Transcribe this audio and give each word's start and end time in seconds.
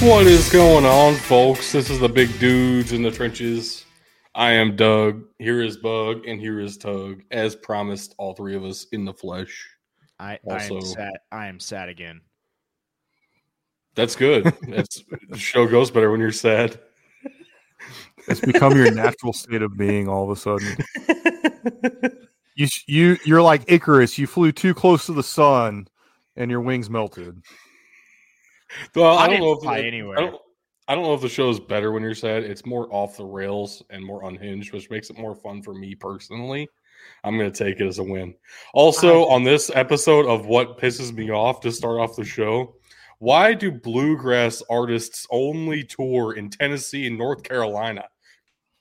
What 0.00 0.26
is 0.26 0.48
going 0.50 0.86
on, 0.86 1.14
folks? 1.14 1.72
This 1.72 1.90
is 1.90 2.00
the 2.00 2.08
big 2.08 2.36
dudes 2.40 2.92
in 2.92 3.02
the 3.02 3.10
trenches. 3.10 3.84
I 4.34 4.52
am 4.52 4.74
Dug. 4.74 5.24
Here 5.38 5.60
is 5.62 5.76
Bug, 5.76 6.26
and 6.26 6.40
here 6.40 6.58
is 6.58 6.78
Tug. 6.78 7.22
As 7.30 7.54
promised, 7.54 8.14
all 8.16 8.32
three 8.32 8.56
of 8.56 8.64
us 8.64 8.86
in 8.92 9.04
the 9.04 9.12
flesh. 9.12 9.68
I, 10.18 10.38
I 10.50 10.64
am 10.64 10.72
Also- 10.72 10.80
sad. 10.80 11.12
I 11.30 11.48
am 11.48 11.60
sad 11.60 11.90
again. 11.90 12.22
That's 13.94 14.16
good. 14.16 14.44
That's 14.68 15.02
the 15.28 15.36
show 15.36 15.66
goes 15.66 15.90
better 15.90 16.10
when 16.10 16.20
you're 16.20 16.32
sad. 16.32 16.80
It's 18.26 18.40
become 18.40 18.76
your 18.76 18.90
natural 18.92 19.32
state 19.34 19.60
of 19.62 19.76
being 19.76 20.08
all 20.08 20.24
of 20.24 20.30
a 20.30 20.40
sudden. 20.40 20.76
You 22.56 22.66
you 22.86 23.16
you're 23.24 23.40
like 23.40 23.62
Icarus. 23.68 24.18
You 24.18 24.26
flew 24.26 24.52
too 24.52 24.74
close 24.74 25.06
to 25.06 25.14
the 25.14 25.22
sun, 25.22 25.88
and 26.36 26.50
your 26.50 26.60
wings 26.60 26.90
melted. 26.90 27.40
Well, 28.94 29.16
I, 29.18 29.24
I 29.24 29.28
don't 29.28 29.40
know 29.40 29.52
if 29.52 29.60
fly 29.62 29.80
the- 29.82 29.86
anywhere. 29.86 30.18
I 30.18 30.20
don't, 30.22 30.42
I 30.88 30.94
don't 30.94 31.04
know 31.04 31.14
if 31.14 31.20
the 31.20 31.28
show 31.28 31.48
is 31.50 31.60
better 31.60 31.92
when 31.92 32.02
you're 32.02 32.14
sad. 32.14 32.42
It's 32.44 32.66
more 32.66 32.92
off 32.92 33.16
the 33.16 33.24
rails 33.24 33.82
and 33.90 34.04
more 34.04 34.24
unhinged, 34.24 34.72
which 34.72 34.90
makes 34.90 35.08
it 35.10 35.18
more 35.18 35.34
fun 35.36 35.62
for 35.62 35.72
me 35.74 35.94
personally. 35.94 36.68
I'm 37.24 37.38
going 37.38 37.50
to 37.50 37.64
take 37.64 37.80
it 37.80 37.86
as 37.86 37.98
a 37.98 38.02
win. 38.02 38.34
Also, 38.74 39.22
uh-huh. 39.22 39.34
on 39.34 39.44
this 39.44 39.70
episode 39.74 40.26
of 40.26 40.46
what 40.46 40.78
pisses 40.78 41.12
me 41.12 41.30
off 41.30 41.60
to 41.60 41.70
start 41.72 42.00
off 42.00 42.16
the 42.16 42.24
show, 42.24 42.74
why 43.18 43.54
do 43.54 43.70
bluegrass 43.70 44.62
artists 44.70 45.26
only 45.30 45.84
tour 45.84 46.34
in 46.36 46.50
Tennessee 46.50 47.06
and 47.06 47.16
North 47.18 47.42
Carolina? 47.42 48.04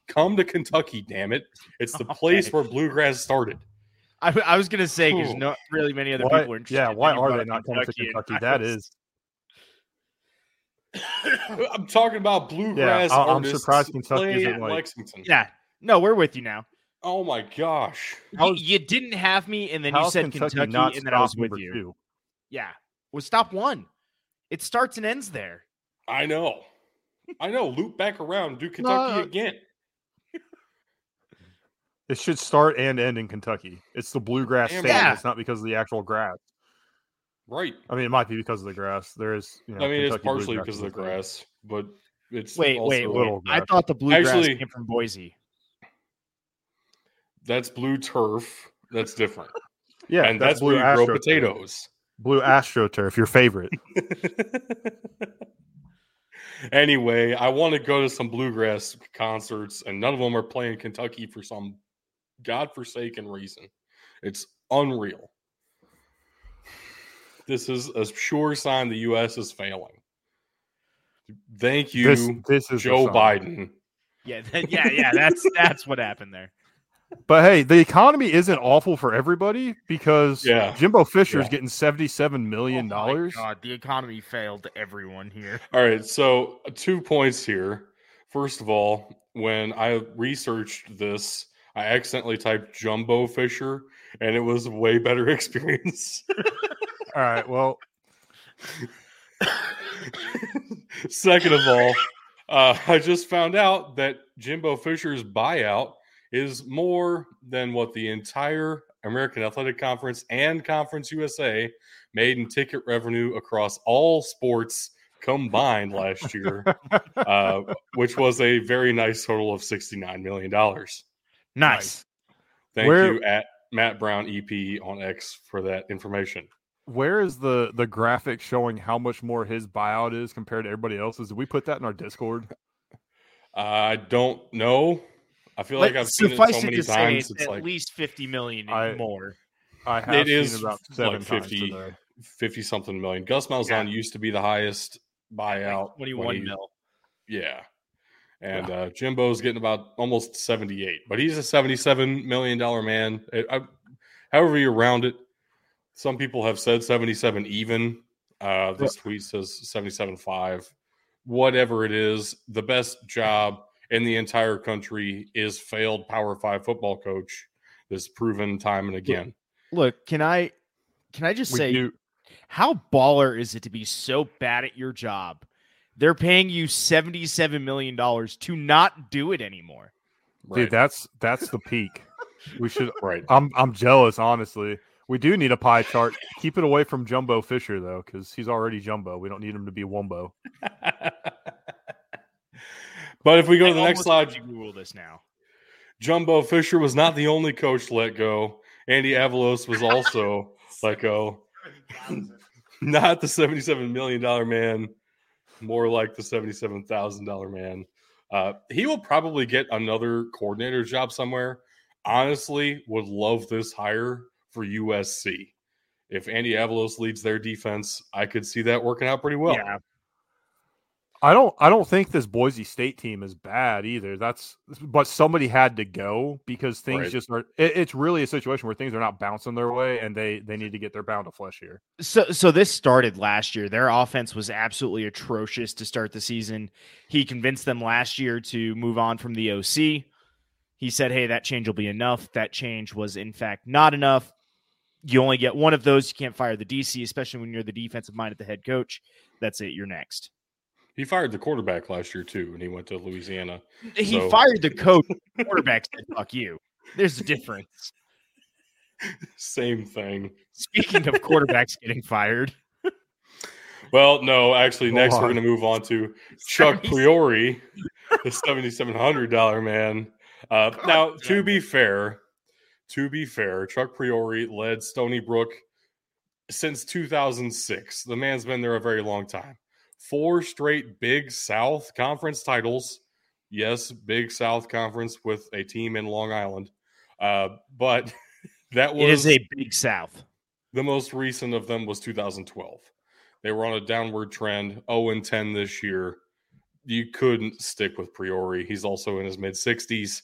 Come 0.08 0.36
to 0.38 0.44
Kentucky, 0.44 1.02
damn 1.08 1.32
it! 1.32 1.44
It's 1.80 1.96
the 1.98 2.06
place 2.06 2.48
Okay. 2.48 2.58
where 2.58 2.64
bluegrass 2.64 3.20
started. 3.20 3.60
I, 4.22 4.32
I 4.46 4.58
was 4.58 4.68
gonna 4.68 4.88
say 4.88 5.12
because 5.14 5.36
not 5.36 5.58
really 5.72 5.94
many 5.94 6.14
other 6.14 6.24
Why- 6.26 6.40
people 6.40 6.54
are 6.54 6.58
interested. 6.58 6.76
yeah, 6.76 6.90
why 6.90 7.12
are 7.14 7.38
they 7.38 7.46
not 7.46 7.64
coming 7.66 7.86
to 7.86 7.94
Kentucky? 7.94 8.34
I 8.36 8.40
That 8.40 8.62
was- 8.62 8.70
is, 8.78 8.92
I'm 11.72 11.86
talking 11.88 12.18
about 12.18 12.50
bluegrass 12.50 13.12
I- 13.12 13.24
I'm 13.24 13.30
artists. 13.38 13.60
surprised 13.60 13.92
Kentucky 13.92 14.32
isn't 14.34 14.54
at 14.56 14.60
like- 14.62 14.72
Lexington. 14.72 15.24
Yeah. 15.26 15.48
No, 15.82 16.00
we're 16.00 16.16
with 16.16 16.36
you 16.36 16.42
now. 16.42 16.66
Oh 17.04 17.24
my 17.24 17.42
gosh. 17.56 18.16
You, 18.34 18.56
you 18.58 18.80
didn't 18.80 19.14
have 19.14 19.48
me, 19.48 19.72
and 19.72 19.84
then 19.86 19.96
you 19.96 20.10
said 20.12 20.30
Kentucky, 20.32 20.66
not 20.72 20.98
and 20.98 21.06
then 21.06 21.14
I 21.14 21.22
was 21.22 21.32
stop 21.32 21.50
with 21.50 21.60
you. 21.60 21.72
two? 21.74 21.96
Yeah. 22.50 22.72
Well, 23.14 23.22
stop 23.22 23.54
one. 23.54 23.86
It 24.50 24.62
starts 24.62 24.98
and 24.98 25.06
ends 25.06 25.30
there. 25.32 25.64
I 26.08 26.26
know. 26.26 26.60
I 27.40 27.50
know. 27.52 27.70
Loop 27.70 27.98
back 27.98 28.20
around. 28.20 28.60
Do 28.60 28.70
Kentucky 28.70 29.14
No. 29.16 29.22
again. 29.22 29.54
It 32.10 32.18
should 32.18 32.40
start 32.40 32.76
and 32.80 33.00
end 33.00 33.18
in 33.20 33.28
Kentucky. 33.28 33.82
It's 33.94 34.12
the 34.12 34.20
bluegrass 34.20 34.72
Damn 34.72 34.82
state. 34.84 34.92
right. 34.92 35.14
It's 35.14 35.24
not 35.24 35.38
because 35.38 35.60
of 35.60 35.66
the 35.66 35.76
actual 35.76 36.02
grass. 36.02 36.38
Right. 37.50 37.74
I 37.90 37.96
mean, 37.96 38.06
it 38.06 38.10
might 38.10 38.30
be 38.30 38.36
because 38.36 38.62
of 38.62 38.68
the 38.68 38.74
grass. 38.74 39.14
There 39.14 39.34
is, 39.34 39.62
you 39.68 39.76
know, 39.76 39.86
I 39.86 39.90
mean, 39.90 40.02
it's 40.02 40.16
Kentucky 40.16 40.24
partially 40.24 40.56
bluegrass 40.58 40.66
because 40.66 40.78
of 40.78 40.82
the 40.82 40.88
a 40.88 41.04
grass, 41.04 41.46
but 41.64 41.86
it's 42.32 42.58
Wait, 42.58 42.78
also, 42.78 42.90
wait, 42.90 43.08
wait. 43.08 43.18
little 43.18 43.42
I 43.48 43.58
grass. 43.58 43.68
thought 43.70 43.88
the 43.88 43.96
bluegrass 43.96 44.28
Actually- 44.28 44.56
came 44.58 44.68
from 44.68 44.86
Boise. 44.86 45.36
That's 47.46 47.70
blue 47.70 47.98
turf. 47.98 48.72
That's 48.92 49.14
different. 49.14 49.50
Yeah, 50.12 50.24
and 50.24 50.42
that's, 50.42 50.60
where 50.60 50.76
you 50.76 51.06
grow 51.06 51.16
potatoes. 51.16 51.88
Blue 52.18 52.42
AstroTurf, 52.42 53.16
your 53.16 53.28
favorite. 53.28 53.70
anyway, 56.72 57.36
I 57.36 57.48
want 57.50 57.74
to 57.74 57.80
go 57.80 58.02
to 58.02 58.10
some 58.10 58.28
bluegrass 58.28 58.98
concerts, 59.14 59.84
and 59.86 60.00
none 60.00 60.16
of 60.16 60.20
them 60.20 60.36
are 60.36 60.42
playing 60.42 60.80
Kentucky 60.80 61.28
for 61.28 61.44
some 61.44 61.76
godforsaken 62.42 63.28
reason. 63.28 63.66
It's 64.24 64.48
unreal. 64.72 65.30
This 67.50 67.68
is 67.68 67.90
a 67.90 68.06
sure 68.06 68.54
sign 68.54 68.90
the 68.90 68.98
U.S. 69.00 69.40
is 69.40 69.52
failing. 69.52 69.94
Thank 71.60 71.96
you, 71.96 72.04
This, 72.16 72.30
this 72.48 72.72
is 72.72 72.84
Joe. 72.84 73.08
Biden. 73.08 73.72
Yeah, 74.24 74.42
that, 74.52 74.72
yeah, 74.72 74.88
yeah. 74.92 75.10
That's 75.12 75.44
that's 75.56 75.88
what 75.88 75.98
happened 75.98 76.32
there. 76.32 76.52
But 77.26 77.44
hey, 77.44 77.64
the 77.64 77.80
economy 77.80 78.32
isn't 78.32 78.60
awful 78.60 78.96
for 78.96 79.16
everybody 79.16 79.76
because 79.88 80.46
Yeah. 80.46 80.76
Jimbo 80.76 81.06
Fisher's 81.06 81.46
Yeah. 81.46 81.50
getting 81.50 81.68
seventy-seven 81.68 82.48
million 82.48 82.86
Oh 82.94 82.96
my 82.96 83.08
dollars. 83.08 83.36
God, 83.36 83.58
the 83.64 83.72
economy 83.74 84.22
failed 84.22 84.68
everyone 84.76 85.32
here. 85.32 85.60
All 85.74 85.82
right, 85.82 86.06
so 86.06 86.60
uh, 86.68 86.72
two 86.76 87.02
points 87.02 87.44
here. 87.44 87.86
First 88.30 88.62
of 88.62 88.70
all, 88.70 89.24
when 89.34 89.74
I 89.74 90.02
researched 90.16 90.96
this, 91.00 91.48
I 91.76 91.86
accidentally 91.86 92.38
typed 92.38 92.76
Jumbo 92.78 93.26
Fisher, 93.26 93.86
and 94.22 94.36
it 94.36 94.40
was 94.42 94.68
a 94.68 94.72
way 94.72 95.00
better 95.00 95.30
experience. 95.38 96.24
All 97.16 97.22
right, 97.22 97.48
well, 97.48 97.78
Second 101.10 101.54
of 101.54 101.62
all, 101.68 101.94
uh, 102.50 102.78
I 102.88 103.00
just 103.00 103.30
found 103.30 103.56
out 103.56 103.96
that 103.96 104.18
Jimbo 104.38 104.76
Fisher's 104.76 105.24
buyout 105.24 105.94
is 106.32 106.68
more 106.68 107.28
than 107.48 107.74
what 107.74 107.94
the 107.94 108.10
entire 108.10 108.84
American 109.04 109.44
Athletic 109.44 109.78
Conference 109.78 110.26
and 110.30 110.64
Conference 110.64 111.12
USA 111.12 111.70
made 112.14 112.38
in 112.38 112.48
ticket 112.48 112.82
revenue 112.86 113.36
across 113.36 113.80
all 113.86 114.22
sports 114.22 114.92
combined 115.22 115.94
last 115.94 116.34
year, 116.34 116.64
uh, 117.18 117.62
which 117.96 118.18
was 118.18 118.42
a 118.42 118.60
very 118.60 118.94
nice 118.94 119.26
total 119.26 119.54
of 119.54 119.62
$69 119.62 120.22
million. 120.22 120.52
Nice. 121.56 122.06
Thank 122.76 122.88
Where- 122.88 123.14
you 123.14 123.24
at 123.24 123.46
Matt 123.72 124.00
Brown 124.00 124.28
EP 124.28 124.82
on 124.82 125.02
X 125.02 125.40
for 125.46 125.62
that 125.62 125.86
information. 125.90 126.48
Where 126.94 127.22
is 127.22 127.38
the 127.38 127.72
the 127.74 127.88
graphic 127.88 128.42
showing 128.42 128.78
how 128.78 128.98
much 128.98 129.22
more 129.24 129.46
his 129.46 129.68
buyout 129.68 130.14
is 130.14 130.34
compared 130.34 130.66
to 130.66 130.70
everybody 130.70 130.98
else's? 130.98 131.30
Did 131.30 131.38
we 131.38 131.46
put 131.46 131.66
that 131.66 131.80
in 131.80 131.86
our 131.86 131.94
Discord? 131.94 132.48
I 133.56 133.96
don't 133.96 134.42
know. 134.54 135.02
I 135.58 135.64
feel 135.64 135.80
like 135.80 135.94
But 135.94 136.02
I've 136.02 136.10
seen 136.10 136.28
it 136.32 136.38
suffice 136.38 136.54
so 136.56 136.60
it 136.60 136.64
many 136.66 136.78
to 136.78 136.84
times. 136.84 137.16
it's 137.24 137.32
It's 137.32 137.42
at 137.44 137.50
like 137.50 137.64
least 137.64 137.94
fifty 137.94 138.28
million 138.28 138.70
I- 138.70 138.96
more. 138.96 139.36
I 139.86 140.02
have 140.02 140.16
It 140.16 140.28
seen 140.28 140.38
is 140.40 140.60
about 140.62 140.80
like 140.98 141.22
50. 141.24 141.60
times 141.72 141.72
today. 141.72 141.96
50 142.22 142.62
something 142.62 143.00
million. 143.00 143.24
Gus 143.24 143.48
Malzahn 143.48 143.90
used 143.90 144.12
to 144.14 144.20
be 144.20 144.30
the 144.30 144.42
highest 144.42 145.00
buyout. 145.34 145.92
when 145.98 146.10
Twenty-one 146.10 146.36
he- 146.36 146.42
mil. 146.42 146.70
Yeah. 147.28 147.62
And 148.42 148.70
uh, 148.70 148.90
Jimbo's 148.90 149.42
getting 149.42 149.58
about 149.58 149.94
almost 149.98 150.36
78, 150.36 151.02
but 151.10 151.18
he's 151.20 151.38
a 151.38 151.42
$77 151.42 152.26
million 152.26 152.58
man. 152.86 153.22
It- 153.34 153.46
I- 153.50 153.62
however, 154.32 154.58
you 154.58 154.70
round 154.70 155.06
it, 155.06 155.16
some 156.00 156.16
people 156.16 156.46
have 156.46 156.58
said 156.58 156.82
77 156.82 157.46
even. 157.48 157.98
Uh, 158.40 158.72
this 158.72 158.96
tweet 158.96 159.22
says 159.22 159.60
77.5. 159.66 160.72
Whatever 161.26 161.84
it 161.84 161.92
is, 161.92 162.38
the 162.48 162.62
best 162.62 163.06
job 163.06 163.64
in 163.92 164.06
the 164.06 164.16
entire 164.16 164.58
country 164.58 165.28
is 165.36 165.60
failed 165.60 166.08
Power 166.08 166.38
Five 166.38 166.64
football 166.64 166.96
coach. 166.96 167.50
This 167.90 168.08
proven 168.08 168.58
time 168.58 168.88
and 168.88 168.96
again. 168.96 169.34
Look, 169.74 170.06
can 170.06 170.22
I 170.22 170.52
can 171.12 171.26
I 171.26 171.34
just 171.34 171.52
We 171.52 171.58
say 171.58 171.74
do, 171.74 171.92
how 172.48 172.82
baller 172.94 173.38
is 173.38 173.54
it 173.56 173.64
to 173.64 173.70
be 173.70 173.84
so 173.84 174.30
bad 174.40 174.64
at 174.64 174.78
your 174.78 174.94
job? 174.94 175.44
They're 175.98 176.16
paying 176.16 176.50
you 176.50 176.68
seventy-seven 176.68 177.66
million 177.66 177.98
dollars 177.98 178.38
to 178.38 178.56
not 178.56 179.12
do 179.12 179.34
it 179.34 179.42
anymore. 179.42 179.92
dude. 180.50 180.72
That's 180.72 181.10
that's 181.20 181.50
the 181.50 181.60
peak. 181.60 182.04
We 182.58 182.70
should. 182.70 182.90
right. 183.02 183.26
I'm 183.28 183.52
I'm 183.58 183.74
jealous, 183.74 184.18
honestly. 184.18 184.78
We 185.10 185.18
do 185.18 185.36
need 185.36 185.52
a 185.52 185.58
pie 185.58 185.82
chart. 185.82 186.14
Keep 186.38 186.60
it 186.60 186.64
away 186.64 186.84
from 186.84 187.04
Jumbo 187.04 187.42
Fisher 187.42 187.80
though, 187.80 188.04
because 188.06 188.32
he's 188.32 188.48
already 188.48 188.80
Jumbo. 188.80 189.18
We 189.18 189.28
don't 189.28 189.42
need 189.42 189.56
him 189.56 189.66
to 189.66 189.72
be 189.72 189.84
Wumbo. 189.84 190.34
but 193.24 193.40
if 193.40 193.48
we 193.48 193.58
go 193.58 193.66
to 193.66 193.72
I 193.72 193.74
the 193.74 193.84
next 193.84 194.02
slide, 194.02 194.36
you 194.36 194.44
Google 194.44 194.72
this 194.72 194.94
now. 194.94 195.22
Jumbo 196.00 196.44
Fisher 196.44 196.78
was 196.78 196.94
not 196.94 197.16
the 197.16 197.26
only 197.26 197.54
coach 197.54 197.88
to 197.88 197.96
let 197.96 198.16
go. 198.16 198.62
Andy 198.88 199.14
Avalos 199.14 199.68
was 199.68 199.82
also 199.82 200.52
let 200.84 201.00
go. 201.00 201.40
Not 202.80 203.20
the 203.20 203.28
$77 203.28 203.92
million 203.92 204.22
man, 204.48 204.90
more 205.60 205.90
like 205.90 206.16
the 206.16 206.22
$77,000 206.22 207.52
man. 207.52 207.84
Uh, 208.32 208.54
he 208.72 208.86
will 208.86 209.00
probably 209.00 209.48
get 209.48 209.66
another 209.72 210.26
coordinator 210.38 210.84
job 210.84 211.12
somewhere. 211.12 211.62
Honestly, 212.06 212.84
would 212.88 213.08
love 213.08 213.48
this 213.48 213.74
hire 213.74 214.29
for 214.52 214.66
USC. 214.66 215.50
If 216.10 216.28
Andy 216.28 216.54
Avalos 216.54 216.98
leads 217.00 217.22
their 217.22 217.38
defense, 217.40 218.02
I 218.14 218.26
could 218.26 218.46
see 218.46 218.62
that 218.64 218.84
working 218.84 219.08
out 219.08 219.22
pretty 219.22 219.38
well. 219.38 219.54
yeah, 219.56 219.78
I 221.22 221.34
don't 221.34 221.54
I 221.60 221.68
don't 221.70 221.88
think 221.88 222.12
this 222.12 222.26
Boise 222.26 222.64
State 222.64 222.98
team 222.98 223.24
is 223.24 223.36
bad 223.36 223.86
either. 223.86 224.16
That's 224.16 224.56
but 224.82 225.06
somebody 225.06 225.50
had 225.50 225.76
to 225.76 225.84
go 225.86 226.40
because 226.46 226.80
things 226.80 227.02
Right. 227.02 227.12
just 227.12 227.30
are. 227.30 227.40
It, 227.58 227.74
it's 227.76 227.94
really 227.94 228.24
a 228.24 228.28
situation 228.28 228.68
where 228.68 228.74
things 228.76 228.94
are 228.94 229.02
not 229.02 229.20
bouncing 229.20 229.54
their 229.54 229.74
way, 229.74 230.00
and 230.00 230.16
they 230.16 230.40
they 230.40 230.56
need 230.56 230.72
to 230.72 230.80
get 230.80 230.94
their 230.94 231.04
pound 231.04 231.28
of 231.28 231.36
flesh 231.36 231.60
here. 231.60 231.82
So 232.00 232.32
so 232.32 232.52
this 232.52 232.72
started 232.72 233.18
last 233.18 233.54
year. 233.54 233.68
Their 233.68 233.90
offense 233.90 234.34
was 234.34 234.50
absolutely 234.50 235.06
atrocious 235.06 235.74
to 235.76 235.86
start 235.86 236.14
the 236.14 236.22
season. 236.22 236.72
He 237.10 237.26
convinced 237.26 237.66
them 237.66 237.82
last 237.82 238.18
year 238.18 238.40
to 238.40 238.74
move 238.76 238.98
on 238.98 239.18
from 239.18 239.34
the 239.34 239.52
OC. 239.52 240.06
He 240.78 240.90
said, 240.90 241.12
"Hey, 241.12 241.28
that 241.28 241.44
change 241.44 241.68
will 241.68 241.76
be 241.76 241.88
enough." 241.88 242.32
That 242.32 242.54
change 242.54 242.96
was 242.96 243.18
in 243.18 243.34
fact 243.34 243.68
not 243.68 243.94
enough. 243.94 244.32
You 245.04 245.22
only 245.22 245.38
get 245.38 245.56
one 245.56 245.74
of 245.74 245.84
those. 245.84 246.10
You 246.10 246.16
can't 246.16 246.36
fire 246.36 246.56
the 246.58 246.66
DC, 246.66 247.02
especially 247.04 247.40
when 247.40 247.54
you're 247.54 247.64
the 247.64 247.72
defensive 247.72 248.16
mind 248.16 248.32
at 248.34 248.38
the 248.38 248.44
head 248.44 248.66
coach. 248.66 249.02
That's 249.40 249.62
it. 249.62 249.74
You're 249.74 249.86
next. 249.86 250.32
He 250.98 251.06
fired 251.06 251.32
the 251.32 251.38
quarterback 251.40 251.90
last 251.90 252.14
year 252.14 252.26
too, 252.26 252.52
and 252.54 252.62
he 252.62 252.68
went 252.68 252.88
to 252.88 252.98
Louisiana. 252.98 253.62
He 253.96 254.20
So- 254.20 254.30
fired 254.30 254.62
the 254.62 254.70
coach. 254.70 255.06
The 255.38 255.46
quarterback 255.46 255.86
said, 255.96 256.06
"Fuck 256.16 256.34
you." 256.34 256.58
There's 256.98 257.20
a 257.20 257.24
difference. 257.24 257.94
Same 259.38 259.86
thing. 259.86 260.32
Speaking 260.52 261.08
of 261.08 261.14
quarterbacks 261.16 261.80
getting 261.80 262.02
fired, 262.02 262.54
Well, 263.94 264.22
no, 264.22 264.54
actually, 264.54 264.90
Go 264.92 264.98
next 264.98 265.16
on. 265.16 265.22
we're 265.22 265.34
going 265.34 265.44
to 265.44 265.50
move 265.50 265.64
on 265.64 265.82
to 265.84 266.14
Chuck 266.48 266.84
77 266.86 266.92
Priore, 266.92 267.62
the 268.26 268.32
seventy-seven 268.32 268.94
hundred 268.94 269.32
dollar 269.32 269.62
man. 269.62 270.08
Uh, 270.52 270.72
now, 270.86 271.12
to 271.24 271.42
be 271.44 271.60
fair, 271.62 272.20
to 272.90 273.10
be 273.10 273.26
fair, 273.26 273.66
Chuck 273.66 273.96
Priore 273.96 274.50
led 274.52 274.82
Stony 274.84 275.20
Brook 275.20 275.52
since 276.52 276.84
2006. 276.86 278.04
The 278.04 278.16
man's 278.16 278.46
been 278.46 278.62
there 278.62 278.76
a 278.76 278.82
very 278.82 279.02
long 279.02 279.28
time. 279.28 279.58
Four 279.98 280.42
straight 280.42 281.00
Big 281.00 281.32
South 281.32 281.92
Conference 281.96 282.44
titles. 282.44 283.02
Yes, 283.52 283.92
Big 283.92 284.32
South 284.32 284.70
Conference 284.70 285.18
with 285.24 285.50
a 285.54 285.64
team 285.64 285.96
in 285.96 286.06
Long 286.06 286.32
Island. 286.32 286.72
Uh, 287.20 287.50
but 287.78 288.14
that 288.74 288.94
was 288.94 289.04
it 289.04 289.10
is 289.10 289.28
a 289.28 289.48
big 289.56 289.74
South. 289.74 290.24
the 290.74 290.84
most 290.84 291.14
recent 291.14 291.54
of 291.54 291.68
them 291.68 291.86
was 291.86 292.00
2012. 292.00 292.80
They 293.42 293.52
were 293.52 293.66
on 293.66 293.74
a 293.74 293.82
downward 293.86 294.32
trend, 294.32 294.82
0 294.90 295.10
and 295.12 295.24
10 295.24 295.54
this 295.54 295.82
year. 295.84 296.18
You 296.86 297.08
couldn't 297.12 297.62
stick 297.62 297.98
with 297.98 298.14
Priore. 298.14 298.66
He's 298.66 298.84
also 298.86 299.20
in 299.20 299.26
his 299.26 299.38
mid 299.38 299.54
60s. 299.54 300.22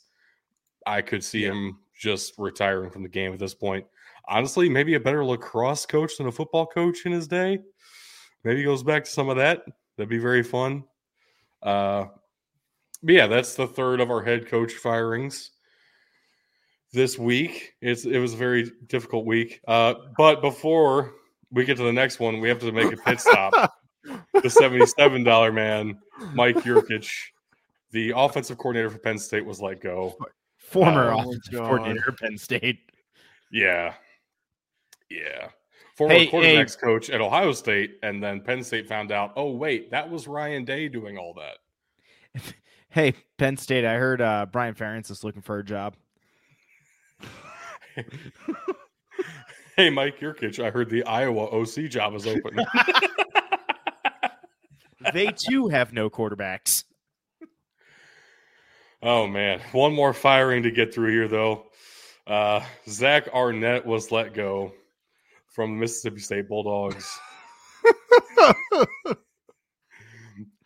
I 0.88 1.02
could 1.02 1.24
see 1.24 1.42
Yeah. 1.44 1.52
him 1.52 1.80
just 1.98 2.34
retiring 2.38 2.90
from 2.90 3.04
the 3.04 3.10
game 3.10 3.34
at 3.34 3.40
this 3.40 3.54
point. 3.54 3.86
Honestly, 4.28 4.70
maybe 4.70 4.96
a 4.96 5.00
better 5.00 5.24
lacrosse 5.24 5.86
coach 5.86 6.18
than 6.18 6.28
a 6.28 6.32
football 6.32 6.66
coach 6.66 7.06
in 7.06 7.12
his 7.12 7.28
day. 7.28 7.60
Maybe 8.44 8.60
he 8.60 8.64
goes 8.64 8.84
back 8.84 9.04
to 9.06 9.10
some 9.10 9.30
of 9.30 9.38
that. 9.38 9.64
That'd 9.98 10.10
be 10.10 10.18
very 10.18 10.44
fun. 10.44 10.84
Uh, 11.62 12.06
but 13.04 13.14
yeah, 13.14 13.28
that's 13.28 13.56
the 13.56 13.68
third 13.68 14.02
of 14.02 14.12
our 14.12 14.24
head 14.24 14.48
coach 14.48 14.74
firings 14.74 15.52
this 16.92 17.20
week. 17.20 17.74
It's 17.82 18.06
it 18.06 18.20
was 18.20 18.34
a 18.34 18.38
very 18.38 18.72
difficult 18.88 19.26
week. 19.26 19.62
Uh, 19.68 19.96
but 20.18 20.42
before 20.42 21.14
we 21.52 21.66
get 21.66 21.78
to 21.78 21.84
the 21.84 21.94
next 21.94 22.20
one, 22.20 22.40
we 22.40 22.50
have 22.50 22.60
to 22.60 22.72
make 22.72 22.92
a 22.92 22.98
pit 22.98 23.20
stop. 23.20 23.74
the 24.42 24.50
seventy-seven 24.50 25.24
dollar 25.24 25.52
man, 25.52 26.00
Mike 26.34 26.58
Yurcich, 26.58 27.12
the 27.92 28.14
offensive 28.16 28.58
coordinator 28.58 28.90
for 28.90 28.98
Penn 29.00 29.18
State, 29.20 29.46
was 29.46 29.62
let 29.62 29.82
go. 29.82 30.16
Former 30.75 31.12
Oh, 31.13 31.19
offensive 31.19 31.54
God. 31.54 31.66
coordinator 31.68 32.10
at 32.10 32.19
Penn 32.19 32.38
State. 32.38 32.80
Yeah, 33.51 33.94
yeah. 35.10 35.50
Former 35.95 36.13
Hey, 36.13 36.27
quarterbacks 36.27 36.77
coach 36.77 37.10
at 37.10 37.22
Ohio 37.22 37.54
State, 37.54 38.00
and 38.04 38.22
then 38.22 38.42
Penn 38.42 38.62
State 38.63 38.86
found 38.88 39.12
out. 39.13 39.31
Oh 39.38 39.51
wait, 39.51 39.89
that 39.92 40.10
was 40.10 40.27
Ryan 40.27 40.66
Day 40.66 40.89
doing 40.89 41.18
all 41.18 41.33
that. 41.36 42.42
Hey, 42.89 43.13
Penn 43.38 43.57
State, 43.57 43.83
I 43.83 43.95
heard 43.95 44.22
uh, 44.22 44.45
Brian 44.50 44.74
Ferentz 44.74 45.12
is 45.12 45.22
looking 45.25 45.42
for 45.42 45.60
a 45.60 45.63
job. 45.66 45.95
Hey, 49.75 49.89
Mike 49.89 50.19
Yurcich, 50.22 50.63
I 50.63 50.69
heard 50.72 50.89
the 50.89 51.04
Iowa 51.04 51.48
OC 51.48 51.89
job 51.89 52.16
is 52.16 52.25
open. 52.27 52.63
They 55.13 55.27
too 55.27 55.68
have 55.68 55.94
no 55.94 56.10
quarterbacks. 56.10 56.83
Oh 59.04 59.28
man, 59.28 59.62
one 59.72 59.94
more 59.94 60.14
firing 60.14 60.64
to 60.64 60.72
get 60.72 60.94
through 60.94 61.12
here 61.12 61.28
though. 61.28 61.66
Uh, 62.28 62.62
Zach 62.90 63.28
Arnett 63.34 63.86
was 63.86 64.12
let 64.12 64.34
go 64.34 64.74
from 65.48 65.72
the 65.72 65.78
Mississippi 65.78 66.20
State 66.20 66.50
Bulldogs. 66.50 67.20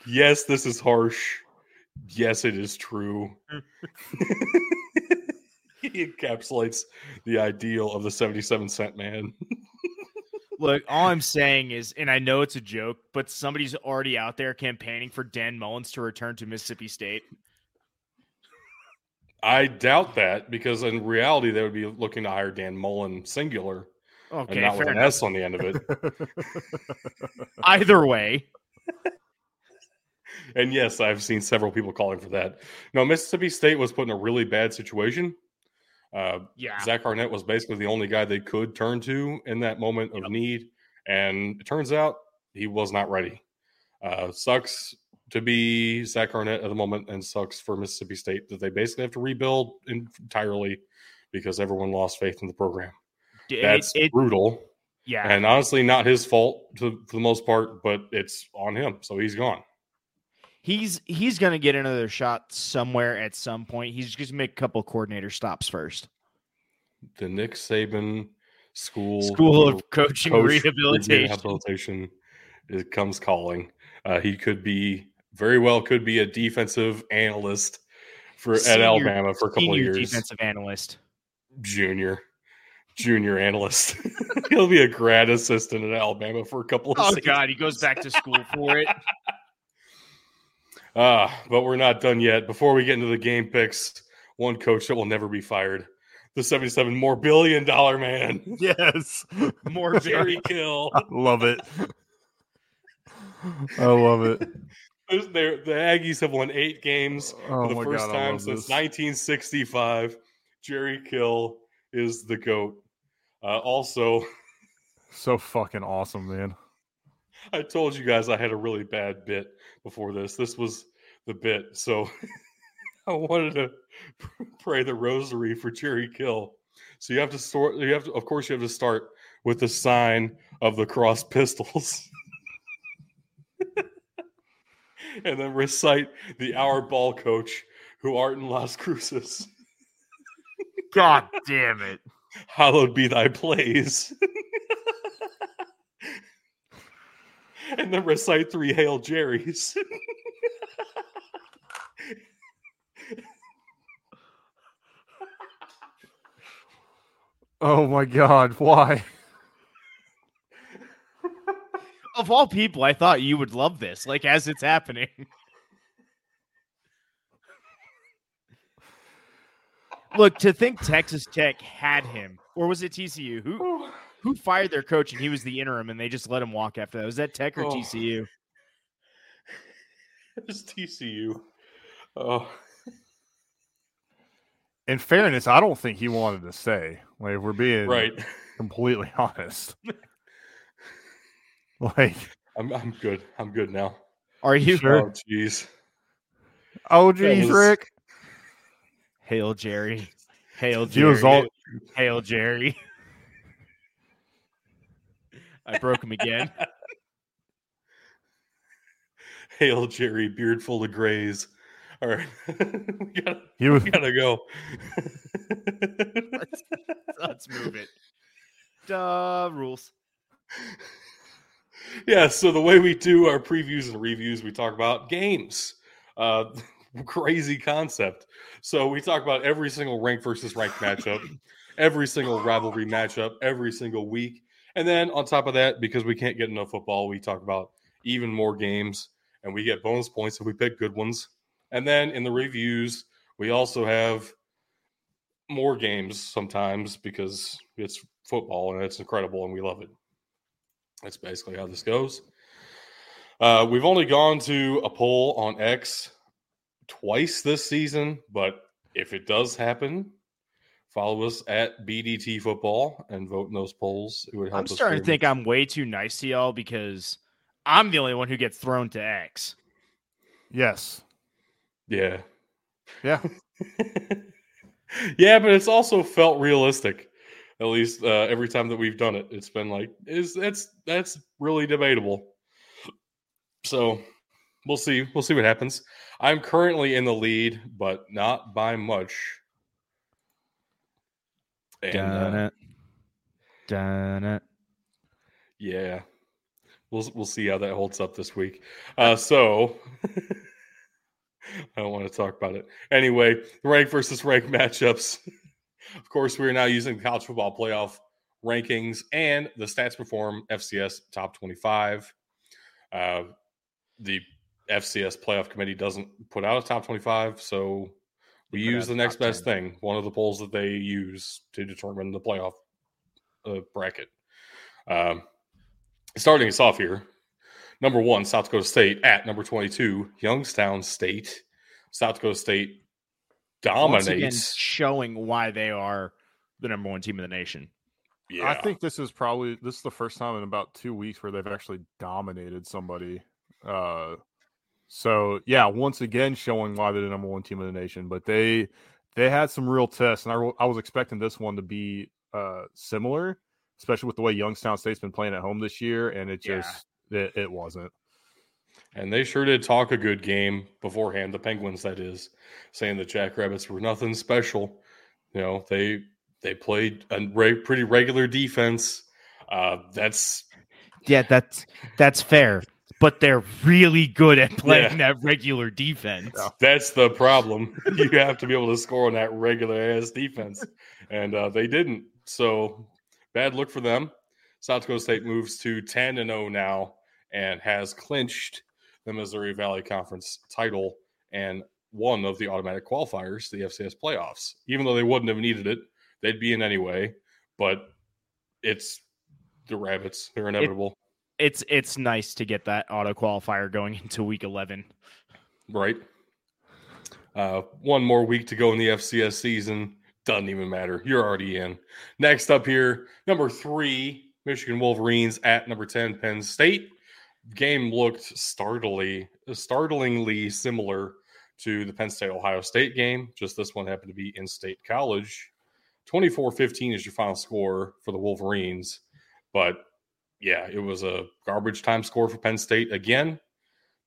yes, 0.08 0.46
this 0.46 0.66
is 0.66 0.80
harsh. 0.80 1.40
Yes, 2.08 2.46
it 2.46 2.58
is 2.58 2.78
true. 2.78 3.30
he 5.82 6.06
encapsulates 6.06 6.84
the 7.26 7.38
ideal 7.38 7.92
of 7.92 8.04
the 8.04 8.12
77 8.12 8.70
cent 8.70 8.98
man. 8.98 9.34
Look, 10.60 10.84
all 10.90 11.08
I'm 11.08 11.22
saying 11.22 11.72
is, 11.72 11.94
and 11.98 12.12
I 12.12 12.20
know 12.20 12.42
it's 12.42 12.58
a 12.58 12.62
joke, 12.62 12.98
but 13.14 13.30
somebody's 13.30 13.76
already 13.76 14.18
out 14.18 14.36
there 14.36 14.54
campaigning 14.54 15.10
for 15.10 15.24
Dan 15.24 15.58
Mullins 15.58 15.92
to 15.92 16.02
return 16.02 16.36
to 16.38 16.46
Mississippi 16.46 16.90
State. 16.90 17.24
I 19.42 19.68
doubt 19.68 20.16
that 20.16 20.52
because 20.52 20.84
in 20.84 21.06
reality 21.06 21.52
they 21.52 21.62
would 21.64 21.74
be 21.74 21.86
looking 21.86 22.24
to 22.24 22.30
hire 22.30 22.52
Dan 22.52 22.76
Mullen 22.76 23.26
singular 23.26 23.88
Okay, 24.32 24.52
and 24.54 24.62
not 24.62 24.78
with 24.78 24.88
an 24.88 24.98
enough. 24.98 25.08
S 25.08 25.24
on 25.24 25.34
the 25.34 25.44
end 25.44 25.56
of 25.56 25.62
it. 25.62 26.30
Either 27.64 28.06
way, 28.06 28.46
And 30.56 30.74
yes, 30.74 31.00
I've 31.00 31.22
seen 31.22 31.42
several 31.42 31.72
people 31.72 31.92
calling 31.94 32.20
for 32.20 32.30
that. 32.30 32.60
No, 32.94 33.06
Mississippi 33.06 33.50
State 33.50 33.78
was 33.78 33.92
put 33.92 34.04
in 34.04 34.10
a 34.10 34.16
really 34.18 34.44
bad 34.46 34.74
situation. 34.74 35.36
Uh, 36.14 36.40
yeah. 36.56 36.80
Zach 36.84 37.06
Arnett 37.06 37.30
was 37.30 37.44
basically 37.44 37.76
the 37.76 37.86
only 37.86 38.08
guy 38.08 38.26
they 38.26 38.40
could 38.40 38.76
turn 38.76 39.00
to 39.02 39.40
in 39.46 39.60
that 39.60 39.80
moment 39.80 40.12
of 40.14 40.24
Yep. 40.24 40.32
need. 40.32 40.68
And 41.08 41.60
it 41.62 41.66
turns 41.66 41.92
out 41.92 42.18
he 42.54 42.68
was 42.68 42.92
not 42.92 43.10
ready. 43.12 43.42
Uh, 44.04 44.32
sucks 44.32 44.96
to 45.32 45.42
be 45.42 46.04
Zach 46.06 46.34
Arnett 46.36 46.62
at 46.62 46.70
the 46.70 46.76
moment, 46.76 47.10
and 47.10 47.24
sucks 47.24 47.60
for 47.60 47.78
Mississippi 47.78 48.16
State 48.16 48.50
that 48.50 48.60
they 48.60 48.70
basically 48.70 49.04
have 49.04 49.12
to 49.12 49.20
rebuild 49.20 49.74
entirely 49.88 50.80
because 51.32 51.60
everyone 51.60 51.92
lost 51.92 52.20
faith 52.20 52.40
in 52.42 52.48
the 52.48 52.54
program. 52.54 52.92
It- 53.50 53.62
That's 53.62 53.92
it- 53.96 54.12
brutal. 54.12 54.64
yeah. 55.06 55.28
And 55.32 55.46
honestly, 55.46 55.84
not 55.84 56.06
his 56.06 56.26
fault 56.26 56.76
to, 56.78 57.04
for 57.08 57.16
the 57.18 57.22
most 57.22 57.46
part, 57.46 57.82
but 57.84 58.02
it's 58.12 58.48
on 58.54 58.76
him. 58.76 58.98
So 59.02 59.18
he's 59.20 59.36
gone. 59.36 59.62
he's 60.62 61.02
he's 61.06 61.40
gonna 61.40 61.58
get 61.60 61.74
another 61.76 62.08
shot 62.10 62.52
somewhere 62.52 63.18
at 63.18 63.34
some 63.36 63.66
point. 63.66 63.94
He's 63.96 64.08
just 64.14 64.18
gonna 64.32 64.38
make 64.38 64.52
a 64.52 64.56
couple 64.56 64.84
coordinator 64.84 65.30
stops 65.30 65.68
first. 65.70 66.10
The 67.18 67.30
Nick 67.30 67.54
Saban 67.54 68.28
School 68.74 69.22
School 69.22 69.68
of 69.68 69.90
Coaching 69.90 70.32
Coach 70.34 70.50
Rehabilitation. 70.50 71.24
rehabilitation 71.24 72.10
it 72.68 72.92
comes 72.92 73.20
calling. 73.20 73.72
Uh, 74.06 74.20
he 74.20 74.36
could 74.36 74.64
be 74.64 75.08
very 75.40 75.58
well 75.58 75.82
could 75.82 76.04
be 76.06 76.20
a 76.20 76.26
defensive 76.26 77.04
analyst 77.12 77.80
for 78.38 78.56
at 78.56 78.82
Alabama 78.82 79.34
for 79.34 79.48
a 79.48 79.52
couple 79.52 79.74
of 79.74 79.80
years. 79.80 79.98
defensive 79.98 80.38
analyst. 80.42 80.98
Junior, 81.62 82.20
junior 82.96 83.40
analyst. 83.40 83.96
He'll 84.50 84.68
be 84.68 84.82
a 84.82 84.88
grad 84.88 85.30
assistant 85.30 85.84
at 85.86 85.94
Alabama 85.94 86.44
for 86.46 86.60
a 86.62 86.66
couple 86.66 86.92
of 86.92 87.00
Oh 87.00 87.04
seasons. 87.10 87.26
God, 87.26 87.50
he 87.50 87.56
goes 87.56 87.78
back 87.80 88.02
to 88.02 88.12
school 88.12 88.38
for 88.54 88.78
it. 88.78 88.88
Ah, 90.96 91.44
but 91.50 91.62
we're 91.62 91.76
not 91.76 92.02
done 92.02 92.20
yet. 92.20 92.48
Before 92.48 92.74
we 92.74 92.84
get 92.84 92.96
into 92.96 93.06
the 93.06 93.18
game 93.18 93.46
picks, 93.46 94.02
one 94.38 94.58
coach 94.58 94.88
that 94.88 94.96
will 94.96 95.06
never 95.06 95.28
be 95.28 95.40
fired. 95.40 95.86
The 96.36 96.44
77 96.44 96.94
more 96.96 97.16
billion 97.16 97.64
dollar 97.64 97.98
man, 98.00 98.42
yes. 98.60 99.24
More 99.70 100.00
Jerry 100.00 100.42
Kill. 100.46 100.90
I 100.96 101.04
love 101.12 101.44
it. 101.44 101.60
I 103.78 103.86
love 103.86 104.24
it. 104.26 104.50
They're- 105.10 105.58
The 105.64 105.72
Aggies 105.72 106.22
have 106.22 106.32
won 106.32 106.52
eight 106.52 106.82
games 106.82 107.34
Oh 107.50 107.68
for 107.68 107.76
the 107.76 107.84
first 107.84 108.08
god, 108.08 108.14
time 108.14 108.40
since 108.40 108.62
this. 108.62 108.70
1965. 108.70 110.18
Jerry 110.62 111.02
Kill 111.10 111.58
is 111.94 112.24
the 112.26 112.38
goat. 112.38 112.76
Uh, 113.42 113.58
also, 113.60 114.24
So 115.12 115.38
fucking 115.38 115.84
awesome, 115.84 116.28
man. 116.28 116.56
I 117.54 117.62
told 117.64 117.96
you 117.96 118.04
guys 118.06 118.30
I 118.30 118.38
had 118.38 118.52
a 118.52 118.56
really 118.56 118.84
bad 118.84 119.26
bit 119.26 119.48
before 119.84 120.14
this. 120.14 120.36
This 120.36 120.58
was 120.58 120.86
the 121.26 121.34
bit, 121.34 121.76
so 121.78 122.10
I 123.08 123.14
wanted 123.14 123.56
to 123.56 123.72
pray 124.60 124.84
the 124.84 124.94
rosary 124.94 125.56
for 125.56 125.72
Jerry 125.72 126.10
Kill. 126.14 126.54
So 127.00 127.14
you 127.14 127.20
have 127.20 127.30
to 127.32 127.40
start. 127.40 127.76
You 127.78 127.94
have 127.94 128.04
to, 128.06 128.14
of 128.14 128.26
course, 128.26 128.50
you 128.50 128.54
have 128.54 128.62
to 128.62 128.70
start 128.70 129.10
with 129.46 129.60
the 129.60 129.68
sign 129.68 130.36
of 130.62 130.76
the 130.76 130.86
cross 130.86 131.24
pistols. 131.24 132.08
And 135.24 135.40
then 135.40 135.54
recite 135.54 136.10
the 136.38 136.56
our 136.56 136.82
ball 136.82 137.14
coach 137.14 137.64
who 138.02 138.18
art 138.18 138.38
in 138.38 138.48
Las 138.48 138.76
Cruces. 138.76 139.48
God 140.94 141.28
damn 141.46 141.82
it. 141.82 142.00
hallowed 142.48 142.94
be 142.94 143.08
thy 143.08 143.28
praise. 143.28 144.14
and 147.78 147.94
then 147.94 148.06
recite 148.06 148.52
three 148.52 148.74
Hail 148.74 149.00
Jerry's. 149.00 149.76
Oh 157.62 157.88
my 157.88 158.06
god, 158.06 158.54
why? 158.54 159.04
Of 162.20 162.30
all 162.30 162.48
people, 162.48 162.84
I 162.84 162.92
thought 162.92 163.22
you 163.22 163.38
would 163.38 163.54
love 163.56 163.80
this, 163.80 164.06
like 164.06 164.26
as 164.26 164.50
it's 164.50 164.62
happening. 164.62 165.08
Look, 170.18 170.38
to 170.40 170.52
think 170.52 170.82
Texas 170.82 171.26
Tech 171.32 171.62
had 171.62 172.06
him, 172.06 172.40
or 172.56 172.68
was 172.68 172.84
it 172.84 172.92
TCU? 172.92 173.42
Who 173.44 173.88
who 174.22 174.36
fired 174.36 174.70
their 174.70 174.84
coach 174.84 175.14
and 175.14 175.22
he 175.22 175.30
was 175.30 175.44
the 175.44 175.62
interim 175.62 175.90
and 175.90 175.98
they 175.98 176.10
just 176.10 176.30
let 176.30 176.42
him 176.42 176.52
walk 176.52 176.78
after 176.78 176.98
that? 176.98 177.06
Was 177.06 177.16
that 177.18 177.34
Tech 177.34 177.58
or 177.58 177.66
Oh. 177.66 177.72
TCU? 177.74 178.28
It's 180.48 180.64
TCU. 180.64 181.40
Oh, 182.16 182.50
In 184.88 184.98
fairness, 184.98 185.48
I 185.48 185.60
don't 185.60 185.78
think 185.78 185.98
he 185.98 186.08
wanted 186.08 186.44
to 186.44 186.54
stay. 186.54 187.00
Like, 187.20 187.36
if 187.36 187.42
we're 187.42 187.52
being 187.52 187.88
right. 187.88 188.14
completely 188.58 189.12
honest. 189.18 189.76
like, 191.98 192.16
I'm 192.58 192.72
I'm 192.74 192.92
good. 193.02 193.24
I'm 193.38 193.52
good 193.52 193.72
now. 193.72 193.96
Are 194.44 194.56
you 194.56 194.78
Sure. 194.78 195.08
Oh, 195.08 195.12
jeez. 195.30 195.68
oh, 196.92 197.12
That 197.12 197.18
geez, 197.36 197.48
was- 197.48 197.56
Rick. 197.56 197.92
Hail 199.22 199.54
Jerry? 199.54 200.10
Hail 200.58 200.86
He 200.86 200.94
Jerry! 201.02 201.10
was 201.12 201.24
all 201.24 201.46
Hail 201.96 202.22
Jerry! 202.22 202.76
I 205.66 205.78
broke 205.78 206.04
him 206.04 206.12
again. 206.12 206.52
Hail 209.60 209.88
Jerry, 209.88 210.30
beard 210.30 210.64
full 210.64 210.84
of 210.84 210.92
grays. 210.92 211.48
All 212.02 212.10
right, 212.10 212.28
we, 212.48 213.22
gotta, 213.22 213.42
he 213.58 213.70
was 213.70 213.84
we 213.84 213.92
gotta 213.92 214.14
go. 214.14 214.40
Let's, 216.32 216.64
let's 217.20 217.50
move 217.50 217.76
it. 217.76 217.90
Duh, 218.88 219.50
rules. 219.54 219.92
Yeah, 222.08 222.28
so 222.28 222.52
the 222.52 222.62
way 222.62 222.80
we 222.80 222.96
do 222.96 223.26
our 223.28 223.40
previews 223.40 223.92
and 223.92 224.02
reviews, 224.02 224.44
we 224.44 224.52
talk 224.52 224.74
about 224.74 225.10
games. 225.10 225.76
Uh, 226.18 226.46
crazy 227.06 227.58
concept. 227.58 228.26
So 228.62 228.88
we 228.88 229.02
talk 229.02 229.24
about 229.24 229.44
every 229.44 229.70
single 229.70 230.02
rank 230.02 230.24
versus 230.24 230.56
rank 230.56 230.74
matchup, 230.74 231.22
every 231.78 232.08
single 232.08 232.42
rivalry 232.42 232.86
matchup, 232.86 233.36
every 233.42 233.72
single 233.72 234.10
week. 234.10 234.44
And 234.76 234.88
then 234.88 235.10
on 235.12 235.26
top 235.26 235.48
of 235.48 235.54
that, 235.56 235.82
because 235.82 236.04
we 236.04 236.16
can't 236.16 236.38
get 236.38 236.50
enough 236.50 236.72
football, 236.72 237.08
we 237.08 237.20
talk 237.20 237.42
about 237.42 237.72
even 238.04 238.30
more 238.30 238.56
games 238.56 239.10
and 239.44 239.54
we 239.54 239.64
get 239.64 239.84
bonus 239.84 240.10
points 240.10 240.40
if 240.40 240.46
we 240.46 240.54
pick 240.54 240.78
good 240.80 240.96
ones. 240.96 241.30
And 241.72 241.88
then 241.88 242.12
in 242.12 242.24
the 242.24 242.32
reviews, 242.32 243.06
we 243.38 243.52
also 243.52 243.86
have 243.86 244.32
more 245.50 245.76
games 245.76 246.22
sometimes 246.22 246.98
because 246.98 247.58
it's 247.78 248.06
football 248.24 248.76
and 248.76 248.84
it's 248.84 249.00
incredible 249.00 249.46
and 249.46 249.54
we 249.54 249.62
love 249.62 249.82
it. 249.82 249.90
That's 251.02 251.18
basically 251.18 251.58
how 251.58 251.68
this 251.68 251.84
goes. 251.84 252.22
Uh, 253.40 253.66
we've 253.70 253.86
only 253.86 254.06
gone 254.06 254.40
to 254.40 254.82
a 254.84 254.90
poll 254.90 255.34
on 255.38 255.62
X 255.62 256.12
twice 256.88 257.42
this 257.42 257.68
season, 257.68 258.20
but 258.32 258.64
if 258.96 259.14
it 259.14 259.26
does 259.26 259.56
happen, 259.56 260.12
follow 260.90 261.24
us 261.24 261.42
at 261.48 261.86
BDT 261.86 262.42
Football 262.42 263.06
and 263.10 263.30
vote 263.30 263.48
in 263.48 263.54
those 263.54 263.72
polls. 263.72 264.28
It 264.34 264.38
would 264.38 264.50
help 264.50 264.60
I'm 264.60 264.68
starting 264.68 264.98
very 264.98 265.00
to 265.00 265.06
think. 265.06 265.24
I'm 265.24 265.44
way 265.46 265.66
too 265.66 265.86
nice 265.86 266.18
to 266.20 266.28
y'all 266.28 266.52
because 266.52 267.18
I'm 267.66 267.92
the 267.92 268.00
only 268.00 268.14
one 268.14 268.28
who 268.28 268.38
gets 268.38 268.58
thrown 268.58 268.90
to 268.90 269.02
X. 269.02 269.56
yes. 270.52 271.02
Yeah. 271.88 272.18
Yeah. 273.04 273.22
yeah, 275.18 275.40
but 275.40 275.52
it's 275.52 275.68
also 275.68 276.04
felt 276.04 276.40
realistic. 276.40 277.09
At 277.62 277.68
least 277.68 278.04
uh, 278.04 278.28
every 278.30 278.48
time 278.48 278.70
that 278.70 278.78
we've 278.78 278.98
done 278.98 279.16
it, 279.16 279.28
it's 279.32 279.50
been 279.50 279.70
like 279.70 279.92
is 280.08 280.34
that's 280.34 280.70
that's 280.86 281.20
really 281.40 281.68
debatable. 281.68 282.28
So 283.66 284.00
we'll 284.66 284.78
see. 284.78 285.06
We'll 285.14 285.22
see 285.22 285.34
what 285.34 285.44
happens. 285.44 285.84
I'm 286.22 286.40
currently 286.40 286.96
in 286.96 287.04
the 287.04 287.14
lead, 287.14 287.60
but 287.78 288.06
not 288.10 288.54
by 288.54 288.76
much. 288.76 289.16
And, 291.82 291.98
uh, 291.98 292.30
Dun 292.30 292.36
it. 292.36 292.54
Dun 293.68 294.24
it. 294.24 294.44
Yeah. 295.60 296.02
We'll 296.92 297.12
we'll 297.14 297.26
see 297.26 297.48
how 297.48 297.58
that 297.60 297.74
holds 297.74 298.00
up 298.00 298.16
this 298.16 298.36
week. 298.36 298.64
Uh 298.98 299.16
so 299.16 299.76
I 300.06 301.82
don't 301.82 301.92
want 301.92 302.10
to 302.10 302.16
talk 302.16 302.38
about 302.38 302.56
it. 302.56 302.68
Anyway, 302.92 303.42
rank 303.64 303.90
versus 303.90 304.24
rank 304.24 304.46
matchups. 304.46 305.20
of 305.98 306.10
course, 306.10 306.38
we 306.40 306.48
are 306.48 306.54
now 306.54 306.66
using 306.66 307.00
college 307.00 307.26
football 307.26 307.56
playoff 307.56 308.00
rankings 308.44 309.04
and 309.12 309.50
the 309.58 309.66
stats 309.66 309.98
perform 309.98 310.44
FCS 310.50 311.02
top 311.12 311.38
25. 311.38 312.14
Uh 312.92 313.24
the 314.00 314.22
FCS 314.70 315.18
playoff 315.18 315.50
committee 315.50 315.74
doesn't 315.74 316.08
put 316.30 316.46
out 316.46 316.64
a 316.64 316.66
top 316.66 316.86
25, 316.86 317.42
so 317.42 317.90
we 318.52 318.62
use 318.62 318.88
the 318.88 318.96
next 318.96 319.18
best 319.18 319.44
10. 319.44 319.54
thing, 319.54 319.78
one 319.82 319.98
of 319.98 320.04
the 320.04 320.12
polls 320.12 320.40
that 320.40 320.52
they 320.52 320.70
use 320.70 321.42
to 321.54 321.66
determine 321.66 322.12
the 322.12 322.20
playoff 322.20 322.54
uh, 323.46 323.60
bracket. 323.74 324.08
Um, 324.88 325.24
starting 326.18 326.48
us 326.48 326.60
off 326.60 326.78
here, 326.78 327.04
number 327.82 328.00
one, 328.02 328.26
South 328.26 328.46
Dakota 328.46 328.64
State 328.64 329.04
at 329.04 329.26
number 329.26 329.44
22, 329.44 330.10
Youngstown 330.22 330.82
State. 330.82 331.44
South 331.92 332.16
Dakota 332.16 332.36
State 332.36 332.84
Once 333.66 334.08
again, 334.08 334.20
dominates. 334.20 334.56
showing 334.56 335.16
why 335.28 335.52
they 335.52 335.70
are 335.70 336.14
the 336.60 336.68
number 336.68 336.90
one 336.90 337.02
team 337.02 337.20
in 337.20 337.30
the 337.30 337.36
nation. 337.36 337.70
yeah, 338.30 338.50
I 338.50 338.62
think 338.62 338.80
this 338.80 339.00
is 339.00 339.12
probably 339.12 339.58
this 339.62 339.76
is 339.78 339.82
the 339.82 339.92
first 339.92 340.18
time 340.18 340.38
in 340.38 340.44
about 340.44 340.74
two 340.74 340.94
weeks 340.94 341.22
where 341.24 341.32
they've 341.32 341.48
actually 341.48 341.80
dominated 342.00 342.68
somebody. 342.68 343.22
Uh, 343.66 344.16
so 344.88 345.40
yeah, 345.46 345.66
once 345.68 346.02
again 346.02 346.36
showing 346.36 346.76
why 346.76 346.92
they're 346.92 347.02
the 347.02 347.10
number 347.10 347.28
one 347.28 347.44
team 347.44 347.60
in 347.62 347.68
the 347.74 347.80
nation. 347.80 348.08
But 348.08 348.26
they 348.26 348.70
they 349.16 349.30
had 349.30 349.50
some 349.52 349.70
real 349.70 349.88
tests, 349.88 350.26
and 350.26 350.34
I 350.34 350.64
I 350.64 350.66
was 350.66 350.78
expecting 350.78 351.20
this 351.20 351.40
one 351.40 351.56
to 351.58 351.62
be 351.62 352.12
uh 352.34 352.64
similar, 352.74 353.40
especially 353.80 354.08
with 354.08 354.16
the 354.16 354.22
way 354.22 354.32
Youngstown 354.34 354.78
State's 354.78 355.00
been 355.00 355.12
playing 355.12 355.34
at 355.34 355.42
home 355.42 355.60
this 355.60 355.82
year, 355.82 356.10
and 356.10 356.30
it 356.30 356.42
Yeah. 356.46 356.58
just 356.62 356.86
it, 357.12 357.34
it 357.36 357.52
wasn't. 357.52 357.92
And 358.96 359.12
they 359.12 359.24
sure 359.24 359.46
did 359.46 359.64
talk 359.64 359.92
a 359.92 359.98
good 359.98 360.22
game 360.22 360.68
beforehand. 360.82 361.34
The 361.34 361.40
Penguins, 361.40 361.84
that 361.84 362.00
is, 362.00 362.30
saying 362.72 362.98
the 362.98 363.06
Jackrabbits 363.06 363.70
were 363.70 363.80
nothing 363.80 364.14
special. 364.14 364.78
You 365.34 365.42
know, 365.42 365.66
they 365.70 366.04
they 366.42 366.56
played 366.56 367.06
a 367.12 367.28
re- 367.34 367.56
pretty 367.56 367.84
regular 367.84 368.28
defense. 368.28 369.04
Uh, 369.50 369.78
that's 369.94 370.46
Yeah, 371.06 371.24
that's 371.24 371.66
that's 371.98 372.22
fair. 372.22 372.64
But 373.00 373.22
they're 373.22 373.44
really 373.64 374.08
good 374.08 374.40
at 374.40 374.58
playing 374.58 374.98
that 374.98 375.24
regular 375.24 375.70
defense. 375.70 376.38
That's 376.60 376.90
the 376.90 377.10
problem. 377.10 377.82
you 377.96 378.10
have 378.10 378.38
to 378.40 378.48
be 378.48 378.54
able 378.54 378.68
to 378.68 378.78
score 378.78 379.08
on 379.08 379.14
that 379.14 379.32
regular 379.32 379.80
ass 379.80 380.12
defense, 380.12 380.66
and 381.10 381.34
uh, 381.34 381.48
they 381.48 381.66
didn't. 381.68 382.04
So 382.26 382.86
bad 383.34 383.54
look 383.54 383.70
for 383.70 383.80
them. 383.80 384.12
South 384.60 384.82
Dakota 384.82 385.00
State 385.00 385.24
moves 385.24 385.58
to 385.60 385.82
ten 385.82 386.18
and 386.18 386.30
zero 386.30 386.50
now, 386.50 386.96
and 387.32 387.62
has 387.62 387.94
clinched 387.94 388.64
the 389.10 389.14
Missouri 389.14 389.54
Valley 389.54 389.82
Conference 389.82 390.40
title 390.56 390.96
and 391.32 391.64
one 391.92 392.24
of 392.26 392.38
the 392.38 392.48
automatic 392.48 392.88
qualifiers 392.88 393.50
to 393.50 393.58
the 393.58 393.64
FCS 393.64 393.96
playoffs. 394.02 394.54
Even 394.68 394.86
though 394.86 394.94
they 394.94 395.04
wouldn't 395.04 395.30
have 395.30 395.40
needed 395.40 395.66
it, 395.66 395.80
they'd 396.22 396.40
be 396.40 396.54
in 396.54 396.62
anyway. 396.62 397.14
But 397.58 397.90
it's 398.62 399.02
the 399.68 399.76
rabbits; 399.76 400.32
they're 400.36 400.48
inevitable, 400.48 400.96
It's 401.40 401.64
it's 401.68 401.98
nice 401.98 402.36
to 402.36 402.46
get 402.46 402.66
that 402.66 402.86
auto 402.92 403.14
qualifier 403.14 403.72
going 403.72 403.96
into 403.96 404.24
week 404.24 404.44
eleven. 404.44 404.86
right? 405.72 405.98
Uh, 407.36 407.62
one 407.82 408.04
more 408.04 408.26
week 408.26 408.48
to 408.48 408.56
go 408.56 408.74
in 408.74 408.80
the 408.80 408.90
FCS 408.90 409.34
season. 409.34 409.96
Doesn't 410.26 410.50
even 410.50 410.70
matter. 410.70 411.02
You're 411.06 411.24
already 411.24 411.58
in. 411.58 411.80
Next 412.20 412.52
up 412.52 412.66
here, 412.66 413.08
number 413.28 413.50
three, 413.50 414.32
Michigan 414.46 414.80
Wolverines 414.80 415.40
at 415.44 415.68
number 415.68 415.86
10, 415.86 416.18
Penn 416.18 416.42
State. 416.42 416.90
Game 417.56 417.92
looked 417.92 418.38
startlingly, 418.38 419.28
startlingly 419.52 420.50
similar 420.50 421.14
to 421.60 421.84
the 421.84 421.94
Penn 421.94 422.10
State 422.10 422.30
Ohio 422.30 422.62
State 422.62 422.96
game. 422.96 423.30
Just 423.36 423.58
this 423.58 423.76
one 423.76 423.88
happened 423.88 424.10
to 424.10 424.16
be 424.16 424.34
in 424.36 424.48
state 424.48 424.80
college. 424.88 425.52
24 426.06 426.52
15 426.52 426.94
is 426.94 427.06
your 427.06 427.14
final 427.14 427.36
score 427.36 427.94
for 428.04 428.12
the 428.12 428.18
Wolverines. 428.18 429.02
But 429.54 429.86
yeah, 430.40 430.68
it 430.72 430.80
was 430.80 431.04
a 431.04 431.26
garbage 431.46 431.82
time 431.82 432.04
score 432.04 432.30
for 432.30 432.38
Penn 432.38 432.58
State 432.58 432.92
again. 432.92 433.40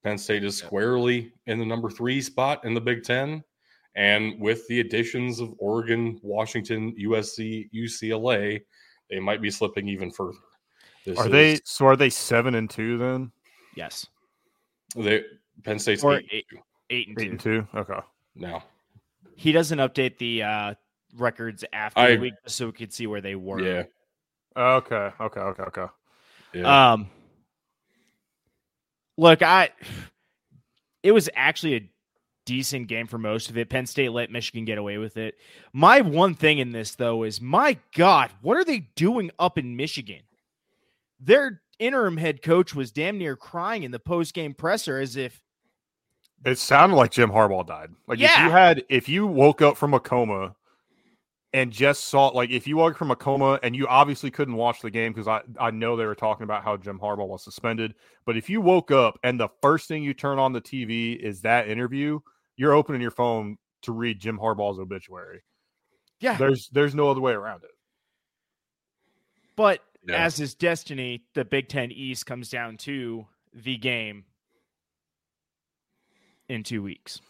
Penn 0.03 0.19
State 0.19 0.45
is 0.45 0.57
squarely 0.57 1.33
in 1.47 1.59
the 1.59 1.67
number 1.67 1.91
three 1.91 2.21
spot 2.21 2.65
in 2.65 2.75
the 2.75 2.81
Big 2.81 3.05
Ten. 3.05 3.45
And 3.95 4.41
with 4.41 4.67
the 4.69 4.81
additions 4.81 5.39
of 5.39 5.55
Oregon, 5.59 6.19
Washington, 6.23 6.95
USC, 6.99 7.71
UCLA, 7.73 8.63
they 9.11 9.21
might 9.21 9.43
be 9.43 9.51
slipping 9.51 9.89
even 9.89 10.11
further. 10.11 10.39
This 11.05 11.19
Are 11.19 11.27
is- 11.27 11.31
they 11.33 11.61
so? 11.65 11.87
Are 11.87 11.97
they 11.97 12.11
seven 12.11 12.55
and 12.55 12.69
two 12.71 12.99
then? 12.99 13.33
Yes. 13.75 14.07
They 14.97 15.25
Penn 15.65 15.79
State's 15.79 16.05
Or 16.05 16.17
eight, 16.19 16.29
eight- 16.31 16.47
Eight 16.91 17.09
and 17.09 17.19
Eight 17.21 17.25
two. 17.25 17.31
and 17.31 17.41
two. 17.41 17.79
Okay. 17.79 18.01
now. 18.35 18.65
He 19.37 19.51
doesn't 19.53 19.79
update 19.79 20.19
the 20.19 20.43
uh, 20.43 20.75
records 21.17 21.65
after 21.73 22.01
I- 22.01 22.15
the 22.17 22.21
week 22.21 22.35
so 22.47 22.67
we 22.67 22.73
could 22.73 22.93
see 22.93 23.07
where 23.07 23.21
they 23.21 23.35
were. 23.35 23.61
Yeah, 23.61 23.85
Okay. 24.57 25.11
Okay. 25.21 25.41
Okay. 25.41 25.63
Okay. 25.63 25.87
yeah. 26.55 26.93
Um, 26.93 27.09
look, 29.17 29.43
I 29.43 29.71
it 31.03 31.13
was 31.13 31.29
actually 31.35 31.75
a 31.77 31.89
decent 32.45 32.89
game 32.89 33.07
for 33.07 33.19
most 33.19 33.51
of 33.51 33.57
it. 33.57 33.71
Penn 33.71 33.87
State 33.87 34.11
let 34.13 34.31
Michigan 34.31 34.65
get 34.65 34.79
away 34.79 34.99
with 34.99 35.17
it. 35.17 35.37
My 35.73 36.01
one 36.01 36.35
thing 36.35 36.59
in 36.59 36.73
this 36.73 36.95
though 36.95 37.23
is, 37.25 37.41
my 37.41 37.79
God, 37.95 38.31
what 38.43 38.57
are 38.57 38.65
they 38.65 38.81
doing 38.97 39.31
up 39.39 39.59
in 39.59 39.77
Michigan? 39.77 40.21
Their 41.25 41.63
interim 41.79 42.17
head 42.17 42.43
coach 42.43 42.75
was 42.75 42.91
damn 42.91 43.19
near 43.19 43.37
crying 43.37 43.83
in 43.85 43.91
the 43.91 43.99
post 43.99 44.35
game 44.35 44.55
presser 44.55 44.99
as 44.99 45.17
if 45.17 45.41
It 46.45 46.59
sounded 46.59 46.97
like 46.97 47.13
Jim 47.13 47.31
Harbaugh 47.31 47.67
died. 47.67 47.91
Like 48.09 48.19
if 48.21 48.31
you 48.39 48.51
had, 48.51 48.85
if 48.89 49.09
you 49.09 49.27
woke 49.27 49.63
up 49.63 49.77
from 49.77 49.95
a 49.95 50.01
coma 50.01 50.57
and 51.53 51.71
just 51.71 52.05
saw, 52.05 52.29
like 52.29 52.51
if 52.51 52.67
you 52.67 52.77
woke 52.77 52.97
from 52.97 53.11
a 53.11 53.17
coma 53.17 53.61
and 53.63 53.77
you 53.77 53.87
obviously 53.87 54.31
couldn't 54.31 54.57
watch 54.57 54.81
the 54.81 54.91
game 54.91 55.13
because 55.13 55.29
I 55.29 55.43
I 55.61 55.71
know 55.71 55.97
they 55.97 56.07
were 56.07 56.15
talking 56.15 56.45
about 56.45 56.65
how 56.65 56.77
Jim 56.77 56.99
Harbaugh 56.99 57.29
was 57.29 57.45
suspended. 57.45 57.95
But 58.25 58.37
if 58.37 58.51
you 58.51 58.61
woke 58.61 58.91
up 58.91 59.19
and 59.23 59.39
the 59.39 59.49
first 59.61 59.87
thing 59.87 60.03
you 60.03 60.15
turn 60.15 60.39
on 60.39 60.53
the 60.53 60.61
TV 60.61 61.17
is 61.17 61.43
that 61.43 61.69
interview, 61.69 62.19
you're 62.57 62.73
opening 62.73 63.01
your 63.01 63.11
phone 63.13 63.59
to 63.83 63.93
read 63.93 64.19
Jim 64.19 64.39
Harbaugh's 64.39 64.79
obituary. 64.79 65.43
Yeah. 66.21 66.37
There's 66.37 66.69
there's 66.73 66.95
no 66.95 67.11
other 67.11 67.21
way 67.21 67.33
around 67.33 67.65
it. 67.65 67.71
But 69.55 69.81
Yeah. 70.07 70.25
as 70.25 70.41
is 70.41 70.55
destiny, 70.55 71.25
the 71.35 71.45
Big 71.45 71.69
Ten 71.69 71.93
East 71.93 72.27
comes 72.27 72.49
down 72.51 72.77
to 72.79 73.27
the 73.55 73.77
game 73.77 74.25
in 76.49 76.63
two 76.63 76.83
weeks. 76.83 77.21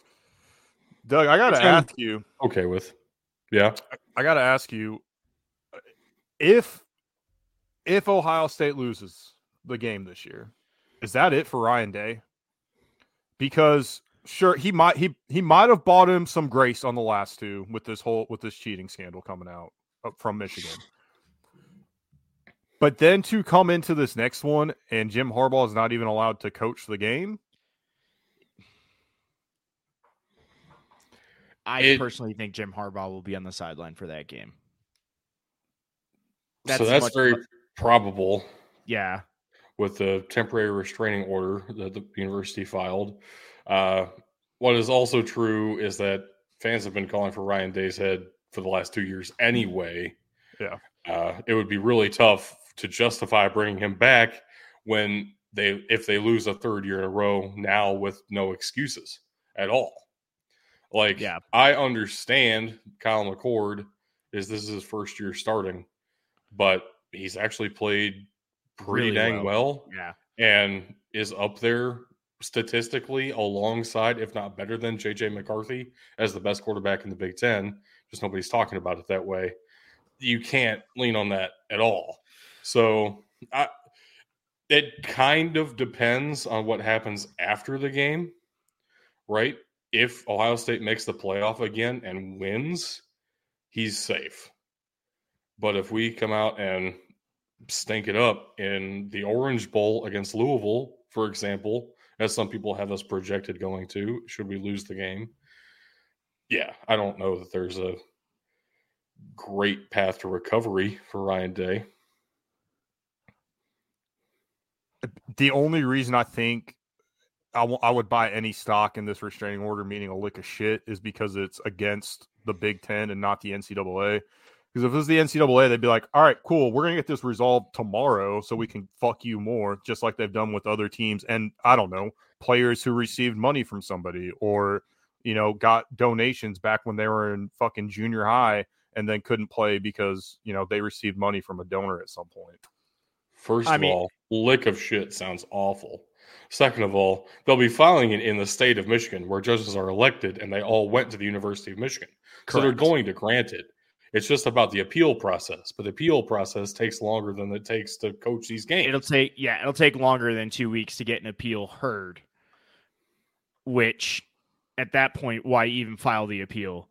Dug, 1.06 1.26
I 1.26 1.36
gotta 1.36 1.56
Which 1.56 1.64
I'm- 1.64 1.74
ask 1.84 1.92
you. 1.98 2.24
Okay 2.42 2.66
with. 2.66 2.94
Yeah. 3.50 3.74
I 4.16 4.22
got 4.22 4.34
to 4.34 4.40
ask 4.40 4.72
you 4.72 5.02
if 6.38 6.82
if 7.84 8.08
Ohio 8.08 8.46
State 8.46 8.76
loses 8.76 9.34
the 9.64 9.76
game 9.76 10.04
this 10.04 10.24
year, 10.24 10.50
is 11.02 11.12
that 11.12 11.32
it 11.34 11.46
for 11.46 11.60
Ryan 11.60 11.90
Day? 11.90 12.22
Because 13.38 14.00
sure 14.24 14.56
he 14.56 14.72
might 14.72 14.96
he 14.96 15.14
he 15.28 15.42
might 15.42 15.68
have 15.68 15.84
bought 15.84 16.08
him 16.08 16.24
some 16.26 16.48
grace 16.48 16.82
on 16.84 16.94
the 16.94 17.02
last 17.02 17.38
two 17.38 17.66
with 17.70 17.84
this 17.84 18.00
whole 18.00 18.26
with 18.30 18.40
this 18.40 18.54
cheating 18.54 18.88
scandal 18.88 19.20
coming 19.20 19.48
out 19.48 19.72
uh, 20.04 20.10
from 20.18 20.38
Michigan. 20.38 20.78
But 22.82 22.98
then 22.98 23.22
to 23.22 23.44
come 23.44 23.70
into 23.70 23.94
this 23.94 24.16
next 24.16 24.42
one 24.42 24.74
and 24.90 25.08
Jim 25.08 25.30
Harbaugh 25.30 25.68
is 25.68 25.72
not 25.72 25.92
even 25.92 26.08
allowed 26.08 26.40
to 26.40 26.50
coach 26.50 26.86
the 26.86 26.98
game. 26.98 27.38
I 31.64 31.82
It- 31.82 31.98
personally 32.00 32.34
think 32.34 32.54
Jim 32.54 32.72
Harbaugh 32.76 33.08
will 33.08 33.22
be 33.22 33.36
on 33.36 33.44
the 33.44 33.52
sideline 33.52 33.94
for 33.94 34.08
that 34.08 34.26
game. 34.26 34.54
so 36.66 36.78
That's 36.78 36.90
that's 36.90 37.04
much 37.04 37.14
very 37.14 37.36
probable 37.76 38.44
Yeah. 38.86 39.20
with 39.78 39.98
the 39.98 40.26
temporary 40.28 40.72
restraining 40.72 41.22
order 41.28 41.64
that 41.74 41.94
the 41.94 42.04
university 42.16 42.64
filed. 42.64 43.22
Uh, 43.64 44.06
what 44.58 44.74
is 44.74 44.90
also 44.90 45.22
true 45.22 45.78
is 45.78 45.98
that 45.98 46.24
fans 46.60 46.82
have 46.82 46.94
been 46.94 47.06
calling 47.08 47.30
for 47.30 47.44
Ryan 47.44 47.70
Day's 47.70 47.96
head 47.96 48.26
for 48.50 48.60
the 48.60 48.68
last 48.68 48.92
two 48.92 49.02
years 49.04 49.30
anyway. 49.38 50.16
Yeah. 50.58 50.78
Uh, 51.06 51.42
it 51.46 51.54
would 51.54 51.68
be 51.68 51.78
really 51.78 52.08
tough 52.08 52.56
to 52.76 52.88
justify 52.88 53.48
bringing 53.48 53.78
him 53.78 53.94
back 53.94 54.42
when 54.84 55.32
they 55.52 55.84
if 55.90 56.06
they 56.06 56.18
lose 56.18 56.46
a 56.46 56.54
third 56.54 56.84
year 56.84 56.98
in 56.98 57.04
a 57.04 57.08
row 57.08 57.52
now 57.56 57.92
with 57.92 58.22
no 58.30 58.52
excuses 58.52 59.20
at 59.56 59.68
all. 59.68 59.92
Like, 60.92 61.20
Yeah. 61.20 61.38
I 61.52 61.74
understand 61.74 62.78
Kyle 63.00 63.24
McCord 63.24 63.86
is 64.32 64.48
this 64.48 64.62
is 64.62 64.68
his 64.68 64.84
first 64.84 65.18
year 65.20 65.32
starting, 65.34 65.84
but 66.56 66.84
he's 67.12 67.36
actually 67.36 67.68
played 67.68 68.26
pretty 68.76 69.10
Really 69.10 69.14
dang 69.14 69.44
well. 69.44 69.88
Yeah. 69.94 70.12
and 70.38 70.94
is 71.12 71.32
up 71.34 71.58
there 71.60 72.00
statistically 72.40 73.30
alongside, 73.30 74.18
if 74.18 74.34
not 74.34 74.56
better 74.56 74.76
than 74.76 74.98
JJ 74.98 75.32
McCarthy 75.32 75.92
as 76.18 76.32
the 76.34 76.40
best 76.40 76.62
quarterback 76.62 77.04
in 77.04 77.10
the 77.10 77.16
Big 77.16 77.36
Ten. 77.36 77.78
Just 78.10 78.22
nobody's 78.22 78.48
talking 78.48 78.78
about 78.78 78.98
it 78.98 79.06
that 79.08 79.24
way. 79.24 79.52
You 80.18 80.40
can't 80.40 80.82
lean 80.96 81.16
on 81.16 81.28
that 81.30 81.52
at 81.70 81.80
all. 81.80 82.18
So 82.62 83.24
I, 83.52 83.68
it 84.68 85.02
kind 85.02 85.56
of 85.56 85.76
depends 85.76 86.46
on 86.46 86.64
what 86.64 86.80
happens 86.80 87.28
after 87.38 87.78
the 87.78 87.90
game, 87.90 88.32
right? 89.28 89.56
If 89.92 90.26
Ohio 90.28 90.56
State 90.56 90.80
makes 90.80 91.04
the 91.04 91.12
playoff 91.12 91.60
again 91.60 92.00
and 92.04 92.40
wins, 92.40 93.02
he's 93.70 93.98
safe. 93.98 94.50
But 95.58 95.76
if 95.76 95.92
we 95.92 96.10
come 96.10 96.32
out 96.32 96.58
and 96.58 96.94
stink 97.68 98.08
it 98.08 98.16
up 98.16 98.58
in 98.58 99.08
the 99.10 99.22
Orange 99.22 99.70
Bowl 99.70 100.06
against 100.06 100.34
Louisville, 100.34 100.94
for 101.10 101.26
example, 101.26 101.90
as 102.18 102.34
some 102.34 102.48
people 102.48 102.74
have 102.74 102.92
us 102.92 103.02
projected 103.02 103.60
going 103.60 103.86
to, 103.88 104.22
should 104.26 104.48
we 104.48 104.58
lose 104.58 104.84
the 104.84 104.94
game. 104.94 105.28
Yeah, 106.48 106.72
I 106.88 106.96
don't 106.96 107.18
know 107.18 107.38
that 107.38 107.52
there's 107.52 107.78
a 107.78 107.94
great 109.36 109.90
path 109.90 110.18
to 110.20 110.28
recovery 110.28 110.98
for 111.10 111.22
Ryan 111.22 111.52
Day. 111.52 111.84
The 115.36 115.50
only 115.50 115.84
reason 115.84 116.14
I 116.14 116.24
think 116.24 116.76
I, 117.54 117.60
w- 117.60 117.78
I 117.82 117.90
would 117.90 118.08
buy 118.08 118.30
any 118.30 118.52
stock 118.52 118.96
in 118.96 119.04
this 119.04 119.22
restraining 119.22 119.60
order, 119.60 119.84
meaning 119.84 120.08
a 120.08 120.16
lick 120.16 120.38
of 120.38 120.46
shit, 120.46 120.82
is 120.86 121.00
because 121.00 121.36
it's 121.36 121.60
against 121.64 122.28
the 122.44 122.54
Big 122.54 122.82
Ten 122.82 123.10
and 123.10 123.20
not 123.20 123.40
the 123.40 123.52
NCAA. 123.52 124.20
Because 124.72 124.84
if 124.84 124.92
it 124.92 124.96
was 124.96 125.06
the 125.06 125.18
NCAA, 125.18 125.68
they'd 125.68 125.80
be 125.80 125.86
like, 125.86 126.06
all 126.14 126.22
right, 126.22 126.38
cool, 126.44 126.72
we're 126.72 126.84
going 126.84 126.96
to 126.96 127.02
get 127.02 127.06
this 127.06 127.24
resolved 127.24 127.74
tomorrow 127.74 128.40
so 128.40 128.56
we 128.56 128.66
can 128.66 128.88
fuck 128.98 129.22
you 129.22 129.38
more, 129.38 129.78
just 129.84 130.02
like 130.02 130.16
they've 130.16 130.32
done 130.32 130.52
with 130.52 130.66
other 130.66 130.88
teams. 130.88 131.24
And 131.24 131.52
I 131.62 131.76
don't 131.76 131.90
know, 131.90 132.10
players 132.40 132.82
who 132.82 132.92
received 132.92 133.36
money 133.36 133.64
from 133.64 133.82
somebody 133.82 134.30
or, 134.40 134.84
you 135.24 135.34
know, 135.34 135.52
got 135.52 135.94
donations 135.96 136.58
back 136.58 136.80
when 136.84 136.96
they 136.96 137.06
were 137.06 137.34
in 137.34 137.50
fucking 137.58 137.90
junior 137.90 138.24
high 138.24 138.64
and 138.96 139.06
then 139.06 139.20
couldn't 139.20 139.48
play 139.48 139.78
because, 139.78 140.38
you 140.42 140.54
know, 140.54 140.66
they 140.68 140.80
received 140.80 141.18
money 141.18 141.42
from 141.42 141.60
a 141.60 141.64
donor 141.64 142.00
at 142.00 142.08
some 142.08 142.28
point. 142.28 142.56
First 143.42 143.68
I 143.68 143.74
of 143.74 143.80
mean- 143.80 143.92
all, 143.92 144.10
lick 144.30 144.66
of 144.66 144.80
shit 144.80 145.12
sounds 145.12 145.44
awful. 145.50 146.04
Second 146.48 146.84
of 146.84 146.94
all, 146.94 147.26
they'll 147.44 147.56
be 147.56 147.68
filing 147.68 148.12
it 148.12 148.20
in 148.20 148.36
the 148.36 148.46
state 148.46 148.78
of 148.78 148.86
Michigan 148.86 149.26
where 149.26 149.40
judges 149.40 149.74
are 149.74 149.88
elected 149.88 150.38
and 150.38 150.52
they 150.52 150.62
all 150.62 150.88
went 150.88 151.10
to 151.10 151.16
the 151.16 151.24
University 151.24 151.72
of 151.72 151.78
Michigan. 151.78 152.08
So 152.48 152.60
they're 152.60 152.72
going 152.72 153.04
to 153.06 153.12
grant 153.12 153.52
it. 153.52 153.66
It's 154.12 154.28
just 154.28 154.46
about 154.46 154.70
the 154.70 154.80
appeal 154.80 155.14
process, 155.14 155.72
but 155.72 155.84
the 155.84 155.88
appeal 155.90 156.22
process 156.22 156.72
takes 156.72 157.00
longer 157.00 157.32
than 157.32 157.50
it 157.52 157.64
takes 157.64 157.96
to 157.98 158.12
coach 158.12 158.46
these 158.46 158.66
games. 158.66 158.88
It'll 158.88 159.00
take 159.00 159.32
yeah, 159.36 159.60
it'll 159.60 159.72
take 159.72 159.96
longer 159.96 160.34
than 160.34 160.50
two 160.50 160.68
weeks 160.68 160.96
to 160.98 161.04
get 161.04 161.20
an 161.22 161.28
appeal 161.28 161.66
heard. 161.66 162.20
Which 163.64 164.22
at 164.76 164.92
that 164.92 165.14
point, 165.14 165.46
why 165.46 165.66
even 165.66 165.96
file 165.96 166.26
the 166.26 166.42
appeal? 166.42 166.88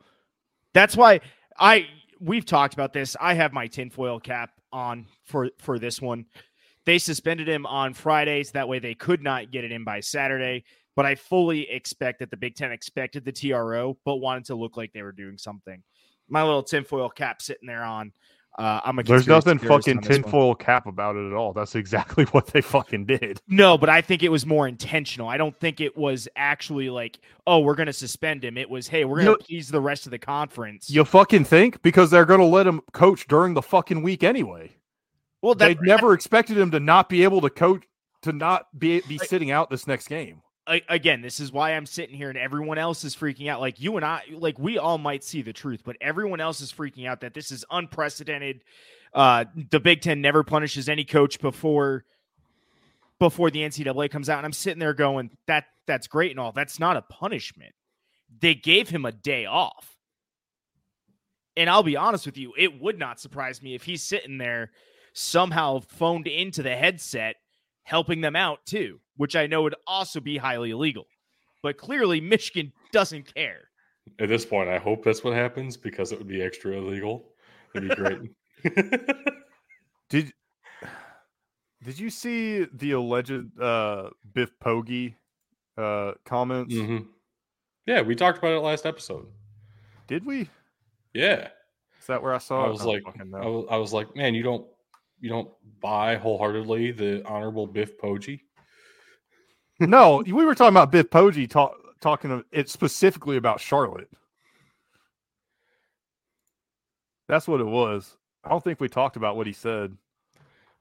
That's 0.74 0.98
why 0.98 1.22
I 1.60 1.88
we've 2.20 2.46
talked 2.46 2.74
about 2.74 2.92
this. 2.94 3.16
I 3.22 3.36
have 3.36 3.54
my 3.54 3.68
tinfoil 3.68 4.20
cap 4.20 4.52
on 4.72 5.08
for 5.26 5.50
for 5.60 5.80
this 5.80 6.02
one. 6.02 6.26
They 6.86 6.98
suspended 6.98 7.48
him 7.48 7.66
on 7.66 7.94
Fridays. 7.94 8.52
That 8.52 8.68
way 8.68 8.80
they 8.80 8.96
could 8.96 9.22
not 9.22 9.52
get 9.52 9.64
it 9.64 9.72
in 9.72 9.84
by 9.84 10.00
Saturday. 10.00 10.64
But 10.96 11.06
I 11.06 11.16
fully 11.16 11.70
expect 11.70 12.20
that 12.20 12.32
the 12.32 12.38
Big 12.38 12.56
Ten 12.56 12.72
expected 12.72 13.24
the 13.24 13.32
TRO, 13.32 13.98
but 14.04 14.18
wanted 14.18 14.46
to 14.46 14.56
look 14.56 14.76
like 14.78 14.92
they 14.92 15.04
were 15.04 15.12
doing 15.12 15.38
something. 15.38 15.84
My 16.28 16.44
little 16.44 16.64
tinfoil 16.64 17.10
cap 17.10 17.42
sitting 17.42 17.68
there 17.68 17.84
on. 17.84 18.12
Uh, 18.58 18.82
I'm 18.84 19.00
a 19.00 19.04
There's 19.04 19.28
nothing 19.28 19.58
fucking 19.60 19.98
on 19.98 20.04
this 20.04 20.10
one. 20.18 20.24
tinfoil 20.24 20.56
cap 20.56 20.86
about 20.86 21.16
it 21.16 21.26
at 21.26 21.34
all. 21.34 21.54
That's 21.54 21.74
exactly 21.76 22.26
what 22.32 22.48
they 22.48 22.62
fucking 22.62 23.06
did. 23.06 23.40
No, 23.48 23.78
but 23.78 23.90
I 23.90 24.02
think 24.02 24.24
it 24.24 24.30
was 24.30 24.46
more 24.46 24.68
intentional. 24.68 25.30
I 25.30 25.38
don't 25.38 25.58
think 25.60 25.80
it 25.80 25.96
was 25.98 26.28
actually 26.36 26.90
like, 26.90 27.20
oh, 27.48 27.60
we're 27.60 27.76
going 27.76 27.88
to 27.88 27.94
suspend 27.94 28.44
him. 28.44 28.58
It 28.58 28.70
was, 28.70 28.88
hey, 28.90 29.06
we're 29.06 29.18
going 29.24 29.28
You- 29.30 29.38
to 29.38 29.44
please 29.44 29.70
the 29.70 29.80
rest 29.82 30.06
of 30.06 30.12
the 30.12 30.20
conference. 30.20 30.90
You 30.90 31.06
fucking 31.06 31.46
think 31.46 31.82
because 31.82 32.12
they're 32.12 32.26
going 32.26 32.42
to 32.42 32.46
let 32.46 32.68
him 32.68 32.82
coach 32.92 33.26
during 33.28 33.54
the 33.54 33.62
fucking 33.62 34.04
week 34.04 34.24
anyway. 34.24 34.72
well, 35.42 35.56
that, 35.56 35.80
They 35.80 35.86
never 35.88 36.14
expected 36.14 36.58
him 36.58 36.72
to 36.72 36.80
not 36.82 37.08
be 37.08 37.24
able 37.24 37.42
to 37.42 37.50
coach 37.50 37.84
to 38.24 38.34
not 38.34 38.68
be 38.78 39.00
be 39.08 39.18
Like- 39.18 39.28
sitting 39.30 39.50
out 39.50 39.70
this 39.70 39.88
next 39.88 40.08
game. 40.08 40.42
Again, 40.68 41.22
this 41.22 41.40
is 41.40 41.52
why 41.52 41.72
I'm 41.72 41.86
sitting 41.86 42.16
here 42.16 42.30
and 42.30 42.38
everyone 42.38 42.78
else 42.78 43.04
is 43.04 43.16
freaking 43.16 43.48
out. 43.48 43.60
Like 43.60 43.80
you 43.80 43.96
and 43.98 44.06
I, 44.06 44.24
like 44.32 44.60
we 44.60 44.78
all 44.78 44.98
might 44.98 45.24
see 45.24 45.42
the 45.42 45.54
truth, 45.54 45.82
but 45.84 45.98
everyone 46.02 46.40
else 46.40 46.62
is 46.62 46.72
freaking 46.72 47.08
out 47.08 47.22
that 47.22 47.34
this 47.34 47.52
is 47.52 47.66
unprecedented. 47.72 48.64
Uh, 49.14 49.46
the 49.70 49.80
Big 49.80 50.02
Ten 50.02 50.22
never 50.22 50.44
punishes 50.44 50.88
any 50.88 51.04
coach 51.04 51.40
before 51.40 52.06
before 53.20 53.52
the 53.52 53.60
NCAA 53.60 54.10
comes 54.10 54.30
out, 54.30 54.38
and 54.38 54.48
I'm 54.48 54.54
sitting 54.54 54.80
there 54.80 54.96
going, 54.96 55.30
that 55.46 55.66
that's 55.86 56.08
great 56.08 56.32
and 56.32 56.40
all. 56.40 56.52
That's 56.52 56.80
not 56.80 56.98
a 56.98 57.04
punishment. 57.04 57.74
They 58.40 58.56
gave 58.56 58.90
him 58.90 59.06
a 59.06 59.12
day 59.12 59.46
off. 59.46 59.96
And 61.56 61.70
I'll 61.70 61.84
be 61.84 61.98
honest 61.98 62.26
with 62.26 62.38
you, 62.38 62.54
it 62.58 62.82
would 62.82 62.98
not 62.98 63.20
surprise 63.20 63.62
me 63.62 63.76
if 63.76 63.84
he's 63.84 64.02
sitting 64.02 64.38
there 64.40 64.72
somehow 65.14 65.82
phoned 65.82 66.26
into 66.26 66.64
the 66.64 66.76
headset 66.76 67.36
helping 67.84 68.22
them 68.22 68.36
out 68.36 68.66
too, 68.66 69.00
which 69.18 69.36
I 69.36 69.48
know 69.48 69.64
would 69.64 69.76
also 69.88 70.20
be 70.20 70.38
highly 70.38 70.72
illegal. 70.72 71.06
But 71.64 71.78
clearly, 71.78 72.20
Michigan 72.22 72.72
doesn't 72.92 73.34
care. 73.34 73.70
At 74.20 74.30
this 74.30 74.46
point, 74.46 74.70
I 74.70 74.78
hope 74.80 75.04
that's 75.04 75.24
what 75.24 75.34
happens 75.34 75.78
because 75.78 76.12
it 76.12 76.18
would 76.18 76.28
be 76.28 76.42
extra 76.42 76.74
illegal. 76.74 77.30
It'd 77.76 77.90
be 77.90 77.96
great. 77.96 78.32
Did 80.10 80.34
Did 81.84 82.00
you 82.00 82.10
see 82.10 82.66
the 82.74 82.92
alleged 82.92 83.60
uh, 83.60 84.10
Biff 84.34 84.52
Poggi 84.60 85.16
uh, 85.78 86.14
comments? 86.26 86.74
Mhm. 86.76 87.08
Yeah, 87.88 88.02
we 88.02 88.16
talked 88.16 88.38
about 88.38 88.54
it 88.54 88.60
last 88.60 88.86
episode. 88.86 89.28
Did 90.08 90.26
we? 90.26 90.50
Yeah, 91.14 91.50
Is 92.00 92.08
that 92.08 92.22
where 92.22 92.34
I 92.34 92.38
saw 92.38 92.64
I 92.64 92.68
it? 92.68 92.72
was 92.72 92.80
don't 92.82 92.88
like, 92.88 93.04
I 93.44 93.48
was, 93.48 93.66
I 93.72 93.78
was 93.78 93.94
like, 93.94 94.16
man, 94.16 94.34
you 94.34 94.44
don't, 94.44 94.66
you 95.22 95.30
don't 95.30 95.50
buy 95.80 96.16
wholeheartedly 96.16 96.92
the 96.92 97.24
honorable 97.26 97.68
Biff 97.68 97.98
Poggi. 97.98 98.42
no, 99.80 100.24
we 100.26 100.34
were 100.34 100.56
talking 100.56 100.74
about 100.74 100.92
Biff 100.92 101.10
Poggi 101.10 101.50
talk, 101.50 101.76
talking 102.02 102.44
it 102.52 102.70
specifically 102.70 103.38
about 103.38 103.62
Charlotte. 103.62 104.10
That's 107.30 107.48
what 107.48 107.62
it 107.62 107.66
was. 107.66 108.18
I 108.44 108.50
don't 108.50 108.64
think 108.64 108.82
we 108.82 108.90
talked 108.90 109.16
about 109.16 109.38
what 109.38 109.48
he 109.48 109.54
said. 109.54 109.96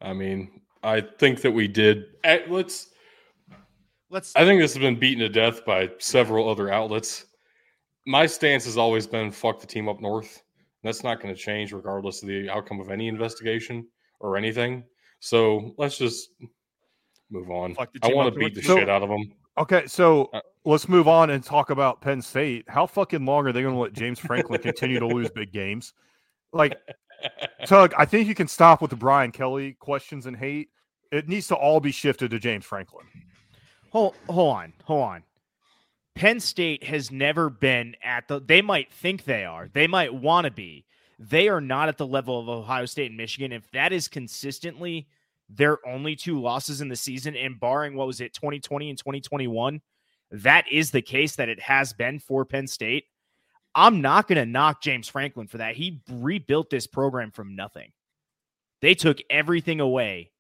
I 0.01 0.15
mean, 0.15 0.63
I 0.83 1.03
think 1.03 1.43
that 1.43 1.53
we 1.53 1.69
did. 1.69 2.07
Eh, 2.25 2.41
let's. 2.49 2.89
Let's. 4.09 4.35
I 4.35 4.45
think 4.45 4.61
this 4.61 4.75
has 4.75 4.81
been 4.81 4.99
beaten 4.99 5.21
to 5.21 5.29
death 5.29 5.65
by 5.65 5.91
several 5.99 6.49
other 6.49 6.73
outlets. 6.73 7.27
My 8.07 8.27
stance 8.27 8.65
has 8.65 8.79
always 8.79 9.07
been 9.07 9.31
fuck 9.31 9.61
the 9.61 9.67
team 9.67 9.89
up 9.89 10.01
north. 10.01 10.43
That's 10.83 11.05
not 11.05 11.21
going 11.21 11.33
to 11.33 11.41
change 11.41 11.73
regardless 11.73 12.23
of 12.23 12.29
the 12.29 12.49
outcome 12.49 12.81
of 12.81 12.91
any 12.91 13.07
investigation 13.07 13.87
or 14.21 14.37
anything. 14.37 14.85
So 15.19 15.75
let's 15.77 15.99
just 15.99 16.31
move 17.31 17.51
on. 17.51 17.77
I 18.03 18.13
want 18.13 18.33
to 18.33 18.39
beat 18.39 18.55
the 18.55 18.63
so, 18.63 18.79
shit 18.79 18.89
out 18.89 19.03
of 19.03 19.09
them. 19.09 19.33
Okay, 19.59 19.87
so 19.87 20.31
uh, 20.33 20.41
let's 20.65 20.89
move 20.89 21.09
on 21.09 21.31
and 21.31 21.43
talk 21.43 21.71
about 21.71 22.01
Penn 22.01 22.23
State. 22.23 22.65
How 22.69 22.87
fucking 22.87 23.25
long 23.25 23.47
are 23.47 23.53
they 23.53 23.63
going 23.63 23.75
to 23.75 23.81
let 23.81 23.93
James 23.93 24.19
Franklin 24.19 24.61
continue 24.63 24.99
to 25.01 25.07
lose 25.07 25.31
big 25.31 25.53
games? 25.53 25.93
Like, 26.53 26.79
Tug, 27.67 27.93
I 27.99 28.05
think 28.05 28.29
you 28.29 28.35
can 28.35 28.49
stop 28.49 28.81
with 28.81 28.91
the 28.91 28.97
Brian 28.97 29.33
Kelly 29.33 29.75
questions 29.75 30.27
and 30.27 30.37
hate. 30.37 30.71
It 31.13 31.29
needs 31.29 31.49
to 31.49 31.57
all 31.57 31.81
be 31.81 31.91
shifted 31.91 32.31
to 32.31 32.39
James 32.39 32.65
Franklin. 32.65 33.07
Hold, 33.91 34.15
hold 34.29 34.57
on, 34.57 34.73
hold 34.85 35.03
on. 35.03 35.23
Penn 36.15 36.41
State 36.41 36.85
has 36.85 37.11
never 37.11 37.51
been 37.51 37.97
at 38.03 38.29
the. 38.29 38.41
They 38.41 38.63
might 38.63 38.93
think 38.93 39.25
they 39.25 39.45
are. 39.45 39.69
They 39.73 39.87
might 39.87 40.15
want 40.15 40.45
to 40.45 40.51
be. 40.51 40.85
They 41.21 41.49
are 41.49 41.61
not 41.61 41.89
at 41.89 41.99
the 41.99 42.07
level 42.07 42.41
of 42.41 42.49
Ohio 42.49 42.87
State 42.87 43.11
and 43.11 43.17
Michigan. 43.17 43.53
If 43.53 43.71
that 43.73 43.93
is 43.93 44.09
consistently 44.09 45.07
their 45.51 45.87
only 45.87 46.17
two 46.17 46.41
losses 46.41 46.81
in 46.81 46.89
the 46.89 46.97
season, 46.97 47.37
and 47.37 47.61
barring 47.61 47.95
what 47.95 48.07
was 48.07 48.23
it, 48.23 48.33
2020 48.33 48.89
and 48.89 48.99
2021, 48.99 49.83
that 50.31 50.65
is 50.73 50.91
the 50.91 51.03
case 51.03 51.37
that 51.37 51.51
it 51.51 51.61
has 51.61 51.93
been 51.93 52.21
for 52.21 52.47
Penn 52.47 52.67
State. 52.67 53.05
I'm 53.75 54.01
not 54.01 54.29
going 54.29 54.39
to 54.39 54.47
knock 54.47 54.81
James 54.81 55.09
Franklin 55.09 55.47
for 55.47 55.59
that. 55.59 55.77
He 55.77 56.01
rebuilt 56.11 56.71
this 56.71 56.87
program 56.87 57.31
from 57.33 57.55
nothing. 57.55 57.93
They 58.81 58.95
took 58.95 59.19
everything 59.29 59.79
away 59.81 60.31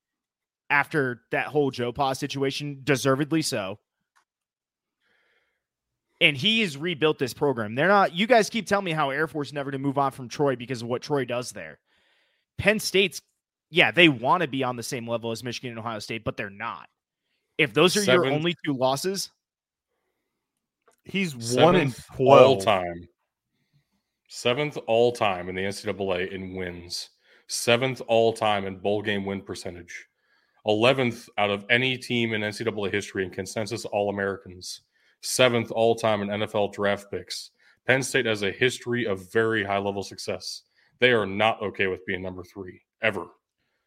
after 0.70 1.22
that 1.30 1.48
whole 1.48 1.70
Joe 1.70 1.92
Pa 1.92 2.14
situation, 2.14 2.80
deservedly 2.84 3.42
so. 3.42 3.78
And 6.20 6.36
he 6.36 6.60
has 6.60 6.76
rebuilt 6.76 7.18
this 7.18 7.32
program. 7.32 7.74
They're 7.74 7.88
not, 7.88 8.14
you 8.14 8.26
guys 8.26 8.50
keep 8.50 8.66
telling 8.66 8.84
me 8.84 8.92
how 8.92 9.10
Air 9.10 9.26
Force 9.26 9.52
never 9.52 9.70
to 9.70 9.78
move 9.78 9.96
on 9.96 10.12
from 10.12 10.28
Troy 10.28 10.54
because 10.54 10.82
of 10.82 10.88
what 10.88 11.00
Troy 11.00 11.24
does 11.24 11.52
there. 11.52 11.78
Penn 12.58 12.78
State's, 12.78 13.22
yeah, 13.70 13.90
they 13.90 14.08
want 14.08 14.42
to 14.42 14.48
be 14.48 14.62
on 14.62 14.76
the 14.76 14.82
same 14.82 15.08
level 15.08 15.30
as 15.30 15.42
Michigan 15.42 15.70
and 15.70 15.78
Ohio 15.78 15.98
State, 15.98 16.24
but 16.24 16.36
they're 16.36 16.50
not. 16.50 16.88
If 17.56 17.72
those 17.72 17.96
are 17.96 18.02
Seventh, 18.02 18.26
your 18.26 18.34
only 18.34 18.54
two 18.64 18.74
losses, 18.74 19.30
he's 21.04 21.34
one 21.56 21.76
in 21.76 21.92
12 22.16 22.40
all 22.40 22.60
time. 22.60 23.08
Seventh 24.28 24.76
all 24.86 25.12
time 25.12 25.48
in 25.48 25.54
the 25.54 25.62
NCAA 25.62 26.32
in 26.32 26.54
wins. 26.54 27.10
Seventh 27.48 28.02
all 28.06 28.32
time 28.32 28.66
in 28.66 28.76
bowl 28.76 29.02
game 29.02 29.24
win 29.24 29.40
percentage. 29.40 30.06
11th 30.66 31.28
out 31.38 31.50
of 31.50 31.64
any 31.70 31.96
team 31.96 32.34
in 32.34 32.42
NCAA 32.42 32.92
history 32.92 33.24
in 33.24 33.30
consensus 33.30 33.84
All 33.86 34.10
Americans. 34.10 34.82
Seventh 35.22 35.70
all 35.70 35.94
time 35.94 36.22
in 36.22 36.28
NFL 36.28 36.72
draft 36.72 37.10
picks. 37.10 37.50
Penn 37.86 38.02
State 38.02 38.26
has 38.26 38.42
a 38.42 38.50
history 38.50 39.06
of 39.06 39.32
very 39.32 39.64
high 39.64 39.78
level 39.78 40.02
success. 40.02 40.62
They 40.98 41.10
are 41.12 41.26
not 41.26 41.60
okay 41.62 41.86
with 41.86 42.04
being 42.06 42.22
number 42.22 42.44
three 42.44 42.80
ever. 43.02 43.26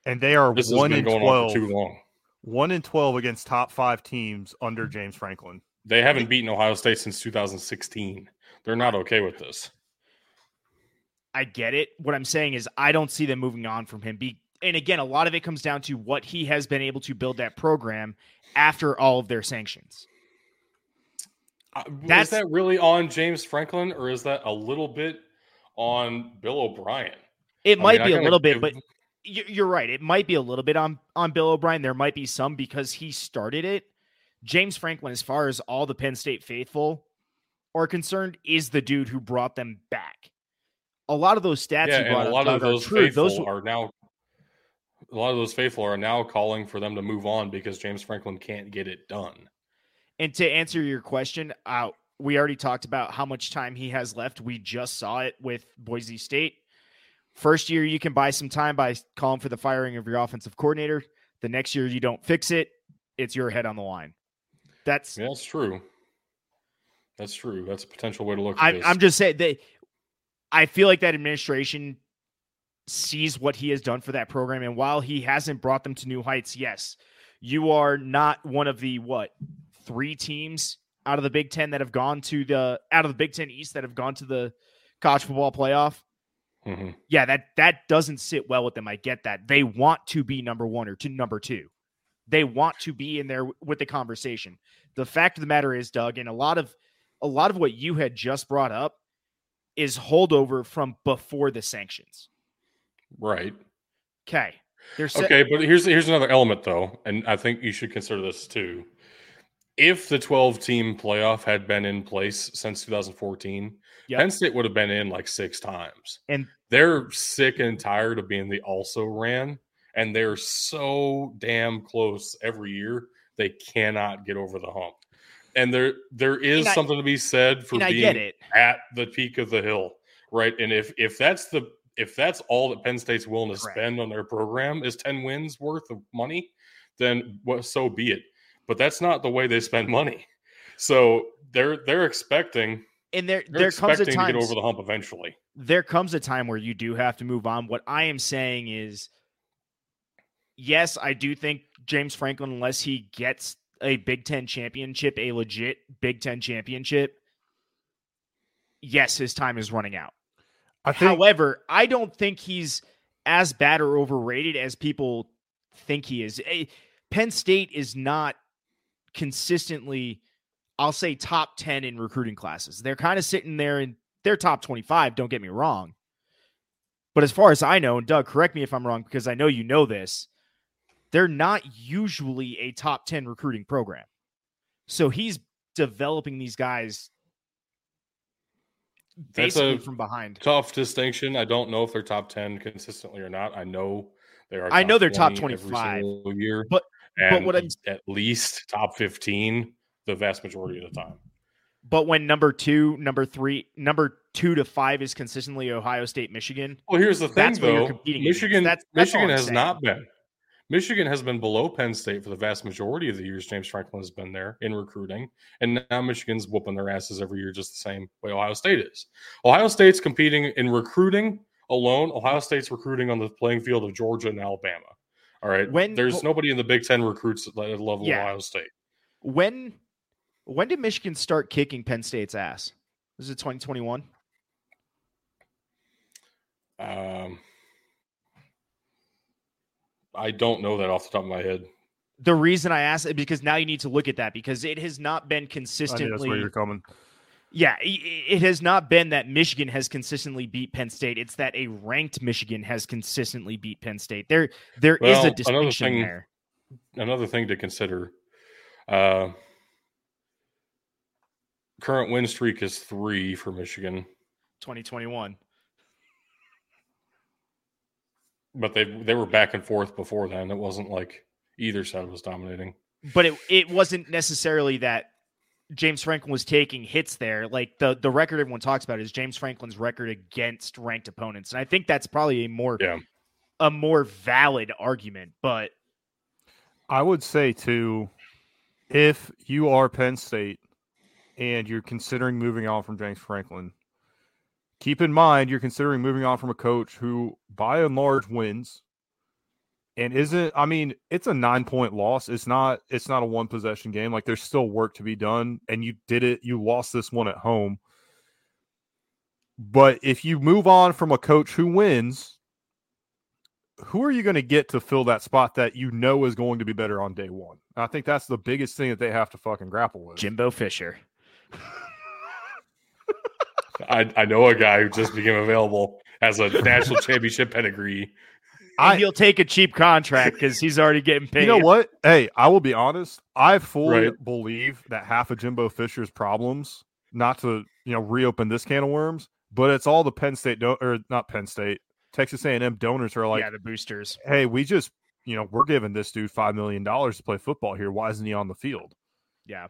And 0.05 0.19
they 0.19 0.35
are 0.35 0.53
this 0.53 0.71
one 0.71 0.91
in 0.91 1.05
12. 1.05 1.53
too 1.53 1.67
long. 1.67 1.97
One 2.41 2.71
in 2.71 2.81
12 2.81 3.15
against 3.15 3.47
top 3.47 3.71
five 3.71 4.03
teams 4.03 4.53
under 4.61 4.87
James 4.87 5.15
Franklin. 5.15 5.61
They 5.85 6.01
haven't 6.01 6.27
beaten 6.27 6.49
Ohio 6.49 6.73
State 6.73 6.99
since 6.99 7.21
2016. 7.21 8.29
They're 8.63 8.75
not 8.75 8.95
okay 8.95 9.21
with 9.21 9.37
this. 9.37 9.71
I 11.33 11.45
get 11.45 11.73
it. 11.73 11.89
What 11.97 12.15
I'm 12.15 12.25
saying 12.25 12.53
is 12.53 12.67
I 12.77 12.91
don't 12.91 13.11
see 13.11 13.25
them 13.25 13.39
moving 13.39 13.65
on 13.65 13.85
from 13.85 14.01
him. 14.01 14.17
Be 14.17 14.39
and 14.61 14.77
again, 14.77 14.99
a 14.99 15.03
lot 15.03 15.27
of 15.27 15.35
it 15.35 15.41
comes 15.41 15.61
down 15.61 15.81
to 15.83 15.95
what 15.95 16.23
he 16.23 16.45
has 16.45 16.67
been 16.67 16.81
able 16.81 17.01
to 17.01 17.13
build 17.13 17.37
that 17.37 17.57
program 17.57 18.15
after 18.55 18.97
all 18.97 19.19
of 19.19 19.27
their 19.27 19.41
sanctions. 19.41 20.07
Uh, 21.75 21.83
That's, 22.05 22.31
is 22.31 22.39
that 22.39 22.49
really 22.49 22.77
on 22.77 23.09
James 23.09 23.43
Franklin, 23.43 23.93
or 23.93 24.09
is 24.09 24.23
that 24.23 24.41
a 24.45 24.51
little 24.51 24.87
bit 24.87 25.19
on 25.75 26.33
Bill 26.41 26.59
O'Brien? 26.61 27.15
It 27.63 27.79
I 27.79 27.81
might 27.81 27.99
mean, 28.01 28.09
be 28.09 28.13
a 28.15 28.21
little 28.21 28.39
bit, 28.39 28.61
but 28.61 28.73
you're 29.23 29.67
right. 29.67 29.89
It 29.89 30.01
might 30.01 30.27
be 30.27 30.35
a 30.35 30.41
little 30.41 30.63
bit 30.63 30.75
on 30.75 30.99
on 31.15 31.31
Bill 31.31 31.49
O'Brien. 31.49 31.81
There 31.81 31.93
might 31.93 32.15
be 32.15 32.25
some 32.25 32.55
because 32.55 32.91
he 32.91 33.11
started 33.11 33.65
it. 33.65 33.85
James 34.43 34.75
Franklin, 34.75 35.11
as 35.11 35.21
far 35.21 35.47
as 35.47 35.59
all 35.61 35.85
the 35.85 35.95
Penn 35.95 36.15
State 36.15 36.43
faithful 36.43 37.05
are 37.73 37.87
concerned, 37.87 38.37
is 38.43 38.69
the 38.69 38.81
dude 38.81 39.07
who 39.07 39.19
brought 39.19 39.55
them 39.55 39.79
back 39.89 40.29
a 41.09 41.15
lot 41.15 41.37
of 41.37 41.43
those 41.43 41.65
stats 41.65 41.87
yeah, 41.87 41.99
you 41.99 42.09
brought 42.11 42.25
and 42.25 42.29
a 42.29 42.31
lot 42.31 42.47
of 42.47 42.61
those 42.61 42.85
faithful 42.85 43.29
those 43.29 43.39
are 43.39 43.61
now 43.61 43.89
a 45.11 45.15
lot 45.15 45.31
of 45.31 45.37
those 45.37 45.53
faithful 45.53 45.83
are 45.83 45.97
now 45.97 46.23
calling 46.23 46.65
for 46.65 46.79
them 46.79 46.95
to 46.95 47.01
move 47.01 47.25
on 47.25 47.49
because 47.49 47.77
James 47.77 48.01
Franklin 48.01 48.37
can't 48.37 48.71
get 48.71 48.87
it 48.87 49.07
done. 49.07 49.47
And 50.19 50.33
to 50.35 50.47
answer 50.47 50.81
your 50.81 51.01
question, 51.01 51.53
uh, 51.65 51.89
we 52.19 52.37
already 52.37 52.55
talked 52.55 52.85
about 52.85 53.11
how 53.11 53.25
much 53.25 53.51
time 53.51 53.75
he 53.75 53.89
has 53.89 54.15
left. 54.15 54.39
We 54.39 54.57
just 54.59 54.97
saw 54.97 55.19
it 55.19 55.35
with 55.41 55.65
Boise 55.77 56.17
State. 56.17 56.55
First 57.33 57.69
year, 57.69 57.83
you 57.83 57.99
can 57.99 58.13
buy 58.13 58.29
some 58.29 58.49
time 58.49 58.75
by 58.75 58.95
calling 59.15 59.39
for 59.39 59.49
the 59.49 59.57
firing 59.57 59.97
of 59.97 60.07
your 60.07 60.17
offensive 60.17 60.55
coordinator. 60.55 61.03
The 61.41 61.49
next 61.49 61.73
year, 61.73 61.87
you 61.87 61.99
don't 61.99 62.23
fix 62.23 62.51
it. 62.51 62.69
It's 63.17 63.35
your 63.35 63.49
head 63.49 63.65
on 63.65 63.75
the 63.75 63.81
line. 63.81 64.13
That's 64.85 65.17
yeah, 65.17 65.27
that's 65.27 65.43
true. 65.43 65.81
That's 67.17 67.33
true. 67.33 67.65
That's 67.67 67.83
a 67.83 67.87
potential 67.87 68.25
way 68.25 68.35
to 68.35 68.41
look. 68.41 68.57
I, 68.61 68.81
am 68.83 68.99
just 68.99 69.17
saying 69.17 69.37
that 69.37 69.57
I 70.51 70.65
feel 70.65 70.87
like 70.87 71.01
that 71.01 71.15
administration 71.15 71.97
sees 72.87 73.39
what 73.39 73.55
he 73.55 73.69
has 73.69 73.81
done 73.81 74.01
for 74.01 74.11
that 74.11 74.29
program. 74.29 74.61
And 74.63 74.75
while 74.75 75.01
he 75.01 75.21
hasn't 75.21 75.61
brought 75.61 75.83
them 75.83 75.95
to 75.95 76.07
new 76.07 76.21
heights, 76.21 76.55
yes, 76.55 76.97
you 77.39 77.71
are 77.71 77.97
not 77.97 78.45
one 78.45 78.67
of 78.67 78.79
the 78.79 78.99
what 78.99 79.31
three 79.85 80.15
teams 80.15 80.77
out 81.05 81.19
of 81.19 81.23
the 81.23 81.29
Big 81.29 81.49
Ten 81.49 81.71
that 81.71 81.81
have 81.81 81.91
gone 81.91 82.21
to 82.21 82.45
the 82.45 82.79
out 82.91 83.05
of 83.05 83.09
the 83.09 83.15
Big 83.15 83.33
Ten 83.33 83.49
East 83.49 83.73
that 83.73 83.83
have 83.83 83.95
gone 83.95 84.15
to 84.15 84.25
the 84.25 84.53
college 85.01 85.23
football 85.23 85.51
playoff. 85.51 86.01
Mm-hmm. 86.65 86.91
Yeah, 87.09 87.25
that 87.25 87.47
that 87.57 87.87
doesn't 87.89 88.19
sit 88.19 88.49
well 88.49 88.63
with 88.63 88.75
them. 88.75 88.87
I 88.87 88.95
get 88.95 89.23
that. 89.23 89.47
They 89.47 89.63
want 89.63 89.99
to 90.07 90.23
be 90.23 90.41
number 90.41 90.65
one 90.65 90.87
or 90.87 90.95
to 90.97 91.09
number 91.09 91.39
two. 91.39 91.67
They 92.27 92.43
want 92.43 92.79
to 92.79 92.93
be 92.93 93.19
in 93.19 93.27
there 93.27 93.45
with 93.61 93.79
the 93.79 93.85
conversation. 93.85 94.57
The 94.95 95.05
fact 95.05 95.37
of 95.37 95.41
the 95.41 95.47
matter 95.47 95.73
is, 95.73 95.91
Dug, 95.91 96.17
and 96.17 96.29
a 96.29 96.33
lot 96.33 96.57
of 96.57 96.73
a 97.21 97.27
lot 97.27 97.51
of 97.51 97.57
what 97.57 97.73
you 97.73 97.95
had 97.95 98.15
just 98.15 98.47
brought 98.47 98.71
up 98.71 98.95
is 99.75 99.97
holdover 99.97 100.65
from 100.65 100.95
before 101.03 101.51
the 101.51 101.61
sanctions. 101.61 102.29
Right. 103.19 103.53
Okay. 104.27 104.55
There's 104.97 105.15
okay, 105.15 105.43
but 105.43 105.61
here's 105.61 105.85
here's 105.85 106.07
another 106.07 106.29
element 106.29 106.63
though, 106.63 106.99
and 107.05 107.23
I 107.25 107.37
think 107.37 107.63
you 107.63 107.71
should 107.71 107.91
consider 107.91 108.21
this 108.21 108.47
too. 108.47 108.85
If 109.77 110.09
the 110.09 110.19
12 110.19 110.59
team 110.59 110.97
playoff 110.97 111.43
had 111.43 111.67
been 111.67 111.85
in 111.85 112.03
place 112.03 112.51
since 112.53 112.85
2014, 112.85 113.75
yep. 114.07 114.19
Penn 114.19 114.31
State 114.31 114.53
would 114.53 114.65
have 114.65 114.73
been 114.73 114.91
in 114.91 115.09
like 115.09 115.27
six 115.27 115.59
times. 115.59 116.19
And 116.29 116.47
they're 116.69 117.09
sick 117.11 117.59
and 117.59 117.79
tired 117.79 118.19
of 118.19 118.27
being 118.27 118.49
the 118.49 118.61
also 118.61 119.03
ran, 119.05 119.57
and 119.95 120.15
they're 120.15 120.37
so 120.37 121.33
damn 121.37 121.81
close 121.81 122.35
every 122.41 122.71
year. 122.71 123.07
They 123.37 123.49
cannot 123.49 124.25
get 124.25 124.37
over 124.37 124.59
the 124.59 124.71
hump 124.71 124.95
and 125.55 125.73
there 125.73 125.93
there 126.11 126.37
is 126.37 126.65
I, 126.67 126.73
something 126.73 126.97
to 126.97 127.03
be 127.03 127.17
said 127.17 127.65
for 127.65 127.79
being 127.79 128.31
at 128.55 128.77
the 128.95 129.07
peak 129.07 129.37
of 129.37 129.49
the 129.49 129.61
hill, 129.61 129.93
right? 130.31 130.53
And 130.59 130.71
if 130.71 130.93
if 130.97 131.17
that's 131.17 131.49
the 131.49 131.71
if 131.97 132.15
that's 132.15 132.41
all 132.49 132.69
that 132.69 132.83
Penn 132.83 132.97
State's 132.97 133.27
willing 133.27 133.53
to 133.53 133.61
Correct. 133.61 133.77
spend 133.77 133.99
on 133.99 134.09
their 134.09 134.23
program 134.23 134.83
is 134.83 134.95
ten 134.95 135.23
wins 135.23 135.59
worth 135.59 135.89
of 135.89 135.99
money, 136.13 136.49
then 136.97 137.39
what? 137.43 137.65
So 137.65 137.89
be 137.89 138.11
it. 138.11 138.23
But 138.67 138.77
that's 138.77 139.01
not 139.01 139.23
the 139.23 139.29
way 139.29 139.47
they 139.47 139.59
spend 139.59 139.89
money. 139.89 140.25
So 140.77 141.27
they're 141.51 141.77
they're 141.85 142.05
expecting 142.05 142.83
and 143.13 143.29
there 143.29 143.43
there 143.47 143.71
comes 143.71 143.99
a 143.99 144.05
time 144.05 144.27
to 144.27 144.33
get 144.33 144.43
over 144.43 144.55
the 144.55 144.61
hump 144.61 144.79
eventually. 144.79 145.35
There 145.55 145.83
comes 145.83 146.13
a 146.13 146.19
time 146.19 146.47
where 146.47 146.57
you 146.57 146.73
do 146.73 146.95
have 146.95 147.17
to 147.17 147.25
move 147.25 147.45
on. 147.45 147.67
What 147.67 147.83
I 147.85 148.05
am 148.05 148.17
saying 148.17 148.67
is, 148.69 149.09
yes, 150.57 150.97
I 151.01 151.13
do 151.13 151.35
think 151.35 151.61
James 151.85 152.15
Franklin, 152.15 152.51
unless 152.51 152.81
he 152.81 153.09
gets 153.15 153.55
a 153.81 153.97
Big 153.97 154.25
Ten 154.25 154.47
championship, 154.47 155.17
a 155.19 155.31
legit 155.31 155.77
Big 156.01 156.21
Ten 156.21 156.41
championship, 156.41 157.13
yes, 158.81 159.17
his 159.17 159.33
time 159.33 159.57
is 159.57 159.71
running 159.71 159.95
out. 159.95 160.13
I 160.83 160.91
think, 160.91 161.09
However, 161.09 161.61
I 161.69 161.85
don't 161.85 162.13
think 162.13 162.39
he's 162.39 162.81
as 163.25 163.53
bad 163.53 163.79
or 163.79 163.97
overrated 163.99 164.55
as 164.55 164.75
people 164.75 165.29
think 165.75 166.05
he 166.05 166.23
is. 166.23 166.41
Penn 167.11 167.31
State 167.31 167.69
is 167.71 167.95
not 167.95 168.35
consistently, 169.13 170.21
I'll 170.79 170.91
say, 170.91 171.15
top 171.15 171.57
10 171.57 171.83
in 171.83 171.99
recruiting 171.99 172.35
classes. 172.35 172.81
They're 172.81 172.95
kind 172.95 173.19
of 173.19 173.25
sitting 173.25 173.57
there 173.57 173.79
in 173.79 173.95
their 174.23 174.37
top 174.37 174.61
25, 174.61 175.15
don't 175.15 175.29
get 175.29 175.41
me 175.41 175.49
wrong. 175.49 175.93
But 177.13 177.23
as 177.23 177.31
far 177.31 177.51
as 177.51 177.61
I 177.61 177.79
know, 177.79 177.97
and 177.97 178.07
Dug, 178.07 178.25
correct 178.25 178.55
me 178.55 178.63
if 178.63 178.73
I'm 178.73 178.87
wrong 178.87 179.03
because 179.03 179.27
I 179.27 179.35
know 179.35 179.47
you 179.47 179.63
know 179.63 179.85
this, 179.85 180.27
they're 181.11 181.27
not 181.27 181.61
usually 181.75 182.57
a 182.59 182.71
top 182.71 183.05
10 183.05 183.27
recruiting 183.27 183.65
program. 183.65 184.05
So 184.87 185.09
he's 185.09 185.39
developing 185.75 186.39
these 186.39 186.55
guys 186.55 187.11
That's 189.17 189.55
basically 189.55 189.75
a 189.75 189.79
from 189.79 189.97
behind. 189.97 190.39
Tough 190.41 190.73
distinction. 190.73 191.35
I 191.35 191.45
don't 191.45 191.69
know 191.69 191.83
if 191.83 191.93
they're 191.93 192.01
top 192.01 192.29
10 192.29 192.57
consistently 192.59 193.21
or 193.21 193.29
not. 193.29 193.55
I 193.55 193.63
know 193.63 194.09
they 194.49 194.57
are. 194.57 194.71
I 194.71 194.83
know 194.83 194.97
they're 194.97 195.11
top 195.11 195.35
20 195.35 195.53
every 195.53 195.69
25, 195.69 196.03
year, 196.35 196.65
but 196.69 196.83
and 197.17 197.45
what 197.45 197.55
I'm- 197.55 197.67
at 197.87 198.01
least 198.07 198.69
top 198.69 198.95
15 198.97 199.73
the 200.05 200.15
vast 200.15 200.43
majority 200.43 200.83
of 200.83 200.91
the 200.93 200.99
time. 201.01 201.13
But 201.89 202.07
when 202.07 202.25
number 202.27 202.51
two, 202.53 202.97
number 202.97 203.25
three, 203.25 203.67
number 203.77 204.19
two 204.33 204.55
to 204.55 204.63
five 204.65 205.01
is 205.01 205.13
consistently 205.13 205.71
Ohio 205.71 206.05
State, 206.05 206.31
Michigan, 206.31 206.77
Well, 206.89 206.99
here's 207.01 207.19
the 207.19 207.27
thing, 207.27 207.35
That's 207.35 207.59
what 207.59 207.71
you're 207.73 207.87
though. 207.87 207.99
Michigan, 208.05 208.63
That's- 208.63 208.85
that's 208.93 209.13
Michigan 209.13 209.29
has 209.29 209.43
saying. 209.45 209.53
not 209.53 209.81
been. 209.81 210.05
Michigan 210.69 211.05
has 211.05 211.21
been 211.21 211.39
below 211.39 211.69
Penn 211.69 211.93
State 211.93 212.23
for 212.23 212.29
the 212.29 212.35
vast 212.37 212.63
majority 212.65 213.09
of 213.09 213.17
the 213.17 213.23
years 213.23 213.45
James 213.45 213.67
Franklin 213.67 214.01
has 214.01 214.09
been 214.11 214.31
there 214.31 214.57
in 214.61 214.73
recruiting, 214.73 215.29
and 215.61 215.85
now 215.91 216.01
Michigan's 216.01 216.47
whooping 216.47 216.73
their 216.75 216.89
asses 216.89 217.21
every 217.21 217.39
year 217.41 217.51
just 217.51 217.73
the 217.73 217.89
same 217.89 218.09
way 218.23 218.31
Ohio 218.31 218.53
State 218.53 218.79
is. 218.79 219.07
Ohio 219.45 219.67
State's 219.67 219.99
competing 219.99 220.45
in 220.45 220.69
recruiting 220.69 221.45
alone. 221.69 222.11
Ohio 222.11 222.39
State's 222.39 222.71
recruiting 222.71 223.09
on 223.09 223.19
the 223.19 223.29
playing 223.29 223.59
field 223.61 223.83
of 223.83 223.93
Georgia 223.93 224.29
and 224.29 224.39
Alabama. 224.39 224.85
All 225.43 225.49
right, 225.49 225.69
When- 225.69 225.93
there's 225.93 226.23
nobody 226.23 226.49
in 226.51 226.57
the 226.57 226.63
Big 226.63 226.83
Ten 226.83 227.03
recruits 227.03 227.47
at 227.49 227.53
the 227.53 227.61
level 227.61 227.91
of 227.91 228.01
Ohio 228.01 228.39
State. 228.39 228.69
when 229.19 229.77
when 230.45 230.67
did 230.67 230.79
Michigan 230.79 231.15
start 231.15 231.49
kicking 231.49 231.83
Penn 231.83 232.03
State's 232.03 232.35
ass? 232.35 232.73
Was 233.17 233.29
it 233.29 233.37
2021? 233.37 234.03
Um, 236.79 237.39
I 240.13 240.31
don't 240.31 240.61
know 240.61 240.77
that 240.77 240.89
off 240.89 241.05
the 241.05 241.11
top 241.11 241.23
of 241.23 241.29
my 241.29 241.41
head. 241.41 241.65
The 242.19 242.35
reason 242.35 242.71
I 242.73 242.81
asked 242.81 243.05
it 243.05 243.15
because 243.15 243.41
now 243.41 243.55
you 243.55 243.65
need 243.65 243.79
to 243.81 243.89
look 243.89 244.07
at 244.09 244.17
that 244.17 244.33
because 244.33 244.65
it 244.65 244.77
has 244.79 244.99
not 244.99 245.29
been 245.29 245.43
I 245.43 245.45
that's 245.45 245.53
consistently. 245.53 246.27
where 246.29 246.37
you're 246.37 246.49
coming. 246.49 246.83
Yeah, 247.55 247.75
it 247.81 248.41
has 248.41 248.63
not 248.63 248.89
been 248.89 249.09
that 249.09 249.29
Michigan 249.29 249.67
has 249.67 249.87
consistently 249.87 250.47
beat 250.47 250.73
Penn 250.73 250.89
State. 250.89 251.19
It's 251.19 251.35
that 251.35 251.55
a 251.55 251.67
ranked 251.67 252.19
Michigan 252.19 252.63
has 252.63 252.87
consistently 252.87 253.57
beat 253.57 253.79
Penn 253.79 253.99
State. 253.99 254.27
There, 254.27 254.49
there 254.79 254.95
is 254.97 255.01
Well, 255.01 255.11
a 255.11 255.19
another 255.19 255.35
distinction 255.35 255.85
thing- 255.87 256.01
there. 256.01 256.27
another 256.95 257.27
thing 257.27 257.47
to 257.49 257.55
consider. 257.55 258.11
Uh, 258.87 259.29
current 261.79 262.11
win 262.11 262.25
streak 262.25 262.63
is 262.63 262.79
three 262.79 263.35
for 263.35 263.51
Michigan, 263.51 264.03
2021. 264.61 265.37
but 268.55 268.73
they 268.73 268.83
they 268.83 269.13
were 269.15 269.25
back 269.27 269.53
and 269.53 269.63
forth 269.63 269.95
before 269.95 270.27
then. 270.27 270.49
It 270.51 270.57
wasn't 270.57 270.89
like 270.89 271.25
either 271.59 271.83
side 271.85 272.07
was 272.09 272.21
dominating. 272.23 272.73
but 273.13 273.25
it 273.27 273.35
it 273.49 273.69
wasn't 273.69 274.09
necessarily 274.09 274.77
that 274.77 275.11
James 275.73 276.03
Franklin 276.03 276.31
was 276.31 276.45
taking 276.45 276.83
hits 276.83 277.15
there. 277.15 277.47
Like 277.47 277.79
the 277.79 277.95
the 277.99 278.11
record 278.11 278.39
everyone 278.39 278.59
talks 278.59 278.83
about 278.85 278.99
is 278.99 279.11
James 279.11 279.37
Franklin's 279.37 279.77
record 279.77 280.09
against 280.09 280.77
ranked 280.77 281.07
opponents, 281.07 281.51
and 281.51 281.59
I 281.59 281.65
think 281.65 281.87
that's 281.87 282.05
probably 282.05 282.45
a 282.45 282.49
more 282.49 282.77
Yeah. 282.79 282.99
a 283.59 283.71
more 283.71 284.03
valid 284.03 284.71
argument. 284.77 285.31
But 285.41 285.71
I 286.89 287.01
would 287.01 287.23
say 287.23 287.53
too, 287.53 288.09
if 288.89 289.31
you 289.45 289.69
are 289.69 289.89
Penn 289.89 290.15
State 290.17 290.59
and 291.37 291.67
you're 291.67 291.81
considering 291.81 292.37
moving 292.37 292.67
on 292.67 292.83
from 292.83 292.97
James 292.97 293.17
Franklin, 293.17 293.71
keep 294.79 295.01
in 295.01 295.11
mind 295.11 295.49
you're 295.49 295.59
considering 295.59 296.01
moving 296.01 296.23
on 296.23 296.37
from 296.37 296.51
a 296.51 296.53
coach 296.55 296.97
who, 296.97 297.35
by 297.49 297.79
and 297.81 297.95
large, 297.95 298.27
wins 298.27 298.82
and 299.97 300.13
isn't. 300.13 300.53
I 300.55 300.65
mean, 300.65 300.95
it's 301.09 301.27
a 301.27 301.33
nine 301.33 301.65
point 301.65 301.93
loss. 301.93 302.29
It's 302.29 302.47
not. 302.47 302.79
It's 302.89 303.07
not 303.07 303.23
a 303.23 303.25
one 303.25 303.47
possession 303.47 303.91
game. 303.91 304.11
Like 304.11 304.25
there's 304.25 304.41
still 304.41 304.69
work 304.69 304.95
to 304.95 305.03
be 305.03 305.15
done, 305.15 305.59
and 305.69 305.83
you 305.83 305.95
did 306.07 306.23
it. 306.23 306.39
You 306.43 306.61
lost 306.61 306.93
this 306.93 307.11
one 307.11 307.27
at 307.27 307.37
home. 307.37 307.79
But 309.57 309.99
if 310.01 310.25
you 310.25 310.39
move 310.39 310.65
on 310.65 310.93
from 310.93 311.11
a 311.11 311.17
coach 311.17 311.51
who 311.51 311.67
wins, 311.67 312.39
who 313.85 314.03
are 314.03 314.11
you 314.11 314.23
going 314.23 314.35
to 314.35 314.41
get 314.41 314.69
to 314.69 314.79
fill 314.79 315.03
that 315.05 315.21
spot 315.21 315.55
that 315.55 315.75
you 315.75 315.91
know 315.91 316.25
is 316.25 316.33
going 316.35 316.59
to 316.59 316.65
be 316.65 316.73
better 316.73 317.01
on 317.01 317.13
day 317.13 317.29
one? 317.29 317.57
I 317.75 317.87
think 317.87 318.05
that's 318.05 318.25
the 318.25 318.37
biggest 318.37 318.75
thing 318.75 318.89
that 318.89 318.99
they 318.99 319.11
have 319.11 319.29
to 319.31 319.37
fucking 319.37 319.69
grapple 319.69 320.05
with. 320.05 320.17
Jimbo 320.17 320.49
Fisher, 320.51 320.97
I 323.89 324.11
I 324.17 324.25
know 324.25 324.47
a 324.47 324.55
guy 324.55 324.81
who 324.81 324.89
just 324.89 325.13
became 325.13 325.35
available 325.35 326.01
as 326.21 326.39
a 326.39 326.49
national 326.61 327.01
championship 327.01 327.51
pedigree. 327.51 328.13
And 328.79 328.93
I- 328.93 328.95
he'll 328.97 329.11
take 329.11 329.39
a 329.39 329.45
cheap 329.45 329.73
contract 329.73 330.35
because 330.35 330.59
he's 330.59 330.79
already 330.79 331.01
getting 331.01 331.27
paid. 331.27 331.41
You 331.41 331.47
know 331.47 331.57
what? 331.59 331.89
Hey, 332.03 332.29
I 332.35 332.47
will 332.47 332.59
be 332.59 332.73
honest. 332.73 333.21
I 333.35 333.59
fully 333.59 334.07
Right. 334.09 334.23
believe 334.23 334.83
that 334.89 335.05
half 335.05 335.31
of 335.31 335.39
Jimbo 335.39 335.69
Fisher's 335.69 336.09
problems, 336.11 336.83
not 337.11 337.37
to 337.39 337.63
you 337.85 337.93
know 337.93 337.99
reopen 338.01 338.47
this 338.49 338.65
can 338.65 338.83
of 338.83 338.89
worms, 338.89 339.29
but 339.51 339.69
it's 339.71 339.85
all 339.87 340.03
the 340.03 340.11
Penn 340.11 340.35
State 340.35 340.59
do- 340.59 340.77
or 340.81 340.99
not 341.09 341.27
Penn 341.27 341.45
State, 341.47 341.81
Texas 342.11 342.45
A&M 342.45 342.75
donors 342.75 343.15
are 343.17 343.27
like, 343.27 343.41
yeah, 343.41 343.49
the 343.49 343.59
boosters. 343.59 344.17
hey, 344.25 344.45
we 344.45 344.63
just 344.63 344.91
you 345.25 345.35
know 345.35 345.47
we're 345.51 345.63
giving 345.65 345.93
this 345.93 346.11
dude 346.11 346.31
five 346.31 346.55
million 346.55 346.83
dollars 346.83 347.17
to 347.17 347.23
play 347.23 347.37
football 347.37 347.75
here. 347.75 347.91
Why 347.91 348.09
isn't 348.09 348.25
he 348.25 348.33
on 348.33 348.47
the 348.47 348.55
field? 348.55 348.93
Yeah, 349.45 349.67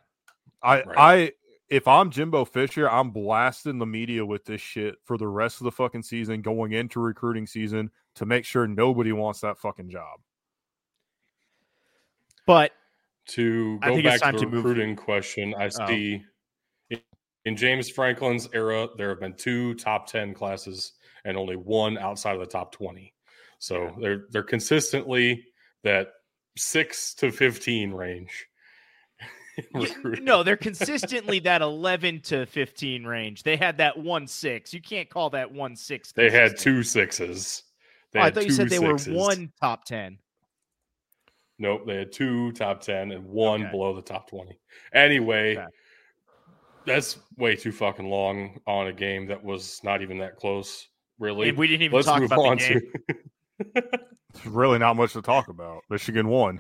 I 0.62 0.82
Right. 0.84 0.98
I 0.98 1.32
if 1.70 1.88
I'm 1.88 2.12
Jimbo 2.12 2.46
Fisher, 2.46 2.88
I'm 2.90 3.10
blasting 3.12 3.80
the 3.80 3.86
media 3.86 4.24
with 4.26 4.46
this 4.46 4.62
shit 4.62 4.96
for 5.06 5.18
the 5.18 5.28
rest 5.28 5.60
of 5.60 5.66
the 5.66 5.72
fucking 5.72 6.04
season, 6.04 6.42
going 6.42 6.72
into 6.74 7.00
recruiting 7.00 7.48
season 7.48 7.90
to 8.16 8.26
make 8.26 8.46
sure 8.46 8.68
nobody 8.68 9.12
wants 9.12 9.42
that 9.42 9.58
fucking 9.58 9.90
job. 9.90 10.20
but 12.46 12.72
To 13.30 13.80
I 13.82 13.88
go 13.88 13.96
think 13.96 14.06
it's 14.06 14.14
back 14.16 14.22
time 14.22 14.34
to 14.34 14.40
to 14.40 14.46
the 14.46 14.52
move- 14.52 14.66
recruiting 14.66 14.96
question, 14.96 15.54
I 15.58 15.66
Oh. 15.66 15.88
see 15.88 16.24
in, 16.90 17.00
in 17.46 17.56
James 17.56 17.90
Franklin's 17.90 18.50
era, 18.54 18.88
there 18.98 19.10
have 19.10 19.20
been 19.20 19.36
two 19.36 19.74
top 19.76 20.08
10 20.08 20.34
classes 20.34 20.94
and 21.26 21.38
only 21.38 21.56
one 21.56 21.98
outside 21.98 22.34
of 22.36 22.42
the 22.42 22.46
top 22.46 22.72
20. 22.74 23.14
So 23.60 23.96
they're 24.02 24.26
they're 24.32 24.44
consistently 24.44 25.46
that 25.84 26.10
6 26.58 27.14
to 27.16 27.32
15 27.32 27.92
range. 27.94 28.46
in 29.58 29.66
y- 29.74 29.82
recruiting. 29.88 30.26
no, 30.26 30.44
they're 30.44 30.58
consistently 30.58 31.40
that 31.40 31.62
11 31.62 32.20
to 32.22 32.46
15 32.46 33.06
range. 33.06 33.44
They 33.44 33.56
had 33.56 33.78
that 33.78 33.98
one 33.98 34.28
six. 34.28 34.74
You 34.74 34.82
can't 34.82 35.10
call 35.10 35.30
that 35.30 35.50
one 35.52 35.76
six. 35.78 36.12
They 36.12 36.30
had 36.30 36.50
consistent. 36.52 36.60
two 36.60 36.84
sixes. 36.84 37.64
They 38.14 38.20
Oh, 38.20 38.24
I 38.24 38.32
thought 38.32 38.46
you 38.46 38.52
said 38.52 38.70
they 38.70 38.78
sixes. 38.80 39.08
were 39.08 39.18
one 39.18 39.52
top 39.60 39.86
10. 39.86 40.20
Nope, 41.60 41.86
they 41.86 41.96
had 41.98 42.12
two 42.12 42.52
top 42.54 42.82
10 42.82 43.12
and 43.12 43.26
one 43.26 43.62
Okay. 43.62 43.72
below 43.72 43.96
the 43.96 44.02
top 44.02 44.30
20. 44.30 44.58
Anyway, 44.94 45.58
Okay. 45.58 45.66
that's 46.86 47.18
way 47.38 47.56
too 47.56 47.72
fucking 47.72 48.10
long 48.10 48.60
on 48.68 48.88
a 48.88 48.94
game 48.94 49.28
that 49.28 49.44
was 49.44 49.80
not 49.84 50.02
even 50.02 50.18
that 50.20 50.36
close, 50.36 50.88
really. 51.20 51.50
And 51.50 51.58
we 51.58 51.68
didn't 51.68 51.84
even 51.84 51.96
Let's 51.96 52.08
talk 52.08 52.20
move 52.20 52.32
about 52.32 52.46
on 52.46 52.58
the 52.58 52.64
game. 52.64 52.82
to 53.74 53.82
There's 54.34 54.48
really 54.48 54.80
not 54.80 54.96
much 54.96 55.14
to 55.14 55.22
talk 55.22 55.48
about. 55.48 55.84
Michigan 55.90 56.28
won. 56.28 56.60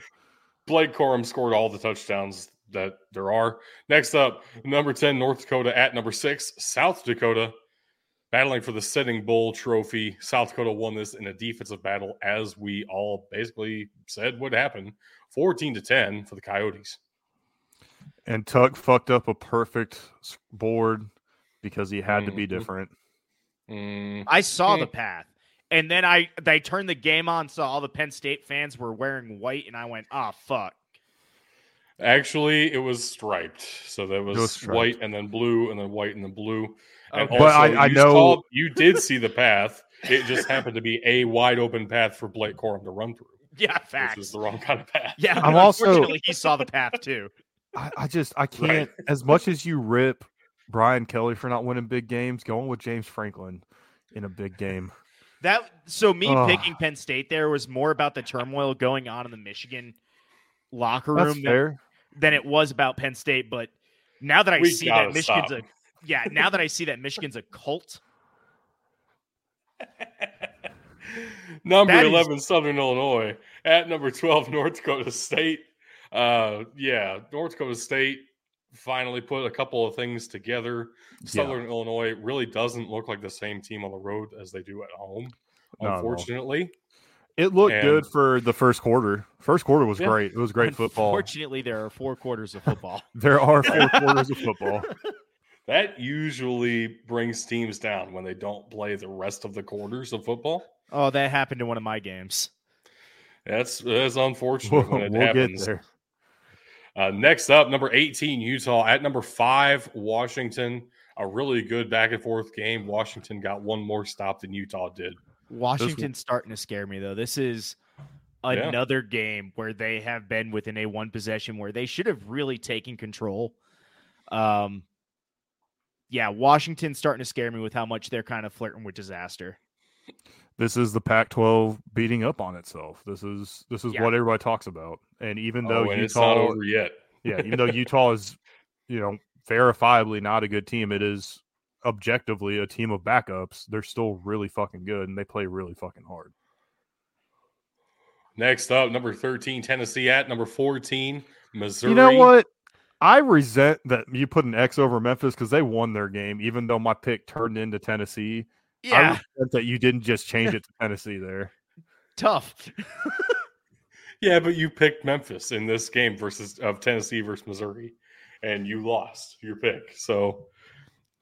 Blake 0.67 0.93
Corum 0.93 1.25
scored 1.25 1.53
all 1.53 1.69
the 1.69 1.79
touchdowns 1.79 2.49
that 2.71 2.93
there 3.11 3.31
are. 3.31 3.59
Next 3.89 4.13
up, 4.15 4.43
number 4.63 4.93
10, 4.93 5.17
North 5.19 5.41
Dakota 5.41 5.75
at 5.77 5.93
number 5.93 6.11
six, 6.11 6.53
South 6.59 7.03
Dakota, 7.03 7.51
battling 8.33 8.61
for 8.61 8.71
the 8.71 8.81
Sitting 8.81 9.23
Bull 9.23 9.53
trophy. 9.53 10.17
South 10.19 10.49
Dakota 10.49 10.71
won 10.71 10.95
this 10.95 11.13
in 11.13 11.27
a 11.27 11.33
defensive 11.33 11.83
battle, 11.83 12.17
as 12.23 12.57
we 12.57 12.83
all 12.85 13.27
basically 13.31 13.89
said 14.07 14.39
would 14.39 14.53
happen 14.53 14.91
14 15.29 15.75
to 15.75 15.81
10 15.81 16.25
for 16.25 16.33
the 16.33 16.41
Coyotes. 16.41 16.97
And 18.25 18.47
Tug 18.47 18.75
fucked 18.75 19.11
up 19.11 19.27
a 19.27 19.35
perfect 19.35 20.01
s- 20.23 20.39
board 20.51 21.07
because 21.61 21.91
he 21.91 22.01
had 22.01 22.25
to 22.25 22.31
be 22.31 22.47
Mhm. 22.47 22.49
different. 22.49 22.91
Mm, 23.69 24.23
I 24.25 24.41
saw 24.41 24.77
the 24.77 24.87
Hmm. 24.87 24.91
path. 24.93 25.25
And 25.69 25.89
then 25.91 26.03
I 26.03 26.29
they 26.41 26.59
turned 26.59 26.89
the 26.89 26.95
game 26.95 27.29
on, 27.29 27.49
saw 27.49 27.67
all 27.69 27.81
the 27.81 27.89
Penn 27.89 28.09
State 28.09 28.47
fans 28.47 28.79
were 28.79 28.93
wearing 28.93 29.39
white, 29.39 29.67
and 29.67 29.77
I 29.77 29.85
went, 29.85 30.07
ah, 30.11 30.31
fuck. 30.31 30.73
actually, 31.99 32.73
it 32.73 32.79
was 32.79 33.07
striped. 33.07 33.61
So 33.61 34.07
that 34.07 34.23
was, 34.23 34.37
was 34.37 34.67
white 34.67 34.97
and 35.01 35.13
then 35.13 35.27
blue 35.27 35.69
and 35.69 35.79
then 35.79 35.91
white 35.91 36.15
and 36.15 36.23
then 36.25 36.31
blue. 36.33 36.75
And 37.13 37.21
Okay. 37.29 37.37
But 37.37 37.45
also, 37.53 37.57
I- 37.77 37.83
I 37.83 37.85
you 37.87 37.93
know- 37.93 38.11
saw- 38.11 38.41
you 38.51 38.69
did 38.69 38.99
see 38.99 39.17
the 39.17 39.29
path. 39.29 39.81
It 40.03 40.25
just 40.25 40.49
happened 40.49 40.75
to 40.75 40.81
be 40.81 41.01
a 41.05 41.23
wide 41.25 41.59
open 41.59 41.87
path 41.87 42.17
for 42.17 42.27
Blake 42.27 42.57
Corum 42.57 42.83
to 42.83 42.89
run 42.89 43.15
through, 43.15 43.27
Yeah, 43.57 43.73
which 43.73 43.83
facts. 43.89 44.17
is 44.17 44.31
the 44.31 44.39
wrong 44.39 44.59
kind 44.59 44.81
of 44.81 44.87
path. 44.87 45.13
Yeah, 45.17 45.39
I'm 45.39 45.55
also- 45.55 46.03
he 46.23 46.33
saw 46.33 46.57
the 46.57 46.65
path 46.65 46.93
too. 47.01 47.29
I, 47.75 47.89
I 47.97 48.07
just 48.07 48.33
I 48.37 48.45
can't 48.45 48.89
as 49.07 49.23
much 49.23 49.47
as 49.47 49.65
you 49.65 49.79
rip 49.79 50.25
Brian 50.69 51.05
Kelly 51.05 51.35
for 51.35 51.49
not 51.49 51.63
winning 51.65 51.87
big 51.87 52.07
games, 52.07 52.43
going 52.43 52.67
with 52.67 52.79
James 52.79 53.07
Franklin 53.07 53.63
in 54.11 54.23
a 54.25 54.29
big 54.29 54.57
game. 54.57 54.91
That 55.41 55.69
so 55.85 56.13
me 56.13 56.27
Ugh. 56.27 56.47
picking 56.49 56.75
Penn 56.75 56.95
State 56.95 57.29
there 57.29 57.49
was 57.49 57.67
more 57.67 57.91
about 57.91 58.13
the 58.15 58.21
turmoil 58.21 58.73
going 58.73 59.07
on 59.07 59.25
in 59.25 59.31
the 59.31 59.37
Michigan 59.37 59.93
locker 60.71 61.13
room 61.13 61.41
than, 61.41 61.79
than 62.17 62.33
it 62.33 62.45
was 62.45 62.71
about 62.71 62.97
Penn 62.97 63.15
State. 63.15 63.49
But 63.49 63.69
now 64.21 64.43
that 64.43 64.53
I 64.53 64.59
We 64.59 64.69
see 64.71 64.87
that 64.89 65.13
Michigan's 65.13 65.47
stop. 65.47 65.59
a 65.59 65.63
yeah, 66.05 66.23
now 66.31 66.49
that 66.49 66.59
I 66.61 66.67
see 66.67 66.85
that 66.85 66.99
Michigan's 66.99 67.35
a 67.35 67.41
cult, 67.41 67.99
number 71.63 71.93
That 71.93 72.05
is- 72.05 72.11
11 72.11 72.39
southern 72.39 72.77
illinois 72.77 73.35
at 73.65 73.89
number 73.89 74.09
12 74.11 74.49
north 74.49 74.75
dakota 74.75 75.11
state 75.11 75.59
uh 76.11 76.63
yeah 76.75 77.19
north 77.31 77.51
dakota 77.53 77.75
state 77.75 78.19
finally 78.73 79.21
put 79.21 79.45
a 79.45 79.51
couple 79.51 79.85
of 79.85 79.95
things 79.95 80.27
together. 80.27 80.89
Southern 81.25 81.67
Illinois 81.67 82.13
really 82.19 82.47
doesn't 82.47 82.89
look 82.89 83.07
like 83.07 83.21
the 83.21 83.29
same 83.29 83.61
team 83.61 83.85
on 83.85 83.91
the 83.91 83.97
road 83.97 84.29
as 84.41 84.51
they 84.51 84.63
do 84.63 84.81
at 84.81 84.89
home. 84.97 85.29
Not 85.79 85.87
at 85.87 85.91
all. 85.91 85.97
Unfortunately, 85.97 86.71
It 87.37 87.53
looked 87.53 87.79
good 87.83 88.07
for 88.07 88.41
the 88.41 88.51
first 88.51 88.81
quarter. 88.81 89.27
First 89.39 89.63
quarter 89.65 89.85
was 89.85 89.99
Yeah. 89.99 90.07
great. 90.07 90.31
It 90.31 90.37
was 90.39 90.51
great 90.51 90.75
football. 90.75 91.11
Fortunately, 91.11 91.61
there 91.61 91.85
are 91.85 91.91
four 91.91 92.15
quarters 92.15 92.55
of 92.55 92.63
football. 92.63 93.03
There 93.13 93.39
are 93.39 93.61
four 93.61 93.89
quarters 93.99 94.31
of 94.31 94.37
football. 94.39 94.81
That 95.67 95.99
usually 95.99 96.87
brings 97.07 97.45
teams 97.45 97.79
down 97.79 98.11
when 98.13 98.23
they 98.23 98.33
don't 98.33 98.69
play 98.69 98.95
the 98.95 99.07
rest 99.07 99.45
of 99.45 99.53
the 99.53 99.63
quarters 99.63 100.13
of 100.13 100.23
football. 100.25 100.63
oh, 100.91 101.09
that 101.09 101.31
happened 101.31 101.61
in 101.61 101.67
one 101.67 101.77
of 101.77 101.83
my 101.83 101.99
games. 101.99 102.49
That's 103.45 103.79
that's 103.79 104.15
unfortunate 104.15 104.87
We'll, 104.89 104.99
when 104.99 105.01
it 105.01 105.11
we'll 105.11 105.21
get 105.21 105.35
happens. 105.35 105.65
there. 105.65 105.81
Uh, 106.95 107.09
next 107.09 107.49
up, 107.49 107.69
number 107.69 107.91
18, 107.91 108.39
Utah. 108.39 108.85
At 108.85 109.01
number 109.01 109.21
five, 109.21 109.89
Washington. 109.93 110.83
A 111.17 111.27
really 111.27 111.61
good 111.61 111.89
back 111.89 112.11
and 112.11 112.21
forth 112.21 112.55
game. 112.55 112.87
Washington 112.87 113.39
got 113.39 113.61
one 113.61 113.79
more 113.81 114.05
stop 114.05 114.41
than 114.41 114.53
Utah 114.53 114.89
did. 114.89 115.13
Washington's 115.49 116.17
starting 116.19 116.49
to 116.49 116.57
scare 116.57 116.87
me 116.87 116.97
though. 116.99 117.13
This 117.15 117.37
is 117.37 117.75
Yeah. 118.43 118.67
another 118.67 119.01
game 119.03 119.51
where 119.55 119.73
they 119.73 120.01
have 120.01 120.27
been 120.27 120.49
within 120.51 120.77
a 120.77 120.85
one 120.87 121.09
possession 121.11 121.57
where 121.57 121.71
they 121.71 121.85
should 121.85 122.07
have 122.07 122.23
really 122.27 122.57
taken 122.57 122.97
control. 122.97 123.53
Um 124.31 124.83
yeah, 126.13 126.29
Washington's 126.29 126.99
starting 126.99 127.19
to 127.19 127.25
scare 127.25 127.49
me 127.49 127.59
with 127.59 127.73
how 127.73 127.87
much 127.87 128.11
they're 128.11 128.21
kind 128.21 128.45
of 128.45 128.53
flirting 128.53 128.83
with 128.83 128.93
disaster. 128.93 129.57
This 130.59 130.77
is 130.77 130.93
the 130.93 131.01
Pac-12 131.01 131.79
beating 131.95 132.23
up 132.23 132.39
on 132.39 132.55
itself. 132.55 133.01
This 133.03 133.23
is 133.23 133.65
this 133.71 133.83
is 133.83 133.95
Yeah. 133.95 134.03
what 134.03 134.13
everybody 134.13 134.37
talks 134.37 134.67
about. 134.67 134.99
And 135.19 135.39
even 135.39 135.65
though 135.65 135.87
Oh, 135.87 135.89
and 135.89 135.99
it's 135.99 136.15
not 136.15 136.37
Utah, 136.37 136.51
over 136.51 136.63
yet. 136.63 136.91
yeah, 137.23 137.39
even 137.39 137.57
though 137.57 137.65
Utah 137.65 138.11
is, 138.11 138.37
you 138.87 138.99
know, 138.99 139.17
verifiably 139.49 140.21
not 140.21 140.43
a 140.43 140.47
good 140.47 140.67
team, 140.67 140.91
it 140.91 141.01
is 141.01 141.41
objectively 141.83 142.59
a 142.59 142.67
team 142.67 142.91
of 142.91 143.01
backups. 143.01 143.65
They're 143.65 143.81
still 143.81 144.17
really 144.23 144.49
fucking 144.49 144.85
good, 144.85 145.09
and 145.09 145.17
they 145.17 145.23
play 145.23 145.47
really 145.47 145.73
fucking 145.73 146.03
hard. 146.03 146.31
Next 148.37 148.71
up, 148.71 148.91
number 148.91 149.15
13, 149.15 149.63
Tennessee. 149.63 150.11
At 150.11 150.29
number 150.29 150.45
14, 150.45 151.23
Missouri. 151.55 151.89
You 151.89 151.95
know 151.95 152.11
what? 152.11 152.45
I 153.03 153.17
resent 153.17 153.81
that 153.85 154.05
you 154.13 154.27
put 154.27 154.45
an 154.45 154.55
X 154.55 154.79
over 154.79 155.01
Memphis 155.01 155.35
because 155.35 155.49
they 155.49 155.61
won 155.61 155.91
their 155.91 156.07
game, 156.07 156.39
even 156.39 156.67
though 156.67 156.79
my 156.79 156.93
pick 156.93 157.27
turned 157.27 157.57
into 157.57 157.77
Tennessee. 157.77 158.45
I 158.91 159.09
resent 159.09 159.51
that 159.51 159.65
you 159.65 159.77
didn't 159.77 160.01
just 160.01 160.25
change 160.25 160.53
it 160.53 160.63
to 160.63 160.69
Tennessee 160.79 161.17
there. 161.17 161.51
tough. 162.15 162.69
Yeah, 164.23 164.39
but 164.39 164.55
you 164.55 164.69
picked 164.69 165.03
Memphis 165.03 165.51
in 165.51 165.65
this 165.65 165.89
game 165.89 166.15
versus 166.17 166.57
of 166.59 166.79
Tennessee 166.79 167.19
versus 167.19 167.45
Missouri, 167.45 167.91
and 168.41 168.65
you 168.65 168.81
lost 168.81 169.35
your 169.43 169.57
pick. 169.57 169.81
So 169.97 170.45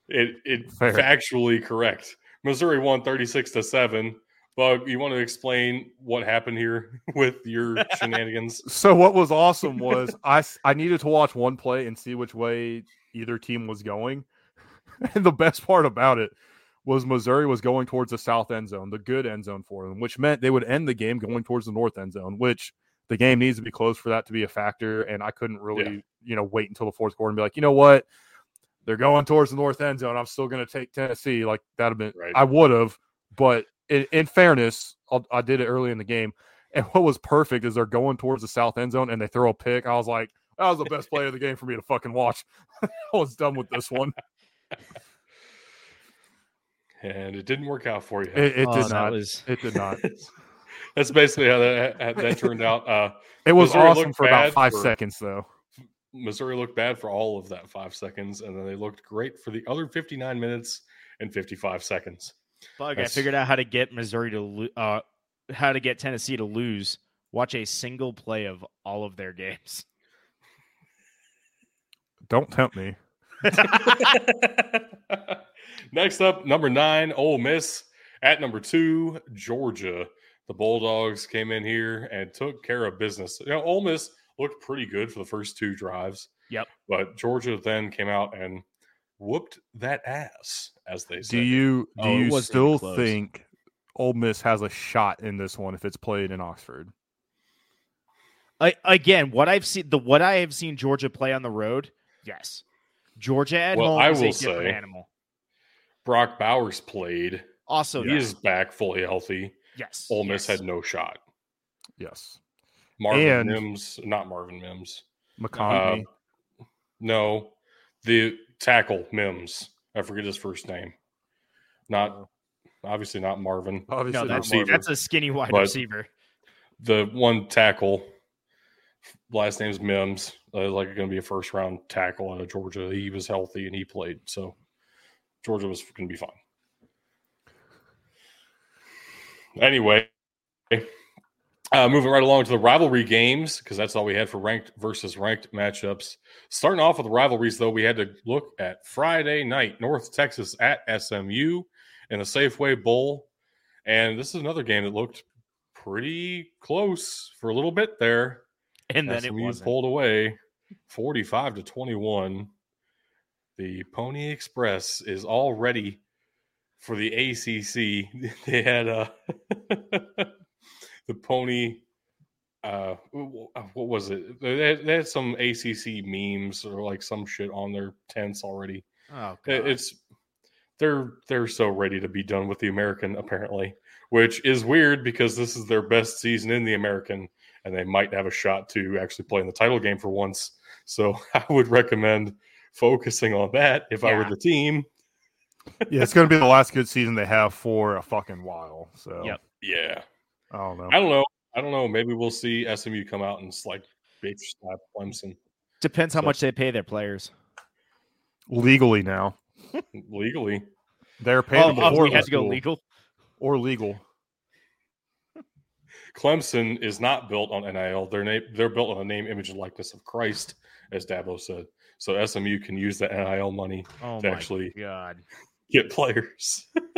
it 0.07 0.35
it 0.45 0.71
Fair. 0.71 0.93
factually 0.93 1.63
correct. 1.63 2.15
Missouri 2.43 2.77
won 2.77 3.01
36 3.01 3.49
to 3.51 3.63
7. 3.63 4.15
Bug, 4.57 4.87
you 4.87 4.99
want 4.99 5.13
to 5.13 5.19
explain 5.19 5.91
what 5.97 6.23
happened 6.23 6.57
here 6.57 7.01
with 7.15 7.45
your 7.45 7.77
shenanigans? 7.99 8.61
So 8.71 8.93
what 8.93 9.13
was 9.13 9.31
awesome 9.31 9.77
was 9.77 10.15
I 10.23 10.43
I 10.63 10.73
needed 10.73 10.99
to 11.01 11.07
watch 11.07 11.35
one 11.35 11.57
play 11.57 11.87
and 11.87 11.97
see 11.97 12.15
which 12.15 12.35
way 12.35 12.83
either 13.13 13.37
team 13.37 13.67
was 13.67 13.83
going. 13.83 14.25
And 15.15 15.23
the 15.23 15.31
best 15.31 15.65
part 15.65 15.87
about 15.87 16.19
it 16.19 16.29
was 16.85 17.07
Missouri 17.07 17.47
was 17.47 17.59
going 17.59 17.87
towards 17.87 18.11
the 18.11 18.19
south 18.19 18.51
end 18.51 18.69
zone, 18.69 18.91
the 18.91 18.99
good 18.99 19.25
end 19.25 19.43
zone 19.43 19.63
for 19.63 19.87
them, 19.87 19.99
which 19.99 20.19
meant 20.19 20.41
they 20.41 20.51
would 20.51 20.63
end 20.63 20.87
the 20.87 20.93
game 20.93 21.17
going 21.17 21.43
towards 21.43 21.65
the 21.65 21.71
north 21.71 21.97
end 21.97 22.13
zone, 22.13 22.37
which 22.37 22.71
the 23.09 23.17
game 23.17 23.39
needs 23.39 23.57
to 23.57 23.63
be 23.63 23.71
close 23.71 23.97
for 23.97 24.09
that 24.09 24.27
to 24.27 24.33
be 24.33 24.43
a 24.43 24.47
factor. 24.47 25.01
And 25.01 25.23
I 25.23 25.31
couldn't 25.31 25.59
really, 25.59 26.03
you 26.23 26.35
know, 26.35 26.43
wait 26.43 26.69
until 26.69 26.85
the 26.85 26.91
fourth 26.91 27.15
quarter 27.15 27.31
and 27.31 27.35
be 27.35 27.41
like, 27.41 27.55
you 27.55 27.61
know 27.61 27.71
what? 27.71 28.05
They're 28.85 28.95
going 28.95 29.25
towards 29.25 29.49
the 29.49 29.57
north 29.57 29.81
end 29.81 29.99
zone. 29.99 30.15
I'm 30.15 30.27
still 30.27 30.47
going 30.47 30.65
to 30.65 30.71
take 30.71 30.91
Tennessee. 30.91 31.45
Like 31.45 31.61
that'd 31.77 31.91
have 31.91 31.97
been, 31.97 32.13
Right. 32.15 32.33
I 32.35 32.43
would 32.43 32.69
have, 32.71 32.97
but 33.35 33.65
in, 33.91 34.05
in 34.11 34.25
fairness, 34.25 34.95
I'll, 35.11 35.25
I 35.31 35.41
did 35.41 35.61
it 35.61 35.65
early 35.67 35.91
in 35.91 35.97
the 35.99 36.03
game. 36.03 36.33
And 36.73 36.85
what 36.93 37.03
was 37.03 37.17
perfect 37.19 37.65
is 37.65 37.75
they're 37.75 37.85
going 37.85 38.17
towards 38.17 38.41
the 38.41 38.47
south 38.47 38.77
end 38.77 38.93
zone 38.93 39.09
and 39.09 39.21
they 39.21 39.27
throw 39.27 39.49
a 39.49 39.53
pick. 39.53 39.85
I 39.85 39.95
was 39.95 40.07
like, 40.07 40.29
that 40.57 40.67
was 40.69 40.77
the 40.77 40.85
best 40.85 41.09
play 41.09 41.25
of 41.27 41.33
the 41.33 41.39
game 41.39 41.55
for 41.57 41.65
me 41.65 41.75
to 41.75 41.81
fucking 41.81 42.13
watch. 42.13 42.45
I 42.83 42.87
was 43.13 43.35
done 43.35 43.55
with 43.55 43.69
this 43.69 43.91
one. 43.91 44.13
And 47.03 47.35
it 47.35 47.47
didn't 47.47 47.65
work 47.65 47.87
out 47.87 48.03
for 48.03 48.23
you. 48.23 48.31
It, 48.31 48.59
it 48.59 48.67
Oh, 48.69 48.79
did 48.79 48.91
not. 48.91 49.11
was- 49.11 49.43
It 49.47 49.59
did 49.61 49.75
not. 49.75 49.97
That's 50.95 51.09
basically 51.09 51.47
how 51.47 51.57
that, 51.59 51.99
how 52.01 52.13
that 52.13 52.37
turned 52.37 52.61
out. 52.61 52.87
Uh, 52.87 53.13
It 53.45 53.53
was 53.53 53.69
Missouri 53.73 53.89
awesome 53.89 54.13
for 54.13 54.27
about 54.27 54.53
five 54.53 54.71
for- 54.71 54.81
seconds, 54.81 55.17
though. 55.19 55.45
Missouri 56.13 56.55
looked 56.55 56.75
bad 56.75 56.99
for 56.99 57.09
all 57.09 57.39
of 57.39 57.49
that 57.49 57.69
five 57.69 57.95
seconds, 57.95 58.41
and 58.41 58.55
then 58.55 58.65
they 58.65 58.75
looked 58.75 59.01
great 59.03 59.39
for 59.39 59.49
the 59.49 59.63
other 59.67 59.87
59 59.87 60.39
minutes 60.39 60.81
and 61.21 61.33
55 61.33 61.83
seconds. 61.83 62.33
Bug, 62.77 62.99
I 62.99 63.05
figured 63.05 63.35
out 63.35 63.47
how 63.47 63.55
to 63.55 63.63
get 63.63 63.93
Missouri 63.93 64.31
to 64.31 64.41
lo- 64.41 64.67
uh 64.75 64.99
how 65.51 65.73
to 65.73 65.79
get 65.79 65.99
Tennessee 65.99 66.37
to 66.37 66.43
lose. 66.43 66.97
Watch 67.31 67.55
a 67.55 67.65
single 67.65 68.13
play 68.13 68.45
of 68.45 68.65
all 68.85 69.05
of 69.05 69.15
their 69.15 69.33
games. 69.33 69.85
Don't 72.29 72.51
tempt 72.51 72.75
me. 72.75 72.95
Next 75.91 76.21
up, 76.21 76.45
number 76.45 76.69
nine, 76.69 77.11
Ole 77.13 77.37
Miss. 77.37 77.83
At 78.23 78.39
number 78.39 78.59
two, 78.59 79.19
Georgia. 79.33 80.05
The 80.47 80.53
Bulldogs 80.53 81.25
came 81.25 81.51
in 81.51 81.63
here 81.63 82.09
and 82.11 82.33
took 82.33 82.63
care 82.63 82.85
of 82.85 82.99
business. 82.99 83.39
You 83.39 83.47
know, 83.47 83.63
Ole 83.63 83.81
Miss 83.81 84.09
looked 84.37 84.61
pretty 84.61 84.85
good 84.85 85.11
for 85.11 85.19
the 85.19 85.25
first 85.25 85.57
two 85.57 85.75
drives. 85.75 86.29
Yep. 86.49 86.67
But 86.87 87.17
Georgia 87.17 87.57
then 87.61 87.89
came 87.89 88.09
out 88.09 88.37
and 88.37 88.61
whooped 89.21 89.59
that 89.75 90.01
ass, 90.05 90.71
as 90.87 91.05
they 91.05 91.21
say. 91.21 91.37
Do 91.37 91.43
you 91.43 91.87
do 91.97 92.03
Oh, 92.03 92.17
you 92.17 92.41
still 92.41 92.75
even 92.75 92.95
think 92.95 93.45
Ole 93.95 94.13
Miss 94.13 94.41
has 94.41 94.61
a 94.63 94.69
shot 94.69 95.21
in 95.21 95.37
this 95.37 95.57
one 95.57 95.75
if 95.75 95.85
it's 95.85 95.97
played 95.97 96.31
in 96.31 96.41
Oxford? 96.41 96.89
I, 98.59 98.75
again, 98.83 99.31
what 99.31 99.47
I've 99.49 99.65
seen 99.65 99.89
the 99.89 99.97
what 99.97 100.21
I 100.21 100.35
have 100.37 100.53
seen 100.53 100.75
Georgia 100.75 101.09
play 101.09 101.33
on 101.33 101.41
the 101.41 101.49
road, 101.49 101.91
yes. 102.25 102.63
Georgia 103.17 103.59
at 103.59 103.77
Well, 103.77 103.93
home 103.93 104.01
I 104.01 104.09
is 104.09 104.21
a 104.21 104.25
will 104.25 104.31
different 104.31 104.59
say- 104.67 104.71
animal. 104.73 105.09
Brock 106.05 106.39
Bowers 106.39 106.79
played. 106.79 107.43
Also, 107.67 108.01
he 108.03 108.09
that. 108.09 108.17
is 108.17 108.33
back 108.33 108.71
fully 108.71 109.01
healthy. 109.01 109.53
yes. 109.77 110.07
Ole 110.09 110.23
Miss 110.23 110.47
yes. 110.49 110.57
had 110.59 110.65
no 110.65 110.81
shot. 110.81 111.19
Yes. 111.97 112.39
Marvin 112.99 113.27
And- 113.27 113.49
Mims, 113.49 113.99
not 114.03 114.27
Marvin 114.27 114.59
Mims. 114.59 115.03
McConaughey. 115.39 116.03
Uh, 116.59 116.63
no, 116.99 117.53
the 118.03 118.37
tackle 118.61 119.05
Mims. 119.11 119.71
I 119.95 120.01
forget 120.03 120.23
his 120.23 120.37
first 120.37 120.67
name. 120.67 120.93
Not 121.89 122.29
obviously 122.83 123.19
not 123.19 123.41
Marvin. 123.41 123.85
Obviously, 123.89 124.21
no, 124.21 124.25
not 124.25 124.35
that's 124.35 124.51
receiver. 124.51 124.71
that's 124.71 124.89
a 124.89 124.95
skinny 124.95 125.31
wide 125.31 125.51
But- 125.51 125.61
receiver. 125.61 126.07
The 126.83 127.07
one 127.13 127.47
tackle, 127.47 128.03
last 129.31 129.59
name's 129.59 129.79
Mims. 129.79 130.31
Uh, 130.53 130.69
like 130.69 130.87
going 130.95 131.07
to 131.07 131.11
be 131.11 131.19
a 131.19 131.21
first 131.21 131.53
round 131.53 131.79
tackle 131.89 132.31
out 132.33 132.41
of 132.41 132.49
Georgia. 132.49 132.89
He 132.91 133.09
was 133.11 133.27
healthy 133.27 133.67
and 133.67 133.75
he 133.75 133.85
played, 133.85 134.19
so 134.25 134.55
Georgia 135.45 135.67
was 135.67 135.83
going 135.93 136.07
to 136.09 136.11
be 136.11 136.17
fine. 136.17 136.29
Anyway, 139.61 140.07
uh, 141.71 141.87
moving 141.87 142.11
right 142.11 142.23
along 142.23 142.43
to 142.43 142.51
the 142.51 142.57
rivalry 142.57 143.03
games 143.03 143.59
because 143.59 143.77
that's 143.77 143.95
all 143.95 144.03
we 144.03 144.15
had 144.15 144.29
for 144.29 144.39
ranked 144.39 144.71
versus 144.77 145.17
ranked 145.17 145.51
matchups. 145.53 146.17
Starting 146.49 146.81
off 146.81 146.97
with 146.97 147.05
the 147.05 147.11
rivalries, 147.11 147.57
though, 147.57 147.69
we 147.69 147.83
had 147.83 147.95
to 147.95 148.13
look 148.25 148.49
at 148.59 148.85
Friday 148.85 149.43
night 149.43 149.79
North 149.79 150.11
Texas 150.11 150.55
at 150.59 150.79
SMU 151.01 151.63
in 152.09 152.19
the 152.19 152.25
Safeway 152.25 152.81
Bowl, 152.81 153.27
and 153.85 154.19
this 154.19 154.35
is 154.35 154.41
another 154.41 154.63
game 154.63 154.83
that 154.83 154.93
looked 154.93 155.23
pretty 155.73 156.51
close 156.59 157.31
for 157.39 157.49
a 157.49 157.55
little 157.55 157.71
bit 157.71 157.99
there. 157.99 158.41
And 158.89 159.09
then 159.09 159.23
it 159.23 159.33
wasn't. 159.33 159.63
pulled 159.63 159.85
away 159.85 160.37
45 160.89 161.55
to 161.55 161.63
21. 161.63 162.49
The 163.57 163.83
Pony 163.93 164.29
Express 164.29 165.01
is 165.01 165.23
all 165.23 165.53
ready 165.53 166.01
for 166.79 166.95
the 166.95 167.13
ACC. 167.13 168.33
They 168.45 168.61
had 168.61 168.87
uh, 168.89 169.09
the 171.07 171.13
Pony. 171.13 171.79
Uh, 172.63 172.95
what 173.11 173.87
was 173.87 174.11
it? 174.11 174.39
They 174.39 174.59
had, 174.59 174.85
they 174.85 174.93
had 174.93 175.07
some 175.07 175.35
ACC 175.39 176.05
memes 176.05 176.63
or 176.63 176.81
like 176.83 177.01
some 177.01 177.25
shit 177.25 177.49
on 177.51 177.71
their 177.71 177.93
tents 178.07 178.43
already. 178.43 178.83
Oh, 179.11 179.37
God. 179.43 179.67
It's 179.67 179.95
they're 180.81 181.13
they're 181.27 181.47
so 181.47 181.69
ready 181.69 181.99
to 181.99 182.07
be 182.07 182.23
done 182.23 182.47
with 182.47 182.59
the 182.59 182.67
American 182.67 183.15
apparently, 183.15 183.75
which 184.09 184.43
is 184.43 184.65
weird 184.65 185.03
because 185.03 185.37
this 185.37 185.55
is 185.55 185.67
their 185.67 185.83
best 185.83 186.19
season 186.19 186.51
in 186.51 186.65
the 186.65 186.73
American, 186.73 187.29
and 187.65 187.75
they 187.75 187.83
might 187.83 188.13
have 188.13 188.25
a 188.25 188.31
shot 188.31 188.67
to 188.69 188.97
actually 188.99 189.25
play 189.25 189.41
in 189.41 189.47
the 189.47 189.53
title 189.53 189.79
game 189.79 189.97
for 189.97 190.09
once. 190.09 190.57
So 190.85 191.15
I 191.33 191.45
would 191.49 191.67
recommend 191.67 192.35
focusing 192.73 193.33
on 193.33 193.51
that 193.53 193.83
if 193.91 194.03
I 194.03 194.13
were 194.13 194.25
the 194.27 194.35
team. 194.35 194.83
yeah, 195.91 196.01
it's 196.01 196.13
going 196.13 196.27
to 196.27 196.35
be 196.35 196.39
the 196.39 196.45
last 196.45 196.73
good 196.73 196.89
season 196.89 197.13
they 197.13 197.25
have 197.25 197.53
for 197.53 197.97
a 197.97 198.01
fucking 198.01 198.43
while. 198.43 198.89
So 198.95 199.23
Yep. 199.23 199.41
Yeah, 199.61 200.01
I 200.51 200.57
don't 200.57 200.77
know. 200.77 200.89
I 200.91 200.99
don't 200.99 201.09
know. 201.09 201.25
I 201.55 201.61
don't 201.61 201.71
know. 201.71 201.87
Maybe 201.87 202.13
we'll 202.13 202.31
see 202.31 202.65
SMU 202.75 203.03
come 203.05 203.21
out 203.21 203.39
and 203.39 203.49
s- 203.49 203.65
like 203.65 203.83
bitch 204.23 204.39
slap 204.61 204.79
Clemson. 204.95 205.35
Depends 205.81 206.13
how 206.13 206.21
so- 206.21 206.25
much 206.25 206.39
they 206.39 206.51
pay 206.51 206.71
their 206.71 206.83
players. 206.83 207.31
legally 208.49 209.01
now. 209.03 209.37
legally. 210.09 210.61
They're 211.19 211.43
paying 211.43 211.63
Oh, 211.63 211.67
them 211.69 211.79
oh, 211.79 211.89
before 211.91 212.03
we 212.05 212.11
had 212.11 212.25
to 212.25 212.31
go 212.31 212.41
cool. 212.41 212.49
legal. 212.49 212.81
or 213.37 213.57
legal. 213.57 213.99
Clemson 216.17 216.81
is 216.83 216.99
not 216.99 217.29
built 217.29 217.51
on 217.51 217.63
NIL. 217.63 218.07
They're 218.07 218.23
na- 218.23 218.45
they're 218.53 218.69
built 218.69 218.89
on 218.91 218.97
the 218.99 219.05
name, 219.13 219.27
image, 219.27 219.49
and 219.49 219.57
likeness 219.59 219.93
of 219.93 220.03
Christ, 220.03 220.55
as 220.91 221.05
Dabo 221.05 221.39
said. 221.39 221.65
So 221.99 222.23
SMU 222.25 222.59
can 222.59 222.75
use 222.77 222.97
the 222.97 223.07
NIL 223.07 223.51
money 223.51 223.85
Oh 224.03 224.19
to 224.21 224.29
actually 224.29 224.71
god! 224.77 225.17
get 225.71 225.89
players. 225.89 226.67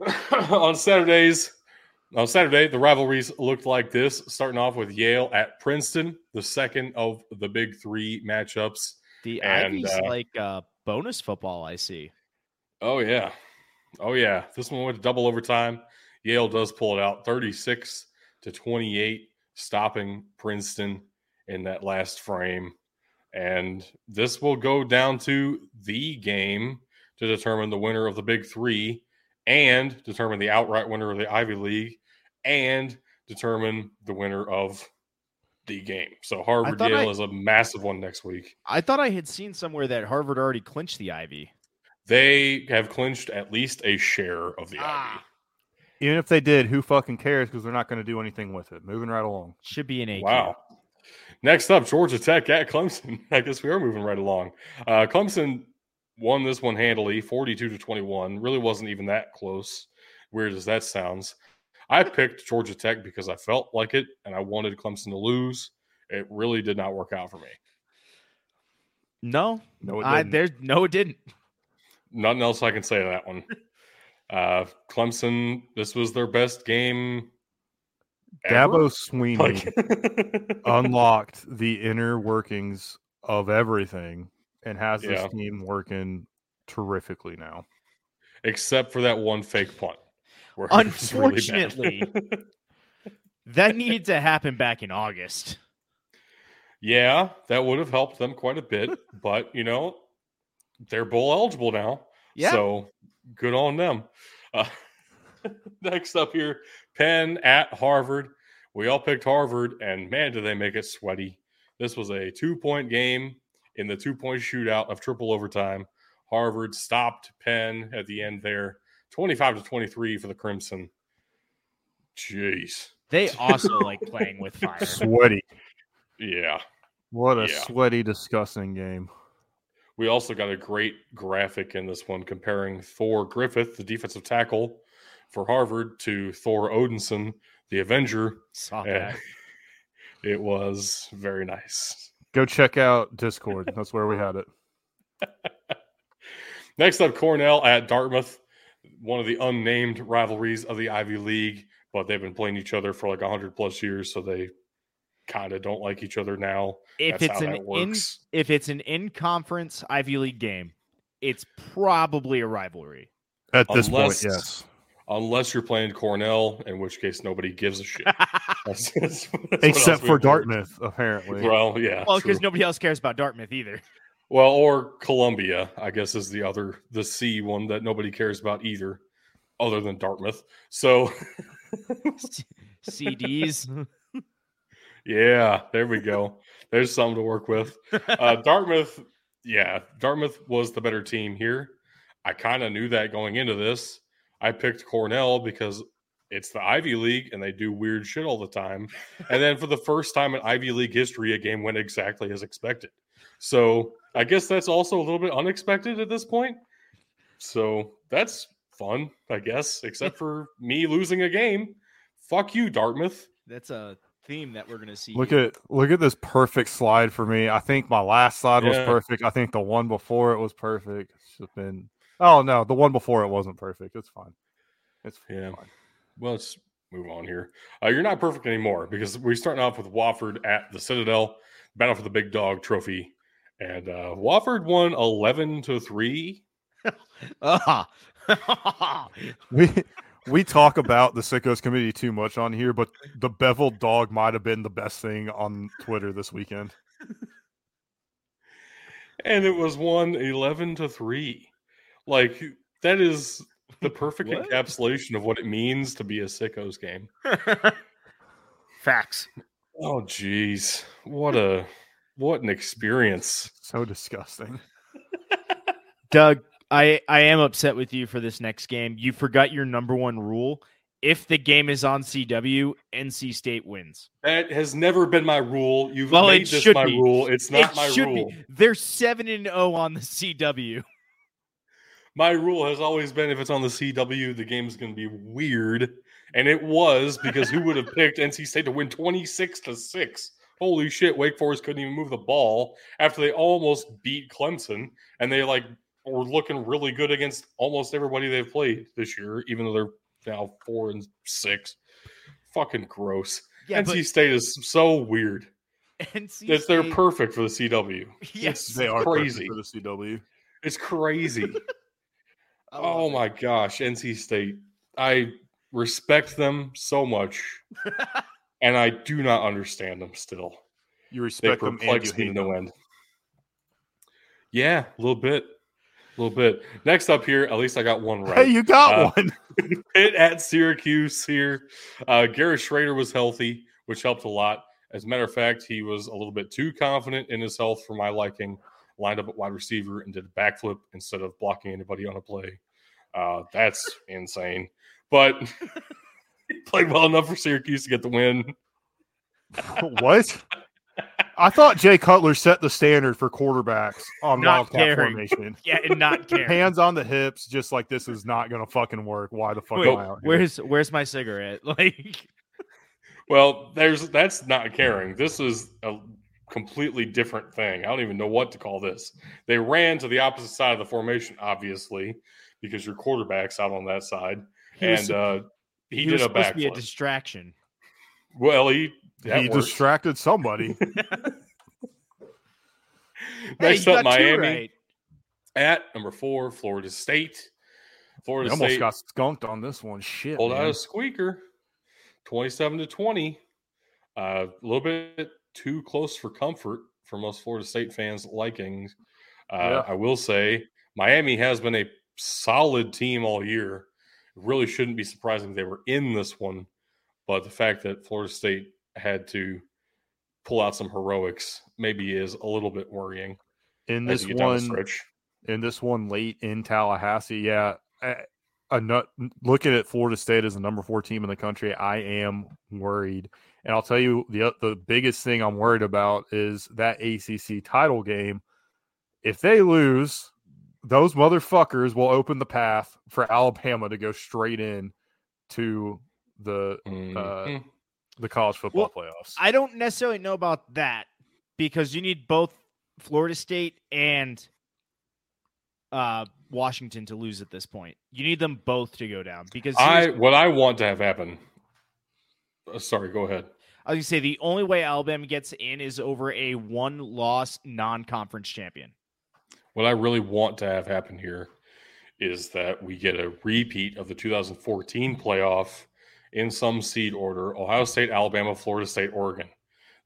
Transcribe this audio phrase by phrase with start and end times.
[0.50, 1.52] on Saturdays,
[2.16, 4.22] on Saturday, the rivalries looked like this.
[4.28, 8.94] Starting off with Yale at Princeton, the second of the big three matchups.
[9.24, 11.64] The And, Ivy's uh, like uh, bonus football.
[11.64, 12.12] I see.
[12.82, 13.32] Oh yeah,
[14.00, 14.44] oh yeah.
[14.54, 15.80] This one went to double overtime.
[16.22, 18.06] Yale does pull it out, thirty-six
[18.42, 21.00] to twenty-eight, stopping Princeton
[21.48, 22.72] in that last frame.
[23.32, 26.78] And this will go down to the game
[27.18, 29.02] to determine the winner of the Big Three,
[29.46, 31.98] and determine the outright winner of the Ivy League,
[32.44, 32.96] and
[33.28, 34.86] determine the winner of
[35.66, 36.10] the game.
[36.22, 38.56] So Harvard thought Yale I- is a massive one next week.
[38.66, 41.50] I thought I had seen somewhere that Harvard already clinched the Ivy.
[42.06, 44.86] They have clinched at least a share of the Ivy.
[44.86, 45.24] Ah.
[46.00, 47.48] Even if they did, who fucking cares?
[47.48, 48.84] Because they're not going to do anything with it.
[48.84, 49.54] Moving right along.
[49.62, 50.20] Should be an A.
[50.20, 50.56] Wow.
[51.42, 53.20] Next up, Georgia Tech at Clemson.
[53.30, 54.52] I guess we are moving right along.
[54.86, 55.64] Uh, Clemson
[56.18, 58.38] won this one handily, 42 to 21.
[58.40, 59.88] Really wasn't even that close.
[60.32, 61.34] Weird as that sounds.
[61.90, 65.70] I picked Georgia Tech because I felt like it and I wanted Clemson to lose.
[66.10, 67.48] It really did not work out for me.
[69.22, 70.32] No, No, it I didn't.
[70.32, 71.16] there's no, it didn't.
[72.12, 73.44] Nothing else I can say to that one.
[74.30, 77.30] Uh, Clemson, this was their best game.
[78.46, 78.88] ever?
[78.88, 84.30] Dabo Swinney Like, unlocked the inner workings of everything
[84.64, 85.28] and has this Yeah.
[85.28, 86.26] team working
[86.66, 87.64] terrifically now.
[88.44, 89.98] except for that one fake punt.
[90.56, 90.84] where it really.
[90.86, 92.02] Unfortunately,
[93.46, 95.58] that needed to happen back in August.
[96.80, 98.90] yeah, that would have helped them quite a bit,
[99.22, 99.96] but you know,
[100.90, 102.06] they're bowl eligible now.
[102.34, 102.50] Yeah.
[102.52, 102.90] So
[103.34, 104.04] good on them.
[104.52, 104.66] Uh,
[105.82, 106.60] next up here,
[106.96, 108.30] Penn at Harvard.
[108.74, 111.38] We all picked Harvard, and man, did they make it sweaty.
[111.78, 113.36] This was a two point game
[113.76, 115.86] in the two point shootout of triple overtime.
[116.30, 118.78] Harvard stopped Penn at the end there,
[119.10, 120.90] 25 to 23 for the Crimson.
[122.16, 122.88] Jeez.
[123.10, 124.84] They also like playing with fire.
[124.84, 125.44] Sweaty.
[126.18, 126.60] Yeah.
[127.10, 127.60] What a Yeah.
[127.62, 129.08] sweaty, disgusting game.
[129.96, 134.80] We also got a great graphic in this one comparing Thor Griffith, the defensive tackle
[135.30, 137.32] for Harvard, to Thor Odinson,
[137.70, 138.38] the Avenger.
[138.52, 139.16] Saw And that.
[140.24, 142.10] it was very nice.
[142.34, 143.72] Go check out Discord.
[143.74, 144.46] That's where we had it.
[146.78, 148.40] Next up, Cornell at Dartmouth,
[149.00, 152.92] one of the unnamed rivalries of the Ivy League, but they've been playing each other
[152.92, 154.48] for like 100 plus years, so they
[155.28, 156.78] kind of don't like each other now.
[156.98, 157.94] If That's it's how an that in
[158.32, 160.72] if it's an in conference Ivy League game,
[161.20, 163.10] it's probably a rivalry.
[163.52, 164.64] At this Unless- point, yes.
[165.08, 168.06] Unless you're playing Cornell, in which case nobody gives a shit.
[168.64, 170.22] That's- that's what Except we've for learned.
[170.22, 171.42] Dartmouth, apparently.
[171.42, 172.04] Well, yeah.
[172.06, 173.82] well, because nobody else cares about Dartmouth either.
[174.30, 178.64] Well, or Columbia, I guess, is the other, the C one that nobody cares about
[178.64, 179.00] either,
[179.60, 180.42] other than Dartmouth.
[180.70, 181.12] So,
[182.88, 183.86] CDs.
[185.06, 186.38] yeah, there we go.
[186.70, 187.76] There's something to work with.
[188.08, 188.98] Uh, Dartmouth,
[189.44, 191.68] yeah, Dartmouth was the better team here.
[192.24, 194.00] I kind of knew that going into this.
[194.44, 195.82] I picked Cornell because
[196.30, 198.88] it's the Ivy League and they do weird shit all the time.
[199.30, 202.42] And then for the first time in Ivy League history, a game went exactly as
[202.42, 202.90] expected.
[203.38, 206.58] So I guess that's also a little bit unexpected at this point.
[207.38, 211.74] So that's fun, I guess, except for me losing a game.
[212.28, 213.26] Fuck you, Dartmouth.
[213.46, 215.14] That's a theme that we're gonna see.
[215.14, 215.46] Look here.
[215.46, 217.48] at look at this perfect slide for me.
[217.48, 219.22] I think my last slide was perfect.
[219.22, 221.12] I think the one before it was perfect.
[221.22, 221.88] It's just been
[222.20, 223.96] oh no, the one before it wasn't perfect.
[223.96, 224.32] It's fine.
[225.04, 225.50] It's Yeah.
[225.54, 225.70] fine.
[226.18, 226.56] Well, let's
[226.92, 227.50] move on here.
[227.82, 231.36] Uh, you're not perfect anymore because we're starting off with Wofford at the Citadel,
[231.76, 233.14] battle for the Big Dog Trophy,
[233.60, 236.44] and uh, Wofford won eleven to three.
[239.50, 239.70] We
[240.26, 242.88] we talk about the sickos committee too much on here, but
[243.18, 246.74] the beveled dog might have been the best thing on Twitter this weekend.
[249.24, 251.46] and it was won 11 to 3
[252.06, 252.42] like
[252.82, 253.44] that is
[253.80, 254.48] the perfect What?
[254.48, 257.08] encapsulation of what it means to be a sickos game
[258.82, 259.28] Facts.
[259.80, 261.66] oh jeez what a
[262.16, 264.60] what an experience So disgusting.
[266.10, 266.40] Doug,
[266.70, 268.94] I I am upset with you for this next game.
[268.98, 270.62] You forgot your number one rule.
[271.02, 274.10] if the game is on CW, NC State wins.
[274.22, 275.90] That has never been my rule.
[275.92, 276.92] You've Well, made this my be.
[276.98, 277.26] rule.
[277.26, 278.28] It's not it my rule.
[278.30, 278.44] be.
[278.48, 280.82] They're seven and zero on the CW.
[282.16, 285.08] My rule has always been if it's on the CW, the game's going to be
[285.22, 285.94] weird,
[286.34, 289.74] and it was because who would have picked NC State to win twenty six to
[289.74, 290.32] six?
[290.60, 291.16] Holy shit!
[291.16, 294.90] Wake Forest couldn't even move the ball after they almost beat Clemson,
[295.20, 295.64] and they like
[296.06, 299.88] were looking really good against almost everybody they've played this year, even though they're
[300.34, 301.76] now four and six.
[302.52, 303.42] Fucking gross.
[303.68, 305.48] Yeah, NC State is so weird.
[305.98, 308.06] but NC That they're perfect for the CW.
[308.34, 309.48] Yes, It's They are perfect crazy.
[309.48, 310.20] for the CW.
[310.62, 311.52] It's crazy.
[312.74, 313.12] Oh it.
[313.12, 314.56] my gosh, NC State.
[314.98, 315.32] I
[315.72, 317.42] respect them so much,
[318.62, 320.52] and I do not understand them still.
[321.10, 322.56] You They respect them and you perplex me hate no them.
[322.56, 322.72] end.
[324.52, 325.44] Yeah, a little bit.
[326.16, 326.62] A little bit.
[326.84, 328.46] Next up here, at least I got one right.
[328.46, 329.32] Hey, you got Uh, one.
[329.94, 331.68] Pitt at Syracuse here.
[332.06, 334.64] Uh, Garrett Shrader was healthy, which helped a lot.
[334.92, 337.84] As a matter of fact, he was a little bit too confident in his health
[337.84, 338.56] for my liking.
[338.96, 342.20] Lined up at wide receiver and did a backflip instead of blocking anybody on a
[342.20, 342.60] play.
[343.14, 344.68] Uh, that's insane.
[345.10, 345.36] But
[346.48, 348.54] he played well enough for Syracuse to get the win.
[350.00, 350.44] what?
[351.36, 355.12] I thought Jay Cutler set the standard for quarterbacks on Not Wildcat caring.
[355.12, 355.56] formation.
[355.64, 356.46] yeah, and not care.
[356.46, 359.32] Hands on the hips, just like this is not going to fucking work.
[359.32, 360.28] Why the fuck Wait, am I out here?
[360.28, 361.60] where's where's my cigarette?
[361.64, 362.28] Like,
[363.28, 365.16] Well, there's that's not caring.
[365.16, 365.98] This is a
[366.50, 367.84] completely different thing.
[367.84, 369.16] I don't even know what to call this.
[369.46, 372.16] They ran to the opposite side of the formation, obviously,
[372.68, 374.42] because your quarterback's out on that side.
[374.78, 375.40] he was, and uh,
[375.90, 377.52] he, he did was a supposed to be a distraction.
[378.38, 378.92] well, he
[379.22, 379.52] he worked.
[379.54, 380.76] distracted somebody.
[383.60, 384.70] Next hey, up, Miami right.
[385.56, 387.50] at number four, Florida State.
[388.24, 390.00] Florida almost State got skunked on this one.
[390.00, 390.36] Shit.
[390.38, 391.38] pulled out a squeaker,
[392.24, 393.38] twenty-seven to twenty.
[394.16, 398.96] Uh, a little bit too close for comfort for most Florida State fans' likings.
[399.52, 399.82] Uh, Yeah.
[399.88, 400.64] I will say
[400.96, 401.84] Miami has been a
[402.16, 403.86] solid team all year.
[404.36, 406.66] It really shouldn't be surprising they were in this one,
[407.26, 409.60] but the fact that Florida State had to
[410.44, 413.36] pull out some heroics maybe is a little bit worrying
[413.88, 414.86] in this you get down the one.
[415.48, 417.40] in this one late in Tallahassee.
[417.40, 418.14] Yeah, a,
[418.70, 419.06] a nut,
[419.42, 423.28] looking at Florida State as the number four team in the country, I am worried.
[423.64, 428.02] And I'll tell you the the biggest thing I'm worried about is that ACC title
[428.02, 428.42] game.
[429.22, 430.30] If they lose,
[430.84, 434.92] those motherfuckers will open the path for Alabama to go straight in
[435.50, 435.98] to
[436.38, 437.64] the Mhm.
[438.18, 439.34] the college football playoffs.
[439.38, 441.06] I don't necessarily know about that
[441.56, 442.54] because you need both
[442.98, 444.46] Florida State and
[445.92, 447.96] uh, Washington to lose at this point.
[448.12, 451.38] You need them both to go down because I what I want to have happen.
[452.72, 453.46] uh, sorry, go ahead.
[453.86, 458.48] I was gonna say the only way Alabama gets in is over a one-loss non-conference
[458.48, 458.92] champion.
[459.74, 461.48] What I really want to have happen here
[462.20, 465.82] is that we get a repeat of the 2014 playoff
[466.32, 469.48] in some seed order: Ohio State, Alabama, Florida State, Oregon.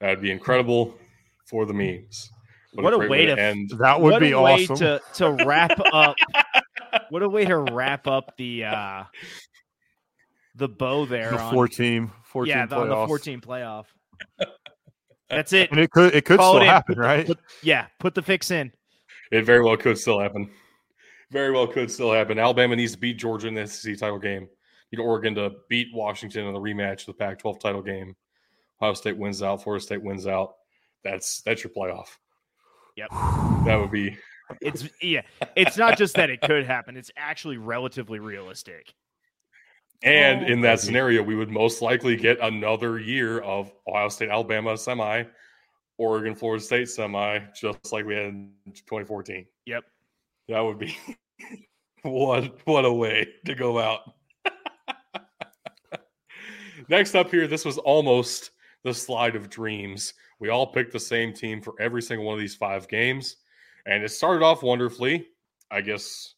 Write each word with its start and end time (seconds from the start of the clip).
That 0.01 0.11
would 0.11 0.21
be 0.23 0.31
incredible 0.31 0.95
for 1.47 1.67
the 1.67 1.75
memes. 1.75 2.31
What 2.75 2.93
a 2.95 2.97
great 2.99 3.11
way 3.11 3.27
to 3.27 3.33
f- 3.33 3.39
end! 3.39 3.71
that 3.79 4.01
would 4.01 4.13
what 4.13 4.21
be 4.21 4.33
a 4.33 4.41
way 4.41 4.65
awesome. 4.65 4.77
to 4.77 5.01
to 5.15 5.31
wrap 5.45 5.73
up. 5.93 6.17
what 7.11 7.23
a 7.23 7.29
way 7.29 7.45
to 7.45 7.57
wrap 7.59 8.07
up 8.07 8.35
the 8.37 8.65
uh 8.65 9.05
the 10.55 10.69
bow 10.69 11.05
there 11.07 11.31
the 11.31 11.39
on 11.41 11.53
four 11.55 11.69
team, 11.69 12.11
four 12.25 12.47
yeah 12.47 12.61
team 12.61 12.69
the, 12.71 12.77
on 12.77 12.89
the 12.89 12.95
playoffs. 12.95 13.07
14 13.09 13.41
playoff. 13.41 13.85
That's 15.31 15.53
it. 15.53 15.71
And 15.71 15.79
it 15.81 15.91
could 15.91 16.15
it 16.15 16.25
could 16.25 16.39
Call 16.39 16.53
still 16.55 16.63
in. 16.63 16.69
happen, 16.69 16.95
Put 16.95 17.01
right? 17.01 17.27
put- 17.27 17.39
yeah, 17.63 17.87
put 18.01 18.15
the 18.15 18.23
fix 18.23 18.51
in. 18.51 18.73
It 19.31 19.45
very 19.45 19.63
well 19.63 19.77
could 19.77 19.99
still 19.99 20.21
happen. 20.21 20.51
Very 21.31 21.53
well 21.53 21.67
could 21.67 21.91
still 21.91 22.13
happen. 22.13 22.39
Alabama 22.39 22.75
needs 22.77 22.93
to 22.93 22.99
beat 22.99 23.19
Georgia 23.19 23.49
in 23.49 23.55
the 23.55 23.67
SEC 23.67 23.99
title 23.99 24.19
game. 24.19 24.49
You 24.91 24.99
need 24.99 25.05
Oregon 25.05 25.35
to 25.35 25.53
beat 25.69 25.89
Washington 25.93 26.47
in 26.47 26.55
the 26.55 26.61
rematch 26.61 27.01
of 27.01 27.07
the 27.07 27.15
Pac-12 27.15 27.61
title 27.61 27.83
game. 27.83 28.17
Ohio 28.81 28.95
State 28.95 29.19
wins 29.19 29.43
out. 29.43 29.63
Florida 29.63 29.85
State 29.85 30.03
wins 30.03 30.27
out. 30.27 30.55
That's 31.05 31.43
that's 31.43 31.63
your 31.63 31.73
playoff. 31.73 32.09
Yep. 32.97 33.11
That 33.67 33.77
would 33.79 33.91
be 33.91 34.17
It's 34.61 34.89
yeah. 35.03 35.23
It's 35.57 35.77
not 35.77 35.99
just 35.99 36.15
that 36.17 36.31
it 36.31 36.41
could 36.41 36.65
happen. 36.65 36.97
It's 36.97 37.11
actually 37.17 37.59
relatively 37.59 38.19
realistic. 38.19 38.95
And 40.03 40.45
Oh, 40.45 40.49
in 40.49 40.61
that 40.63 40.81
scenario, 40.81 41.23
we 41.23 41.35
would 41.35 41.51
most 41.51 41.83
likely 41.83 42.17
get 42.17 42.39
another 42.41 42.99
year 42.99 43.41
of 43.41 43.73
Ohio 43.89 44.09
State, 44.09 44.31
Alabama 44.31 44.77
semi, 44.77 45.25
Oregon, 45.99 46.35
Florida 46.35 46.63
State 46.63 46.89
semi, 46.89 47.41
just 47.55 47.93
like 47.93 48.07
we 48.07 48.15
had 48.15 48.27
in 48.27 48.53
2014. 48.67 49.45
Yep. 49.67 49.85
That 50.49 50.61
would 50.61 50.79
be 50.79 50.97
what 52.03 52.59
what 52.65 52.85
a 52.85 52.93
way 52.93 53.27
to 53.45 53.55
go 53.55 53.79
out. 53.79 54.15
Next 56.89 57.15
up 57.15 57.31
here, 57.31 57.47
this 57.47 57.65
was 57.65 57.77
almost 57.79 58.53
the 58.85 58.95
slide 58.95 59.37
of 59.37 59.51
dreams. 59.51 60.15
We 60.41 60.49
all 60.49 60.69
picked 60.69 60.93
the 60.93 61.01
same 61.01 61.35
team 61.35 61.61
for 61.61 61.75
every 61.81 62.01
single 62.01 62.27
one 62.27 62.35
of 62.35 62.41
these 62.41 62.55
five 62.55 62.89
games, 62.89 63.37
and 63.87 64.03
it 64.03 64.11
started 64.11 64.45
off 64.45 64.63
wonderfully. 64.63 65.27
I 65.71 65.81
guess 65.81 66.35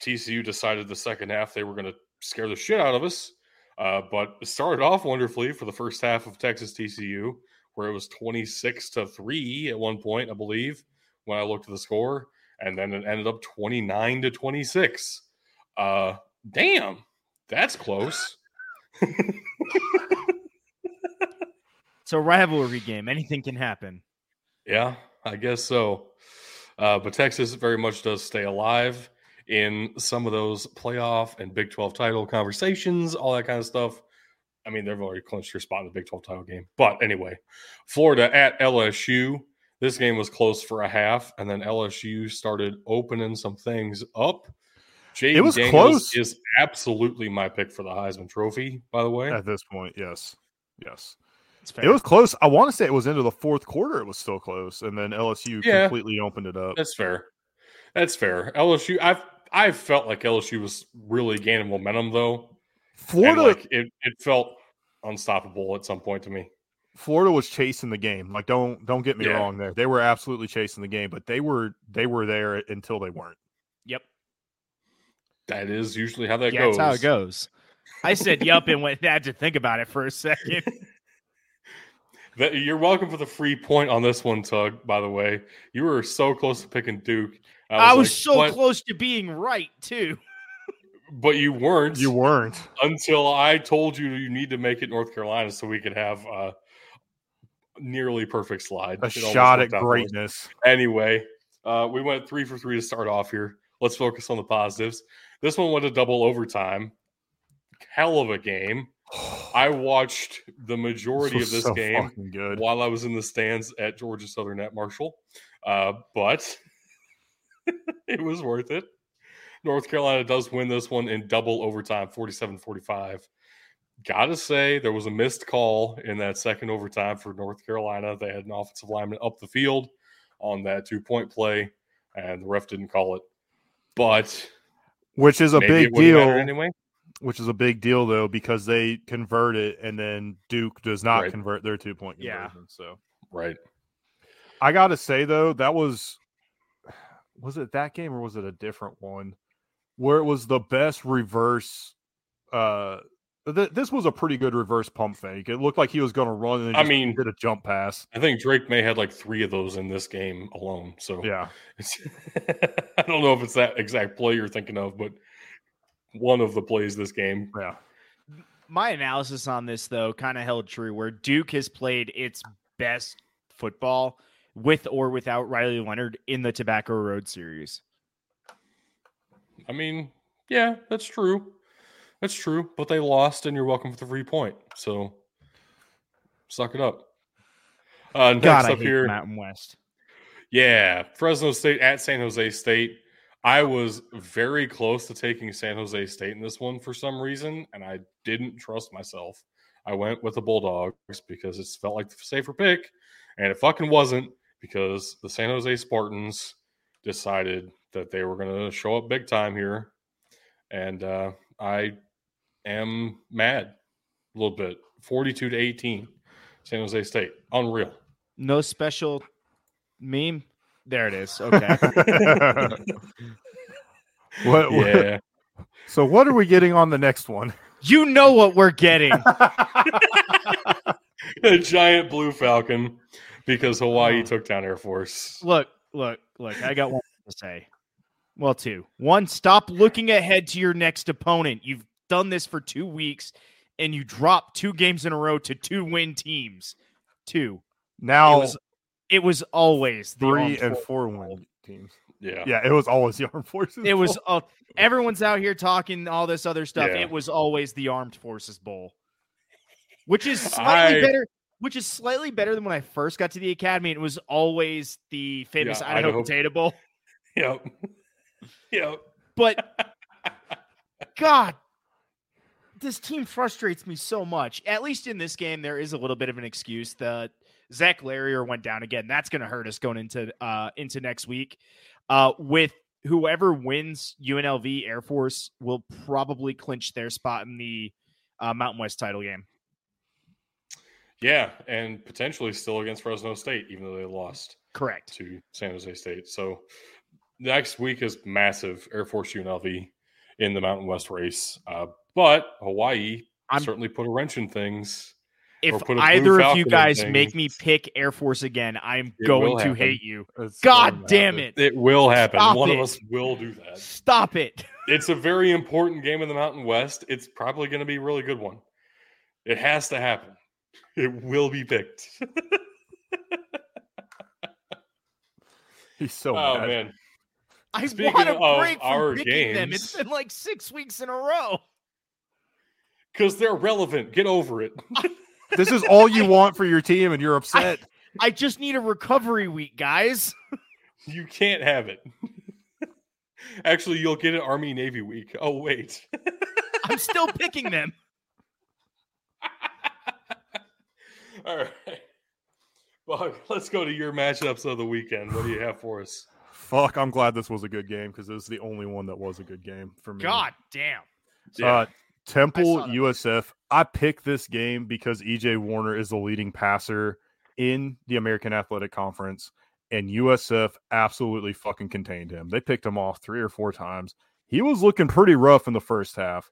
TCU 0.00 0.44
decided 0.44 0.86
the 0.86 0.94
second 0.94 1.30
half 1.30 1.54
they 1.54 1.64
were 1.64 1.74
going 1.74 1.86
to 1.86 1.94
scare 2.20 2.48
the 2.48 2.54
shit 2.54 2.80
out 2.80 2.94
of 2.94 3.02
us, 3.02 3.32
uh, 3.78 4.02
but 4.10 4.36
it 4.40 4.46
started 4.46 4.82
off 4.82 5.04
wonderfully 5.04 5.52
for 5.52 5.64
the 5.64 5.72
first 5.72 6.00
half 6.02 6.26
of 6.26 6.38
Texas 6.38 6.74
TCU, 6.74 7.34
where 7.78 7.88
it 7.88 7.94
was 7.94 8.08
twenty 8.08 8.44
six 8.44 8.90
to 8.90 9.06
three 9.06 9.68
at 9.68 9.78
one 9.78 9.98
point, 9.98 10.30
I 10.30 10.34
believe, 10.34 10.82
when 11.24 11.38
I 11.38 11.42
looked 11.42 11.66
at 11.66 11.70
the 11.70 11.78
score, 11.78 12.26
and 12.60 12.76
then 12.76 12.92
it 12.92 13.04
ended 13.06 13.26
up 13.28 13.40
twenty 13.40 13.80
nine 13.80 14.20
to 14.22 14.30
twenty 14.30 14.64
six. 14.64 15.22
Uh, 15.76 16.16
damn, 16.50 16.98
that's 17.48 17.76
close. 17.76 18.36
It's 22.08 22.14
a 22.14 22.18
rivalry 22.18 22.80
game. 22.80 23.06
Anything 23.06 23.42
can 23.42 23.54
happen. 23.54 24.00
Yeah, 24.66 24.94
I 25.26 25.36
guess 25.36 25.62
so. 25.62 26.06
Uh, 26.78 26.98
but 26.98 27.12
Texas 27.12 27.52
very 27.52 27.76
much 27.76 28.00
does 28.00 28.24
stay 28.24 28.44
alive 28.44 29.10
in 29.46 29.90
some 29.98 30.24
of 30.24 30.32
those 30.32 30.66
playoff 30.68 31.38
and 31.38 31.52
Big 31.52 31.70
12 31.70 31.92
title 31.92 32.26
conversations, 32.26 33.14
all 33.14 33.34
that 33.34 33.46
kind 33.46 33.58
of 33.58 33.66
stuff. 33.66 34.00
I 34.68 34.70
mean, 34.70 34.84
they've 34.84 35.00
already 35.00 35.22
clinched 35.22 35.52
their 35.54 35.60
spot 35.60 35.80
in 35.80 35.86
the 35.86 35.92
Big 35.92 36.06
12 36.06 36.22
title 36.22 36.42
game. 36.44 36.66
But 36.76 37.02
anyway, 37.02 37.38
Florida 37.86 38.34
at 38.36 38.60
LSU. 38.60 39.40
This 39.80 39.96
game 39.96 40.16
was 40.16 40.28
close 40.28 40.62
for 40.62 40.82
a 40.82 40.88
half, 40.88 41.32
and 41.38 41.48
then 41.48 41.60
LSU 41.62 42.28
started 42.30 42.74
opening 42.86 43.34
some 43.36 43.56
things 43.56 44.04
up. 44.16 44.46
Jayden 45.14 45.36
It 45.36 45.40
was 45.40 45.54
Daniels 45.54 46.10
close. 46.10 46.16
is 46.16 46.40
absolutely 46.58 47.28
my 47.28 47.48
pick 47.48 47.70
for 47.70 47.84
the 47.84 47.88
Heisman 47.90 48.28
Trophy, 48.28 48.82
by 48.90 49.02
the 49.04 49.10
way. 49.10 49.30
At 49.30 49.46
this 49.46 49.62
point, 49.70 49.94
yes, 49.96 50.36
yes, 50.84 51.16
it 51.82 51.88
was 51.88 52.02
close. 52.02 52.34
I 52.42 52.48
want 52.48 52.70
to 52.70 52.76
say 52.76 52.86
it 52.86 52.92
was 52.92 53.06
into 53.06 53.22
the 53.22 53.30
fourth 53.30 53.64
quarter. 53.66 54.00
It 54.00 54.04
was 54.06 54.18
still 54.18 54.40
close, 54.40 54.82
and 54.82 54.98
then 54.98 55.10
LSU 55.12 55.62
Yeah. 55.64 55.82
completely 55.88 56.18
opened 56.18 56.46
it 56.48 56.56
up. 56.56 56.74
That's 56.76 56.94
fair. 56.96 57.26
That's 57.94 58.16
fair. 58.16 58.52
LSU, 58.56 58.98
I've 59.00 59.22
I've 59.52 59.76
felt 59.76 60.06
like 60.08 60.22
LSU 60.24 60.60
was 60.60 60.86
really 61.06 61.38
gaining 61.38 61.68
momentum 61.70 62.10
though. 62.12 62.34
And 62.98 63.06
Florida, 63.06 63.42
like 63.42 63.66
it, 63.70 63.90
it 64.02 64.14
felt 64.20 64.56
unstoppable 65.04 65.74
at 65.74 65.84
some 65.84 66.00
point 66.00 66.22
to 66.24 66.30
me. 66.30 66.50
Florida 66.96 67.30
was 67.30 67.48
chasing 67.48 67.90
the 67.90 67.98
game. 67.98 68.32
Like 68.32 68.46
don't 68.46 68.84
don't 68.84 69.02
get 69.02 69.16
me 69.18 69.26
Yeah. 69.26 69.32
wrong 69.32 69.56
there. 69.56 69.72
They 69.72 69.86
were 69.86 70.00
absolutely 70.00 70.48
chasing 70.48 70.82
the 70.82 70.88
game, 70.88 71.10
but 71.10 71.26
they 71.26 71.40
were 71.40 71.76
they 71.90 72.06
were 72.06 72.26
there 72.26 72.56
until 72.68 72.98
they 72.98 73.10
weren't. 73.10 73.38
Yep. 73.86 74.02
That 75.46 75.70
is 75.70 75.96
usually 75.96 76.26
how 76.26 76.36
that 76.38 76.52
yeah, 76.52 76.60
goes. 76.60 76.76
that's 76.76 76.88
how 76.88 76.94
it 76.94 77.00
goes. 77.02 77.48
I 78.04 78.14
said 78.14 78.44
yup 78.44 78.68
and 78.68 78.82
went 78.82 79.02
had 79.04 79.24
to 79.24 79.32
think 79.32 79.56
about 79.56 79.80
it 79.80 79.88
for 79.88 80.06
a 80.06 80.10
second. 80.10 80.62
That, 82.36 82.54
you're 82.54 82.76
welcome 82.76 83.10
for 83.10 83.16
the 83.16 83.26
free 83.26 83.56
point 83.56 83.90
on 83.90 84.00
this 84.00 84.22
one, 84.22 84.44
Tug. 84.44 84.86
By 84.86 85.00
the 85.00 85.08
way, 85.08 85.40
you 85.72 85.82
were 85.82 86.04
so 86.04 86.34
close 86.36 86.62
to 86.62 86.68
picking 86.68 87.00
Duke. 87.00 87.32
I 87.68 87.92
was 87.94 88.08
like, 88.08 88.16
so 88.16 88.36
"What?" 88.36 88.52
close 88.52 88.80
to 88.82 88.94
being 88.94 89.28
right 89.28 89.70
too. 89.80 90.16
But 91.12 91.36
you 91.36 91.52
weren't. 91.52 91.98
You 91.98 92.10
weren't. 92.10 92.60
until 92.82 93.32
I 93.32 93.58
told 93.58 93.96
you 93.96 94.12
you 94.12 94.28
need 94.28 94.50
to 94.50 94.58
make 94.58 94.82
it 94.82 94.90
North 94.90 95.14
Carolina 95.14 95.50
so 95.50 95.66
we 95.66 95.80
could 95.80 95.96
have 95.96 96.24
a 96.26 96.54
nearly 97.78 98.26
perfect 98.26 98.62
slide. 98.62 98.98
A 99.02 99.06
It 99.06 99.12
shot 99.12 99.60
at 99.60 99.70
greatness. 99.70 100.48
Anyway, 100.64 101.24
uh, 101.64 101.88
we 101.90 102.02
went 102.02 102.28
three 102.28 102.44
for 102.44 102.58
three 102.58 102.76
to 102.76 102.82
start 102.82 103.08
off 103.08 103.30
here. 103.30 103.58
Let's 103.80 103.96
focus 103.96 104.28
on 104.30 104.36
the 104.36 104.44
positives. 104.44 105.02
This 105.40 105.56
one 105.56 105.72
went 105.72 105.84
to 105.84 105.90
double 105.90 106.24
overtime. 106.24 106.92
Hell 107.90 108.18
of 108.20 108.30
a 108.30 108.38
game. 108.38 108.88
I 109.54 109.68
watched 109.68 110.42
the 110.66 110.76
majority 110.76 111.38
was 111.38 111.48
of 111.48 111.52
this 111.52 111.64
so 111.64 111.74
game 111.74 112.10
good. 112.32 112.58
while 112.58 112.82
I 112.82 112.86
was 112.86 113.04
in 113.04 113.14
the 113.14 113.22
stands 113.22 113.72
at 113.78 113.96
Georgia 113.96 114.28
Southern 114.28 114.60
at 114.60 114.74
Marshall, 114.74 115.16
uh, 115.66 115.94
but 116.14 116.56
it 118.06 118.22
was 118.22 118.42
worth 118.42 118.70
it. 118.70 118.84
North 119.68 119.86
Carolina 119.86 120.24
does 120.24 120.50
win 120.50 120.66
this 120.66 120.90
one 120.90 121.08
in 121.08 121.28
double 121.28 121.62
overtime, 121.62 122.08
47 122.08 122.56
45. 122.58 123.28
Gotta 124.06 124.34
say, 124.34 124.78
there 124.78 124.92
was 124.92 125.04
a 125.04 125.10
missed 125.10 125.46
call 125.46 125.98
in 126.04 126.16
that 126.18 126.38
second 126.38 126.70
overtime 126.70 127.18
for 127.18 127.34
North 127.34 127.64
Carolina. 127.66 128.16
They 128.16 128.28
had 128.32 128.46
an 128.46 128.52
offensive 128.52 128.88
lineman 128.88 129.18
up 129.22 129.38
the 129.38 129.46
field 129.46 129.88
on 130.38 130.62
that 130.62 130.86
two 130.86 131.00
point 131.02 131.30
play, 131.30 131.70
and 132.16 132.42
the 132.42 132.46
ref 132.46 132.66
didn't 132.66 132.88
call 132.88 133.16
it. 133.16 133.22
But 133.94 134.50
Which 135.16 135.40
is 135.42 135.52
a 135.52 135.60
big 135.60 135.92
deal. 135.94 136.18
anyway. 136.18 136.70
Which 137.20 137.40
is 137.40 137.48
a 137.48 137.52
big 137.52 137.82
deal 137.82 138.06
though 138.06 138.26
because 138.28 138.64
they 138.64 138.98
convert 139.06 139.54
it 139.56 139.78
and 139.82 139.98
then 139.98 140.36
Duke 140.48 140.80
does 140.82 141.02
not 141.04 141.22
Right. 141.22 141.30
convert 141.30 141.62
their 141.62 141.76
two 141.76 141.94
point 141.94 142.18
Yeah. 142.20 142.50
So 142.68 142.98
Right. 143.30 143.56
I 144.62 144.72
gotta 144.72 144.96
say 144.96 145.24
though, 145.24 145.52
that 145.54 145.74
was 145.74 146.16
was 147.40 147.58
it 147.58 147.72
that 147.72 147.94
game 147.94 148.14
or 148.14 148.20
was 148.20 148.36
it 148.36 148.44
a 148.44 148.52
different 148.52 148.96
one 149.00 149.34
where 149.98 150.16
it 150.16 150.24
was 150.24 150.46
the 150.46 150.58
best 150.60 151.04
reverse 151.04 151.94
uh 152.52 152.98
th- 153.54 153.70
this 153.72 153.92
was 153.92 154.06
a 154.06 154.12
pretty 154.12 154.36
good 154.38 154.54
reverse 154.54 154.88
pump 154.88 155.16
fake. 155.16 155.48
It 155.50 155.58
looked 155.58 155.76
like 155.76 155.90
he 155.90 156.00
was 156.00 156.12
going 156.12 156.28
to 156.28 156.32
run 156.32 156.62
and 156.68 156.76
I 156.76 156.82
mean- 156.82 157.14
did 157.14 157.26
a 157.26 157.32
jump 157.38 157.64
pass. 157.64 158.06
I 158.14 158.18
think 158.18 158.40
Drake 158.40 158.70
Maye 158.70 158.80
had 158.82 158.96
like 158.96 159.12
three 159.12 159.42
of 159.42 159.50
those 159.50 159.76
in 159.76 159.88
this 159.88 160.06
game 160.06 160.48
alone. 160.54 160.94
So 160.98 161.22
Yeah, 161.24 161.48
I 162.98 163.02
don't 163.06 163.20
know 163.22 163.32
if 163.34 163.42
it's 163.42 163.54
that 163.54 163.78
exact 163.78 164.16
play 164.16 164.34
you're 164.34 164.48
thinking 164.48 164.78
of, 164.78 164.96
but 164.96 165.12
one 166.14 166.40
of 166.40 166.54
the 166.54 166.62
plays 166.62 166.96
this 166.96 167.12
game. 167.12 167.50
yeah. 167.58 167.74
My 168.68 168.90
analysis 168.90 169.46
on 169.48 169.66
this 169.66 169.88
though 169.88 170.12
kind 170.12 170.36
of 170.38 170.44
held 170.44 170.66
true 170.66 170.92
where 170.94 171.10
Duke 171.10 171.50
has 171.52 171.68
played 171.68 172.12
its 172.14 172.42
best 172.78 173.22
football 173.50 174.18
with 174.54 174.86
or 174.90 175.10
without 175.10 175.48
Riley 175.48 175.80
Leonard 175.80 176.18
in 176.26 176.42
the 176.42 176.52
Tobacco 176.52 176.94
Road 176.94 177.28
series. 177.28 177.80
I 179.68 179.72
mean, 179.72 180.10
yeah, 180.48 180.76
that's 180.88 181.04
true. 181.04 181.52
That's 182.20 182.34
true. 182.34 182.70
But 182.76 182.88
they 182.88 182.98
lost, 182.98 183.46
and 183.46 183.54
you're 183.54 183.64
welcome 183.64 183.92
for 183.92 183.98
the 183.98 184.06
free 184.06 184.24
point. 184.24 184.56
So 184.74 185.14
suck 186.48 186.74
it 186.74 186.80
up. 186.80 187.04
Uh, 188.14 188.32
next 188.32 188.44
God, 188.44 188.70
up 188.70 188.78
here, 188.78 189.06
Mountain 189.06 189.36
West. 189.36 189.76
yeah, 190.50 191.04
Fresno 191.14 191.52
State 191.52 191.80
at 191.80 192.00
San 192.00 192.20
Jose 192.20 192.50
State. 192.50 192.98
I 193.44 193.62
was 193.62 194.02
very 194.14 194.66
close 194.66 195.06
to 195.06 195.14
taking 195.14 195.52
San 195.52 195.76
Jose 195.76 196.06
State 196.06 196.32
in 196.32 196.40
this 196.40 196.58
one 196.58 196.80
for 196.80 196.92
some 196.92 197.20
reason, 197.20 197.66
and 197.72 197.84
I 197.84 198.00
didn't 198.24 198.56
trust 198.56 198.92
myself. 198.92 199.42
I 199.86 199.94
went 199.94 200.22
with 200.24 200.34
the 200.34 200.42
Bulldogs 200.42 200.96
because 201.28 201.58
it 201.58 201.66
felt 201.80 201.94
like 201.94 202.08
the 202.08 202.16
safer 202.18 202.52
pick, 202.52 202.90
and 203.38 203.46
it 203.46 203.58
fucking 203.58 203.88
wasn't 203.88 204.30
because 204.60 205.16
the 205.22 205.28
San 205.28 205.50
Jose 205.50 205.76
Spartans 205.76 206.56
decided 207.04 207.70
that 207.92 208.10
they 208.10 208.22
were 208.24 208.36
going 208.36 208.70
to 208.70 208.76
show 208.76 208.96
up 208.96 209.08
big 209.08 209.26
time 209.26 209.54
here, 209.56 209.90
and 210.70 211.02
uh, 211.02 211.32
I 211.58 211.92
am 212.66 213.18
mad 213.30 213.74
a 214.34 214.38
little 214.38 214.56
bit. 214.56 214.78
Forty-two 215.02 215.48
to 215.50 215.56
eighteen, 215.56 216.08
San 216.64 216.80
Jose 216.80 217.02
State, 217.04 217.32
unreal. 217.52 217.92
No 218.36 218.60
special 218.60 219.22
meme. 220.00 220.42
There 220.86 221.06
it 221.08 221.14
is. 221.14 221.40
Okay. 221.40 221.76
what, 224.44 224.70
what- 224.72 224.86
Yeah, 224.86 225.18
so 225.86 226.04
what 226.04 226.26
are 226.28 226.34
we 226.34 226.46
getting 226.46 226.72
on 226.72 226.90
the 226.90 226.98
next 226.98 227.28
one? 227.28 227.52
you 227.82 228.06
know 228.06 228.32
what 228.32 228.54
we're 228.56 228.70
getting. 228.72 229.12
a 231.44 231.58
giant 231.58 232.10
blue 232.10 232.32
falcon 232.32 232.98
because 233.46 233.78
Hawaii 233.80 234.20
Oh. 234.20 234.24
took 234.24 234.44
down 234.46 234.64
Air 234.64 234.76
Force. 234.76 235.42
Look, 235.44 235.68
look, 235.92 236.18
look. 236.38 236.60
I 236.62 236.74
got 236.74 236.90
one 236.90 237.00
to 237.28 237.36
say. 237.36 237.66
Well, 238.38 238.54
two. 238.54 238.86
One, 238.98 239.26
stop 239.26 239.68
looking 239.68 240.10
ahead 240.10 240.46
to 240.48 240.60
your 240.60 240.72
next 240.74 241.08
opponent. 241.08 241.62
You've 241.64 241.84
done 242.08 242.30
this 242.30 242.46
for 242.46 242.60
two 242.60 242.86
weeks 242.86 243.32
and 243.78 243.94
you 243.94 244.04
dropped 244.04 244.56
two 244.56 244.72
games 244.72 245.04
in 245.06 245.12
a 245.12 245.16
row 245.18 245.38
to 245.40 245.54
two 245.54 245.84
win 245.84 246.14
teams. 246.14 246.76
Two. 247.26 247.60
now 248.00 248.36
It 248.36 248.40
was 248.40 248.56
it 249.10 249.22
was 249.22 249.42
always 249.44 250.14
the 250.14 250.26
three 250.26 250.58
and 250.58 250.76
four 250.78 251.08
win 251.08 251.46
teams. 251.64 251.90
Yeah, 252.20 252.44
Yeah, 252.46 252.60
it 252.66 252.72
was 252.72 252.88
always 252.88 253.16
the 253.16 253.28
armed 253.32 253.46
forces. 253.46 253.84
It 253.84 253.94
was 253.94 254.16
Bowl. 254.26 254.38
uh, 254.38 254.40
everyone's 254.76 255.22
out 255.22 255.38
here 255.38 255.54
talking 255.54 256.08
all 256.08 256.26
this 256.26 256.46
other 256.46 256.66
stuff. 256.66 256.88
Yeah. 256.92 257.00
It 257.02 257.10
was 257.10 257.28
always 257.28 257.72
the 257.74 257.88
Armed 257.88 258.16
Forces 258.16 258.58
Bowl, 258.58 258.92
which 260.06 260.26
is 260.26 260.40
slightly 260.54 260.98
I- 260.98 261.00
better. 261.00 261.26
Which 261.60 261.74
is 261.74 261.86
slightly 261.86 262.30
better 262.30 262.54
than 262.54 262.62
when 262.64 262.72
I 262.72 262.80
first 262.82 263.18
got 263.18 263.32
to 263.32 263.40
the 263.40 263.50
academy. 263.50 263.90
It 263.90 264.00
was 264.00 264.16
always 264.28 264.98
the 265.10 265.42
famous 265.50 265.80
Yeah, 265.80 265.88
Idaho 265.90 265.98
Idaho- 266.08 266.22
Potato 266.22 266.50
Bowl. 266.50 266.74
Yep. 267.36 267.66
Yep. 268.72 269.00
But 269.36 269.92
God, 271.16 271.54
this 272.78 272.98
team 272.98 273.24
frustrates 273.24 273.86
me 273.86 273.96
so 273.96 274.24
much. 274.24 274.62
At 274.66 274.82
least 274.82 275.06
in 275.06 275.18
this 275.18 275.36
game, 275.36 275.62
there 275.62 275.78
is 275.78 275.92
a 275.92 275.98
little 275.98 276.16
bit 276.16 276.28
of 276.28 276.38
an 276.38 276.44
excuse. 276.44 276.94
The 276.94 277.30
Zac 277.72 278.02
Larrier 278.02 278.44
went 278.44 278.62
down 278.62 278.82
again. 278.82 279.06
That's 279.06 279.28
going 279.28 279.40
to 279.40 279.48
hurt 279.48 279.66
us 279.66 279.78
going 279.78 279.96
into 279.96 280.32
uh 280.40 280.70
into 280.76 281.00
next 281.00 281.28
week. 281.28 281.58
Uh, 282.08 282.32
with 282.38 282.72
whoever 283.06 283.52
wins 283.52 284.16
UNLV 284.22 284.86
Air 284.86 285.02
Force 285.02 285.50
will 285.60 285.84
probably 286.04 286.54
clinch 286.54 286.92
their 286.94 287.10
spot 287.10 287.46
in 287.46 287.58
the 287.58 287.92
uh, 288.40 288.54
Mountain 288.54 288.78
West 288.78 288.98
title 288.98 289.22
game. 289.22 289.44
Yeah, 291.20 291.50
and 291.66 292.04
potentially 292.04 292.52
still 292.52 292.80
against 292.80 293.02
Fresno 293.02 293.34
State, 293.34 293.66
even 293.70 293.84
though 293.84 293.96
they 293.96 294.04
lost 294.04 294.56
Correct. 294.72 295.12
to 295.14 295.40
San 295.52 295.72
Jose 295.72 295.92
State. 295.94 296.28
So 296.28 296.60
next 297.38 297.78
week 297.78 298.02
is 298.02 298.18
massive 298.24 298.88
Air 298.92 299.04
Force 299.04 299.32
UNLV 299.34 299.88
in 300.38 300.54
the 300.54 300.60
Mountain 300.60 300.86
West 300.86 301.10
race. 301.10 301.58
Uh, 301.66 301.86
but 302.14 302.46
Hawaii 302.60 303.22
I'm- 303.50 303.62
certainly 303.62 303.88
put 303.88 304.06
a 304.06 304.10
wrench 304.10 304.38
in 304.38 304.48
things. 304.48 305.14
If 305.60 305.74
Or 305.74 305.80
put 305.80 305.98
a 305.98 306.02
either 306.02 306.40
of 306.40 306.56
you 306.56 306.64
guys 306.64 307.04
make 307.04 307.34
me 307.34 307.48
pick 307.58 307.90
Air 307.96 308.12
Force 308.12 308.44
again, 308.44 308.78
I'm 308.80 309.12
going 309.26 309.58
to 309.64 309.74
hate 309.74 310.04
you. 310.04 310.24
It's 310.38 310.60
God 310.60 311.08
damn 311.08 311.40
it. 311.40 311.54
It 311.58 311.74
will 311.74 312.08
happen. 312.08 312.38
Stop 312.38 312.56
One 312.56 312.70
it. 312.70 312.74
of 312.76 312.80
us 312.80 312.96
will 313.10 313.34
do 313.34 313.52
that. 313.54 313.76
Stop 313.78 314.36
it. 314.36 314.64
It's 314.90 315.10
a 315.10 315.14
very 315.14 315.50
important 315.50 316.02
game 316.02 316.22
in 316.22 316.28
the 316.28 316.34
Mountain 316.34 316.64
West. 316.64 317.04
It's 317.08 317.28
probably 317.28 317.68
going 317.68 317.80
to 317.80 317.84
be 317.84 317.96
a 317.96 318.00
really 318.00 318.22
good 318.22 318.38
one. 318.38 318.56
It 319.44 319.58
has 319.58 319.90
to 319.90 320.00
happen. 320.00 320.34
It 320.96 321.12
will 321.22 321.50
be 321.50 321.62
picked. 321.62 322.08
He's 325.98 326.14
so 326.14 326.36
oh 326.36 326.58
mad. 326.58 326.68
man, 326.68 326.92
I 327.78 327.86
Speaking 327.86 328.12
want 328.12 328.28
a 328.28 328.38
of 328.38 328.58
break 328.58 328.78
from 328.78 328.92
our 328.92 329.14
picking 329.14 329.54
them. 329.54 329.72
It's 329.72 329.96
been 329.96 330.08
like 330.08 330.30
six 330.30 330.72
weeks 330.72 331.00
in 331.00 331.08
a 331.08 331.12
row. 331.12 331.58
Because 333.12 333.36
they're 333.36 333.54
relevant. 333.54 334.12
Get 334.12 334.26
over 334.26 334.62
it. 334.62 334.72
This 335.56 335.72
is 335.72 335.82
all 335.84 336.08
you 336.08 336.26
want 336.26 336.56
for 336.56 336.64
your 336.64 336.82
team, 336.82 337.12
and 337.12 337.22
you're 337.22 337.36
upset. 337.36 337.80
I 338.20 338.30
just 338.30 338.60
need 338.60 338.76
a 338.76 338.80
recovery 338.80 339.48
week, 339.48 339.76
guys. 339.76 340.34
You 341.06 341.24
can't 341.24 341.62
have 341.62 341.88
it. 341.88 342.04
Actually, 343.64 343.96
you'll 343.96 344.16
get 344.16 344.34
an 344.34 344.42
Army 344.42 344.74
Navy 344.74 345.00
week. 345.00 345.34
Oh, 345.40 345.56
wait. 345.56 346.06
I'm 346.84 346.98
still 346.98 347.28
picking 347.28 347.70
them. 347.70 347.94
All 351.46 351.56
right. 351.56 351.70
Well, 353.06 353.32
let's 353.48 353.70
go 353.70 353.86
to 353.86 353.90
your 353.90 354.12
matchups 354.12 354.70
of 354.70 354.76
the 354.76 354.84
weekend. 354.84 355.32
What 355.32 355.44
do 355.44 355.50
you 355.50 355.60
have 355.60 355.80
for 355.80 356.02
us? 356.02 356.26
Fuck, 356.68 356.98
I'm 356.98 357.10
glad 357.10 357.34
this 357.34 357.48
was 357.48 357.64
a 357.64 357.68
good 357.68 357.88
game 357.88 358.10
because 358.10 358.26
this 358.26 358.42
is 358.42 358.46
the 358.46 358.58
only 358.58 358.84
one 358.84 359.06
that 359.06 359.18
was 359.18 359.38
a 359.38 359.42
good 359.42 359.64
game 359.64 359.90
for 360.02 360.12
me. 360.12 360.22
God 360.22 360.52
damn. 360.70 361.00
Uh, 361.62 361.86
Temple 362.26 362.82
I. 362.82 362.88
USF. 362.88 363.54
I 363.70 363.84
picked 363.84 364.22
this 364.22 364.46
game 364.46 364.84
because 364.84 365.22
EJ 365.22 365.56
Warner 365.56 365.96
is 365.96 366.10
the 366.10 366.18
leading 366.18 366.52
passer 366.52 367.20
in 367.56 367.96
the 368.06 368.16
American 368.16 368.52
Athletic 368.52 368.92
Conference, 368.92 369.50
and 369.92 370.10
USF 370.10 370.72
absolutely 370.90 371.54
fucking 371.54 371.88
contained 371.88 372.30
him. 372.30 372.50
They 372.50 372.60
picked 372.60 372.84
him 372.84 372.98
off 372.98 373.22
three 373.22 373.40
or 373.40 373.48
four 373.48 373.72
times. 373.72 374.14
He 374.46 374.60
was 374.60 374.82
looking 374.82 375.08
pretty 375.08 375.36
rough 375.36 375.68
in 375.68 375.72
the 375.72 375.80
first 375.80 376.16
half. 376.16 376.50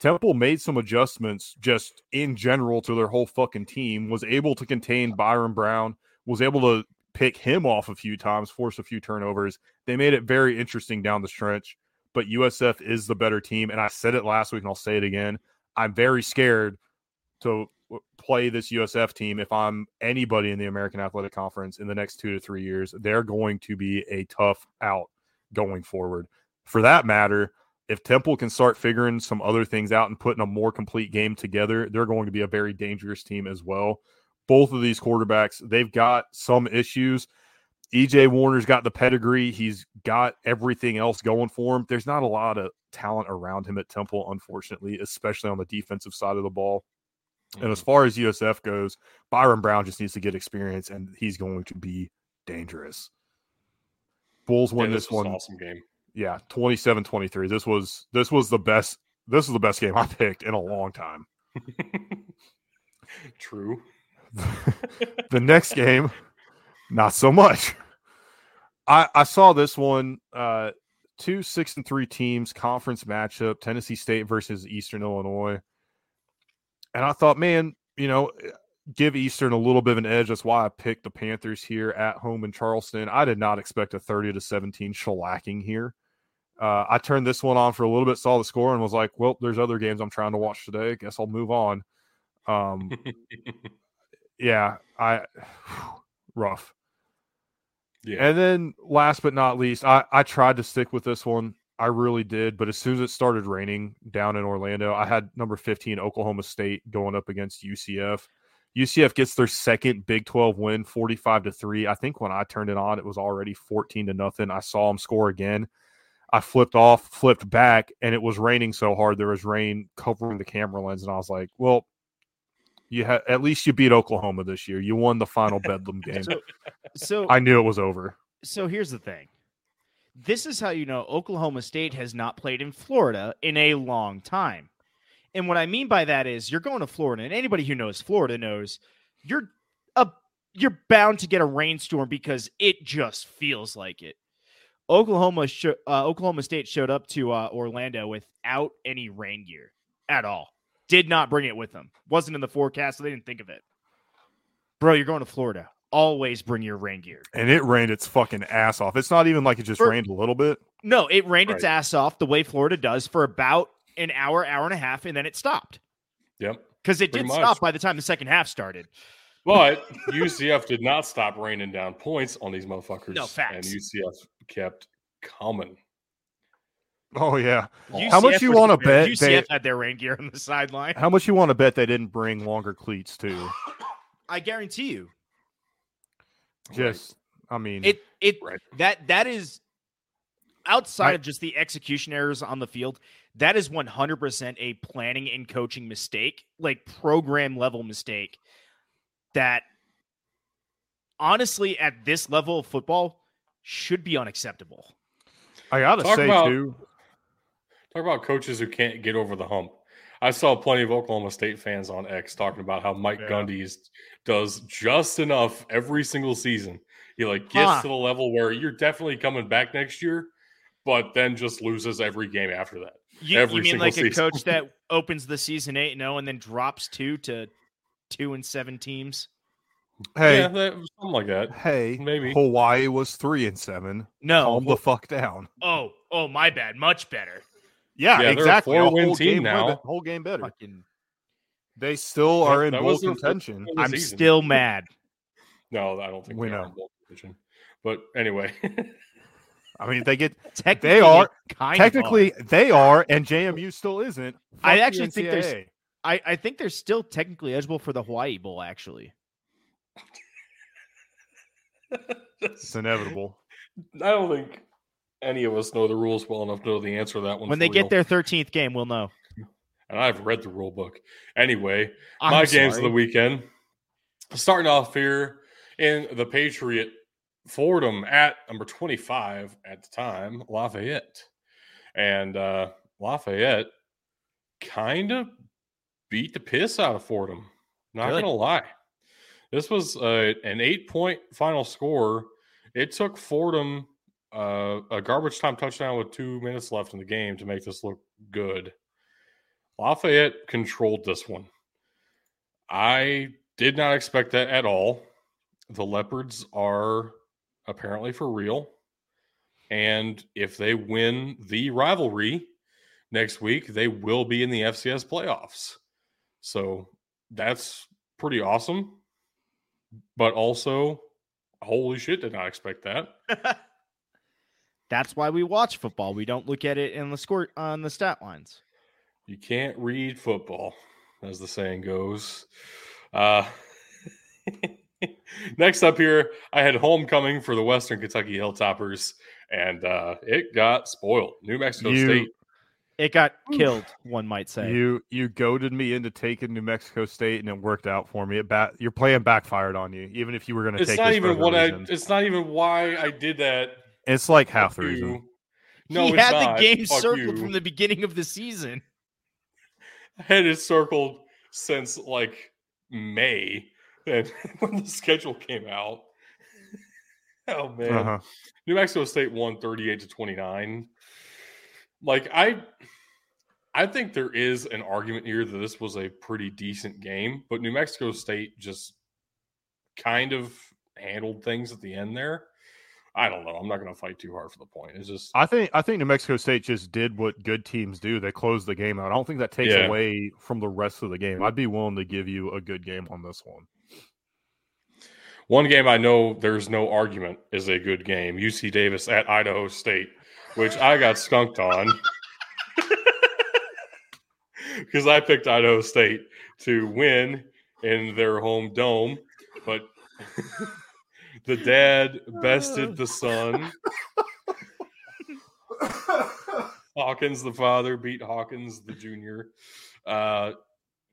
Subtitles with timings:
[0.00, 4.64] Temple made some adjustments just in general to their whole fucking team, was able to
[4.64, 6.84] contain Byron Brown, was able to
[7.14, 9.58] pick him off a few times, force a few turnovers.
[9.86, 11.76] They made it very interesting down the stretch
[12.12, 13.70] but USF is the better team.
[13.70, 15.38] And I said it last week and I'll say it again.
[15.76, 16.78] I'm very scared
[17.40, 17.70] to
[18.18, 22.16] play this USF team if I'm anybody in the American Athletic Conference in the next
[22.16, 22.94] two to three years.
[23.00, 25.10] They're going to be a tough out
[25.52, 26.26] going forward.
[26.64, 27.52] For that matter,
[27.88, 31.34] if Temple can start figuring some other things out and putting a more complete game
[31.34, 34.00] together, they're going to be a very dangerous team as well.
[34.52, 37.26] Both of these quarterbacks, they've got some issues.
[37.94, 39.50] EJ Warner's got the pedigree.
[39.50, 41.86] He's got everything else going for him.
[41.88, 46.12] There's not a lot of talent around him at Temple, unfortunately, especially on the defensive
[46.12, 46.84] side of the ball.
[47.62, 47.86] And as mm-hmm.
[47.86, 48.98] far as USF goes,
[49.30, 52.10] Byron Brown just needs to get experience and he's going to be
[52.46, 53.08] dangerous.
[54.44, 55.34] Bulls Yeah, win this this, was one.
[55.34, 55.82] awesome game.
[56.12, 57.48] Yeah, 27-23.
[57.48, 58.98] This was this was the best
[59.28, 61.24] this was the best game I picked in a long time.
[63.38, 63.80] True.
[65.30, 66.10] the next game,
[66.90, 67.74] not so much.
[68.86, 70.18] I I saw this one.
[70.32, 70.70] Uh,
[71.18, 75.60] two six and three teams conference matchup: Tennessee State versus Eastern Illinois.
[76.94, 78.30] And I thought, man, you know,
[78.94, 80.28] give Eastern a little bit of an edge.
[80.28, 83.08] That's why I picked the Panthers here at home in Charleston.
[83.08, 85.94] I did not expect a thirty to seventeen shellacking here.
[86.60, 88.92] Uh, I turned this one on for a little bit, saw the score, and was
[88.92, 90.96] like, "Well, there's other games I'm trying to watch today.
[90.96, 91.82] Guess I'll move on."
[92.46, 92.90] Um,
[94.42, 95.22] yeah, I
[96.34, 96.74] rough.
[98.04, 98.28] yeah.
[98.28, 101.54] And then last but not least, I, I tried to stick with this one.
[101.78, 102.56] I really did.
[102.56, 106.42] But as soon as it started raining down in Orlando, I had number 15, Oklahoma
[106.42, 108.26] State, going up against UCF.
[108.76, 111.86] UCF gets their second Big 12 win, 45 to 3.
[111.86, 114.50] I think when I turned it on, it was already 14 to nothing.
[114.50, 115.68] I saw them score again.
[116.32, 120.38] I flipped off, flipped back, and it was raining so hard there was rain covering
[120.38, 121.02] the camera lens.
[121.02, 121.86] And I was like, well,
[122.92, 124.78] you ha- at least you beat Oklahoma this year.
[124.80, 126.22] You won the final Bedlam game.
[126.22, 126.40] So,
[126.94, 128.16] so I knew it was over.
[128.44, 129.28] so here's the thing.
[130.14, 134.20] This is how you know Oklahoma State has not played in Florida in a long
[134.20, 134.68] time.
[135.34, 138.02] And what I mean by that is you're going to Florida, and anybody who knows
[138.02, 138.78] Florida knows
[139.22, 139.48] you're
[139.96, 140.06] a
[140.52, 144.16] you're bound to get a rainstorm because it just feels like it.
[144.90, 149.72] Oklahoma sho- uh, Oklahoma State showed up to uh, Orlando without any rain gear
[150.10, 150.50] at all.
[150.92, 151.90] Did not bring it with them.
[152.10, 153.62] Wasn't in the forecast, so they didn't think of it.
[154.78, 155.70] Bro, you're going to Florida.
[155.90, 157.22] Always bring your rain gear.
[157.32, 158.94] and it rained its fucking ass off.
[158.94, 160.58] It's not even like it just For- rained a little bit.
[160.82, 164.64] No, it rained its ass off the way Florida does for about an hour, hour
[164.64, 165.78] and a half, and then it stopped
[166.40, 166.62] Yep.
[166.82, 167.36] because it Pretty did much.
[167.38, 168.86] stop by the time the second half started.
[169.46, 173.14] But UCF did not stop raining down points on these motherfuckers.
[173.14, 173.66] No, facts.
[173.72, 174.88] And UCF kept
[175.22, 175.78] coming.
[177.14, 177.66] Oh yeah.
[177.92, 178.10] Oh.
[178.10, 180.94] How much you wanna bet UCF they- had their rain gear on the sideline.
[180.96, 183.48] How much you want to bet they didn't bring longer cleats too?
[184.28, 185.10] I guarantee you,
[186.72, 187.16] Just,
[187.50, 188.58] I mean, it it Right.
[188.78, 189.60] that that is
[190.64, 192.98] outside I- of just the execution errors on the field.
[193.34, 198.38] That is one hundred percent a planning and coaching mistake, like program level mistake.
[199.34, 199.62] That
[201.18, 203.20] honestly, at this level of football,
[203.62, 204.94] should be unacceptable.
[205.70, 206.74] I gotta Talk say about- too.
[207.94, 209.72] Talk about coaches who can't get over the hump.
[210.20, 213.28] I saw plenty of Oklahoma State fans on X talking about how Mike Yeah.
[213.28, 213.90] Gundy's
[214.24, 216.80] does just enough every single season.
[217.16, 217.82] He like gets Huh.
[217.82, 220.28] to the level where you're definitely coming back next year,
[220.84, 222.94] but then just loses every game after that.
[223.20, 226.18] You, Every you mean single like a coach that opens the season eight and zero
[226.18, 227.48] and then drops two to
[228.08, 229.28] two and seven teams?
[230.16, 231.52] Hey, Yeah, that, something like that.
[231.52, 232.32] hey, maybe.
[232.32, 234.06] Hawaii was three and seven.
[234.22, 234.44] No.
[234.44, 235.48] Calm the fuck down.
[235.62, 236.76] oh, oh, my bad.
[236.76, 237.42] Much better.
[237.96, 238.76] Yeah, Yeah, they're a exactly.
[238.78, 239.66] four-win whole team game now.
[239.68, 240.42] better- whole game better.
[240.42, 240.84] Fucking,
[241.76, 243.64] They still That- are in bowl was their first contention.
[243.64, 244.16] the I'm season.
[244.18, 244.84] still mad.
[245.70, 246.64] No, I don't think we're know.
[246.64, 247.34] in bowl position.
[247.82, 248.52] But anyway,
[249.80, 254.00] I mean, they get Technically, they are kind technically Of they are, and JMU still
[254.00, 254.36] isn't.
[254.62, 255.66] I Fuck the actually think there's-
[256.04, 258.60] I, I think they're still technically eligible for the Hawaii Bowl.
[258.60, 259.14] Actually,
[262.40, 263.38] it's inevitable.
[263.96, 264.60] I don't think
[265.22, 267.48] any of us know the rules well enough to know the answer to that one.
[267.48, 267.82] when they real.
[267.82, 269.08] get their 13th game, we'll know.
[269.88, 270.98] and I've read the rule book.
[271.36, 273.42] Anyway, I'm my games of the weekend.
[274.34, 275.40] Starting off here
[275.78, 276.90] in the Patriot
[277.46, 281.22] Fordham at number 25 at the time, Lafayette.
[281.94, 282.70] And uh,
[283.00, 283.66] Lafayette
[284.60, 285.28] kind of
[286.08, 287.46] beat the piss out of Fordham.
[287.94, 288.22] Not Good.
[288.22, 288.64] going to lie.
[289.50, 292.24] This was uh, an eight point final score.
[292.74, 293.86] It took Fordham
[294.34, 297.84] uh, a garbage time touchdown with two minutes left in the game to make this
[297.84, 298.72] look good.
[299.78, 301.46] Lafayette controlled this one.
[302.70, 303.28] I
[303.58, 305.02] did not expect that at all.
[305.70, 307.12] The Leopards are
[307.66, 308.68] apparently for real.
[309.70, 312.46] And if they win the rivalry
[313.10, 315.74] next week, they will be in the FCS playoffs.
[316.40, 316.88] So
[317.30, 317.86] that's
[318.18, 318.98] pretty awesome.
[320.16, 321.00] But also,
[321.62, 323.08] holy shit, did not expect that.
[324.92, 326.12] That's why we watch football.
[326.12, 328.60] We don't look at it in the score on the stat lines.
[329.26, 330.74] You can't read football,
[331.22, 332.44] as the saying goes.
[333.10, 333.46] Uh,
[335.56, 339.14] next up here, I had homecoming for the Western Kentucky Hilltoppers,
[339.50, 341.32] and uh, it got spoiled.
[341.42, 342.28] New Mexico You- State.
[342.98, 344.70] It got killed, one might say.
[344.70, 348.38] You you goaded me into taking New Mexico State, and it worked out for me.
[348.38, 350.98] It ba- your plan backfired on you, even if you were going to It's take.
[351.00, 351.88] not this for even what reasons.
[351.90, 351.92] I.
[351.94, 353.70] It's not even why I did that.
[354.06, 355.08] It's like half the reason.
[355.14, 355.24] you.
[355.90, 356.56] No, he it's had not.
[356.56, 357.36] the game Fuck circled you.
[357.36, 358.80] from the beginning of the season.
[360.18, 361.18] I had it circled
[361.50, 362.50] since like
[362.90, 363.66] May,
[364.06, 366.00] and when the schedule came out.
[367.48, 368.18] Oh man, Uh-huh.
[368.66, 370.86] New Mexico State won 38 to 29.
[372.02, 372.62] Like I
[373.74, 377.60] I think there is an argument here that this was a pretty decent game, but
[377.60, 378.94] New Mexico State just
[379.96, 380.54] kind of
[380.96, 382.44] handled things at the end there.
[383.14, 383.50] I don't know.
[383.56, 384.92] I'm not going to fight too hard for the point.
[384.94, 388.18] It's just I think I think New Mexico State just did what good teams do.
[388.20, 389.10] They closed the game out.
[389.12, 389.86] I don't think that takes Yeah.
[389.86, 391.42] away from the rest of the game.
[391.42, 393.66] I'd be willing to give you a good game on this one.
[395.48, 398.38] one game I know there's no argument is a good game.
[398.38, 400.08] UC Davis at Idaho State,
[400.54, 401.88] which I got skunked on.
[404.78, 406.28] Because I picked Idaho State
[406.60, 407.44] to win
[407.82, 409.18] in their home dome,
[409.66, 409.82] but
[411.46, 413.72] the dad bested the son.
[416.96, 419.48] Hawkins, the father, beat Hawkins, the junior,
[420.06, 420.52] uh,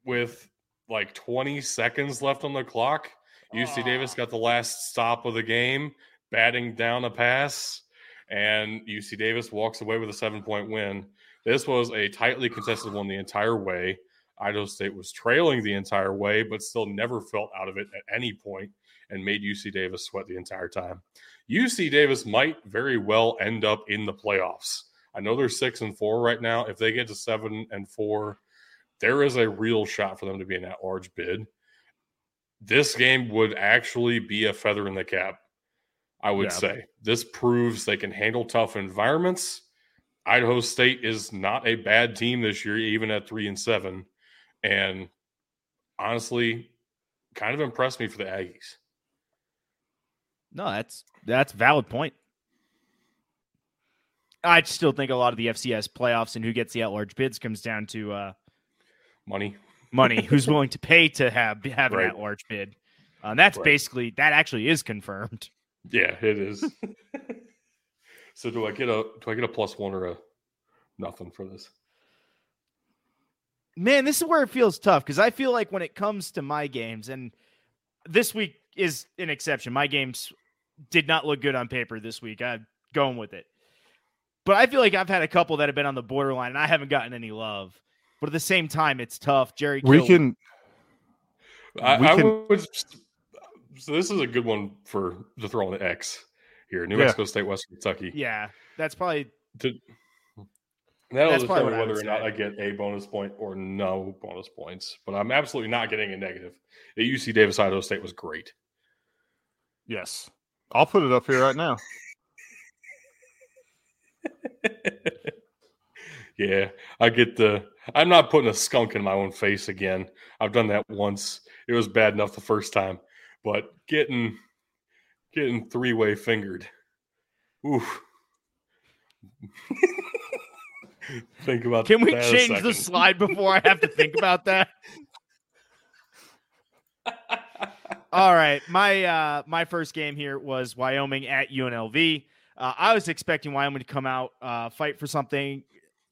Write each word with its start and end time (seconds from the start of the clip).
with 0.06 0.48
like 0.90 1.14
20 1.14 1.62
seconds 1.62 2.22
left 2.22 2.44
on 2.44 2.54
the 2.54 2.64
clock. 2.64 3.10
UC 3.56 3.84
Davis 3.84 4.14
got 4.14 4.30
the 4.30 4.38
last 4.38 4.90
stop 4.90 5.26
of 5.26 5.34
the 5.34 5.42
game, 5.42 5.92
batting 6.32 6.76
down 6.76 7.06
a 7.06 7.10
pass, 7.10 7.82
and 8.30 8.82
UC 8.88 9.18
Davis 9.18 9.52
walks 9.52 9.82
away 9.82 9.98
with 9.98 10.10
a 10.10 10.14
seven 10.14 10.44
point 10.44 10.70
win. 10.70 11.06
This 11.46 11.66
was 11.66 11.90
a 11.92 12.10
tightly 12.10 12.50
contested 12.50 12.94
one 12.94 13.08
the 13.08 13.16
entire 13.16 13.58
way. 13.58 13.98
Idaho 14.40 14.66
State 14.66 14.94
was 14.94 15.12
trailing 15.12 15.64
the 15.64 15.74
entire 15.74 16.14
way, 16.14 16.44
but 16.44 16.62
still 16.62 16.86
never 16.86 17.22
felt 17.22 17.50
out 17.60 17.68
of 17.68 17.78
it 17.78 17.88
at 17.96 18.16
any 18.16 18.34
point 18.34 18.70
and 19.10 19.24
made 19.24 19.42
UC 19.44 19.72
Davis 19.72 20.06
sweat 20.06 20.28
the 20.28 20.38
entire 20.38 20.68
time. 20.68 21.02
UC 21.50 21.90
Davis 21.92 22.26
might 22.26 22.58
very 22.66 22.98
well 22.98 23.38
end 23.42 23.66
up 23.66 23.86
in 23.90 24.06
the 24.06 24.14
playoffs. 24.14 24.84
I 25.16 25.20
know 25.22 25.36
they're 25.36 25.50
six 25.50 25.82
and 25.82 25.98
four 25.98 26.22
right 26.22 26.42
now. 26.42 26.66
If 26.66 26.78
they 26.78 26.92
get 26.92 27.08
to 27.08 27.16
seven 27.16 27.66
and 27.72 27.90
four, 27.90 28.40
there 29.02 29.24
is 29.24 29.38
a 29.38 29.50
real 29.50 29.86
shot 29.86 30.20
for 30.20 30.26
them 30.26 30.40
to 30.40 30.46
be 30.46 30.56
in 30.56 30.62
that 30.64 30.84
large 30.84 31.14
bid. 31.16 31.48
This 32.62 32.96
game 32.96 33.30
would 33.30 33.56
actually 33.56 34.20
be 34.20 34.46
a 34.46 34.54
feather 34.54 34.88
in 34.88 34.94
the 34.94 35.04
cap. 35.06 35.40
I 36.22 36.32
would 36.32 36.48
Yeah. 36.52 36.58
say 36.58 36.86
this 37.02 37.24
proves 37.24 37.86
they 37.86 37.98
can 37.98 38.12
handle 38.12 38.46
tough 38.46 38.76
environments. 38.76 39.62
Idaho 40.26 40.60
State 40.60 41.04
is 41.06 41.32
not 41.32 41.66
a 41.66 41.76
bad 41.76 42.16
team 42.16 42.42
this 42.42 42.66
year, 42.66 42.78
even 42.78 43.10
at 43.10 43.28
three 43.28 43.48
and 43.48 43.58
seven. 43.58 44.06
And 44.62 45.10
honestly, 45.98 46.72
kind 47.36 47.54
of 47.54 47.62
impressed 47.62 48.00
me 48.00 48.08
for 48.10 48.18
the 48.18 48.26
Aggies. 48.26 48.78
No, 50.54 50.66
that's 50.66 51.04
that's 51.26 51.52
valid 51.52 51.88
point. 51.90 52.14
I 54.44 54.62
still 54.64 54.92
think 54.94 55.12
a 55.12 55.16
lot 55.16 55.34
of 55.34 55.38
the 55.38 55.48
FCS 55.48 55.90
playoffs 55.90 56.36
and 56.36 56.46
who 56.46 56.54
gets 56.54 56.72
the 56.74 56.84
at-large 56.84 57.16
bids 57.16 57.40
comes 57.40 57.62
down 57.62 57.88
to 57.88 58.14
uh, 58.14 58.34
Money. 59.28 59.58
money. 59.92 60.24
who's 60.24 60.48
willing 60.52 60.70
to 60.70 60.80
pay 60.80 61.10
to 61.10 61.30
have 61.30 61.64
have 61.66 61.94
an 61.94 62.00
at-large 62.00 62.46
bid? 62.48 62.76
Uh, 63.24 63.36
that's 63.36 63.58
Right. 63.58 63.66
basically 63.66 64.12
that 64.18 64.32
actually 64.34 64.70
is 64.70 64.82
confirmed. 64.82 65.50
Yeah, 65.90 66.16
it 66.22 66.40
is. 66.40 66.64
so 68.34 68.50
do 68.50 68.66
I 68.66 68.72
get 68.72 68.88
a 68.90 69.04
do 69.22 69.32
I 69.32 69.36
get 69.36 69.44
a 69.44 69.48
plus 69.50 69.78
one 69.78 69.94
or 69.94 70.06
a 70.06 70.18
nothing 70.98 71.32
for 71.32 71.46
this? 71.46 71.70
Man, 73.78 74.04
this 74.04 74.22
is 74.22 74.28
where 74.28 74.44
it 74.44 74.50
feels 74.50 74.78
tough 74.80 75.04
because 75.04 75.20
I 75.20 75.30
feel 75.30 75.52
like 75.52 75.72
when 75.72 75.82
it 75.82 75.96
comes 75.96 76.32
to 76.32 76.42
my 76.42 76.68
games, 76.68 77.08
and 77.10 77.32
this 78.06 78.34
week 78.36 78.56
is 78.80 79.06
an 79.18 79.30
exception. 79.30 79.74
My 79.74 79.88
games 79.88 80.32
did 80.90 81.08
not 81.08 81.26
look 81.26 81.42
good 81.42 81.56
on 81.56 81.68
paper 81.68 82.00
this 82.00 82.22
week. 82.22 82.42
I'm 82.42 82.66
going 82.94 83.18
with 83.18 83.34
it. 83.34 83.46
But 84.46 84.56
I 84.56 84.66
feel 84.68 84.80
like 84.80 84.96
I've 84.96 85.10
had 85.10 85.22
a 85.22 85.28
couple 85.28 85.58
that 85.58 85.68
have 85.70 85.76
been 85.76 85.86
on 85.86 85.96
the 85.96 86.02
borderline 86.02 86.50
and 86.52 86.58
I 86.58 86.66
haven't 86.66 86.90
gotten 86.90 87.14
any 87.14 87.32
love. 87.32 87.80
But 88.22 88.28
at 88.28 88.34
the 88.34 88.40
same 88.40 88.68
time, 88.68 89.00
it's 89.00 89.20
tough. 89.20 89.56
Jerry 89.56 89.82
We 89.84 90.06
can 90.08 90.36
I, 91.82 92.00
We 92.00 92.08
I 92.08 92.16
can- 92.16 92.48
would. 92.48 92.66
So 93.78 93.94
this 93.94 94.12
is 94.12 94.20
a 94.20 94.28
good 94.28 94.44
one 94.44 94.72
for 94.86 95.26
the 95.38 95.48
throw 95.48 95.72
an 95.74 95.82
X 95.82 96.26
here. 96.70 96.86
New 96.86 96.98
Yeah. 96.98 97.04
Mexico 97.06 97.26
State, 97.26 97.44
Western 97.44 97.76
Kentucky. 97.78 98.12
Yeah, 98.14 98.50
that's 98.78 98.94
probably 98.96 99.28
To, 99.60 99.74
that'll 101.12 101.32
That's 101.32 101.44
probably 101.46 101.66
determine 101.66 101.80
what 101.80 101.88
whether 101.88 102.00
or 102.02 102.04
not. 102.04 102.22
I 102.24 102.32
get 102.32 102.60
a 102.60 102.72
bonus 102.72 103.06
point 103.08 103.32
or 103.38 103.56
no 103.56 104.16
bonus 104.22 104.50
points. 104.50 104.98
But 105.06 105.14
I'm 105.16 105.32
absolutely 105.32 105.70
not 105.70 105.90
getting 105.90 106.12
a 106.14 106.18
negative. 106.18 106.54
The 106.98 107.04
UC 107.10 107.34
Davis 107.34 107.58
Idaho 107.60 107.80
State 107.82 108.02
was 108.02 108.12
great. 108.14 108.52
Yes. 109.90 110.30
I'll 110.72 110.86
put 110.86 111.04
it 111.04 111.12
up 111.12 111.26
here 111.26 111.42
right 111.42 111.56
now. 111.56 111.76
yeah, 116.38 116.70
I 117.00 117.10
get 117.10 117.36
the. 117.36 117.66
I'm 117.96 118.08
not 118.10 118.30
putting 118.30 118.50
a 118.50 118.54
skunk 118.54 118.96
in 118.96 119.04
my 119.04 119.14
own 119.14 119.32
face 119.32 119.68
again. 119.68 120.08
I've 120.40 120.52
done 120.52 120.68
that 120.68 120.88
once. 120.90 121.42
It 121.68 121.74
was 121.74 121.88
bad 121.88 122.14
enough 122.14 122.36
the 122.36 122.42
first 122.42 122.72
time, 122.72 123.00
but 123.44 123.74
getting 123.88 124.38
getting 125.34 125.70
three 125.70 125.94
way 125.94 126.14
fingered. 126.16 126.68
Oof. 127.66 128.02
think 131.44 131.66
about 131.66 131.86
Can 131.86 132.02
we 132.02 132.12
change 132.12 132.62
the 132.62 132.74
slide 132.74 133.18
before 133.18 133.56
I 133.56 133.62
have 133.64 133.82
to 133.82 133.88
think 133.88 134.16
about 134.18 134.46
that? 134.46 134.70
All 138.12 138.34
right, 138.34 138.62
my 138.68 139.04
uh, 139.04 139.44
my 139.46 139.66
first 139.66 139.94
game 139.94 140.16
here 140.16 140.40
was 140.40 140.76
Wyoming 140.76 141.28
at 141.28 141.50
UNLV. 141.50 142.26
Uh, 142.58 142.74
I 142.78 142.94
was 142.94 143.08
expecting 143.08 143.54
Wyoming 143.54 143.80
to 143.80 143.86
come 143.86 144.08
out, 144.08 144.32
uh, 144.42 144.70
fight 144.70 144.98
for 145.00 145.06
something, 145.06 145.64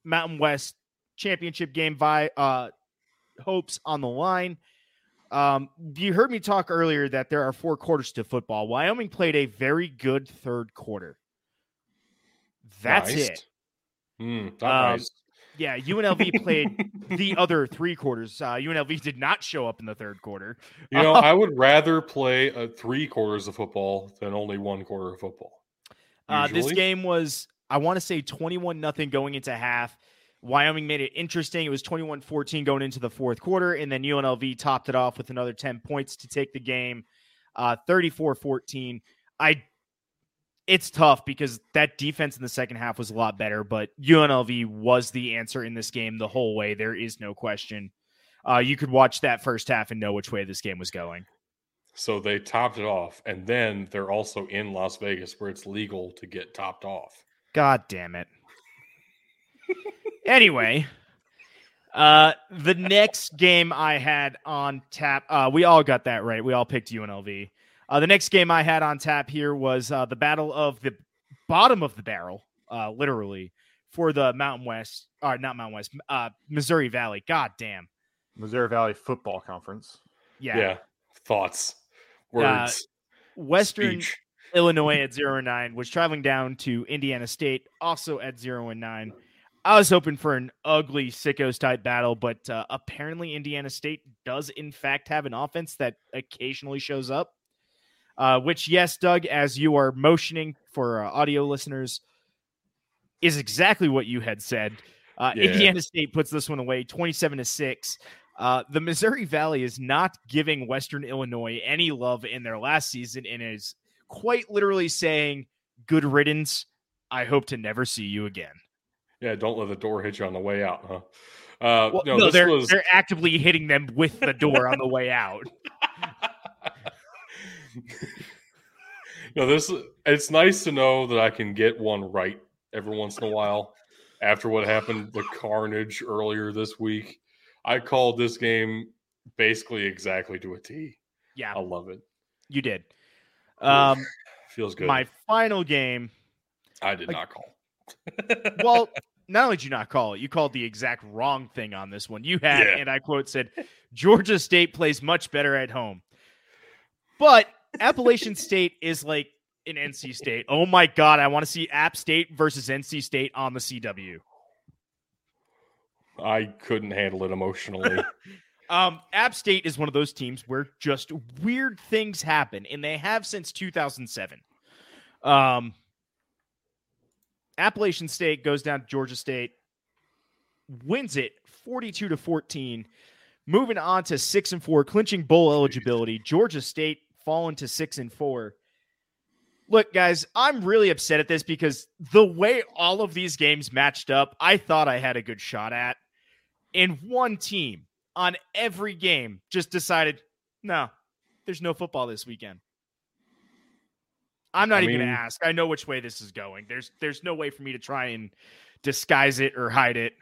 Mountain 0.03 0.37
West 0.37 0.75
championship 1.15 1.73
game 1.73 1.95
by 1.95 2.29
uh, 2.37 2.69
hopes 3.43 3.79
on 3.83 4.01
the 4.01 4.07
line. 4.07 4.57
Um, 5.31 5.69
you 5.95 6.13
heard 6.13 6.29
me 6.31 6.39
talk 6.39 6.69
earlier 6.69 7.09
that 7.09 7.29
there 7.29 7.43
are 7.43 7.51
four 7.51 7.75
quarters 7.75 8.11
to 8.13 8.23
football. 8.23 8.67
Wyoming 8.67 9.09
played 9.09 9.35
a 9.35 9.47
very 9.47 9.87
good 9.89 10.27
third 10.27 10.73
quarter. 10.75 11.17
That's 12.83 13.09
Nice. 13.09 13.29
it. 13.29 13.45
Mm, 14.21 14.61
not 14.61 14.85
Um, 14.85 14.91
nice. 14.97 15.11
Yeah, 15.57 15.77
UNLV 15.77 16.43
played 16.43 16.91
the 17.09 17.35
other 17.37 17.67
three 17.67 17.95
quarters. 17.95 18.41
Uh, 18.41 18.53
UNLV 18.53 19.01
did 19.01 19.17
not 19.17 19.43
show 19.43 19.67
up 19.67 19.79
in 19.79 19.85
the 19.85 19.95
third 19.95 20.21
quarter. 20.21 20.57
You 20.91 21.01
know, 21.01 21.13
I 21.13 21.33
would 21.33 21.57
rather 21.57 22.01
play 22.01 22.51
uh, 22.51 22.67
three 22.67 23.07
quarters 23.07 23.47
of 23.47 23.55
football 23.55 24.15
than 24.19 24.33
only 24.33 24.57
one 24.57 24.83
quarter 24.83 25.13
of 25.13 25.19
football. 25.19 25.61
Uh, 26.29 26.47
this 26.47 26.71
game 26.71 27.03
was, 27.03 27.47
I 27.69 27.77
want 27.77 27.97
to 27.97 28.01
say, 28.01 28.21
21 28.21 28.79
nothing 28.79 29.09
going 29.09 29.35
into 29.35 29.55
half. 29.55 29.97
Wyoming 30.41 30.85
made 30.85 31.01
it 31.01 31.11
interesting. 31.15 31.65
It 31.65 31.69
was 31.69 31.81
21 31.81 32.21
14 32.21 32.63
going 32.63 32.81
into 32.81 32.99
the 32.99 33.09
fourth 33.09 33.39
quarter, 33.39 33.73
and 33.73 33.91
then 33.91 34.03
UNLV 34.03 34.57
topped 34.57 34.89
it 34.89 34.95
off 34.95 35.17
with 35.17 35.29
another 35.29 35.53
10 35.53 35.79
points 35.79 36.15
to 36.17 36.27
take 36.27 36.53
the 36.53 36.59
game 36.59 37.05
34 37.87 38.35
14. 38.35 39.01
I 39.39 39.63
it's 40.67 40.91
tough 40.91 41.25
because 41.25 41.59
that 41.73 41.97
defense 41.97 42.35
in 42.35 42.43
the 42.43 42.49
second 42.49 42.77
half 42.77 42.97
was 42.97 43.09
a 43.09 43.13
lot 43.13 43.37
better, 43.37 43.63
but 43.63 43.89
UNLV 44.01 44.65
was 44.65 45.11
the 45.11 45.35
answer 45.35 45.63
in 45.63 45.73
this 45.73 45.89
game 45.91 46.17
the 46.17 46.27
whole 46.27 46.55
way. 46.55 46.73
There 46.73 46.93
is 46.93 47.19
no 47.19 47.33
question. 47.33 47.91
Uh, 48.47 48.59
you 48.59 48.75
could 48.75 48.91
watch 48.91 49.21
that 49.21 49.43
first 49.43 49.69
half 49.69 49.91
and 49.91 49.99
know 49.99 50.13
which 50.13 50.31
way 50.31 50.43
this 50.43 50.61
game 50.61 50.77
was 50.77 50.91
going. 50.91 51.25
So 51.93 52.19
they 52.19 52.37
topped 52.37 52.77
it 52.77 52.83
off, 52.83 53.21
and 53.25 53.47
then 53.47 53.87
they're 53.89 54.11
also 54.11 54.45
in 54.47 54.71
Las 54.71 54.97
Vegas 54.97 55.35
where 55.39 55.49
it's 55.49 55.65
legal 55.65 56.11
to 56.17 56.27
get 56.27 56.53
topped 56.53 56.85
off. 56.85 57.23
God 57.53 57.83
damn 57.87 58.13
it. 58.15 58.27
anyway, 60.25 60.85
uh, 61.93 62.33
the 62.51 62.75
next 62.75 63.35
game 63.35 63.73
I 63.73 63.97
had 63.97 64.37
on 64.45 64.83
tap, 64.91 65.23
uh, 65.29 65.49
we 65.51 65.63
all 65.63 65.83
got 65.83 66.03
that 66.03 66.23
right. 66.23 66.43
We 66.43 66.53
all 66.53 66.65
picked 66.65 66.91
UNLV. 66.91 67.49
Uh, 67.89 67.99
the 67.99 68.07
next 68.07 68.29
game 68.29 68.51
I 68.51 68.63
had 68.63 68.83
on 68.83 68.97
tap 68.97 69.29
here 69.29 69.55
was 69.55 69.91
uh, 69.91 70.05
the 70.05 70.15
battle 70.15 70.53
of 70.53 70.79
the 70.81 70.93
bottom 71.47 71.83
of 71.83 71.95
the 71.95 72.03
barrel, 72.03 72.43
uh, 72.71 72.91
literally, 72.91 73.53
for 73.91 74.11
the 74.11 74.33
Mountain 74.33 74.65
West, 74.65 75.07
or 75.21 75.37
not 75.37 75.55
Mountain 75.55 75.73
West, 75.73 75.91
uh, 76.09 76.29
Missouri 76.49 76.89
Valley. 76.89 77.23
God 77.27 77.51
damn. 77.57 77.87
Missouri 78.35 78.67
Valley 78.67 78.93
Football 78.93 79.41
Conference. 79.45 79.99
Yeah. 80.39 80.57
Yeah. 80.57 80.77
Thoughts, 81.25 81.75
words, 82.31 82.87
Western 83.35 84.01
speech. 84.01 84.17
Illinois 84.55 85.01
at 85.01 85.13
zero 85.13 85.37
and 85.37 85.45
nine 85.45 85.75
was 85.75 85.89
traveling 85.89 86.21
down 86.21 86.55
to 86.57 86.85
Indiana 86.87 87.27
State, 87.27 87.67
also 87.81 88.19
at 88.19 88.39
zero 88.39 88.69
and 88.69 88.79
nine. 88.79 89.11
I 89.65 89.77
was 89.77 89.89
hoping 89.89 90.15
for 90.15 90.35
an 90.35 90.51
ugly 90.63 91.07
sickos 91.11 91.59
type 91.59 91.83
battle, 91.83 92.15
but 92.15 92.49
uh, 92.49 92.65
apparently 92.69 93.35
Indiana 93.35 93.69
State 93.69 94.01
does 94.25 94.49
in 94.49 94.71
fact 94.71 95.09
have 95.09 95.25
an 95.25 95.33
offense 95.33 95.75
that 95.77 95.95
occasionally 96.13 96.79
shows 96.79 97.11
up. 97.11 97.33
Uh, 98.17 98.39
which, 98.39 98.67
yes, 98.67 98.97
Dug, 98.97 99.25
as 99.27 99.57
you 99.59 99.75
are 99.75 99.91
motioning 99.91 100.55
for 100.71 101.03
uh, 101.03 101.11
audio 101.11 101.45
listeners, 101.45 102.01
is 103.21 103.37
exactly 103.37 103.87
what 103.89 104.05
you 104.05 104.19
had 104.21 104.41
said. 104.41 104.73
Uh, 105.17 105.33
Yeah. 105.35 105.51
Indiana 105.51 105.81
State 105.81 106.13
puts 106.13 106.29
this 106.29 106.49
one 106.49 106.59
away, 106.59 106.83
twenty-seven 106.83 107.37
to 107.37 107.45
six. 107.45 107.97
Uh, 108.37 108.63
the 108.71 108.79
Missouri 108.79 109.25
Valley 109.25 109.63
is 109.63 109.79
not 109.79 110.15
giving 110.27 110.67
Western 110.67 111.03
Illinois 111.03 111.59
any 111.65 111.89
love 111.91 112.23
in 112.25 112.43
their 112.43 112.59
last 112.59 112.89
season 112.89 113.25
and 113.25 113.41
is 113.41 113.75
quite 114.07 114.49
literally 114.49 114.87
saying, 114.87 115.45
Good 115.87 116.05
riddance. 116.05 116.65
I 117.09 117.25
hope 117.25 117.45
to 117.47 117.57
never 117.57 117.85
see 117.85 118.03
you 118.03 118.25
again. 118.25 118.53
Yeah, 119.21 119.35
don't 119.35 119.57
let 119.57 119.69
the 119.69 119.75
door 119.75 120.03
hit 120.03 120.19
you 120.19 120.25
on 120.25 120.33
the 120.33 120.39
way 120.39 120.63
out, 120.63 120.85
huh? 120.87 120.95
Uh, 121.59 121.89
Well, 121.91 122.03
no, 122.05 122.17
no, 122.17 122.25
this 122.25 122.33
they're, 122.33 122.49
was 122.49 122.67
they're 122.67 122.83
actively 122.91 123.37
hitting 123.37 123.65
them 123.67 123.87
with 123.95 124.19
the 124.19 124.33
door 124.33 124.67
on 124.67 124.77
the 124.77 124.87
way 124.87 125.09
out. 125.09 125.43
no, 129.35 129.45
this 129.45 129.71
it's 130.05 130.31
nice 130.31 130.63
to 130.63 130.71
know 130.71 131.07
that 131.07 131.19
I 131.19 131.29
can 131.29 131.53
get 131.53 131.79
one 131.79 132.11
right 132.11 132.41
every 132.73 132.95
once 132.97 133.17
in 133.17 133.23
a 133.25 133.29
while. 133.29 133.73
After 134.21 134.49
what 134.49 134.65
happened, 134.65 135.13
the 135.13 135.23
carnage 135.39 136.03
earlier 136.05 136.51
this 136.51 136.79
week, 136.79 137.19
I 137.65 137.79
called 137.79 138.17
this 138.17 138.37
game 138.37 138.89
basically 139.37 139.85
exactly 139.85 140.39
to 140.39 140.53
a 140.55 140.59
T. 140.59 140.97
Yeah, 141.35 141.53
I 141.55 141.59
love 141.59 141.89
it. 141.89 141.99
you 142.49 142.61
did. 142.61 142.83
Um, 143.61 144.03
Feels 144.49 144.73
good. 144.75 144.87
my 144.87 145.05
final 145.27 145.63
game. 145.63 146.09
I 146.81 146.95
did 146.95 147.07
like- 147.07 147.15
not 147.17 147.29
call. 147.29 147.55
Well, 148.63 148.89
not 149.27 149.45
only 149.45 149.57
did 149.57 149.65
you 149.65 149.69
not 149.69 149.89
call 149.89 150.13
it, 150.15 150.19
you 150.19 150.29
called 150.29 150.51
the 150.53 150.63
exact 150.63 151.03
wrong 151.11 151.49
thing 151.53 151.73
on 151.73 151.89
this 151.89 152.09
one. 152.09 152.23
You 152.23 152.39
had, 152.41 152.65
Yeah. 152.65 152.77
and 152.77 152.89
I 152.89 152.99
quote 152.99 153.29
said, 153.29 153.51
Georgia 153.93 154.39
State 154.39 154.73
plays 154.73 155.01
much 155.03 155.29
better 155.31 155.55
at 155.55 155.69
home. 155.69 156.01
But 157.19 157.47
Appalachian 157.79 158.35
State 158.35 158.73
is 158.81 159.03
like 159.03 159.27
an 159.65 159.75
NC 159.75 160.15
State. 160.15 160.45
Oh 160.49 160.65
my 160.65 160.87
God, 160.87 161.19
I 161.19 161.27
want 161.27 161.45
to 161.45 161.51
see 161.51 161.67
App 161.69 161.97
State 161.97 162.35
versus 162.35 162.69
NC 162.69 163.03
State 163.03 163.31
on 163.35 163.53
the 163.53 163.59
CW. 163.59 164.19
I 166.23 166.45
couldn't 166.45 166.91
handle 166.91 167.23
it 167.23 167.31
emotionally. 167.31 168.03
Um, 168.69 168.99
App 169.13 169.33
State 169.33 169.65
is 169.65 169.77
one 169.77 169.87
of 169.87 169.93
those 169.93 170.11
teams 170.11 170.43
where 170.45 170.67
just 170.77 171.11
weird 171.41 171.79
things 171.89 172.21
happen, 172.21 172.65
and 172.65 172.83
they 172.83 172.97
have 172.97 173.25
since 173.25 173.53
2007. 173.53 174.41
Um, 175.23 175.73
Appalachian 177.57 178.07
State 178.07 178.43
goes 178.43 178.61
down 178.61 178.81
to 178.81 178.85
Georgia 178.85 179.15
State, 179.15 179.53
wins 180.83 181.15
it 181.15 181.33
42 181.45 182.09
to 182.09 182.17
14, 182.17 182.85
moving 183.45 183.77
on 183.77 184.03
to 184.03 184.17
six 184.17 184.51
and 184.51 184.61
four, 184.61 184.83
clinching 184.83 185.23
bowl 185.23 185.53
eligibility. 185.53 186.19
Georgia 186.19 186.61
State 186.61 186.99
falling 187.27 187.57
to 187.57 187.67
six 187.67 187.97
and 187.97 188.11
four. 188.11 188.55
Look, 189.67 189.91
guys, 189.91 190.25
I'm 190.33 190.63
really 190.63 190.89
upset 190.91 191.19
at 191.19 191.27
this 191.27 191.43
because 191.43 191.85
the 192.13 192.25
way 192.25 192.63
all 192.73 193.01
of 193.01 193.13
these 193.13 193.35
games 193.35 193.73
matched 193.73 194.09
up, 194.09 194.33
I 194.39 194.55
thought 194.55 194.87
I 194.87 194.99
had 194.99 195.17
a 195.17 195.21
good 195.21 195.41
shot 195.41 195.73
at. 195.73 195.97
And 196.73 196.97
one 197.03 197.35
team 197.35 197.81
on 198.15 198.37
every 198.55 198.95
game 198.95 199.41
just 199.49 199.71
decided, 199.71 200.21
no, 200.63 200.87
there's 201.45 201.61
no 201.61 201.73
football 201.73 202.07
this 202.07 202.25
weekend. 202.25 202.59
I'm 204.53 204.69
not 204.69 204.77
I 204.77 204.83
even 204.83 204.99
mean- 204.99 205.07
gonna 205.09 205.11
ask. 205.19 205.45
I 205.45 205.51
know 205.51 205.67
which 205.67 205.85
way 205.85 205.99
this 205.99 206.21
is 206.21 206.31
going. 206.31 206.65
There's 206.69 206.91
there's 207.01 207.25
no 207.25 207.35
way 207.35 207.49
for 207.49 207.61
me 207.61 207.73
to 207.73 207.79
try 207.79 208.05
and 208.07 208.29
disguise 208.83 209.41
it 209.41 209.57
or 209.57 209.69
hide 209.69 209.97
it. 209.97 210.13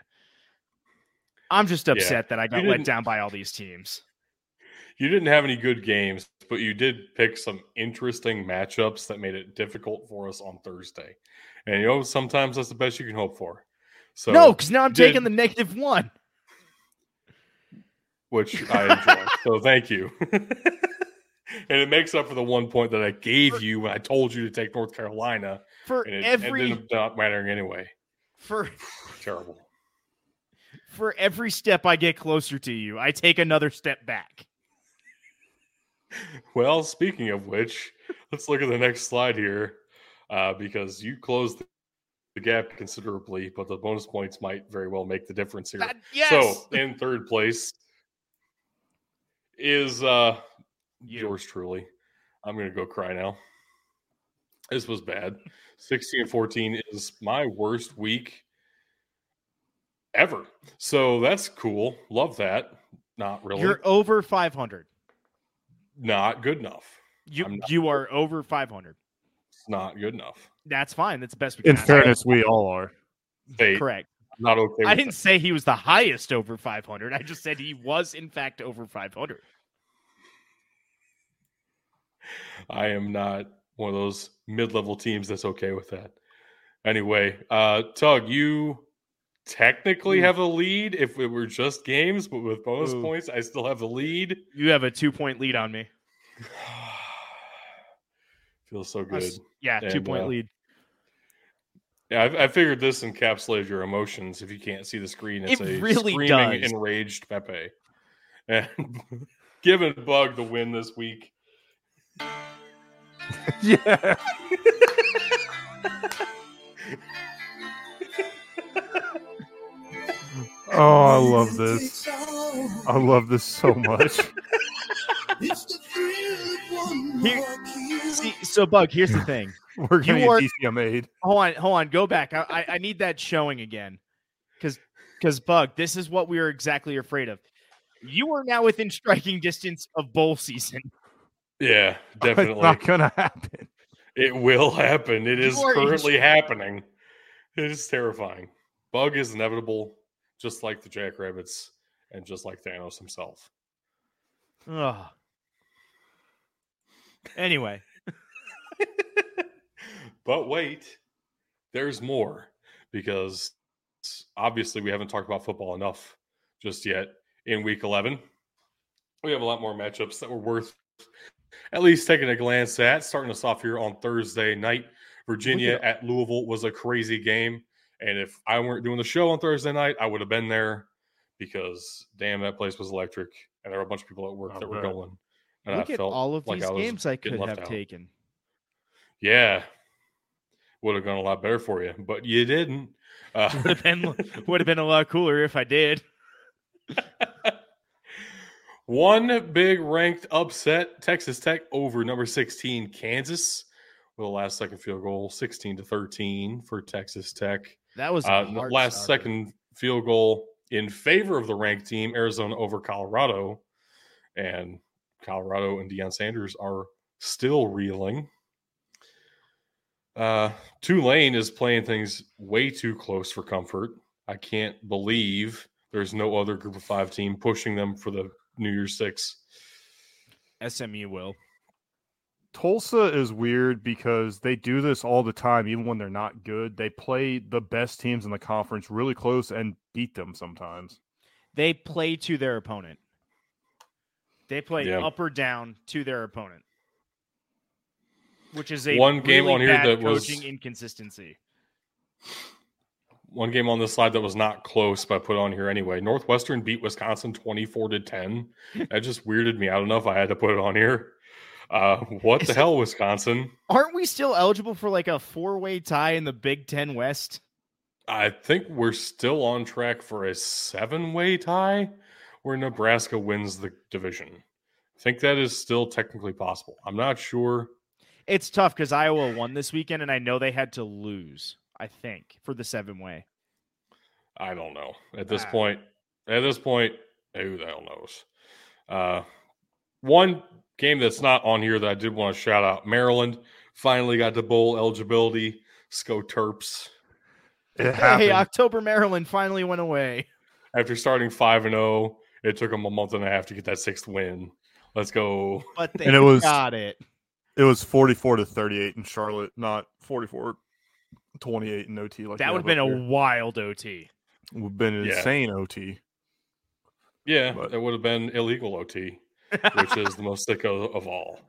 I'm 1.51 1.67
just 1.67 1.87
upset 1.87 2.29
that 2.29 2.39
I 2.39 2.47
got 2.47 2.65
let 2.65 2.83
down 2.83 3.03
by 3.03 3.19
all 3.19 3.29
these 3.29 3.51
teams. 3.51 4.01
You 4.97 5.09
didn't 5.09 5.27
have 5.27 5.43
any 5.43 5.55
good 5.55 5.83
games, 5.83 6.27
but 6.49 6.59
you 6.59 6.73
did 6.73 7.13
pick 7.15 7.37
some 7.37 7.59
interesting 7.75 8.45
matchups 8.45 9.07
that 9.07 9.19
made 9.19 9.35
it 9.35 9.55
difficult 9.55 10.07
for 10.07 10.27
us 10.29 10.41
on 10.41 10.57
Thursday. 10.63 11.15
And 11.67 11.81
you 11.81 11.87
know, 11.87 12.01
sometimes 12.03 12.55
that's 12.55 12.69
the 12.69 12.75
best 12.75 12.99
you 12.99 13.05
can 13.05 13.15
hope 13.15 13.37
for. 13.37 13.65
So 14.13 14.31
no, 14.31 14.53
because 14.53 14.71
now 14.71 14.83
I'm 14.85 14.93
did- 14.93 15.07
taking 15.07 15.23
the 15.23 15.29
negative 15.29 15.75
one. 15.75 16.09
which 18.29 18.69
I 18.71 18.93
enjoy. 19.17 19.25
so 19.43 19.59
thank 19.59 19.89
you. 19.89 20.09
and 20.31 21.79
it 21.81 21.89
makes 21.89 22.13
up 22.15 22.27
for 22.27 22.35
the 22.35 22.43
one 22.43 22.67
point 22.69 22.91
that 22.91 23.01
I 23.03 23.11
gave 23.11 23.61
you 23.61 23.79
when 23.81 23.91
I 23.91 23.97
told 23.97 24.33
you 24.33 24.43
to 24.43 24.49
take 24.51 24.73
North 24.75 24.93
Carolina, 24.93 25.61
For 25.85 26.03
and 26.03 26.15
it 26.15 26.25
every 26.25 26.63
ended 26.71 26.79
up 26.83 26.91
not 26.91 27.17
mattering 27.17 27.49
anyway. 27.49 27.87
for 28.37 28.69
Terrible. 29.21 29.57
for 30.89 31.15
every 31.17 31.51
step 31.51 31.85
I 31.85 31.95
get 31.95 32.15
closer 32.17 32.59
to 32.59 32.71
you, 32.71 32.99
I 32.99 33.11
take 33.11 33.39
another 33.39 33.69
step 33.69 34.05
back. 34.05 34.45
Well, 36.55 36.84
speaking 36.84 37.30
of 37.30 37.47
which, 37.47 37.91
let's 38.32 38.47
look 38.49 38.61
at 38.61 38.70
the 38.70 38.78
next 38.78 39.07
slide 39.07 39.36
here, 39.36 39.76
uh, 40.30 40.53
because 40.53 41.03
you 41.03 41.18
closed 41.18 41.61
the 42.36 42.41
gap 42.41 42.70
considerably, 42.78 43.49
but 43.55 43.68
the 43.68 43.78
bonus 43.78 44.05
points 44.05 44.41
might 44.41 44.70
very 44.70 44.88
well 44.88 45.05
make 45.05 45.28
the 45.28 45.34
difference 45.34 45.72
here. 45.72 45.80
That- 45.80 45.97
yes. 46.13 46.30
So 46.30 46.68
in 46.78 46.95
third 46.95 47.28
place 47.28 47.72
is 49.57 50.03
uh 50.03 50.38
You. 51.01 51.22
yours 51.30 51.43
truly. 51.45 51.88
I'm 52.43 52.57
gonna 52.57 52.70
go 52.70 52.86
cry 52.86 53.13
now. 53.13 53.38
This 54.70 54.88
was 54.88 55.01
bad. 55.01 55.38
16 55.78 56.22
and 56.22 56.30
14 56.30 56.82
is 56.91 57.13
my 57.22 57.45
worst 57.45 57.97
week 57.97 58.43
ever. 60.13 60.45
So 60.78 61.20
that's 61.20 61.47
cool. 61.49 61.95
Love 62.09 62.36
that. 62.38 62.72
Not 63.18 63.43
really. 63.45 63.61
You're 63.61 63.82
over 63.84 64.22
500. 64.22 64.88
Not 65.97 66.43
good 66.43 66.59
enough. 66.59 66.85
You 67.25 67.59
you 67.67 67.87
are 67.87 68.11
over 68.11 68.43
500. 68.43 68.95
It's 69.49 69.69
not 69.69 69.99
good 69.99 70.13
enough. 70.13 70.49
That's 70.65 70.93
fine. 70.93 71.19
That's 71.19 71.33
the 71.33 71.37
best 71.37 71.57
we 71.61 71.69
In 71.69 71.77
ask 71.77 71.87
fairness, 71.87 72.23
we 72.25 72.43
all 72.43 72.67
are. 72.67 72.91
Hey, 73.57 73.77
correct. 73.77 74.07
not 74.39 74.57
okay. 74.57 74.83
I 74.85 74.95
didn't 74.95 75.13
say 75.13 75.37
he 75.39 75.51
was 75.51 75.63
the 75.63 75.75
highest 75.75 76.33
over 76.33 76.57
500. 76.57 77.13
I 77.13 77.19
just 77.19 77.41
said 77.43 77.59
he 77.59 77.73
was 77.73 78.13
in 78.13 78.29
fact 78.29 78.61
over 78.61 78.85
500. 78.85 79.41
I 82.69 82.87
am 82.87 83.11
not 83.11 83.47
one 83.75 83.89
of 83.89 83.95
those 83.95 84.31
mid-level 84.47 84.95
teams 84.95 85.27
that's 85.27 85.45
okay 85.45 85.71
with 85.71 85.89
that. 85.89 86.11
Anyway, 86.85 87.37
uh 87.49 87.83
Tug, 87.95 88.27
you 88.29 88.79
technically 89.45 90.21
have 90.21 90.37
a 90.37 90.45
lead 90.45 90.95
if 90.95 91.19
it 91.19 91.27
were 91.27 91.45
just 91.45 91.85
games, 91.85 92.27
but 92.27 92.39
with 92.39 92.63
bonus 92.63 92.93
Ooh. 92.93 93.01
points, 93.01 93.29
I 93.29 93.39
still 93.41 93.65
have 93.65 93.79
the 93.79 93.87
lead. 93.87 94.37
You 94.53 94.69
have 94.71 94.83
a 94.83 94.91
two 94.91 95.11
point 95.11 95.39
lead 95.39 95.55
on 95.55 95.71
me. 95.71 95.87
Feels 98.69 98.91
so 98.91 99.03
good. 99.03 99.31
Yeah, 99.61 99.79
And, 99.81 99.91
two 99.91 100.01
point 100.01 100.23
uh, 100.23 100.27
lead. 100.27 100.47
Yeah, 102.09 102.23
I, 102.23 102.43
I 102.43 102.47
figured 102.47 102.79
this 102.79 103.03
encapsulated 103.03 103.67
your 103.69 103.81
emotions. 103.81 104.41
If 104.41 104.51
you 104.51 104.59
can't 104.59 104.85
see 104.85 104.99
the 104.99 105.07
screen, 105.07 105.43
it's 105.43 105.59
It 105.59 105.77
a 105.77 105.79
really 105.79 106.13
screaming, 106.13 106.61
does. 106.61 106.71
enraged 106.71 107.27
Pepe, 107.29 107.69
and 108.47 108.67
giving 109.61 109.93
Bug 110.05 110.35
the 110.35 110.43
win 110.43 110.71
this 110.71 110.95
week. 110.95 111.31
yeah. 113.61 114.15
oh, 120.74 121.03
I 121.05 121.18
love 121.18 121.55
this. 121.57 122.07
I 122.88 122.97
love 122.97 123.28
this 123.28 123.43
so 123.43 123.74
much. 123.76 124.20
Here- 127.22 127.43
See, 128.11 128.32
so 128.43 128.66
Bug, 128.66 128.91
here's 128.91 129.11
the 129.11 129.20
thing. 129.26 129.51
We're 129.78 130.01
gonna 130.01 130.20
You 130.20 130.30
are- 130.30 130.39
get 130.39 130.49
DCM 130.63 130.82
aid. 130.82 131.09
Hold 131.22 131.38
on, 131.39 131.53
hold 131.55 131.76
on, 131.76 131.88
go 131.89 132.07
back. 132.07 132.34
I, 132.34 132.45
I, 132.49 132.66
I 132.76 132.78
need 132.78 132.99
that 132.99 133.20
showing 133.20 133.61
again, 133.61 133.99
because 134.55 134.80
because 135.20 135.39
Bug, 135.39 135.72
this 135.76 135.95
is 135.97 136.09
what 136.09 136.30
we 136.30 136.39
are 136.39 136.49
exactly 136.49 136.97
afraid 136.97 137.28
of. 137.30 137.39
You 138.07 138.34
are 138.36 138.43
now 138.43 138.63
within 138.63 138.89
striking 138.89 139.39
distance 139.39 139.88
of 139.95 140.13
bowl 140.13 140.36
season. 140.36 140.82
Yeah, 141.59 141.97
It's 142.16 142.20
definitely. 142.26 142.61
not 142.61 142.80
gonna 142.86 143.11
happen. 143.18 143.68
It 144.16 144.34
will 144.36 144.72
happen. 144.72 145.28
It 145.28 145.39
You 145.39 145.45
is 145.45 145.57
are 145.61 145.74
in- 145.74 145.88
currently 145.88 146.18
happening. 146.18 146.84
It 147.57 147.72
is 147.72 147.86
terrifying. 147.88 148.49
Bug 148.93 149.18
is 149.18 149.34
inevitable, 149.34 149.95
just 150.39 150.63
like 150.63 150.81
the 150.81 150.89
Jackrabbits 150.89 151.71
and 152.11 152.25
just 152.25 152.45
like 152.45 152.63
Thanos 152.63 152.97
himself. 152.97 153.51
Ugh. 154.69 155.05
Anyway, 157.38 157.81
But 160.25 160.49
wait, 160.49 160.97
there's 161.73 162.01
more 162.01 162.47
because 162.91 163.51
obviously 164.36 164.81
we 164.81 164.89
haven't 164.89 165.07
talked 165.07 165.29
about 165.29 165.45
football 165.45 165.75
enough 165.75 166.17
just 166.61 166.86
yet 166.86 167.09
in 167.45 167.63
week 167.63 167.83
11. 167.83 168.17
We 169.23 169.31
have 169.31 169.41
a 169.41 169.45
lot 169.45 169.61
more 169.61 169.75
matchups 169.75 170.19
that 170.19 170.29
were 170.29 170.38
worth 170.38 170.73
at 171.73 171.83
least 171.83 172.07
taking 172.07 172.29
a 172.29 172.36
glance 172.36 172.79
at. 172.79 173.03
Starting 173.03 173.31
us 173.31 173.43
off 173.43 173.61
here 173.61 173.77
on 173.77 173.97
Thursday 174.01 174.55
night, 174.55 174.86
Virginia 175.27 175.79
at 175.83 176.03
Louisville 176.03 176.47
was 176.47 176.63
a 176.63 176.71
crazy 176.71 177.19
game. 177.19 177.61
And 178.05 178.19
if 178.19 178.39
I 178.45 178.59
weren't 178.59 178.85
doing 178.85 178.97
the 178.97 179.03
show 179.03 179.31
on 179.31 179.39
Thursday 179.39 179.71
night, 179.71 179.95
I 179.99 180.05
would 180.05 180.21
have 180.21 180.29
been 180.29 180.47
there 180.47 180.85
because 181.39 182.05
damn, 182.17 182.39
that 182.41 182.55
place 182.55 182.77
was 182.77 182.91
electric. 182.91 183.29
And 183.63 183.71
there 183.71 183.79
were 183.79 183.85
a 183.85 183.89
bunch 183.89 184.03
of 184.03 184.07
people 184.07 184.29
at 184.29 184.35
work 184.37 184.51
I 184.55 184.59
that 184.59 184.69
were 184.69 184.81
bet. 184.81 184.91
going. 184.91 185.17
And 185.65 185.77
look 185.77 185.89
I 185.89 185.93
at 185.93 185.97
felt 185.97 186.13
all 186.13 186.35
of 186.35 186.45
like 186.45 186.59
these 186.59 186.69
I 186.69 186.77
games 186.77 187.05
I 187.07 187.15
could 187.15 187.39
left 187.39 187.49
have 187.49 187.59
out. 187.61 187.65
taken. 187.65 188.07
Yeah. 189.21 189.63
Would 190.83 190.93
have 190.95 191.03
gone 191.03 191.17
a 191.17 191.21
lot 191.21 191.41
better 191.41 191.57
for 191.57 191.83
you, 191.83 191.95
but 191.97 192.23
you 192.23 192.45
didn't. 192.45 192.89
Uh, 193.33 193.49
Would 193.65 193.65
have 193.77 193.83
been 193.83 194.15
would 194.47 194.61
have 194.61 194.65
been 194.65 194.77
a 194.79 194.85
lot 194.85 195.09
cooler 195.09 195.43
if 195.43 195.55
I 195.55 195.63
did. 195.63 196.03
One 198.85 199.49
big 199.51 199.79
ranked 199.79 200.27
upset 200.29 201.01
Texas 201.01 201.39
Tech 201.39 201.61
over 201.71 202.05
number 202.05 202.27
16 202.27 202.91
Kansas 202.91 203.65
with 204.15 204.27
a 204.27 204.29
last 204.29 204.57
second 204.57 204.77
field 204.77 205.01
goal 205.01 205.29
16 205.31 205.77
to 205.77 205.83
13 205.83 206.61
for 206.61 206.81
Texas 206.81 207.33
Tech. 207.33 207.75
That 207.95 208.13
was 208.13 208.25
a 208.25 208.31
Uh, 208.33 208.67
last 208.69 209.03
starter. 209.03 209.23
second 209.23 209.53
field 209.75 210.05
goal 210.05 210.47
in 210.71 210.89
favor 210.89 211.37
of 211.37 211.47
the 211.47 211.55
ranked 211.55 211.85
team 211.87 212.15
Arizona 212.15 212.55
over 212.57 212.79
Colorado 212.79 213.61
and 214.35 214.79
Colorado 215.23 215.79
and 215.79 215.89
Deion 215.89 216.11
Sanders 216.13 216.55
are 216.59 216.85
still 217.19 217.67
reeling. 217.67 218.29
Uh, 220.15 220.51
Tulane 220.81 221.35
is 221.35 221.51
playing 221.51 221.83
things 221.85 222.23
way 222.37 222.69
too 222.69 222.95
close 222.95 223.31
for 223.31 223.43
comfort. 223.43 223.91
I 224.27 224.35
can't 224.37 224.75
believe 224.87 225.67
there's 225.91 226.13
no 226.13 226.37
other 226.37 226.55
group 226.55 226.75
of 226.75 226.83
five 226.83 227.11
team 227.11 227.35
pushing 227.37 227.75
them 227.75 227.95
for 227.95 228.11
the 228.11 228.29
New 228.57 228.71
Year's 228.71 228.97
Six. 228.97 229.41
SMU 230.61 231.09
will. 231.09 231.33
Tulsa 232.55 233.13
is 233.13 233.33
weird 233.33 233.83
because 233.83 234.39
they 234.39 234.55
do 234.55 234.79
this 234.79 235.03
all 235.03 235.23
the 235.23 235.33
time, 235.33 235.67
even 235.67 235.83
when 235.85 235.97
they're 235.97 236.09
not 236.09 236.45
good. 236.45 236.77
They 236.77 236.89
play 236.89 237.37
the 237.37 237.59
best 237.59 237.99
teams 237.99 238.23
in 238.23 238.31
the 238.31 238.39
conference 238.39 238.89
really 238.89 239.13
close 239.13 239.51
and 239.51 239.75
beat 239.93 240.15
them 240.15 240.33
sometimes. 240.33 241.01
They 241.53 241.73
play 241.73 242.15
to 242.15 242.37
their 242.37 242.55
opponent. 242.55 242.99
They 244.47 244.61
play 244.61 244.85
Yeah. 244.87 245.05
up 245.05 245.19
or 245.19 245.29
down 245.29 245.75
to 245.87 246.05
their 246.05 246.23
opponent, 246.23 246.63
which 248.53 248.71
is 248.71 248.87
a 248.87 248.97
One 248.97 249.19
game 249.19 249.43
really 249.43 249.53
on 249.55 249.59
here 249.59 249.69
bad 249.73 249.85
that 249.87 249.99
was- 249.99 250.25
coaching 250.25 250.43
inconsistency. 250.47 251.37
One 253.33 253.51
game 253.51 253.67
on 253.67 253.79
this 253.79 253.91
slide 253.93 254.13
that 254.13 254.21
was 254.21 254.37
not 254.37 254.63
close, 254.63 255.03
but 255.03 255.15
I 255.15 255.19
put 255.19 255.35
on 255.35 255.51
here 255.51 255.67
anyway. 255.67 255.99
Northwestern 255.99 256.61
beat 256.61 256.81
Wisconsin 256.81 257.33
24 257.33 257.89
to 257.89 257.99
10. 257.99 258.53
That 258.89 259.01
just 259.01 259.27
weirded 259.27 259.57
me 259.57 259.67
out 259.67 259.83
enough. 259.83 260.07
I 260.07 260.17
had 260.17 260.29
to 260.29 260.37
put 260.37 260.51
it 260.51 260.57
on 260.57 260.73
here. 260.73 261.11
Uh, 261.70 261.97
what 262.22 262.41
Is 262.41 262.47
the 262.47 262.53
it- 262.53 262.57
hell, 262.57 262.78
Wisconsin? 262.78 263.51
Aren't 263.70 263.95
we 263.95 264.05
still 264.05 264.36
eligible 264.36 264.76
for 264.76 264.89
like 264.89 265.07
a 265.07 265.20
four-way 265.20 265.80
tie 265.80 266.11
in 266.11 266.24
the 266.24 266.34
Big 266.34 266.68
Ten 266.68 266.93
West? 266.93 267.41
I 268.07 268.30
think 268.30 268.70
we're 268.70 268.93
still 268.93 269.43
on 269.43 269.66
track 269.66 270.01
for 270.03 270.26
a 270.26 270.36
seven 270.36 271.13
way 271.13 271.38
tie 271.38 271.89
where 272.43 272.55
Nebraska 272.55 273.18
wins 273.18 273.57
the 273.57 273.72
division. 273.89 274.28
I 274.30 275.00
think 275.00 275.20
that 275.21 275.37
is 275.37 275.58
still 275.58 275.87
technically 275.87 276.33
possible. 276.33 276.78
I'm 276.86 276.96
not 276.96 277.17
sure. 277.17 277.70
It's 278.28 278.50
tough 278.51 278.75
because 278.75 278.92
Iowa 278.92 279.36
won 279.36 279.54
this 279.55 279.74
weekend, 279.74 280.01
and 280.04 280.12
I 280.12 280.20
know 280.20 280.37
they 280.39 280.51
had 280.51 280.74
to 280.74 280.83
lose. 280.83 281.58
I 281.79 281.87
think 281.87 282.37
for 282.43 282.54
the 282.54 282.63
seven-way. 282.63 283.25
I 284.37 284.54
don't 284.54 284.74
know. 284.74 284.93
At 285.17 285.28
this 285.28 285.43
Ah. 285.46 285.51
point, 285.51 285.79
at 286.28 286.42
this 286.42 286.58
point, 286.59 286.93
who 287.36 287.58
the 287.58 287.66
hell 287.66 287.82
knows? 287.83 288.25
Uh, 288.87 289.24
one 290.01 290.43
game 290.77 290.99
that's 290.99 291.21
not 291.21 291.43
on 291.43 291.61
here 291.61 291.79
that 291.79 291.89
I 291.89 291.93
did 291.93 292.13
want 292.13 292.35
to 292.35 292.41
shout 292.41 292.63
out 292.63 292.85
Maryland 292.87 293.39
finally 293.73 294.17
got 294.17 294.33
to 294.35 294.43
bowl 294.43 294.77
eligibility. 294.77 295.61
Sco 295.89 296.21
Terps. 296.21 296.89
Hey. 297.77 298.31
October 298.31 298.79
Maryland 298.81 299.27
finally 299.27 299.63
went 299.63 299.81
away. 299.81 300.27
After 300.75 300.95
starting 300.95 301.29
5 301.29 301.65
and 301.65 301.73
0, 301.73 302.17
it 302.43 302.57
took 302.57 302.71
them 302.71 302.85
a 302.85 302.89
month 302.89 303.13
and 303.13 303.23
a 303.23 303.27
half 303.27 303.45
to 303.47 303.53
get 303.53 303.65
that 303.65 303.79
sixth 303.79 304.07
win. 304.07 304.51
Let's 304.95 305.11
go. 305.11 305.63
But 305.75 305.91
they 305.93 306.05
And 306.05 306.15
it 306.15 306.19
was- 306.21 306.41
got 306.43 306.73
it. 306.73 306.97
It 307.57 307.63
was 307.63 307.83
44 307.83 308.37
to 308.37 308.45
38 308.45 308.95
in 308.97 309.03
Charlotte, 309.03 309.51
not 309.55 309.87
44 310.01 310.55
28 311.39 311.87
in 311.87 311.97
OT. 311.97 312.27
Like 312.27 312.37
That 312.39 312.51
would 312.53 312.59
have 312.67 312.77
have 312.77 312.87
been 312.87 312.93
up 312.93 313.07
a 313.07 313.09
wild 313.09 313.57
OT. 313.57 314.09
would 314.53 314.63
have 314.71 314.77
been 314.77 314.93
an 314.93 315.05
Yeah. 315.05 315.17
insane 315.17 315.49
OT. 315.51 315.99
Yeah, 317.25 317.51
But- 317.53 317.73
it 317.73 317.77
would 317.81 317.93
have 317.93 318.01
been 318.01 318.29
illegal 318.29 318.75
OT, 318.75 319.19
which 319.75 319.97
is 319.97 320.15
the 320.15 320.23
most 320.23 320.47
sicko 320.47 320.93
of 320.95 321.07
all. 321.07 321.39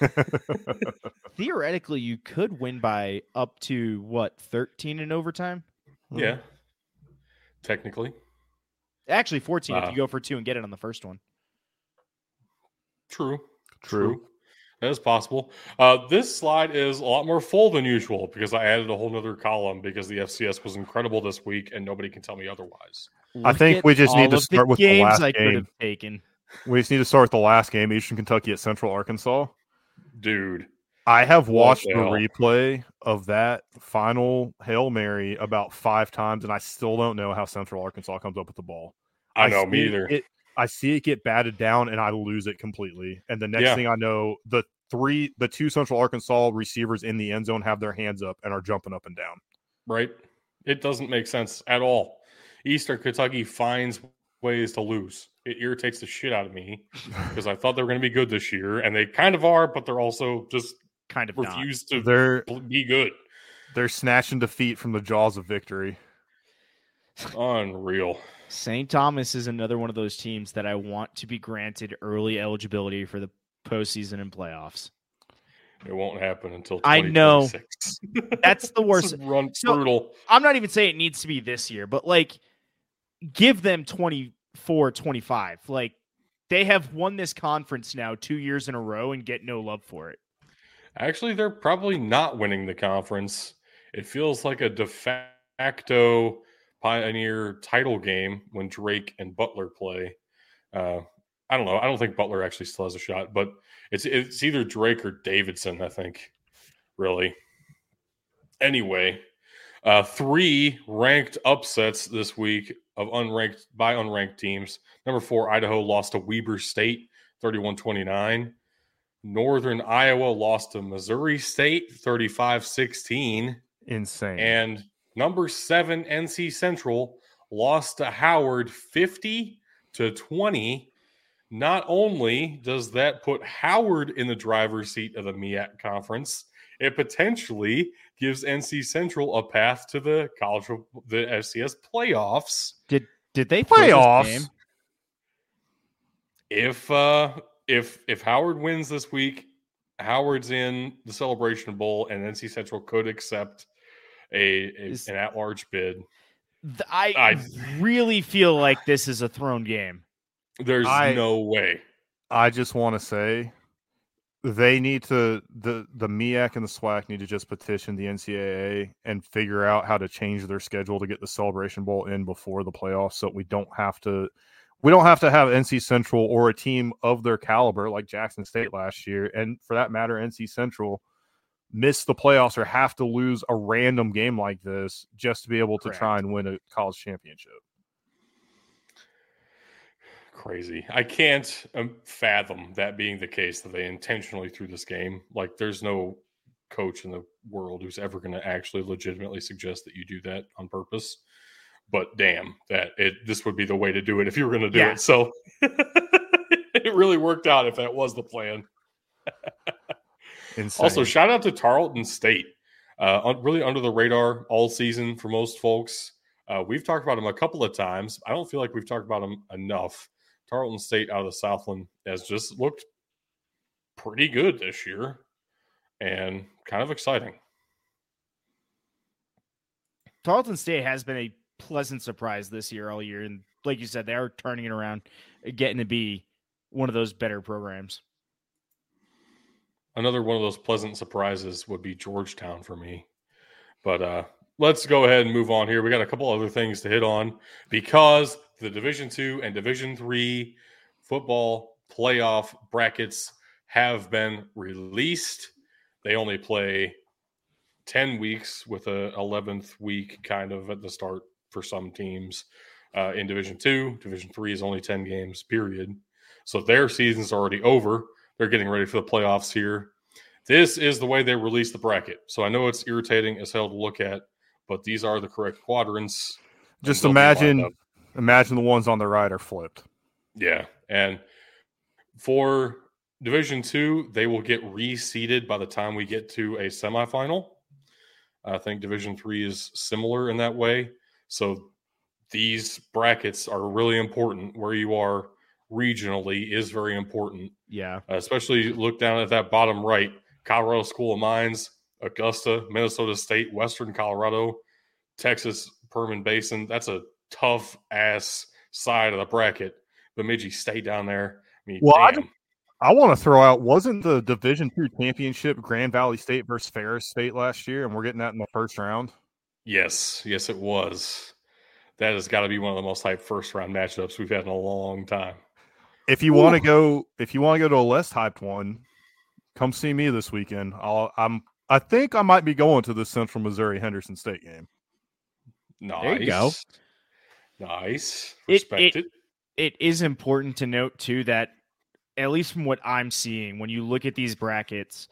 Theoretically, 1.36 2.00
you 2.00 2.16
could 2.18 2.60
win 2.60 2.80
by 2.80 3.22
up 3.34 3.58
to 3.60 4.00
what 4.02 4.38
thirteen 4.40 4.98
in 5.00 5.12
overtime. 5.12 5.62
Yeah, 6.14 6.38
technically. 7.62 8.12
Actually, 9.08 9.40
fourteen 9.40 9.76
if 9.76 9.84
Uh, 9.84 9.90
you 9.90 9.96
go 9.96 10.06
for 10.06 10.20
two 10.20 10.36
and 10.36 10.44
get 10.44 10.56
it 10.56 10.64
on 10.64 10.70
the 10.70 10.76
first 10.76 11.04
one. 11.04 11.18
True. 13.10 13.38
True. 13.82 14.22
That 14.80 14.90
is 14.90 14.98
possible. 14.98 15.50
Uh, 15.78 16.06
this 16.08 16.34
slide 16.34 16.74
is 16.74 17.00
a 17.00 17.04
lot 17.04 17.26
more 17.26 17.40
full 17.40 17.70
than 17.70 17.84
usual 17.84 18.30
because 18.32 18.54
I 18.54 18.64
added 18.64 18.88
a 18.88 18.96
whole 18.96 19.10
nother 19.10 19.34
column 19.34 19.80
because 19.82 20.08
the 20.08 20.18
FCS 20.18 20.64
was 20.64 20.76
incredible 20.76 21.20
this 21.20 21.44
week 21.44 21.70
and 21.74 21.84
nobody 21.84 22.08
can 22.08 22.22
tell 22.22 22.36
me 22.36 22.48
otherwise. 22.48 23.10
I 23.44 23.52
think 23.52 23.84
we 23.84 23.94
just 23.94 24.16
need 24.16 24.30
to 24.30 24.36
of 24.36 24.42
start 24.42 24.68
with 24.68 24.78
the 24.78 24.84
games 24.84 25.04
last 25.04 25.22
I 25.22 25.32
could 25.32 25.38
game. 25.38 25.54
have 25.56 25.66
taken. 25.80 26.22
We 26.66 26.80
just 26.80 26.90
need 26.90 26.98
to 26.98 27.04
start 27.04 27.24
with 27.24 27.30
the 27.30 27.38
last 27.38 27.70
game, 27.70 27.92
Eastern 27.92 28.16
Kentucky 28.16 28.52
at 28.52 28.58
Central 28.58 28.92
Arkansas. 28.92 29.46
Dude, 30.20 30.66
I 31.06 31.24
have 31.24 31.48
watched 31.48 31.84
the 31.84 31.94
the 31.94 32.00
replay 32.00 32.84
of 33.02 33.26
that 33.26 33.62
final 33.80 34.54
Hail 34.62 34.90
Mary 34.90 35.36
about 35.36 35.72
five 35.72 36.10
times, 36.10 36.44
and 36.44 36.52
I 36.52 36.58
still 36.58 36.96
don't 36.96 37.16
know 37.16 37.32
how 37.32 37.44
Central 37.44 37.82
Arkansas 37.82 38.18
comes 38.18 38.36
up 38.36 38.46
with 38.46 38.56
the 38.56 38.62
ball. 38.62 38.94
I 39.36 39.48
know, 39.48 39.64
see 39.64 39.70
me 39.70 39.84
either. 39.86 40.06
It, 40.08 40.24
I 40.56 40.66
see 40.66 40.96
it 40.96 41.04
get 41.04 41.24
batted 41.24 41.56
down, 41.56 41.88
and 41.88 42.00
I 42.00 42.10
lose 42.10 42.46
it 42.46 42.58
completely. 42.58 43.22
And 43.28 43.40
the 43.40 43.48
next 43.48 43.62
Yeah. 43.62 43.74
thing 43.76 43.86
I 43.86 43.94
know, 43.96 44.36
the 44.44 44.62
three, 44.90 45.32
the 45.38 45.48
two 45.48 45.70
Central 45.70 45.98
Arkansas 45.98 46.50
receivers 46.52 47.02
in 47.02 47.16
the 47.16 47.32
end 47.32 47.46
zone 47.46 47.62
have 47.62 47.80
their 47.80 47.92
hands 47.92 48.22
up 48.22 48.36
and 48.42 48.52
are 48.52 48.60
jumping 48.60 48.92
up 48.92 49.06
and 49.06 49.16
down. 49.16 49.40
Right? 49.86 50.10
It 50.66 50.82
doesn't 50.82 51.08
make 51.08 51.26
sense 51.26 51.62
at 51.66 51.80
all. 51.80 52.18
Eastern 52.66 52.98
Kentucky 52.98 53.44
finds 53.44 54.00
ways 54.42 54.72
to 54.72 54.82
lose. 54.82 55.29
It 55.46 55.56
irritates 55.60 56.00
the 56.00 56.06
shit 56.06 56.32
out 56.32 56.44
of 56.46 56.52
me 56.52 56.82
because 57.30 57.46
I 57.46 57.56
thought 57.56 57.76
they 57.76 57.82
were 57.82 57.88
going 57.88 58.00
to 58.00 58.08
be 58.08 58.12
good 58.12 58.28
this 58.30 58.52
year, 58.52 58.80
and 58.80 58.94
they 58.94 59.06
kind 59.06 59.34
of 59.34 59.44
are, 59.44 59.66
but 59.66 59.86
they're 59.86 60.00
also 60.00 60.46
just 60.50 60.74
Kind 61.08 61.28
of 61.30 61.36
not. 61.36 61.46
refuse 61.56 61.82
to 61.84 62.02
They're 62.02 62.44
be 62.68 62.84
good. 62.84 63.10
they're 63.74 63.88
snatching 63.88 64.38
defeat 64.38 64.78
from 64.78 64.92
the 64.92 65.00
jaws 65.00 65.36
of 65.36 65.44
victory. 65.46 65.98
Unreal. 67.36 68.18
St. 68.48 68.88
Thomas 68.88 69.34
is 69.34 69.46
another 69.46 69.78
one 69.78 69.90
of 69.90 69.94
those 69.96 70.16
teams 70.16 70.52
that 70.52 70.66
I 70.66 70.74
want 70.74 71.14
to 71.16 71.26
be 71.26 71.38
granted 71.38 71.96
early 72.02 72.40
eligibility 72.40 73.04
for 73.04 73.20
the 73.20 73.30
postseason 73.66 74.20
and 74.20 74.30
playoffs. 74.32 74.90
It 75.86 75.94
won't 75.94 76.20
happen 76.20 76.52
until 76.52 76.80
I 76.84 77.00
know. 77.00 77.48
That's 78.42 78.70
the 78.70 78.82
worst. 78.86 79.14
run 79.20 79.50
So- 79.54 79.74
brutal. 79.74 80.10
I'm 80.28 80.42
not 80.42 80.56
even 80.56 80.68
saying 80.70 80.90
it 80.90 80.96
needs 80.96 81.22
to 81.22 81.28
be 81.28 81.40
this 81.40 81.70
year, 81.70 81.86
but 81.86 82.06
like 82.06 82.38
give 83.32 83.62
them 83.62 83.84
24, 84.54 84.92
25. 84.92 85.58
Like 85.68 85.92
they 86.48 86.64
have 86.64 86.92
won 86.92 87.16
this 87.16 87.32
conference 87.32 87.94
now 87.94 88.14
two 88.14 88.36
years 88.36 88.68
in 88.68 88.74
a 88.74 88.80
row 88.80 89.12
and 89.12 89.24
get 89.24 89.44
no 89.44 89.60
love 89.60 89.82
for 89.82 90.10
it. 90.10 90.18
Actually, 90.98 91.34
they're 91.34 91.50
probably 91.50 91.96
not 91.96 92.38
winning 92.38 92.66
the 92.66 92.74
conference. 92.74 93.54
It 93.94 94.06
feels 94.06 94.44
like 94.44 94.60
a 94.60 94.68
de 94.68 94.86
facto 94.86 96.38
Pioneer 96.82 97.58
title 97.62 97.98
game 97.98 98.42
when 98.52 98.68
Drake 98.68 99.14
and 99.18 99.36
Butler 99.36 99.68
play. 99.68 100.16
Uh, 100.72 101.00
I 101.50 101.56
don't 101.56 101.66
know. 101.66 101.78
I 101.78 101.84
don't 101.84 101.98
think 101.98 102.16
Butler 102.16 102.42
actually 102.42 102.66
still 102.66 102.86
has 102.86 102.94
a 102.94 102.98
shot, 102.98 103.34
but 103.34 103.52
it's 103.92 104.06
it's 104.06 104.42
either 104.42 104.64
Drake 104.64 105.04
or 105.04 105.20
Davidson. 105.22 105.82
I 105.82 105.88
think, 105.88 106.32
really. 106.96 107.34
Anyway, 108.60 109.20
uh, 109.84 110.02
three 110.02 110.78
ranked 110.86 111.38
upsets 111.44 112.06
this 112.06 112.36
week 112.36 112.74
of 112.96 113.08
unranked 113.08 113.66
by 113.76 113.94
unranked 113.94 114.38
teams. 114.38 114.78
Number 115.06 115.20
four, 115.20 115.50
Idaho 115.50 115.80
lost 115.80 116.12
to 116.12 116.18
Weber 116.18 116.58
State, 116.58 117.08
31-29. 117.42 118.52
Northern 119.22 119.80
Iowa 119.82 120.30
lost 120.30 120.72
to 120.72 120.82
Missouri 120.82 121.38
State 121.38 121.92
35 121.92 122.66
16. 122.66 123.56
Insane. 123.86 124.38
And 124.38 124.84
number 125.16 125.48
seven, 125.48 126.04
NC 126.04 126.52
Central 126.52 127.18
lost 127.50 127.98
to 127.98 128.06
Howard 128.06 128.70
50 128.70 129.60
to 129.94 130.10
20. 130.12 130.90
Not 131.50 131.84
only 131.88 132.60
does 132.62 132.90
that 132.92 133.22
put 133.22 133.42
Howard 133.44 134.10
in 134.10 134.26
the 134.26 134.36
driver's 134.36 134.92
seat 134.92 135.16
of 135.16 135.24
the 135.24 135.32
MEAC 135.32 135.78
conference, 135.80 136.44
it 136.80 136.96
potentially 136.96 137.92
gives 138.18 138.42
NC 138.42 138.84
Central 138.84 139.36
a 139.38 139.42
path 139.42 139.86
to 139.90 140.00
the 140.00 140.28
college 140.38 140.66
the 141.06 141.26
FCS 141.26 141.74
playoffs 141.94 142.72
Did 142.88 143.06
did 143.34 143.48
they 143.48 143.62
throw 143.62 143.76
this 143.78 143.92
Playoffs. 143.94 144.24
game? 144.24 144.42
if 146.50 146.90
uh 146.90 147.32
if 147.68 147.98
if 148.08 148.22
Howard 148.22 148.58
wins 148.58 148.88
this 148.88 149.12
week, 149.12 149.46
Howard's 150.00 150.50
in 150.50 150.94
the 151.06 151.12
Celebration 151.12 151.76
Bowl, 151.76 152.08
and 152.10 152.24
NC 152.24 152.50
Central 152.50 152.80
could 152.80 153.06
accept 153.06 153.66
a, 154.32 154.64
a 154.64 154.72
Is- 154.90 155.08
an 155.08 155.16
at 155.16 155.36
large 155.36 155.70
bid. 155.70 156.02
Th- 156.62 156.80
I, 156.90 157.14
I- 157.16 157.36
really 157.78 158.20
feel 158.20 158.54
like 158.56 158.84
this 158.84 159.06
is 159.08 159.22
a 159.22 159.28
thrown 159.28 159.64
game. 159.64 160.02
There's 160.58 160.86
I- 160.86 161.14
no 161.14 161.38
way. 161.40 161.80
I 162.30 162.50
just 162.50 162.74
want 162.74 162.94
to 162.94 163.00
say 163.00 163.52
they 164.42 164.80
need 164.80 165.02
to 165.04 165.42
the 165.54 165.86
the 165.94 166.08
MEAC 166.08 166.56
and 166.56 166.64
the 166.64 166.68
SWAC 166.68 167.08
need 167.08 167.20
to 167.20 167.26
just 167.26 167.48
petition 167.48 167.96
the 167.96 168.06
NCAA 168.06 168.92
and 169.04 169.24
figure 169.24 169.64
out 169.64 169.86
how 169.86 169.98
to 169.98 170.08
change 170.08 170.46
their 170.46 170.60
schedule 170.60 170.98
to 170.98 171.06
get 171.06 171.20
the 171.20 171.26
Celebration 171.26 171.84
Bowl 171.84 172.06
in 172.06 172.24
before 172.24 172.64
the 172.64 172.72
playoffs, 172.72 173.14
so 173.14 173.30
we 173.32 173.44
don't 173.44 173.68
have 173.76 174.00
to 174.00 174.28
we 174.82 174.90
don't 174.90 175.04
have 175.04 175.20
to 175.20 175.30
have 175.30 175.48
NC 175.48 175.82
Central 175.82 176.24
or 176.24 176.48
a 176.48 176.54
team 176.54 176.92
of 177.02 177.22
their 177.22 177.36
caliber 177.36 177.90
like 177.90 178.06
Jackson 178.06 178.44
State 178.44 178.72
last 178.72 179.06
year, 179.06 179.30
and 179.34 179.58
for 179.62 179.74
that 179.74 179.90
matter, 179.90 180.14
NC 180.14 180.48
Central 180.48 181.02
miss 181.72 182.04
the 182.04 182.14
playoffs 182.14 182.58
or 182.58 182.64
have 182.64 182.96
to 182.96 183.04
lose 183.04 183.44
a 183.48 183.54
random 183.54 184.10
game 184.10 184.40
like 184.40 184.60
this 184.62 185.06
just 185.16 185.44
to 185.44 185.48
be 185.48 185.58
able 185.58 185.78
to 185.78 185.90
try 185.90 186.18
and 186.18 186.32
win 186.32 186.46
a 186.46 186.58
college 186.72 186.96
championship. 186.96 187.52
Crazy. 190.40 190.86
I 190.88 191.02
can't 191.02 191.66
um, 191.74 191.96
fathom 192.02 192.72
that 192.74 192.96
being 192.96 193.18
the 193.18 193.28
case 193.28 193.60
that 193.60 193.72
they 193.74 193.84
intentionally 193.84 194.48
threw 194.48 194.66
this 194.66 194.86
game. 194.86 195.20
Like, 195.34 195.58
there's 195.58 195.82
no 195.82 196.16
coach 196.70 197.04
in 197.04 197.10
the 197.10 197.22
world 197.50 197.82
who's 197.82 197.98
ever 197.98 198.18
going 198.20 198.32
to 198.32 198.46
actually 198.46 198.82
legitimately 198.82 199.40
suggest 199.42 199.84
that 199.84 199.94
you 199.94 200.06
do 200.06 200.18
that 200.22 200.46
on 200.56 200.66
purpose. 200.66 201.18
But 201.92 202.16
damn, 202.16 202.54
that 202.70 202.92
it 202.96 203.16
this 203.26 203.44
would 203.44 203.54
be 203.54 203.66
the 203.66 203.76
way 203.76 203.92
to 203.92 204.00
do 204.00 204.20
it 204.20 204.28
if 204.28 204.36
you 204.38 204.46
were 204.46 204.50
going 204.50 204.62
to 204.62 204.70
do 204.70 204.78
Yeah. 204.78 204.92
it. 204.92 205.00
So 205.00 205.30
it 205.60 206.94
really 206.94 207.18
worked 207.18 207.46
out 207.46 207.66
if 207.66 207.76
that 207.76 207.94
was 207.94 208.14
the 208.14 208.22
plan. 208.22 208.64
Also, 210.78 211.04
shout 211.04 211.30
out 211.30 211.42
to 211.42 211.52
Tarleton 211.52 212.04
State. 212.04 212.46
Uh, 212.98 213.34
really 213.40 213.62
under 213.62 213.80
the 213.80 213.90
radar 213.90 214.46
all 214.50 214.68
season 214.68 215.16
for 215.16 215.28
most 215.28 215.58
folks. 215.58 216.12
Uh, 216.48 216.62
we've 216.66 216.84
talked 216.84 217.04
about 217.04 217.14
them 217.14 217.26
a 217.26 217.32
couple 217.32 217.62
of 217.62 217.72
times. 217.74 218.20
I 218.26 218.32
don't 218.32 218.50
feel 218.50 218.60
like 218.60 218.74
we've 218.74 218.86
talked 218.86 219.06
about 219.06 219.20
them 219.20 219.44
enough. 219.52 220.08
Tarleton 220.50 220.78
State 220.78 221.10
out 221.10 221.20
of 221.20 221.26
the 221.26 221.32
Southland 221.32 221.86
has 222.06 222.22
just 222.22 222.58
looked 222.58 222.84
pretty 223.96 224.28
good 224.28 224.58
this 224.58 224.86
year 224.86 225.20
and 226.00 226.44
kind 226.64 226.82
of 226.82 226.90
exciting. 226.90 227.34
Tarleton 230.24 230.56
State 230.56 230.84
has 230.84 231.04
been 231.04 231.16
a 231.16 231.34
pleasant 231.58 232.02
surprise 232.02 232.50
this 232.50 232.72
year 232.72 232.90
all 232.90 233.02
year. 233.02 233.22
And 233.22 233.40
like 233.64 233.78
you 233.78 233.86
said, 233.86 234.06
they 234.06 234.14
are 234.14 234.30
turning 234.30 234.64
it 234.64 234.72
around, 234.72 235.02
getting 235.54 235.78
to 235.78 235.84
be 235.84 236.24
one 236.70 236.88
of 236.88 236.94
those 236.94 237.12
better 237.12 237.40
programs. 237.40 238.02
Another 239.96 240.22
one 240.22 240.36
of 240.36 240.42
those 240.42 240.56
pleasant 240.56 240.96
surprises 240.96 241.68
would 241.68 241.82
be 241.82 241.94
Georgetown 241.94 242.62
for 242.62 242.76
me. 242.76 243.04
But 243.82 244.02
uh, 244.02 244.24
let's 244.58 244.86
go 244.86 245.04
ahead 245.04 245.26
and 245.26 245.34
move 245.34 245.50
on 245.50 245.68
here. 245.68 245.82
We 245.82 245.90
got 245.90 246.00
a 246.00 246.06
couple 246.06 246.30
other 246.30 246.48
things 246.48 246.80
to 246.82 246.88
hit 246.88 247.02
on 247.02 247.38
because 247.68 248.38
the 248.60 248.70
Division 248.70 249.08
Two 249.08 249.40
and 249.42 249.54
Division 249.54 249.96
Three 249.96 250.56
football 251.00 251.78
playoff 251.90 252.54
brackets 252.70 253.32
have 253.66 254.10
been 254.10 254.44
released. 254.54 255.50
They 256.04 256.14
only 256.14 256.38
play 256.38 256.94
ten 257.86 258.18
weeks 258.18 258.66
with 258.66 258.86
a 258.86 259.12
eleventh 259.14 259.74
week 259.80 260.20
kind 260.22 260.52
of 260.52 260.70
at 260.70 260.82
the 260.82 260.90
start 260.90 261.22
for 261.48 261.62
some 261.62 261.90
teams. 261.90 262.44
Uh, 262.94 263.12
in 263.14 263.26
Division 263.26 263.56
Two, 263.56 263.98
Division 264.02 264.30
Three 264.30 264.52
is 264.52 264.62
only 264.62 264.80
ten 264.80 265.04
games. 265.04 265.42
Period. 265.42 265.96
So 266.44 266.60
their 266.60 266.88
season's 266.88 267.32
already 267.32 267.62
over. 267.62 268.04
They're 268.36 268.48
getting 268.48 268.68
ready 268.68 268.86
for 268.86 268.96
the 268.96 269.06
playoffs 269.06 269.52
here. 269.52 269.90
This 270.46 270.78
is 270.78 270.98
the 270.98 271.06
way 271.06 271.22
they 271.22 271.36
release 271.36 271.70
the 271.70 271.78
bracket. 271.78 272.20
So 272.26 272.42
I 272.42 272.48
know 272.48 272.66
it's 272.66 272.84
irritating 272.88 273.38
as 273.38 273.52
hell 273.52 273.68
to 273.68 273.74
look 273.74 274.00
at, 274.00 274.22
but 274.66 274.82
these 274.82 275.04
are 275.04 275.20
the 275.20 275.28
correct 275.28 275.60
quadrants. 275.60 276.38
just 276.82 277.02
they'll 277.02 277.12
be 277.12 277.20
lined 277.20 277.38
imagine. 277.38 277.76
Imagine 278.16 278.56
the 278.56 278.62
ones 278.62 278.88
on 278.88 278.98
the 278.98 279.06
right 279.06 279.30
are 279.30 279.38
flipped. 279.38 279.84
Yeah. 280.34 280.66
And 280.88 281.20
for 282.16 282.76
Division 283.22 283.62
Two, 283.62 284.08
they 284.12 284.26
will 284.26 284.42
get 284.42 284.64
reseeded 284.64 285.46
by 285.46 285.58
the 285.58 285.66
time 285.66 285.94
we 285.94 286.04
get 286.04 286.28
to 286.30 286.56
a 286.56 286.66
semifinal. 286.66 287.48
I 288.44 288.58
think 288.58 288.80
Division 288.80 289.16
Three 289.16 289.46
is 289.46 289.70
similar 289.74 290.30
in 290.30 290.36
that 290.38 290.54
way. 290.54 290.90
So 291.28 291.70
these 292.30 292.78
brackets 292.92 293.48
are 293.48 293.68
really 293.68 293.98
important. 293.98 294.56
Where 294.56 294.74
you 294.74 294.94
are 294.94 295.28
regionally 295.70 296.52
is 296.52 296.70
very 296.70 296.96
important. 296.96 297.52
Yeah. 297.68 298.00
Uh, 298.10 298.16
especially 298.16 298.72
look 298.72 298.98
down 298.98 299.20
at 299.20 299.28
that 299.28 299.50
bottom 299.50 299.84
right 299.84 300.12
Colorado 300.44 300.82
School 300.82 301.12
of 301.12 301.20
Mines, 301.20 301.70
Augusta, 302.02 302.64
Minnesota 302.70 303.14
State, 303.14 303.52
Western 303.52 303.92
Colorado, 303.92 304.56
Texas 305.16 305.70
Permian 305.90 306.22
Basin. 306.22 306.66
That's 306.66 306.88
a 306.88 307.02
tough 307.30 307.76
ass 307.90 308.46
side 308.70 309.12
of 309.12 309.18
the 309.18 309.24
bracket. 309.24 309.74
Bemidji, 310.16 310.50
stay 310.50 310.80
down 310.80 311.06
there. 311.06 311.42
I 311.66 311.70
mean, 311.70 311.80
Well, 311.82 311.96
I 311.96 312.12
damn. 312.12 312.28
I 312.82 312.92
want 312.92 313.16
to 313.16 313.22
throw 313.22 313.42
out 313.42 313.60
wasn't 313.60 314.02
the 314.02 314.22
Division 314.22 314.70
Two 314.70 314.88
championship 314.98 315.58
Grand 315.58 315.92
Valley 315.92 316.16
State 316.16 316.46
versus 316.46 316.70
Ferris 316.70 317.08
State 317.08 317.34
last 317.34 317.68
year, 317.68 317.84
and 317.84 317.94
we're 317.94 318.02
getting 318.04 318.20
that 318.20 318.32
in 318.32 318.38
the 318.38 318.46
first 318.52 318.78
round. 318.78 319.12
yes, 319.64 320.22
yes, 320.24 320.48
it 320.48 320.56
was. 320.56 321.34
That 321.98 322.14
has 322.14 322.28
got 322.28 322.40
to 322.40 322.48
be 322.48 322.58
one 322.58 322.70
of 322.70 322.76
the 322.76 322.82
most 322.82 323.04
hyped 323.04 323.20
first 323.20 323.54
round 323.54 323.74
matchups 323.74 324.18
we've 324.18 324.30
had 324.30 324.42
in 324.42 324.48
a 324.48 324.54
long 324.54 325.04
time. 325.04 325.34
If 326.08 326.22
you 326.22 326.32
want 326.32 326.54
to 326.54 326.60
go, 326.60 327.06
if 327.18 327.34
you 327.34 327.42
want 327.42 327.56
to 327.56 327.58
go 327.60 327.68
to 327.68 327.76
a 327.76 327.84
less 327.84 328.10
hyped 328.10 328.40
one, 328.40 328.78
come 329.54 329.72
see 329.72 329.92
me 329.92 330.08
this 330.08 330.32
weekend. 330.32 330.72
I'll, 330.80 331.12
I'm, 331.18 331.42
I 331.68 331.78
think 331.78 332.14
I 332.14 332.22
might 332.22 332.46
be 332.46 332.54
going 332.54 332.82
to 332.84 332.94
the 332.94 333.04
Central 333.04 333.44
Missouri 333.44 333.78
Henderson 333.78 334.16
State 334.16 334.42
game. 334.42 334.66
Nice. 335.80 336.02
There 336.02 336.20
you 336.20 336.26
go. 336.26 336.50
Nice. 337.60 338.34
It- 338.48 338.96
it. 338.96 339.04
It 339.56 339.76
is 339.78 340.00
important 340.00 340.56
to 340.58 340.66
note 340.66 340.98
too 340.98 341.22
that 341.24 341.50
at 342.16 342.30
least 342.30 342.52
from 342.54 342.64
what 342.64 342.80
I'm 342.84 343.10
seeing, 343.10 343.58
when 343.58 343.68
you 343.70 343.84
look 343.84 344.06
at 344.06 344.14
these 344.14 344.34
brackets, 344.34 345.08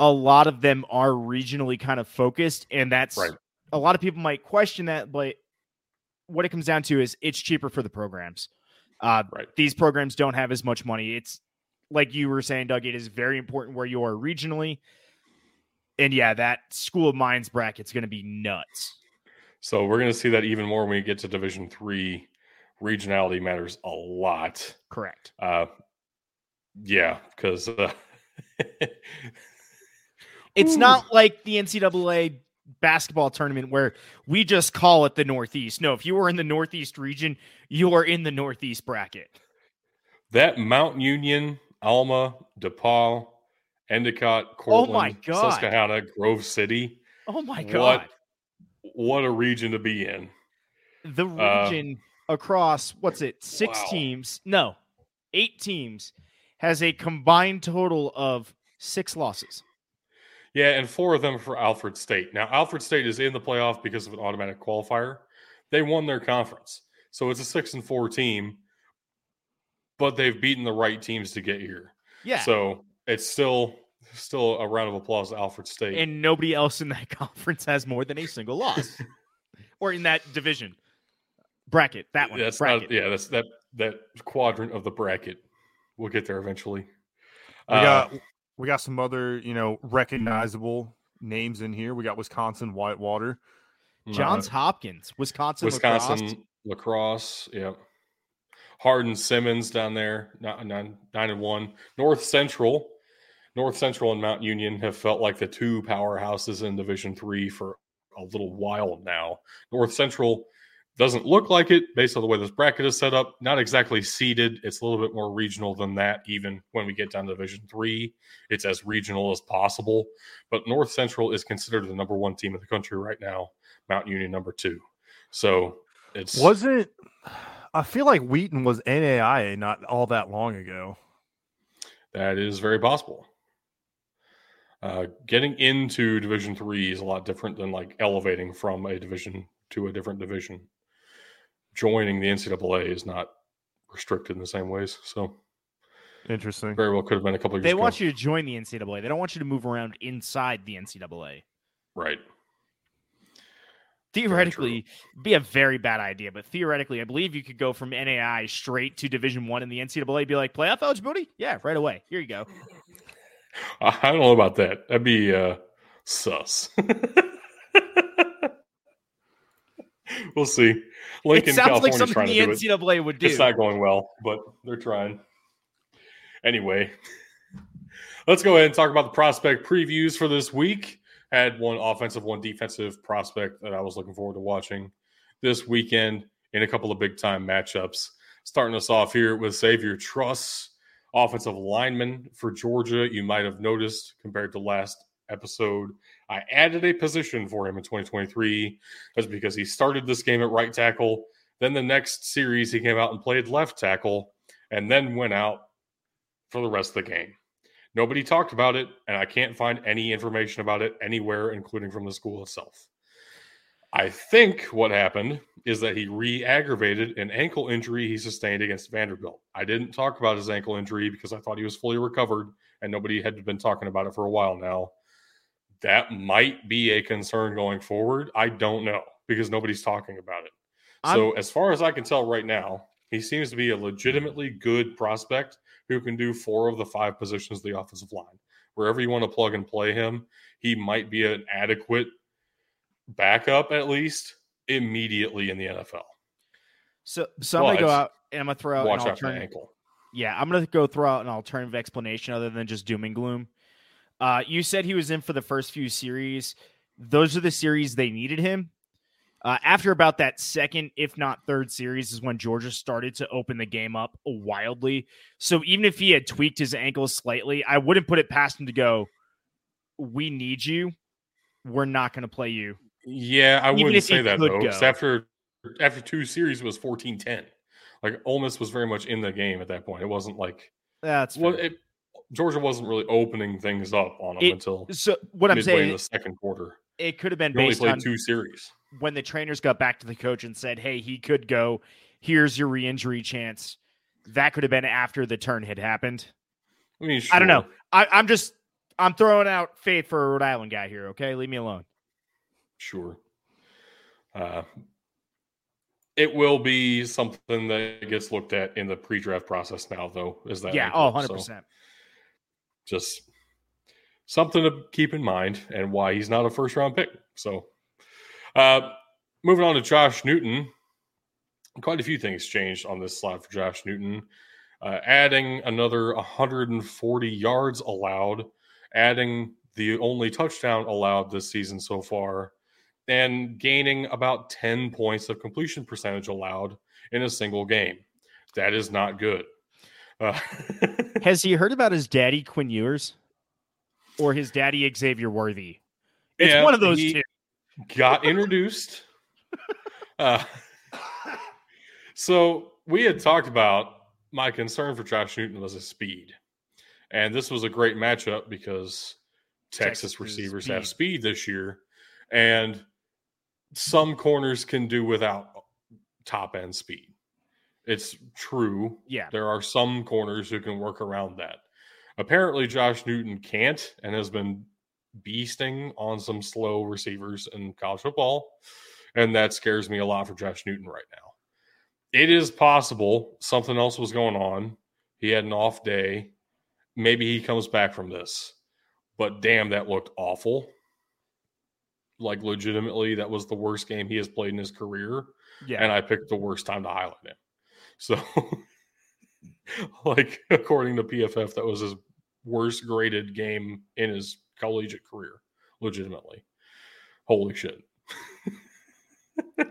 a 0.00 0.10
lot 0.10 0.46
of 0.46 0.60
them 0.60 0.84
are 0.90 1.10
regionally 1.10 1.78
kind 1.78 2.00
of 2.00 2.08
focused, 2.08 2.66
and 2.70 2.90
that's 2.90 3.16
Right. 3.16 3.30
a 3.72 3.78
lot 3.78 3.94
of 3.94 4.00
people 4.00 4.20
might 4.20 4.42
question 4.42 4.86
that, 4.86 5.12
but 5.12 5.36
what 6.26 6.44
it 6.44 6.48
comes 6.48 6.66
down 6.66 6.82
to 6.84 7.00
is 7.00 7.16
it's 7.20 7.38
cheaper 7.38 7.68
for 7.68 7.82
the 7.82 7.88
programs. 7.90 8.48
Uh, 9.00 9.22
Right. 9.32 9.48
These 9.56 9.74
programs 9.74 10.14
don't 10.16 10.34
have 10.34 10.50
as 10.52 10.64
much 10.64 10.84
money. 10.84 11.14
It's 11.14 11.40
like 11.90 12.14
you 12.14 12.28
were 12.28 12.42
saying, 12.42 12.66
Dug. 12.68 12.84
It 12.86 12.94
is 12.94 13.08
very 13.08 13.38
important 13.38 13.76
where 13.76 13.86
you 13.86 14.02
are 14.04 14.12
regionally, 14.12 14.78
and 15.98 16.12
yeah, 16.14 16.34
that 16.34 16.60
School 16.72 17.08
of 17.08 17.14
Mines 17.14 17.48
bracket's 17.48 17.92
going 17.92 18.02
to 18.02 18.08
be 18.08 18.22
nuts. 18.22 18.96
So 19.60 19.84
we're 19.84 19.98
going 19.98 20.10
to 20.10 20.18
see 20.18 20.30
that 20.30 20.44
even 20.44 20.64
more 20.66 20.82
when 20.82 20.90
we 20.96 21.02
get 21.02 21.18
to 21.20 21.28
Division 21.28 21.68
Three. 21.68 22.26
Regionality 22.82 23.42
matters 23.42 23.76
a 23.84 23.90
lot. 23.90 24.74
Correct. 24.88 25.32
Uh, 25.38 25.66
yeah, 26.82 27.18
because 27.36 27.68
uh, 27.68 27.92
It's 30.54 30.74
Ooh. 30.74 30.78
not 30.78 31.12
like 31.12 31.44
the 31.44 31.56
NCAA 31.56 32.38
basketball 32.80 33.30
tournament 33.30 33.70
where 33.70 33.94
we 34.26 34.44
just 34.44 34.72
call 34.72 35.04
it 35.04 35.14
the 35.14 35.24
Northeast. 35.24 35.80
No, 35.80 35.92
if 35.94 36.04
you 36.04 36.16
are 36.18 36.28
in 36.28 36.36
the 36.36 36.44
Northeast 36.44 36.98
region, 36.98 37.36
you 37.68 37.92
are 37.94 38.04
in 38.04 38.22
the 38.22 38.30
Northeast 38.30 38.84
bracket. 38.86 39.28
that 40.32 40.58
Mount 40.58 41.00
Union, 41.00 41.58
Alma, 41.82 42.34
DePauw, 42.60 43.26
Endicott, 43.88 44.46
Oh 44.52 44.54
Cortland, 44.56 45.16
God. 45.24 45.50
Susquehanna, 45.52 46.02
Grove 46.18 46.44
City. 46.44 47.00
Oh 47.28 47.42
my 47.42 47.62
god. 47.62 48.00
What 48.00 48.08
what 48.94 49.24
a 49.24 49.30
region 49.30 49.72
to 49.72 49.78
be 49.78 50.06
in. 50.06 50.28
The 51.04 51.26
Uh, 51.26 51.64
region 51.70 51.98
across 52.28 52.94
what's 53.00 53.22
it? 53.22 53.42
6 53.42 53.78
wow. 53.78 53.84
teams. 53.90 54.40
No. 54.44 54.76
8 55.32 55.58
teams 55.60 56.12
has 56.58 56.82
a 56.82 56.92
combined 56.92 57.62
total 57.62 58.12
of 58.14 58.54
6 58.78 59.16
losses. 59.16 59.62
Yeah, 60.52 60.70
and 60.70 60.88
four 60.90 61.14
of 61.14 61.22
them 61.22 61.38
for 61.38 61.56
Alfred 61.56 61.96
State. 61.96 62.34
Now, 62.34 62.48
Alfred 62.50 62.82
State 62.82 63.06
is 63.06 63.20
in 63.20 63.32
the 63.32 63.40
playoff 63.40 63.82
because 63.84 64.08
of 64.08 64.12
an 64.14 64.18
automatic 64.18 64.58
qualifier. 64.58 65.18
They 65.70 65.80
won 65.82 66.06
their 66.06 66.18
conference. 66.18 66.82
So 67.12 67.30
it's 67.30 67.40
a 67.40 67.44
six 67.44 67.74
and 67.74 67.84
four 67.84 68.08
team, 68.08 68.58
but 69.98 70.16
they've 70.16 70.40
beaten 70.40 70.64
the 70.64 70.72
right 70.72 71.00
teams 71.00 71.30
to 71.32 71.40
get 71.40 71.60
here. 71.60 71.92
Yeah. 72.24 72.40
So 72.40 72.84
it's 73.06 73.26
still 73.26 73.76
still 74.14 74.58
a 74.58 74.66
round 74.66 74.88
of 74.88 74.94
applause 74.94 75.30
to 75.30 75.36
Alfred 75.38 75.66
State. 75.68 75.98
and 75.98 76.20
nobody 76.22 76.54
else 76.54 76.80
in 76.80 76.88
that 76.90 77.08
conference 77.10 77.64
has 77.64 77.86
more 77.86 78.04
than 78.04 78.18
a 78.18 78.26
single 78.26 78.56
loss. 78.56 78.96
or 79.80 79.92
in 79.92 80.02
that 80.04 80.20
division. 80.32 80.74
Bracket, 81.68 82.06
that 82.14 82.30
one. 82.30 82.40
that's 82.40 82.58
bracket. 82.58 82.90
not 82.90 82.96
yeah, 82.96 83.08
that's 83.08 83.28
that 83.28 83.44
that 83.76 83.94
quadrant 84.24 84.72
of 84.72 84.82
the 84.84 84.90
bracket. 84.90 85.38
We'll 85.96 86.08
get 86.10 86.26
there 86.26 86.38
eventually. 86.38 86.80
We 87.68 87.74
Uh, 87.76 87.82
got 87.82 88.12
we 88.56 88.66
got 88.66 88.80
some 88.80 88.98
other 88.98 89.38
you 89.38 89.54
know 89.54 89.78
recognizable 89.82 90.96
names 91.20 91.60
in 91.60 91.72
here. 91.72 91.94
We 91.94 92.02
got 92.02 92.16
Wisconsin 92.16 92.74
Whitewater. 92.74 93.38
Johns 94.10 94.48
uh, 94.48 94.52
Hopkins, 94.52 95.12
Wisconsin, 95.18 95.66
Wisconsin 95.66 96.44
La 96.64 96.74
Crosse. 96.74 97.48
lacrosse. 97.48 97.48
yeah. 97.52 97.72
Hardin 98.80 99.14
Simmons 99.14 99.70
down 99.70 99.92
there, 99.94 100.30
nine, 100.40 100.66
nine, 100.66 100.96
nine 101.12 101.30
and 101.30 101.38
one. 101.40 101.74
North 101.98 102.24
Central, 102.24 102.88
North 103.56 103.76
Central 103.76 104.12
and 104.12 104.20
Mount 104.20 104.42
Union 104.42 104.78
have 104.80 104.96
felt 104.96 105.20
like 105.20 105.38
the 105.38 105.46
two 105.46 105.82
powerhouses 105.82 106.62
in 106.62 106.76
Division 106.76 107.14
Three 107.14 107.48
for 107.48 107.76
a 108.18 108.22
little 108.22 108.54
while 108.56 109.00
now. 109.04 109.38
North 109.72 109.92
Central 109.92 110.44
doesn't 110.96 111.24
look 111.24 111.48
like 111.48 111.70
it 111.70 111.84
based 111.96 112.16
on 112.16 112.20
the 112.20 112.26
way 112.26 112.38
this 112.38 112.50
bracket 112.50 112.84
is 112.84 112.98
set 112.98 113.14
up. 113.14 113.36
Not 113.40 113.58
exactly 113.58 114.02
seeded. 114.02 114.58
It's 114.62 114.82
a 114.82 114.84
little 114.84 115.04
bit 115.04 115.14
more 115.14 115.32
regional 115.32 115.74
than 115.74 115.94
that. 115.94 116.20
Even 116.26 116.60
when 116.72 116.86
we 116.86 116.92
get 116.92 117.10
down 117.10 117.26
to 117.26 117.34
Division 117.34 117.60
Three, 117.70 118.14
it's 118.50 118.64
as 118.64 118.84
regional 118.84 119.30
as 119.30 119.40
possible. 119.40 120.04
But 120.50 120.66
North 120.66 120.92
Central 120.92 121.32
is 121.32 121.42
considered 121.42 121.88
the 121.88 121.94
number 121.94 122.16
one 122.16 122.36
team 122.36 122.54
in 122.54 122.60
the 122.60 122.66
country 122.66 122.98
right 122.98 123.18
now. 123.20 123.48
Mount 123.88 124.06
Union 124.06 124.30
number 124.30 124.52
two. 124.52 124.78
So 125.30 125.78
it's 126.14 126.38
Wasn't 126.38 126.88
I 127.72 127.82
feel 127.82 128.04
like 128.04 128.22
Wheaton 128.22 128.64
was 128.64 128.80
NAIA 128.86 129.56
not 129.56 129.84
all 129.84 130.06
that 130.08 130.30
long 130.30 130.56
ago. 130.56 130.96
that 132.12 132.36
is 132.36 132.58
very 132.58 132.78
possible. 132.78 133.26
Uh, 134.82 135.06
getting 135.26 135.58
into 135.58 136.20
Division 136.20 136.56
Three 136.56 136.90
is 136.90 137.00
a 137.00 137.04
lot 137.04 137.24
different 137.26 137.56
than 137.56 137.70
like 137.70 137.96
elevating 137.98 138.52
from 138.52 138.86
a 138.86 138.98
division 138.98 139.46
to 139.70 139.88
a 139.88 139.92
different 139.92 140.18
division. 140.18 140.60
Joining 141.74 142.18
the 142.20 142.28
NCAA 142.28 142.86
is 142.88 143.04
not 143.04 143.30
restricted 143.92 144.36
in 144.36 144.40
the 144.40 144.46
same 144.46 144.68
ways. 144.70 144.98
So 145.04 145.36
Interesting. 146.28 146.74
very 146.74 146.92
well 146.92 147.02
could 147.02 147.14
have 147.14 147.22
been 147.24 147.34
a 147.34 147.38
couple 147.38 147.56
of 147.56 147.62
years 147.62 147.64
They 147.64 147.70
ago. 147.74 147.80
want 147.82 148.00
you 148.00 148.10
to 148.10 148.16
join 148.16 148.44
the 148.46 148.56
NCAA. 148.56 149.02
They 149.02 149.08
don't 149.08 149.18
want 149.18 149.34
you 149.34 149.38
to 149.40 149.44
move 149.44 149.66
around 149.66 149.96
inside 150.00 150.62
the 150.64 150.76
NCAA. 150.76 151.42
right. 151.94 152.18
Theoretically, 154.12 154.86
be 155.22 155.34
a 155.34 155.40
very 155.40 155.78
bad 155.78 156.00
idea, 156.00 156.32
but 156.32 156.44
theoretically, 156.44 157.00
I 157.00 157.04
believe 157.04 157.32
you 157.36 157.44
could 157.44 157.58
go 157.58 157.72
from 157.72 157.90
NAI 157.90 158.46
straight 158.46 158.96
to 158.96 159.08
Division 159.08 159.46
One 159.46 159.62
in 159.62 159.68
the 159.68 159.78
NCAA. 159.78 160.26
Be 160.26 160.34
like 160.34 160.52
playoff 160.52 160.82
eligibility, 160.82 161.28
yeah, 161.38 161.58
right 161.62 161.76
away. 161.76 162.02
Here 162.08 162.18
you 162.18 162.26
go. 162.26 162.44
I 163.80 164.12
don't 164.12 164.20
know 164.20 164.32
about 164.32 164.56
that. 164.56 164.88
That'd 164.88 165.04
be 165.04 165.34
uh, 165.34 165.56
sus. 166.04 166.70
we'll 170.36 170.46
see. 170.46 170.82
Lincoln, 171.24 171.50
it 171.50 171.54
sounds 171.54 171.82
like 171.82 171.94
something 171.94 172.26
the 172.26 172.38
to 172.38 172.46
do. 172.46 172.52
NCAA 172.52 173.04
would 173.04 173.18
do. 173.18 173.26
It's 173.26 173.38
not 173.38 173.56
going 173.56 173.78
well, 173.78 174.10
but 174.24 174.38
they're 174.64 174.76
trying. 174.76 175.20
Anyway, 176.44 176.90
let's 178.26 178.42
go 178.42 178.54
ahead 178.56 178.66
and 178.66 178.74
talk 178.74 178.90
about 178.90 179.04
the 179.04 179.10
prospect 179.10 179.66
previews 179.66 180.16
for 180.16 180.28
this 180.28 180.52
week. 180.52 181.00
Had 181.32 181.60
one 181.60 181.76
offensive, 181.76 182.24
one 182.24 182.40
defensive 182.40 183.02
prospect 183.02 183.62
that 183.62 183.74
I 183.74 183.80
was 183.80 183.96
looking 183.96 184.14
forward 184.14 184.34
to 184.34 184.40
watching 184.40 184.90
this 185.42 185.66
weekend 185.66 186.26
in 186.52 186.62
a 186.62 186.66
couple 186.66 186.90
of 186.90 186.98
big 186.98 187.16
time 187.16 187.46
matchups. 187.46 188.08
Starting 188.44 188.74
us 188.74 188.90
off 188.90 189.12
here 189.12 189.36
with 189.36 189.54
Xavier 189.54 189.96
Truss, 189.96 190.69
offensive 191.14 191.56
lineman 191.56 192.28
for 192.34 192.50
Georgia. 192.50 193.08
You 193.10 193.22
might 193.22 193.44
have 193.44 193.60
noticed 193.60 194.14
compared 194.22 194.52
to 194.52 194.58
last 194.58 194.96
episode, 195.30 195.90
I 196.28 196.42
added 196.50 196.84
a 196.84 196.92
position 196.92 197.48
for 197.48 197.66
him 197.66 197.76
in 197.76 197.82
2023. 197.82 198.78
That's 199.14 199.26
because 199.26 199.54
he 199.54 199.64
started 199.64 200.06
this 200.06 200.22
game 200.22 200.42
at 200.42 200.50
right 200.50 200.72
tackle. 200.72 201.24
Then 201.60 201.72
the 201.72 201.82
next 201.82 202.32
series, 202.32 202.72
he 202.72 202.80
came 202.80 202.98
out 202.98 203.12
and 203.12 203.22
played 203.22 203.48
left 203.48 203.78
tackle 203.78 204.32
and 204.70 204.90
then 204.90 205.16
went 205.16 205.32
out 205.32 205.62
for 206.50 206.60
the 206.62 206.70
rest 206.70 206.90
of 206.90 207.04
the 207.04 207.10
game. 207.10 207.34
Nobody 207.94 208.22
talked 208.22 208.52
about 208.52 208.76
it, 208.76 208.88
and 209.08 209.16
I 209.16 209.24
can't 209.24 209.56
find 209.56 209.80
any 209.84 210.12
information 210.12 210.60
about 210.60 210.80
it 210.80 210.96
anywhere, 211.02 211.50
including 211.50 211.90
from 211.90 212.04
the 212.04 212.12
school 212.12 212.42
itself. 212.42 212.86
I 213.92 214.08
think 214.08 214.64
what 214.66 214.92
happened 214.92 215.40
is 215.64 215.80
that 215.80 215.96
he 215.96 216.06
re 216.06 216.44
aggravated 216.44 217.18
an 217.18 217.30
ankle 217.30 217.68
injury 217.68 218.08
he 218.08 218.16
sustained 218.16 218.62
against 218.62 218.90
Vanderbilt. 218.90 219.40
I 219.54 219.64
didn't 219.64 219.92
talk 219.92 220.18
about 220.18 220.36
his 220.36 220.50
ankle 220.50 220.76
injury 220.76 221.10
because 221.10 221.32
I 221.32 221.38
thought 221.38 221.58
he 221.58 221.64
was 221.64 221.76
fully 221.76 221.98
recovered 221.98 222.48
and 222.82 222.90
nobody 222.90 223.20
had 223.20 223.44
been 223.44 223.58
talking 223.58 223.88
about 223.88 224.06
it 224.06 224.14
for 224.14 224.24
a 224.24 224.30
while 224.30 224.56
now. 224.56 224.90
That 225.82 226.12
might 226.12 226.68
be 226.68 226.90
a 226.90 227.02
concern 227.02 227.54
going 227.54 227.80
forward. 227.80 228.30
I 228.34 228.48
don't 228.48 228.84
know 228.84 229.02
because 229.26 229.50
nobody's 229.50 229.82
talking 229.82 230.18
about 230.18 230.44
it. 230.44 230.50
So, 231.06 231.30
as 231.32 231.50
far 231.50 231.72
as 231.72 231.80
I 231.80 231.92
can 231.92 232.04
tell 232.04 232.26
right 232.26 232.44
now, 232.44 232.84
he 233.10 233.22
seems 233.22 233.48
to 233.50 233.56
be 233.56 233.70
a 233.70 233.76
legitimately 233.76 234.50
good 234.50 234.96
prospect 234.96 235.56
who 235.88 236.00
can 236.00 236.16
do 236.16 236.34
four 236.34 236.68
of 236.68 236.76
the 236.76 236.84
five 236.84 237.18
positions 237.18 237.60
of 237.60 237.62
the 237.62 237.78
offensive 237.78 238.12
line. 238.12 238.26
Wherever 238.74 239.00
you 239.00 239.08
want 239.08 239.24
to 239.24 239.28
plug 239.28 239.54
and 239.54 239.66
play 239.66 239.94
him, 239.94 240.26
he 240.58 240.74
might 240.74 241.10
be 241.10 241.24
an 241.24 241.44
adequate 241.52 242.08
backup 243.08 243.72
at 243.72 243.88
least 243.88 244.36
immediately 244.70 245.50
in 245.50 245.58
the 245.58 245.66
NFL. 245.66 246.02
So, 247.04 247.26
so 247.40 247.58
I'm 247.58 247.64
gonna 247.64 247.80
go 247.80 247.88
out 247.88 248.12
and 248.32 248.40
I'm 248.40 248.46
gonna 248.46 248.54
throw 248.56 248.80
out 248.80 248.86
Watch 248.86 249.02
an 249.02 249.08
alternative. 249.10 249.42
ankle. 249.42 249.72
Yeah, 250.14 250.34
I'm 250.38 250.48
gonna 250.50 250.66
go 250.66 250.86
throw 250.86 251.08
out 251.08 251.22
an 251.22 251.28
alternative 251.28 251.74
explanation 251.74 252.34
other 252.34 252.50
than 252.50 252.66
just 252.66 252.86
doom 252.86 253.04
and 253.04 253.14
gloom. 253.14 253.48
Uh, 254.20 254.42
you 254.46 254.62
said 254.62 254.84
he 254.84 254.94
was 254.94 255.10
in 255.10 255.20
for 255.20 255.32
the 255.32 255.42
first 255.42 255.72
few 255.72 255.88
series. 255.88 256.54
Those 256.98 257.36
are 257.36 257.40
the 257.40 257.50
series 257.50 257.94
they 257.94 258.10
needed 258.10 258.38
him. 258.38 258.70
Uh, 259.42 259.56
after 259.64 259.90
about 259.90 260.18
that 260.18 260.38
second, 260.38 260.90
if 260.96 261.16
not 261.16 261.46
third 261.46 261.72
series, 261.72 262.12
is 262.12 262.20
when 262.20 262.36
Georgia 262.36 262.70
started 262.70 263.14
to 263.14 263.28
open 263.28 263.56
the 263.56 263.64
game 263.64 263.96
up 263.96 264.18
wildly. 264.26 265.06
So 265.38 265.62
even 265.64 265.86
if 265.86 265.98
he 265.98 266.10
had 266.10 266.26
tweaked 266.26 266.58
his 266.58 266.74
ankle 266.74 267.08
slightly, 267.08 267.64
I 267.64 267.78
wouldn't 267.78 268.06
put 268.06 268.18
it 268.18 268.28
past 268.28 268.60
him 268.60 268.66
to 268.66 268.72
go. 268.72 269.06
We 269.96 270.28
need 270.28 270.62
you. 270.62 270.92
We're 271.64 271.86
not 271.86 272.12
going 272.12 272.22
to 272.22 272.28
play 272.28 272.50
you. 272.50 272.76
Yeah, 273.04 273.60
I 273.62 273.72
Even 273.72 273.84
wouldn't 273.84 274.04
say 274.04 274.22
that 274.22 274.38
though. 274.38 274.66
After 274.86 275.26
after 275.80 276.00
two 276.00 276.24
series, 276.24 276.60
it 276.60 276.64
was 276.64 276.78
14-10. 276.78 277.44
Like 278.02 278.20
Ole 278.24 278.40
Miss 278.40 278.58
was 278.58 278.70
very 278.70 278.86
much 278.86 279.06
in 279.06 279.20
the 279.20 279.30
game 279.32 279.60
at 279.60 279.68
that 279.68 279.84
point. 279.84 280.02
It 280.02 280.06
wasn't 280.06 280.38
like 280.38 280.70
That's 281.02 281.36
well, 281.36 281.54
it, 281.54 281.74
Georgia 282.32 282.58
wasn't 282.58 282.88
really 282.88 283.04
opening 283.06 283.58
things 283.58 283.92
up 283.92 284.16
on 284.20 284.36
them 284.36 284.44
It- 284.44 284.52
until 284.52 284.86
so. 284.90 285.16
What 285.32 285.50
I'm 285.50 285.56
midway 285.56 285.72
in 285.72 285.78
saying, 285.78 285.92
the 285.92 285.98
second 285.98 286.36
quarter. 286.36 286.78
it 286.98 287.18
could 287.18 287.32
have 287.32 287.38
been 287.38 287.52
He 287.52 287.58
only 287.58 287.70
based 287.70 287.80
played 287.80 287.92
on 287.92 287.98
two 288.00 288.16
series. 288.16 288.70
when 289.00 289.14
the 289.14 289.22
trainers 289.22 289.60
got 289.60 289.78
back 289.78 289.98
to 290.00 290.06
the 290.06 290.14
coach 290.14 290.44
and 290.44 290.56
said, 290.56 290.78
"Hey, 290.78 291.00
he 291.00 291.18
could 291.18 291.46
go. 291.46 291.80
Here's 292.20 292.58
your 292.58 292.68
re-injury 292.68 293.22
chance." 293.22 293.76
that 294.26 294.52
could 294.52 294.62
have 294.62 294.70
been 294.70 294.84
after 294.84 295.24
the 295.24 295.36
turn 295.36 295.62
had 295.62 295.78
happened. 295.78 296.26
I 297.02 297.06
mean, 297.06 297.22
I 297.32 297.38
don't 297.38 297.48
know. 297.48 297.64
I, 297.90 298.06
I'm 298.12 298.26
just 298.26 298.52
I'm 298.98 299.14
throwing 299.14 299.48
out 299.48 299.78
faith 299.78 300.08
for 300.08 300.24
a 300.24 300.30
Rhode 300.32 300.42
Island 300.42 300.70
guy 300.70 300.88
here. 300.88 301.08
Okay, 301.08 301.34
leave 301.34 301.48
me 301.48 301.56
alone. 301.56 301.84
Sure. 302.80 303.18
Uh, 304.34 304.62
it 306.16 306.34
will 306.34 306.58
be 306.58 307.04
something 307.04 307.68
that 307.68 308.08
gets 308.08 308.32
looked 308.32 308.54
at 308.54 308.74
in 308.78 308.88
the 308.88 308.96
pre-draft 308.96 309.46
process 309.46 309.90
now, 309.90 310.08
though. 310.08 310.38
Is 310.46 310.62
that 310.62 310.72
yeah, 310.72 310.90
oh, 310.94 311.10
100 311.10 311.26
so 311.26 311.34
percent. 311.34 311.64
Just 312.86 313.20
something 314.24 314.62
to 314.62 314.84
keep 314.92 315.12
in 315.12 315.22
mind, 315.22 315.60
and 315.74 315.92
why 315.92 316.14
he's 316.14 316.30
not 316.30 316.46
a 316.46 316.50
first-round 316.50 316.96
pick. 316.96 317.10
So, 317.34 317.66
uh, 318.56 318.92
moving 319.44 319.64
on 319.64 319.74
to 319.74 319.82
Josh 319.82 320.24
Newton, 320.24 320.66
quite 321.82 322.00
a 322.00 322.04
few 322.04 322.18
things 322.18 322.46
changed 322.46 322.86
on 322.86 322.98
this 322.98 323.20
slide 323.20 323.44
for 323.44 323.52
Josh 323.52 323.82
Newton. 323.84 324.22
Uh, 324.80 325.00
adding 325.04 325.60
another 325.66 326.14
140 326.14 327.28
yards 327.28 327.80
allowed, 327.80 328.46
adding 328.94 329.52
the 329.74 329.98
only 329.98 330.30
touchdown 330.30 330.86
allowed 330.86 331.30
this 331.30 331.50
season 331.50 331.78
so 331.78 332.00
far, 332.00 332.52
and 333.10 333.58
gaining 333.58 334.06
about 334.06 334.50
10 334.50 334.90
points 334.92 335.28
of 335.28 335.40
completion 335.40 335.84
percentage 335.84 336.28
allowed 336.28 336.76
in 337.12 337.22
a 337.22 337.28
single 337.30 337.64
game. 337.64 337.98
That 338.54 338.72
is 338.72 338.90
not 338.90 339.18
good. 339.18 339.44
Uh, 340.20 340.38
Has 341.22 341.42
he 341.42 341.52
heard 341.54 341.72
about 341.72 341.92
his 341.92 342.06
daddy 342.06 342.42
Quinn 342.42 342.70
Ewers 342.70 343.14
or 344.18 344.32
his 344.34 344.50
daddy 344.50 344.90
Xavier 344.96 345.30
Worthy? 345.30 345.80
It's 346.38 346.52
Yeah, 346.52 346.62
one 346.64 346.74
of 346.74 346.80
those 346.80 346.98
two. 346.98 347.22
got 347.96 348.24
introduced. 348.24 349.02
Uh, 350.18 350.44
so 352.14 352.72
we 352.86 353.02
had 353.04 353.18
talked 353.18 353.48
about 353.48 353.94
my 354.32 354.50
concern 354.50 354.94
for 354.94 355.02
Josh 355.02 355.38
Newton 355.38 355.60
was 355.62 355.72
his 355.72 355.88
speed, 355.88 356.34
and 357.10 357.34
this 357.34 357.50
was 357.50 357.64
a 357.64 357.70
great 357.70 357.96
matchup 357.96 358.50
because 358.50 359.14
Texas, 359.72 360.12
Texas 360.12 360.20
receivers 360.20 360.64
speed. 360.64 360.74
have 360.74 360.86
speed 360.86 361.22
this 361.22 361.48
year, 361.48 361.78
and 362.30 362.84
some 363.74 364.16
corners 364.16 364.64
can 364.64 364.88
do 364.88 365.04
without 365.04 365.48
top 366.24 366.56
end 366.56 366.74
speed. 366.74 367.08
It's 367.86 368.16
true. 368.34 368.98
Yeah. 369.08 369.28
There 369.32 369.48
are 369.48 369.62
some 369.62 370.04
corners 370.04 370.50
who 370.50 370.60
can 370.60 370.78
work 370.78 371.00
around 371.00 371.38
that. 371.38 371.56
Apparently, 372.18 372.66
Josh 372.66 373.06
Newton 373.06 373.38
can't 373.38 373.94
and 374.02 374.14
has 374.14 374.30
been 374.30 374.64
beasting 375.26 375.92
on 375.96 376.20
some 376.20 376.42
slow 376.42 376.82
receivers 376.82 377.48
in 377.52 377.72
college 377.74 378.02
football. 378.02 378.50
And 379.14 379.34
that 379.34 379.52
scares 379.52 379.90
me 379.90 379.98
a 379.98 380.06
lot 380.06 380.28
for 380.28 380.34
Josh 380.34 380.64
Newton 380.66 380.86
right 380.86 381.02
now. 381.12 382.20
It 382.20 382.30
is 382.30 382.50
possible 382.50 383.36
something 383.40 383.76
else 383.76 383.98
was 383.98 384.12
going 384.12 384.36
on. 384.36 384.76
He 385.18 385.30
had 385.30 385.44
an 385.44 385.52
off 385.52 385.82
day. 385.82 386.30
Maybe 386.96 387.36
he 387.36 387.44
comes 387.44 387.66
back 387.66 387.94
from 387.94 388.08
this. 388.08 388.52
But 389.16 389.42
damn, 389.42 389.70
that 389.70 389.88
looked 389.88 390.10
awful. 390.16 390.68
Like, 392.20 392.42
legitimately, 392.42 393.14
that 393.16 393.28
was 393.30 393.46
the 393.46 393.54
worst 393.56 393.88
game 393.88 394.06
he 394.06 394.16
has 394.16 394.28
played 394.28 394.50
in 394.52 394.58
his 394.58 394.70
career 394.70 395.24
Yeah. 395.66 395.82
and 395.82 395.90
I 395.90 396.00
picked 396.02 396.28
the 396.28 396.36
worst 396.36 396.66
time 396.66 396.82
to 396.84 396.88
highlight 396.90 397.14
him. 397.24 397.34
So, 397.98 398.20
like 400.04 400.38
according 400.50 400.96
to 400.96 401.02
PFF, 401.04 401.54
that 401.54 401.64
was 401.64 401.80
his 401.80 401.94
worst 402.44 402.86
graded 402.86 403.34
game 403.34 403.82
in 403.96 404.10
his 404.10 404.38
collegiate 404.58 405.04
career. 405.10 405.40
Legitimately, 405.80 406.44
holy 407.24 407.54
shit! 407.54 407.82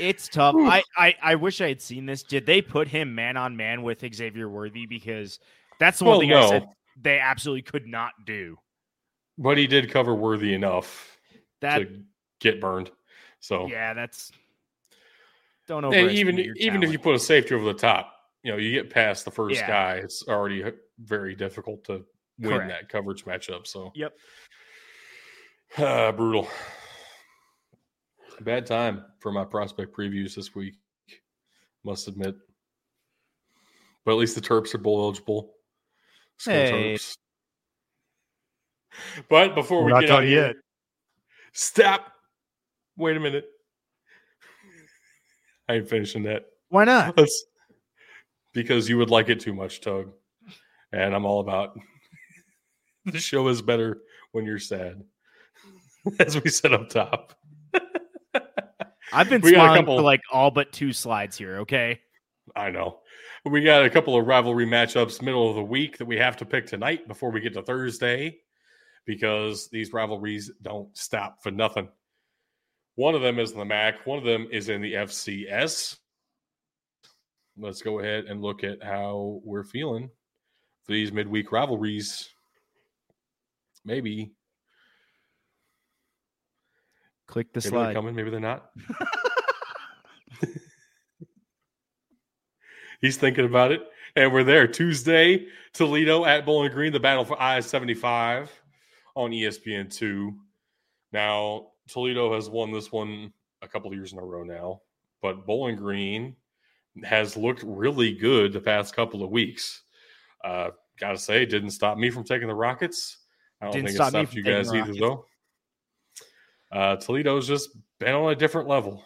It's 0.00 0.28
tough. 0.28 0.56
I, 0.58 0.82
I 0.96 1.14
I 1.22 1.34
wish 1.36 1.60
I 1.60 1.68
had 1.68 1.80
seen 1.80 2.04
this. 2.06 2.22
Did 2.24 2.46
they 2.46 2.60
put 2.62 2.88
him 2.88 3.14
man 3.14 3.36
on 3.36 3.56
man 3.56 3.82
with 3.82 4.04
Xavier 4.14 4.48
Worthy? 4.48 4.86
Because 4.86 5.38
that's 5.78 5.98
the 6.00 6.04
one 6.04 6.12
Well, 6.12 6.20
thing 6.20 6.32
I 6.32 6.48
said 6.48 6.68
they 7.00 7.18
absolutely 7.20 7.62
could 7.62 7.86
not 7.86 8.12
do. 8.26 8.56
but 9.38 9.56
he 9.58 9.66
did 9.68 9.90
cover 9.90 10.14
Worthy 10.14 10.52
enough 10.54 11.13
That 11.60 11.78
to 11.78 12.02
get 12.40 12.60
burned. 12.60 12.90
So, 13.40 13.66
yeah, 13.66 13.94
that's 13.94 14.32
don't 15.66 15.84
and 15.84 15.94
overestimate 15.94 16.16
even 16.18 16.36
your 16.38 16.54
even 16.56 16.82
if 16.82 16.92
you 16.92 16.98
put 16.98 17.14
a 17.14 17.18
safety 17.18 17.54
over 17.54 17.64
the 17.64 17.74
top, 17.74 18.12
you 18.42 18.52
know, 18.52 18.58
you 18.58 18.70
get 18.70 18.90
past 18.90 19.24
the 19.24 19.30
first 19.30 19.60
Yeah. 19.60 19.66
guy, 19.66 19.94
it's 19.96 20.26
already 20.28 20.64
very 20.98 21.34
difficult 21.34 21.84
to 21.84 22.04
win 22.38 22.52
Correct. 22.52 22.68
that 22.70 22.88
coverage 22.88 23.24
matchup. 23.24 23.66
So, 23.66 23.92
Yep. 23.94 24.16
Ah, 25.78 26.12
brutal. 26.12 26.48
Bad 28.40 28.66
time 28.66 29.04
for 29.20 29.32
my 29.32 29.44
prospect 29.44 29.96
previews 29.96 30.34
this 30.34 30.54
week, 30.54 30.74
must 31.84 32.08
admit. 32.08 32.36
But 34.04 34.12
at 34.12 34.18
least 34.18 34.34
the 34.34 34.40
Terps 34.40 34.74
are 34.74 34.78
bowl 34.78 35.00
eligible. 35.02 35.54
Let's 36.46 36.70
Hey. 36.70 36.94
Terps. 36.94 37.16
But 39.28 39.54
before 39.54 39.80
We're 39.80 39.86
we 39.86 39.92
not 39.92 40.00
get 40.02 40.10
out 40.10 40.16
done 40.20 40.26
here, 40.26 40.46
yet. 40.48 40.56
Stop. 41.54 42.12
Wait 42.96 43.16
a 43.16 43.20
minute. 43.20 43.46
I 45.68 45.74
ain't 45.74 45.88
finishing 45.88 46.24
that. 46.24 46.44
Why 46.68 46.84
not? 46.84 47.16
Let's, 47.16 47.44
because 48.52 48.88
you 48.88 48.98
would 48.98 49.10
like 49.10 49.30
it 49.30 49.40
too 49.40 49.54
much, 49.54 49.80
Tug. 49.80 50.12
And 50.92 51.14
I'm 51.14 51.24
all 51.24 51.40
about 51.40 51.78
the 53.06 53.18
show 53.18 53.48
is 53.48 53.62
better 53.62 54.02
when 54.32 54.44
you're 54.44 54.58
sad. 54.58 55.02
As 56.20 56.40
we 56.40 56.50
said 56.50 56.74
up 56.74 56.90
top. 56.90 57.34
I've 59.12 59.30
been 59.30 59.40
We 59.40 59.52
smiling 59.52 59.82
couple- 59.82 59.98
for 59.98 60.02
like 60.02 60.20
all 60.30 60.50
but 60.50 60.72
two 60.72 60.92
slides 60.92 61.38
here. 61.38 61.58
Okay. 61.60 62.00
I 62.54 62.70
know. 62.70 63.00
We 63.46 63.62
got 63.62 63.84
a 63.84 63.90
couple 63.90 64.16
of 64.16 64.26
rivalry 64.26 64.66
matchups 64.66 65.22
middle 65.22 65.48
of 65.48 65.56
the 65.56 65.62
week 65.62 65.98
that 65.98 66.04
we 66.06 66.16
have 66.18 66.36
to 66.38 66.44
pick 66.44 66.66
tonight 66.66 67.08
before 67.08 67.30
we 67.30 67.40
get 67.40 67.54
to 67.54 67.62
Thursday 67.62 68.38
because 69.06 69.68
these 69.68 69.92
rivalries 69.92 70.50
don't 70.62 70.96
stop 70.96 71.42
for 71.42 71.50
nothing. 71.50 71.88
One 72.96 73.14
of 73.14 73.22
them 73.22 73.38
is 73.38 73.52
in 73.52 73.58
the 73.58 73.64
MAC, 73.64 74.06
one 74.06 74.18
of 74.18 74.24
them 74.24 74.48
is 74.50 74.68
in 74.68 74.80
the 74.80 74.94
FCS. 74.94 75.96
Let's 77.56 77.82
go 77.82 78.00
ahead 78.00 78.24
and 78.24 78.42
look 78.42 78.64
at 78.64 78.82
how 78.82 79.40
we're 79.44 79.64
feeling 79.64 80.10
for 80.84 80.92
these 80.92 81.12
midweek 81.12 81.52
rivalries. 81.52 82.28
Maybe, 83.84 84.32
Click 87.26 87.52
the 87.52 87.60
maybe 87.60 87.70
they're 87.70 87.84
slide. 87.84 87.94
coming, 87.94 88.14
maybe 88.14 88.30
they're 88.30 88.40
not. 88.40 88.70
He's 93.00 93.16
thinking 93.16 93.44
about 93.44 93.72
it. 93.72 93.82
And 94.16 94.32
we're 94.32 94.44
there 94.44 94.68
Tuesday, 94.68 95.46
Toledo 95.72 96.24
at 96.24 96.46
Bowling 96.46 96.70
Green, 96.70 96.92
the 96.92 97.00
battle 97.00 97.24
for 97.24 97.40
I 97.40 97.60
75 97.60 98.50
on 99.14 99.32
E 99.32 99.42
ESPN2. 99.42 100.34
Now, 101.12 101.68
Toledo 101.88 102.34
has 102.34 102.48
won 102.48 102.72
this 102.72 102.90
one 102.90 103.32
a 103.62 103.68
couple 103.68 103.88
of 103.90 103.94
years 103.94 104.12
in 104.12 104.18
a 104.18 104.24
row 104.24 104.42
now, 104.42 104.80
but 105.22 105.46
Bowling 105.46 105.76
Green 105.76 106.36
has 107.04 107.36
looked 107.36 107.62
really 107.64 108.12
good 108.12 108.52
the 108.52 108.60
past 108.60 108.94
couple 108.94 109.22
of 109.22 109.30
weeks. 109.30 109.82
Uh, 110.42 110.70
gotta 110.98 111.18
say, 111.18 111.42
it 111.42 111.50
didn't 111.50 111.70
stop 111.70 111.98
me 111.98 112.10
from 112.10 112.24
taking 112.24 112.48
the 112.48 112.54
Rockets. 112.54 113.18
I 113.60 113.66
don't 113.66 113.72
Didn't 113.72 113.86
think 113.88 113.94
it 113.94 113.96
stop 113.96 114.12
me 114.12 114.24
stopped 114.24 114.34
you 114.36 114.42
guys 114.42 114.68
either, 114.68 114.78
Rockets. 114.80 115.00
though. 115.00 115.24
Uh, 116.72 116.96
Toledo's 116.96 117.46
just 117.46 117.70
been 118.00 118.14
on 118.14 118.32
a 118.32 118.34
different 118.34 118.68
level 118.68 119.04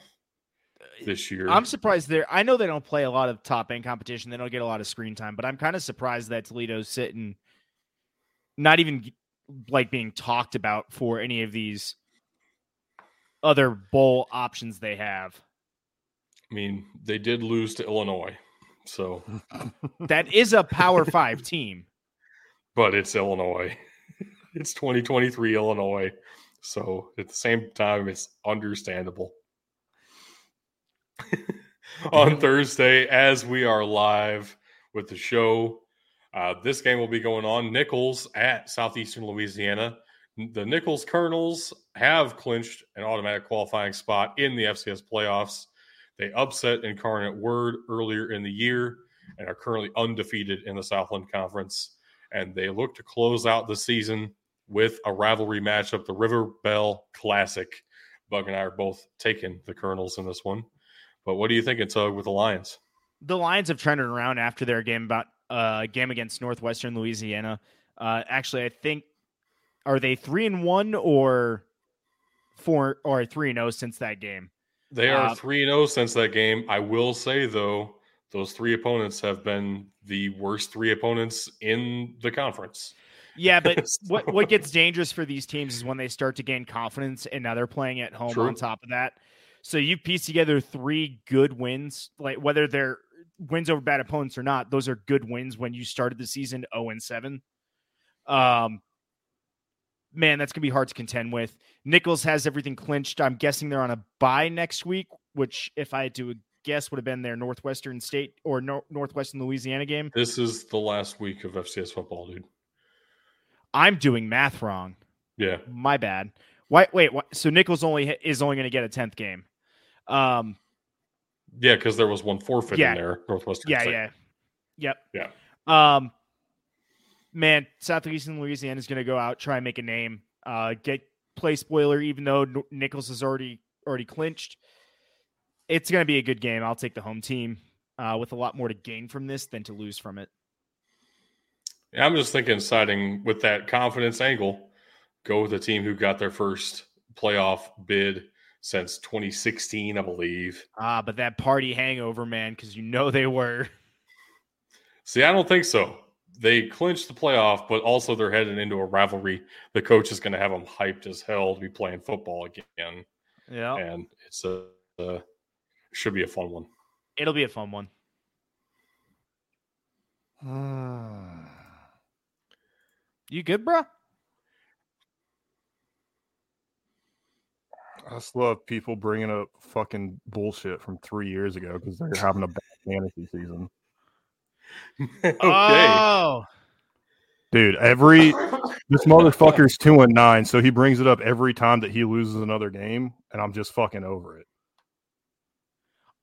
this 1.05 1.30
year. 1.30 1.48
I'm 1.48 1.64
surprised 1.64 2.09
they're. 2.09 2.26
I 2.32 2.43
know 2.43 2.56
they 2.56 2.66
don't 2.66 2.85
play 2.85 3.05
a 3.05 3.10
lot 3.10 3.28
of 3.28 3.43
top 3.43 3.70
end 3.70 3.85
competition. 3.85 4.30
They 4.30 4.36
don't 4.36 4.51
get 4.51 4.62
a 4.62 4.66
lot 4.66 4.80
of 4.80 4.86
screen 4.86 5.14
time, 5.14 5.36
but 5.36 5.44
I'm 5.44 5.56
kind 5.56 5.76
of 5.76 5.82
surprised 5.82 6.30
that 6.30 6.47
Toledo's 6.47 6.89
sitting, 6.89 7.36
not 8.56 8.80
even 8.80 9.12
like 9.70 9.90
being 9.90 10.12
talked 10.12 10.54
about 10.54 10.92
for 10.92 11.20
any 11.20 11.42
of 11.42 11.52
these 11.52 11.94
other 13.42 13.70
bowl 13.70 14.28
options 14.32 14.78
they 14.78 14.96
have. 14.96 15.40
I 16.50 16.54
mean, 16.54 16.86
they 17.04 17.18
did 17.18 17.42
lose 17.42 17.74
to 17.76 17.84
Illinois, 17.86 18.36
so 18.84 19.22
That 20.00 20.32
is 20.32 20.52
a 20.52 20.64
Power 20.64 21.04
Five 21.04 21.42
team. 21.42 21.86
but 22.74 22.94
it's 22.94 23.14
Illinois. 23.14 23.76
It's 24.54 24.72
2023 24.74 25.54
Illinois. 25.54 26.10
So 26.62 27.10
at 27.18 27.28
the 27.28 27.34
same 27.34 27.70
time, 27.74 28.08
it's 28.08 28.28
understandable. 28.46 29.30
On 32.12 32.40
Thursday, 32.40 33.06
as 33.06 33.44
we 33.44 33.64
are 33.64 33.84
live 33.84 34.56
with 34.94 35.06
the 35.08 35.16
show, 35.16 35.80
uh, 36.39 36.55
this 36.62 36.81
game 36.81 37.01
will 37.01 37.09
be 37.09 37.19
going 37.19 37.44
on. 37.44 37.73
Nicholls 37.73 38.28
at 38.36 38.70
Southeastern 38.70 39.27
Louisiana. 39.27 39.98
The 40.52 40.65
Nicholls 40.65 41.05
Colonels 41.05 41.74
have 41.97 42.36
clinched 42.36 42.85
an 42.94 43.02
automatic 43.02 43.44
qualifying 43.44 43.93
spot 43.93 44.39
in 44.39 44.55
the 44.55 44.66
FCS 44.66 45.02
playoffs. 45.12 45.66
They 46.16 46.31
upset 46.32 46.85
Incarnate 46.85 47.36
Word 47.36 47.78
earlier 47.89 48.31
in 48.31 48.44
the 48.44 48.51
year 48.51 48.98
and 49.39 49.48
are 49.48 49.55
currently 49.56 49.90
undefeated 49.97 50.60
in 50.66 50.77
the 50.77 50.82
Southland 50.82 51.31
Conference. 51.32 51.97
And 52.31 52.55
they 52.55 52.69
look 52.69 52.94
to 52.94 53.02
close 53.02 53.44
out 53.44 53.66
the 53.66 53.74
season 53.74 54.32
with 54.69 55.01
a 55.06 55.12
rivalry 55.12 55.60
matchup, 55.60 56.06
the 56.06 56.15
River 56.15 56.51
Bell 56.62 57.06
Classic. 57.15 57.82
Bug 58.31 58.47
and 58.47 58.55
I 58.55 58.60
are 58.60 58.70
both 58.70 59.05
taking 59.19 59.59
the 59.66 59.74
Colonels 59.74 60.19
in 60.19 60.27
this 60.27 60.44
one. 60.44 60.62
But 61.27 61.35
what 61.35 61.48
do 61.48 61.56
you 61.56 61.62
think, 61.62 61.81
Tug, 61.89 62.15
with 62.15 62.27
the 62.27 62.31
Lions? 62.31 62.78
the 63.23 63.36
Lions 63.36 63.69
have 63.69 63.81
trended 63.81 64.06
around 64.06 64.39
after 64.39 64.65
their 64.65 64.82
game 64.82 65.05
about 65.05 65.27
uh 65.50 65.86
game 65.86 66.10
against 66.10 66.40
Northwestern 66.40 66.94
Louisiana. 66.94 67.60
Uh 67.96 68.22
actually 68.28 68.64
I 68.64 68.68
think 68.68 69.04
are 69.86 69.98
they 69.98 70.14
three 70.16 70.46
and 70.46 70.62
one 70.62 70.94
or 70.94 71.64
four 72.56 72.98
or 73.04 73.24
three 73.24 73.50
and 73.50 73.56
zero 73.56 73.70
since 73.70 73.98
that 73.98 74.20
game? 74.20 74.50
They 74.90 75.08
are 75.10 75.28
Uh, 75.28 75.34
three 75.34 75.62
and 75.62 75.70
zero 75.70 75.86
since 75.86 76.14
that 76.14 76.32
game. 76.32 76.64
I 76.68 76.78
will 76.78 77.14
say 77.14 77.46
though, 77.46 77.96
those 78.30 78.52
three 78.52 78.74
opponents 78.74 79.20
have 79.20 79.42
been 79.42 79.86
the 80.04 80.30
worst 80.30 80.72
three 80.72 80.92
opponents 80.92 81.50
in 81.60 82.16
the 82.22 82.30
conference. 82.30 82.94
Yeah, 83.36 83.60
but 83.60 83.86
what 84.08 84.30
what 84.32 84.48
gets 84.48 84.70
dangerous 84.70 85.12
for 85.12 85.24
these 85.24 85.46
teams 85.46 85.76
is 85.76 85.84
when 85.84 85.96
they 85.96 86.08
start 86.08 86.36
to 86.36 86.42
gain 86.42 86.64
confidence 86.64 87.26
and 87.26 87.42
now 87.42 87.54
they're 87.54 87.66
playing 87.66 88.00
at 88.00 88.12
home 88.12 88.32
True. 88.32 88.46
on 88.48 88.54
top 88.54 88.82
of 88.82 88.90
that. 88.90 89.14
So 89.62 89.78
you 89.78 89.96
piece 89.96 90.24
together 90.26 90.60
three 90.60 91.20
good 91.26 91.58
wins, 91.58 92.10
like 92.18 92.36
whether 92.38 92.66
they're 92.66 92.98
wins 93.39 93.70
over 93.70 93.81
bad 93.81 94.01
opponents 94.01 94.36
or 94.39 94.43
not, 94.43 94.70
those 94.70 94.89
are 94.89 94.97
good 95.06 95.28
wins 95.28 95.56
when 95.56 95.74
you 95.74 95.85
started 95.85 96.19
the 96.19 96.27
season 96.27 96.65
0 96.74 96.90
and 96.90 97.02
7. 97.02 97.43
Um 98.27 98.82
man, 100.12 100.39
that's 100.39 100.52
gonna 100.52 100.62
be 100.62 100.70
hard 100.70 100.89
to 100.89 100.94
contend 100.94 101.32
with. 101.32 101.56
Nicholls 101.85 102.23
has 102.24 102.47
everything 102.47 102.77
clinched. 102.77 103.20
I'm 103.20 103.36
guessing 103.36 103.69
they're 103.69 103.82
on 103.82 103.90
a 103.90 104.05
bye 104.19 104.48
next 104.48 104.85
week, 104.86 105.06
which 105.35 105.70
if 105.77 105.94
I 105.94 106.05
had 106.05 106.15
to 106.16 106.35
guess 106.65 106.90
would 106.90 106.98
have 106.98 107.05
been 107.05 107.23
their 107.23 107.36
Northwestern 107.36 108.01
State 108.01 108.35
or 108.44 108.60
Nor- 108.60 108.85
Northwestern 108.90 109.40
Louisiana 109.40 109.86
game. 109.86 110.10
This 110.15 110.39
is 110.39 110.65
the 110.65 110.77
last 110.77 111.19
week 111.20 111.44
of 111.44 111.52
FCS 111.52 111.93
football, 111.93 112.27
dude. 112.27 112.44
I'm 113.73 113.97
doing 113.97 114.28
math 114.28 114.60
wrong. 114.60 114.97
Yeah, 115.36 115.59
My 115.69 115.97
bad. 115.97 116.32
Why? 116.69 116.89
Wait. 116.93 117.12
What, 117.12 117.35
so 117.35 117.48
Nicholls 117.48 117.85
only 117.85 118.16
is 118.23 118.43
only 118.43 118.56
going 118.56 118.65
to 118.65 118.70
get 118.70 118.85
a 118.85 118.89
tenth 118.89 119.16
game. 119.16 119.44
Um. 120.09 120.56
Yeah, 121.60 121.74
because 121.76 121.96
there 121.96 122.06
was 122.06 122.22
one 122.22 122.38
forfeit 122.40 122.78
Yeah. 122.78 122.92
in 122.92 122.96
there. 122.96 123.20
Northwestern. 123.28 123.70
Yeah. 123.70 123.80
State. 123.82 123.92
Yeah. 123.92 124.10
Yep. 124.78 124.96
Yeah. 125.14 125.94
Um. 125.96 126.12
Man, 127.32 127.66
Southeastern 127.78 128.40
Louisiana 128.40 128.78
is 128.78 128.86
going 128.86 128.96
to 128.96 129.04
go 129.04 129.18
out 129.18 129.38
try 129.38 129.56
and 129.56 129.64
make 129.64 129.78
a 129.78 129.82
name. 129.82 130.22
Uh, 130.44 130.74
get 130.82 131.02
play 131.36 131.56
spoiler. 131.56 132.00
Even 132.00 132.24
though 132.24 132.46
Nicholls 132.70 133.08
has 133.08 133.22
already 133.22 133.60
already 133.86 134.04
clinched, 134.04 134.56
it's 135.68 135.90
going 135.90 136.02
to 136.02 136.06
be 136.06 136.18
a 136.18 136.22
good 136.22 136.40
game. 136.40 136.62
I'll 136.62 136.74
take 136.74 136.94
the 136.94 137.02
home 137.02 137.20
team. 137.20 137.58
Uh, 137.98 138.16
with 138.16 138.30
a 138.30 138.36
lot 138.36 138.56
more 138.56 138.68
to 138.68 138.74
gain 138.74 139.08
from 139.08 139.26
this 139.26 139.46
than 139.46 139.64
to 139.64 139.72
lose 139.72 139.98
from 139.98 140.18
it. 140.18 140.28
Yeah, 141.92 142.06
I'm 142.06 142.14
just 142.14 142.30
thinking, 142.32 142.60
siding 142.60 143.24
with 143.24 143.40
that 143.40 143.66
confidence 143.66 144.20
angle, 144.20 144.70
go 145.24 145.42
with 145.42 145.50
the 145.50 145.58
team 145.58 145.82
who 145.82 145.94
got 145.94 146.16
their 146.16 146.30
first 146.30 146.84
playoff 147.16 147.62
bid 147.86 148.26
since 148.60 148.98
2016, 148.98 149.98
I 149.98 150.02
believe. 150.02 150.64
Ah, 150.76 151.01
but 151.02 151.16
that 151.16 151.39
party 151.39 151.72
hangover, 151.72 152.26
man, 152.26 152.52
because 152.52 152.76
you 152.76 152.82
know 152.82 153.10
they 153.10 153.26
were. 153.26 153.68
See, 155.05 155.22
I 155.22 155.32
don't 155.32 155.48
think 155.48 155.64
so. 155.64 155.98
They 156.40 156.68
clinched 156.68 157.09
the 157.09 157.14
playoff, 157.14 157.68
but 157.68 157.82
also 157.82 158.14
they're 158.14 158.30
heading 158.30 158.59
into 158.59 158.76
a 158.76 158.85
rivalry. 158.85 159.43
The 159.72 159.82
coach 159.82 160.12
is 160.12 160.20
going 160.20 160.32
to 160.35 160.39
have 160.39 160.51
them 160.52 160.64
hyped 160.66 161.06
as 161.06 161.20
hell 161.20 161.55
to 161.55 161.60
be 161.60 161.68
playing 161.68 162.01
football 162.01 162.44
again, 162.47 163.05
Yeah. 163.51 163.76
and 163.76 164.06
it's 164.26 164.44
a, 164.44 164.66
uh 164.98 165.18
should 165.94 166.14
be 166.14 166.22
a 166.22 166.28
fun 166.28 166.51
one. 166.51 166.66
It'll 167.16 167.32
be 167.35 167.44
a 167.44 167.48
fun 167.48 167.70
one. 167.70 167.89
You 173.30 173.43
good, 173.43 173.62
bro? 173.64 173.82
I 178.09 178.14
just 178.14 178.35
love 178.35 178.64
people 178.66 178.97
bringing 178.97 179.30
up 179.30 179.48
fucking 179.60 180.20
bullshit 180.26 180.80
from 180.80 180.98
three 180.98 181.28
years 181.28 181.56
ago 181.56 181.78
because 181.78 181.98
they're 181.98 182.10
having 182.16 182.43
a 182.43 182.48
bad 182.48 182.62
fantasy 182.86 183.26
season. 183.26 183.68
okay. 185.24 185.36
Oh, 185.40 186.44
Dude, 187.51 187.76
every 187.76 188.32
this 188.90 189.05
motherfucker's 189.06 189.78
two 189.78 190.01
and 190.01 190.12
nine, 190.12 190.44
so 190.44 190.60
he 190.60 190.68
brings 190.68 191.01
it 191.01 191.06
up 191.06 191.20
every 191.20 191.55
time 191.55 191.80
that 191.80 191.90
he 191.90 192.05
loses 192.05 192.36
another 192.36 192.68
game, 192.68 193.14
and 193.32 193.40
I'm 193.40 193.55
just 193.55 193.72
fucking 193.72 194.05
over 194.05 194.39
it. 194.39 194.47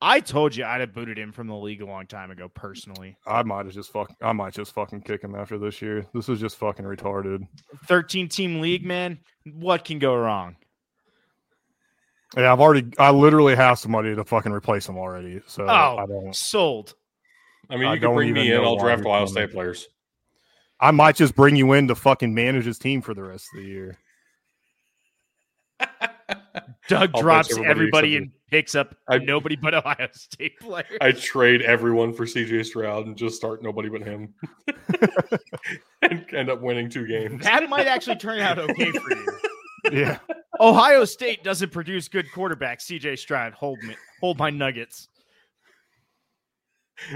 I 0.02 0.20
told 0.20 0.56
you 0.56 0.66
I'd 0.66 0.82
have 0.82 0.94
booted 0.94 1.18
him 1.18 1.32
from 1.32 1.48
the 1.48 1.56
league 1.56 1.82
a 1.82 1.86
long 1.86 2.06
time 2.06 2.30
ago, 2.30 2.48
personally. 2.54 3.18
I 3.26 3.42
might 3.42 3.66
have 3.66 3.74
just 3.74 3.92
fuck 3.92 4.14
I 4.22 4.34
might 4.34 4.54
just 4.54 4.74
fucking 4.74 5.02
kick 5.02 5.24
him 5.24 5.34
after 5.34 5.58
this 5.58 5.82
year. 5.82 6.06
This 6.14 6.30
is 6.30 6.40
just 6.40 6.58
fucking 6.58 6.86
retarded. 6.86 7.48
13 7.88 8.30
team 8.30 8.62
league, 8.62 8.86
man. 8.86 9.18
What 9.52 9.84
can 9.84 9.98
go 9.98 10.16
wrong? 10.16 10.56
Yeah, 12.36 12.52
I've 12.52 12.60
already 12.60 12.92
I 12.98 13.12
literally 13.12 13.56
have 13.56 13.80
somebody 13.80 14.16
to 14.16 14.24
fucking 14.26 14.52
replace 14.52 14.88
him 14.90 14.98
already. 14.98 15.42
So 15.48 15.64
Oh. 15.64 15.98
I 15.98 16.06
don't 16.06 16.36
Sold. 16.36 16.94
I 17.70 17.78
mean, 17.78 17.86
I 17.88 17.94
you 17.96 18.00
can 18.02 18.14
bring 18.14 18.34
me 18.34 18.52
in. 18.52 18.62
I'll 18.62 18.78
draft 18.78 19.00
you're 19.04 19.10
Ohio 19.10 19.26
doing 19.26 19.32
State 19.32 19.52
players. 19.52 19.88
I 20.80 20.92
might 20.92 21.16
just 21.16 21.36
bring 21.36 21.56
you 21.56 21.72
in 21.74 21.88
to 21.88 21.96
fucking 21.96 22.34
manage 22.34 22.66
his 22.66 22.78
team 22.78 23.02
for 23.02 23.14
the 23.14 23.24
rest 23.24 23.48
of 23.56 23.62
the 23.64 23.68
year. 23.68 23.98
Dug 26.88 27.12
I'll 27.16 27.22
drops 27.22 27.52
everybody, 27.52 27.70
everybody 27.72 28.18
and 28.18 28.32
picks 28.52 28.76
up 28.76 28.96
I- 29.10 29.18
nobody 29.18 29.56
but 29.56 29.74
Ohio 29.74 30.08
State 30.14 30.60
players. 30.60 30.98
I 31.02 31.12
trade 31.14 31.62
everyone 31.64 32.14
for 32.14 32.26
CJ 32.26 32.66
Stroud 32.66 33.08
and 33.08 33.18
just 33.18 33.36
start 33.36 33.64
nobody 33.64 33.90
but 33.90 34.04
him, 34.04 34.34
and 36.04 36.26
end 36.34 36.50
up 36.50 36.62
winning 36.62 36.90
two 36.90 37.08
games. 37.08 37.44
that 37.44 37.68
might 37.70 37.88
actually 37.88 38.18
turn 38.18 38.40
out 38.40 38.60
okay 38.60 38.92
for 38.92 39.16
you. 39.16 39.26
Yeah. 39.92 40.20
Ohio 40.60 41.04
State 41.06 41.44
doesn't 41.44 41.72
produce 41.72 42.08
good 42.08 42.28
quarterbacks. 42.34 42.86
CJ 42.86 43.20
Stroud, 43.20 43.54
hold 43.54 43.80
me, 43.84 43.96
hold 44.22 44.38
my 44.38 44.50
nuggets, 44.50 45.10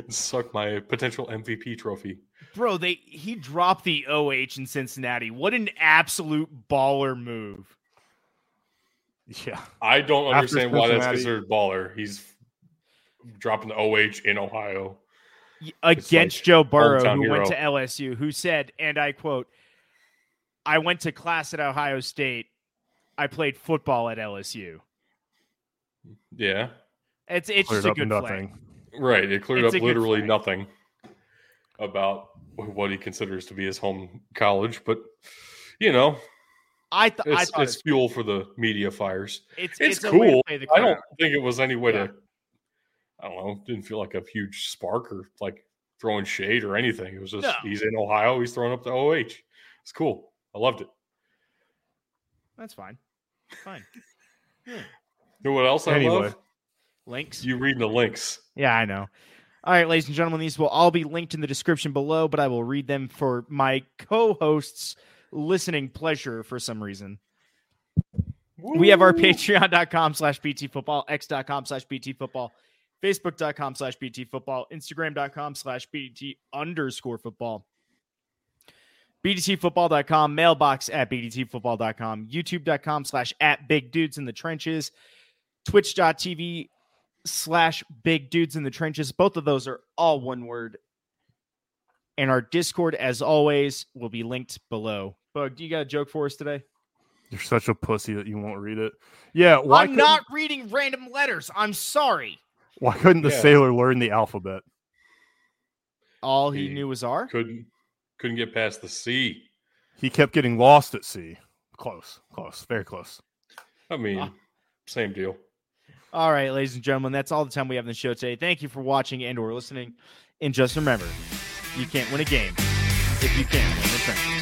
Suck 0.10 0.54
my 0.54 0.80
potential 0.80 1.28
MVP 1.28 1.78
trophy. 1.78 2.18
bro. 2.54 2.78
They 2.78 3.00
he 3.06 3.36
dropped 3.36 3.86
the 3.86 4.06
OH 4.08 4.58
in 4.58 4.66
Cincinnati. 4.66 5.32
What 5.32 5.54
an 5.54 5.70
absolute 5.80 6.50
baller 6.68 7.18
move! 7.18 7.76
Yeah. 9.46 9.62
I 9.82 10.02
don't 10.02 10.34
understand 10.34 10.72
why 10.72 10.90
that's 10.90 11.06
considered 11.06 11.50
baller. 11.50 11.96
He's 11.96 12.26
dropping 13.38 13.70
the 13.70 13.76
OH 13.76 14.26
in 14.26 14.38
Ohio. 14.38 14.98
Against 15.84 16.38
like 16.38 16.44
Joe 16.44 16.64
Burrow, 16.64 17.02
hometown 17.02 17.26
who 17.26 17.30
went 17.30 17.46
to. 17.48 17.56
LSU, 17.56 18.16
who 18.16 18.32
said, 18.32 18.72
and 18.80 18.98
I 18.98 19.12
quote, 19.12 19.48
I 20.66 20.80
went 20.80 21.02
to 21.02 21.12
class 21.12 21.54
at 21.54 21.60
Ohio 21.60 22.00
State. 22.00 22.48
I 23.20 23.28
played 23.28 23.58
football 23.58 24.10
at 24.10 24.18
LSU. 24.18 24.80
Yeah, 26.36 26.70
It's 27.28 27.50
it's 27.50 27.68
Cleared 27.68 27.84
just 27.84 27.88
a 27.88 27.92
up 27.92 27.98
good 27.98 28.08
flag. 28.10 28.24
nothing. 28.24 28.58
right. 29.00 29.30
It 29.30 29.44
cleared 29.44 29.66
It's 29.66 29.76
up 29.76 29.82
literally 29.82 30.20
flag. 30.20 30.28
nothing 30.28 30.68
about 31.80 32.30
what 32.56 32.92
he 32.92 32.98
considers 32.98 33.46
to 33.48 33.54
be 33.54 33.66
his 33.66 33.78
home 33.78 34.22
college, 34.36 34.82
but 34.86 35.00
you 35.80 35.92
know, 35.92 36.18
I, 36.92 37.10
th- 37.10 37.22
I 37.28 37.42
it's, 37.42 37.52
thought 37.52 37.64
it's 37.64 37.74
it's, 37.76 37.82
fuel 37.84 38.10
for 38.10 38.24
the 38.24 38.48
media 38.58 38.90
fires. 38.90 39.42
it's, 39.58 39.80
It's, 39.80 40.04
it's 40.04 40.06
a 40.06 40.18
way 40.18 40.42
to 40.48 40.66
cool. 40.66 40.76
I 40.76 40.80
don't 40.80 41.00
think 41.20 41.34
it 41.34 41.42
was 41.42 41.60
any 41.60 41.76
way 41.76 41.94
Yeah. 41.94 42.08
to. 42.08 42.14
I 43.22 43.28
don't 43.28 43.36
know. 43.36 43.64
Didn't 43.68 43.84
feel 43.84 44.00
like 44.00 44.16
a 44.16 44.24
huge 44.34 44.70
spark 44.70 45.12
or 45.12 45.30
like 45.42 45.66
throwing 46.00 46.24
shade 46.26 46.64
or 46.64 46.78
anything. 46.78 47.14
It 47.16 47.22
was 47.22 47.32
just 47.32 47.44
No. 47.44 47.52
he's 47.64 47.82
in 47.82 47.96
Ohio. 47.98 48.40
He's 48.40 48.54
throwing 48.54 48.72
up 48.72 48.84
the 48.84 48.92
OH. 48.92 49.36
It's 49.84 49.92
cool. 49.94 50.32
I 50.56 50.60
loved 50.60 50.80
it. 50.82 50.88
That's 52.58 52.74
fine. 52.74 52.98
Fine. 53.64 53.84
You 54.66 54.76
know 55.44 55.52
what 55.54 55.66
else 55.66 55.88
I 55.88 55.96
Anyway. 55.96 56.16
love? 56.16 56.36
Links. 57.06 57.44
You 57.44 57.58
reading 57.58 57.80
the 57.80 57.88
links. 57.88 58.40
Yeah, 58.56 58.74
I 58.76 58.86
know. 58.86 59.08
All 59.64 59.74
right, 59.74 59.88
ladies 59.88 60.08
and 60.08 60.16
gentlemen, 60.16 60.40
these 60.40 60.58
will 60.60 60.68
all 60.68 60.92
be 60.92 61.04
linked 61.04 61.34
in 61.34 61.42
the 61.42 61.48
description 61.48 61.92
below, 61.92 62.28
but 62.28 62.40
I 62.40 62.48
will 62.48 62.64
read 62.64 62.88
them 62.88 63.08
for 63.10 63.46
my 63.50 63.84
co-hosts' 63.98 64.96
listening 65.32 65.90
pleasure 65.90 66.44
for 66.44 66.60
some 66.60 66.82
reason. 66.82 67.20
We 68.58 68.90
have 68.90 69.02
our 69.02 69.14
Woo! 69.14 69.20
patreon.com 69.20 70.14
slash 70.14 70.40
bt 70.40 70.68
football, 70.68 71.06
x.com 71.08 71.66
slash 71.66 71.86
bt 71.86 72.14
football, 72.14 72.54
facebook.com 73.04 73.76
slash 73.76 73.96
bt 73.96 74.26
football, 74.26 74.68
instagram.com 74.72 75.56
slash 75.56 75.88
bt 75.88 76.38
underscore 76.54 77.18
football, 77.18 77.66
bdtfootball.com, 79.26 80.34
mailbox 80.36 80.90
at 80.90 81.10
bdtfootball.com, 81.10 82.28
youtube.com 82.28 83.06
slash 83.06 83.34
at 83.42 83.68
big 83.68 83.92
dudes 83.92 84.18
in 84.18 84.26
the 84.26 84.34
trenches, 84.34 84.92
twitch.tv 85.68 86.70
slash 87.26 87.84
big 88.04 88.30
dudes 88.30 88.56
in 88.56 88.64
the 88.64 88.72
trenches. 88.72 89.12
Both 89.12 89.36
of 89.38 89.46
those 89.46 89.68
are 89.68 89.82
all 89.98 90.22
one 90.22 90.46
word. 90.46 90.78
And 92.18 92.30
our 92.30 92.42
Discord, 92.42 92.96
as 92.96 93.22
always, 93.22 93.86
will 93.94 94.10
be 94.10 94.24
linked 94.24 94.60
below. 94.70 95.16
Bug, 95.34 95.56
do 95.56 95.64
you 95.64 95.70
got 95.70 95.80
a 95.82 95.86
joke 95.86 96.10
for 96.10 96.26
us 96.26 96.36
today? 96.36 96.64
You're 97.30 97.40
such 97.42 97.70
a 97.70 97.76
pussy 97.76 98.14
that 98.16 98.26
you 98.28 98.38
won't 98.40 98.60
read 98.60 98.78
it. 98.78 98.94
Yeah, 99.34 99.58
why 99.60 99.82
I'm 99.82 99.90
couldn't- 99.90 99.98
not 99.98 100.24
reading 100.32 100.68
random 100.70 101.10
letters. 101.12 101.52
I'm 101.56 101.74
sorry. 101.74 102.40
why 102.80 102.98
couldn't 102.98 103.22
the 103.24 103.30
Yeah. 103.30 103.42
sailor 103.42 103.74
learn 103.74 104.00
the 104.00 104.12
alphabet? 104.12 104.64
All 106.24 106.52
he 106.52 106.70
He 106.70 106.74
knew 106.74 106.88
was 106.88 107.04
R. 107.04 107.28
Couldn't 107.28 107.68
couldn't 108.20 108.36
get 108.38 108.54
past 108.54 108.82
the 108.82 108.90
sea. 108.90 109.44
He 109.98 110.10
kept 110.10 110.34
getting 110.34 110.58
lost 110.58 110.94
at 110.96 111.04
sea. 111.06 111.38
Close, 111.78 112.20
close, 112.34 112.66
very 112.68 112.84
close. 112.86 113.22
I 113.90 113.98
mean, 113.98 114.20
Ah. 114.20 114.30
same 114.88 115.14
deal. 115.14 115.36
All 116.12 116.32
right, 116.32 116.52
ladies 116.52 116.76
and 116.76 116.84
gentlemen, 116.84 117.12
that's 117.12 117.32
all 117.32 117.46
the 117.46 117.52
time 117.52 117.68
we 117.68 117.76
have 117.76 117.86
in 117.86 117.90
the 117.90 117.94
show 117.94 118.14
today. 118.14 118.36
Thank 118.36 118.62
you 118.62 118.68
for 118.70 118.82
watching 118.82 119.24
and 119.24 119.38
or 119.40 119.54
listening. 119.54 119.94
And 120.42 120.54
just 120.54 120.76
remember, 120.76 121.08
you 121.78 121.86
can't 121.86 122.10
win 122.12 122.22
a 122.22 122.26
game 122.26 122.54
if 122.58 123.38
you 123.38 123.46
can't 123.46 123.74
win 123.76 123.92
the 123.92 123.98
trenches. 124.00 124.39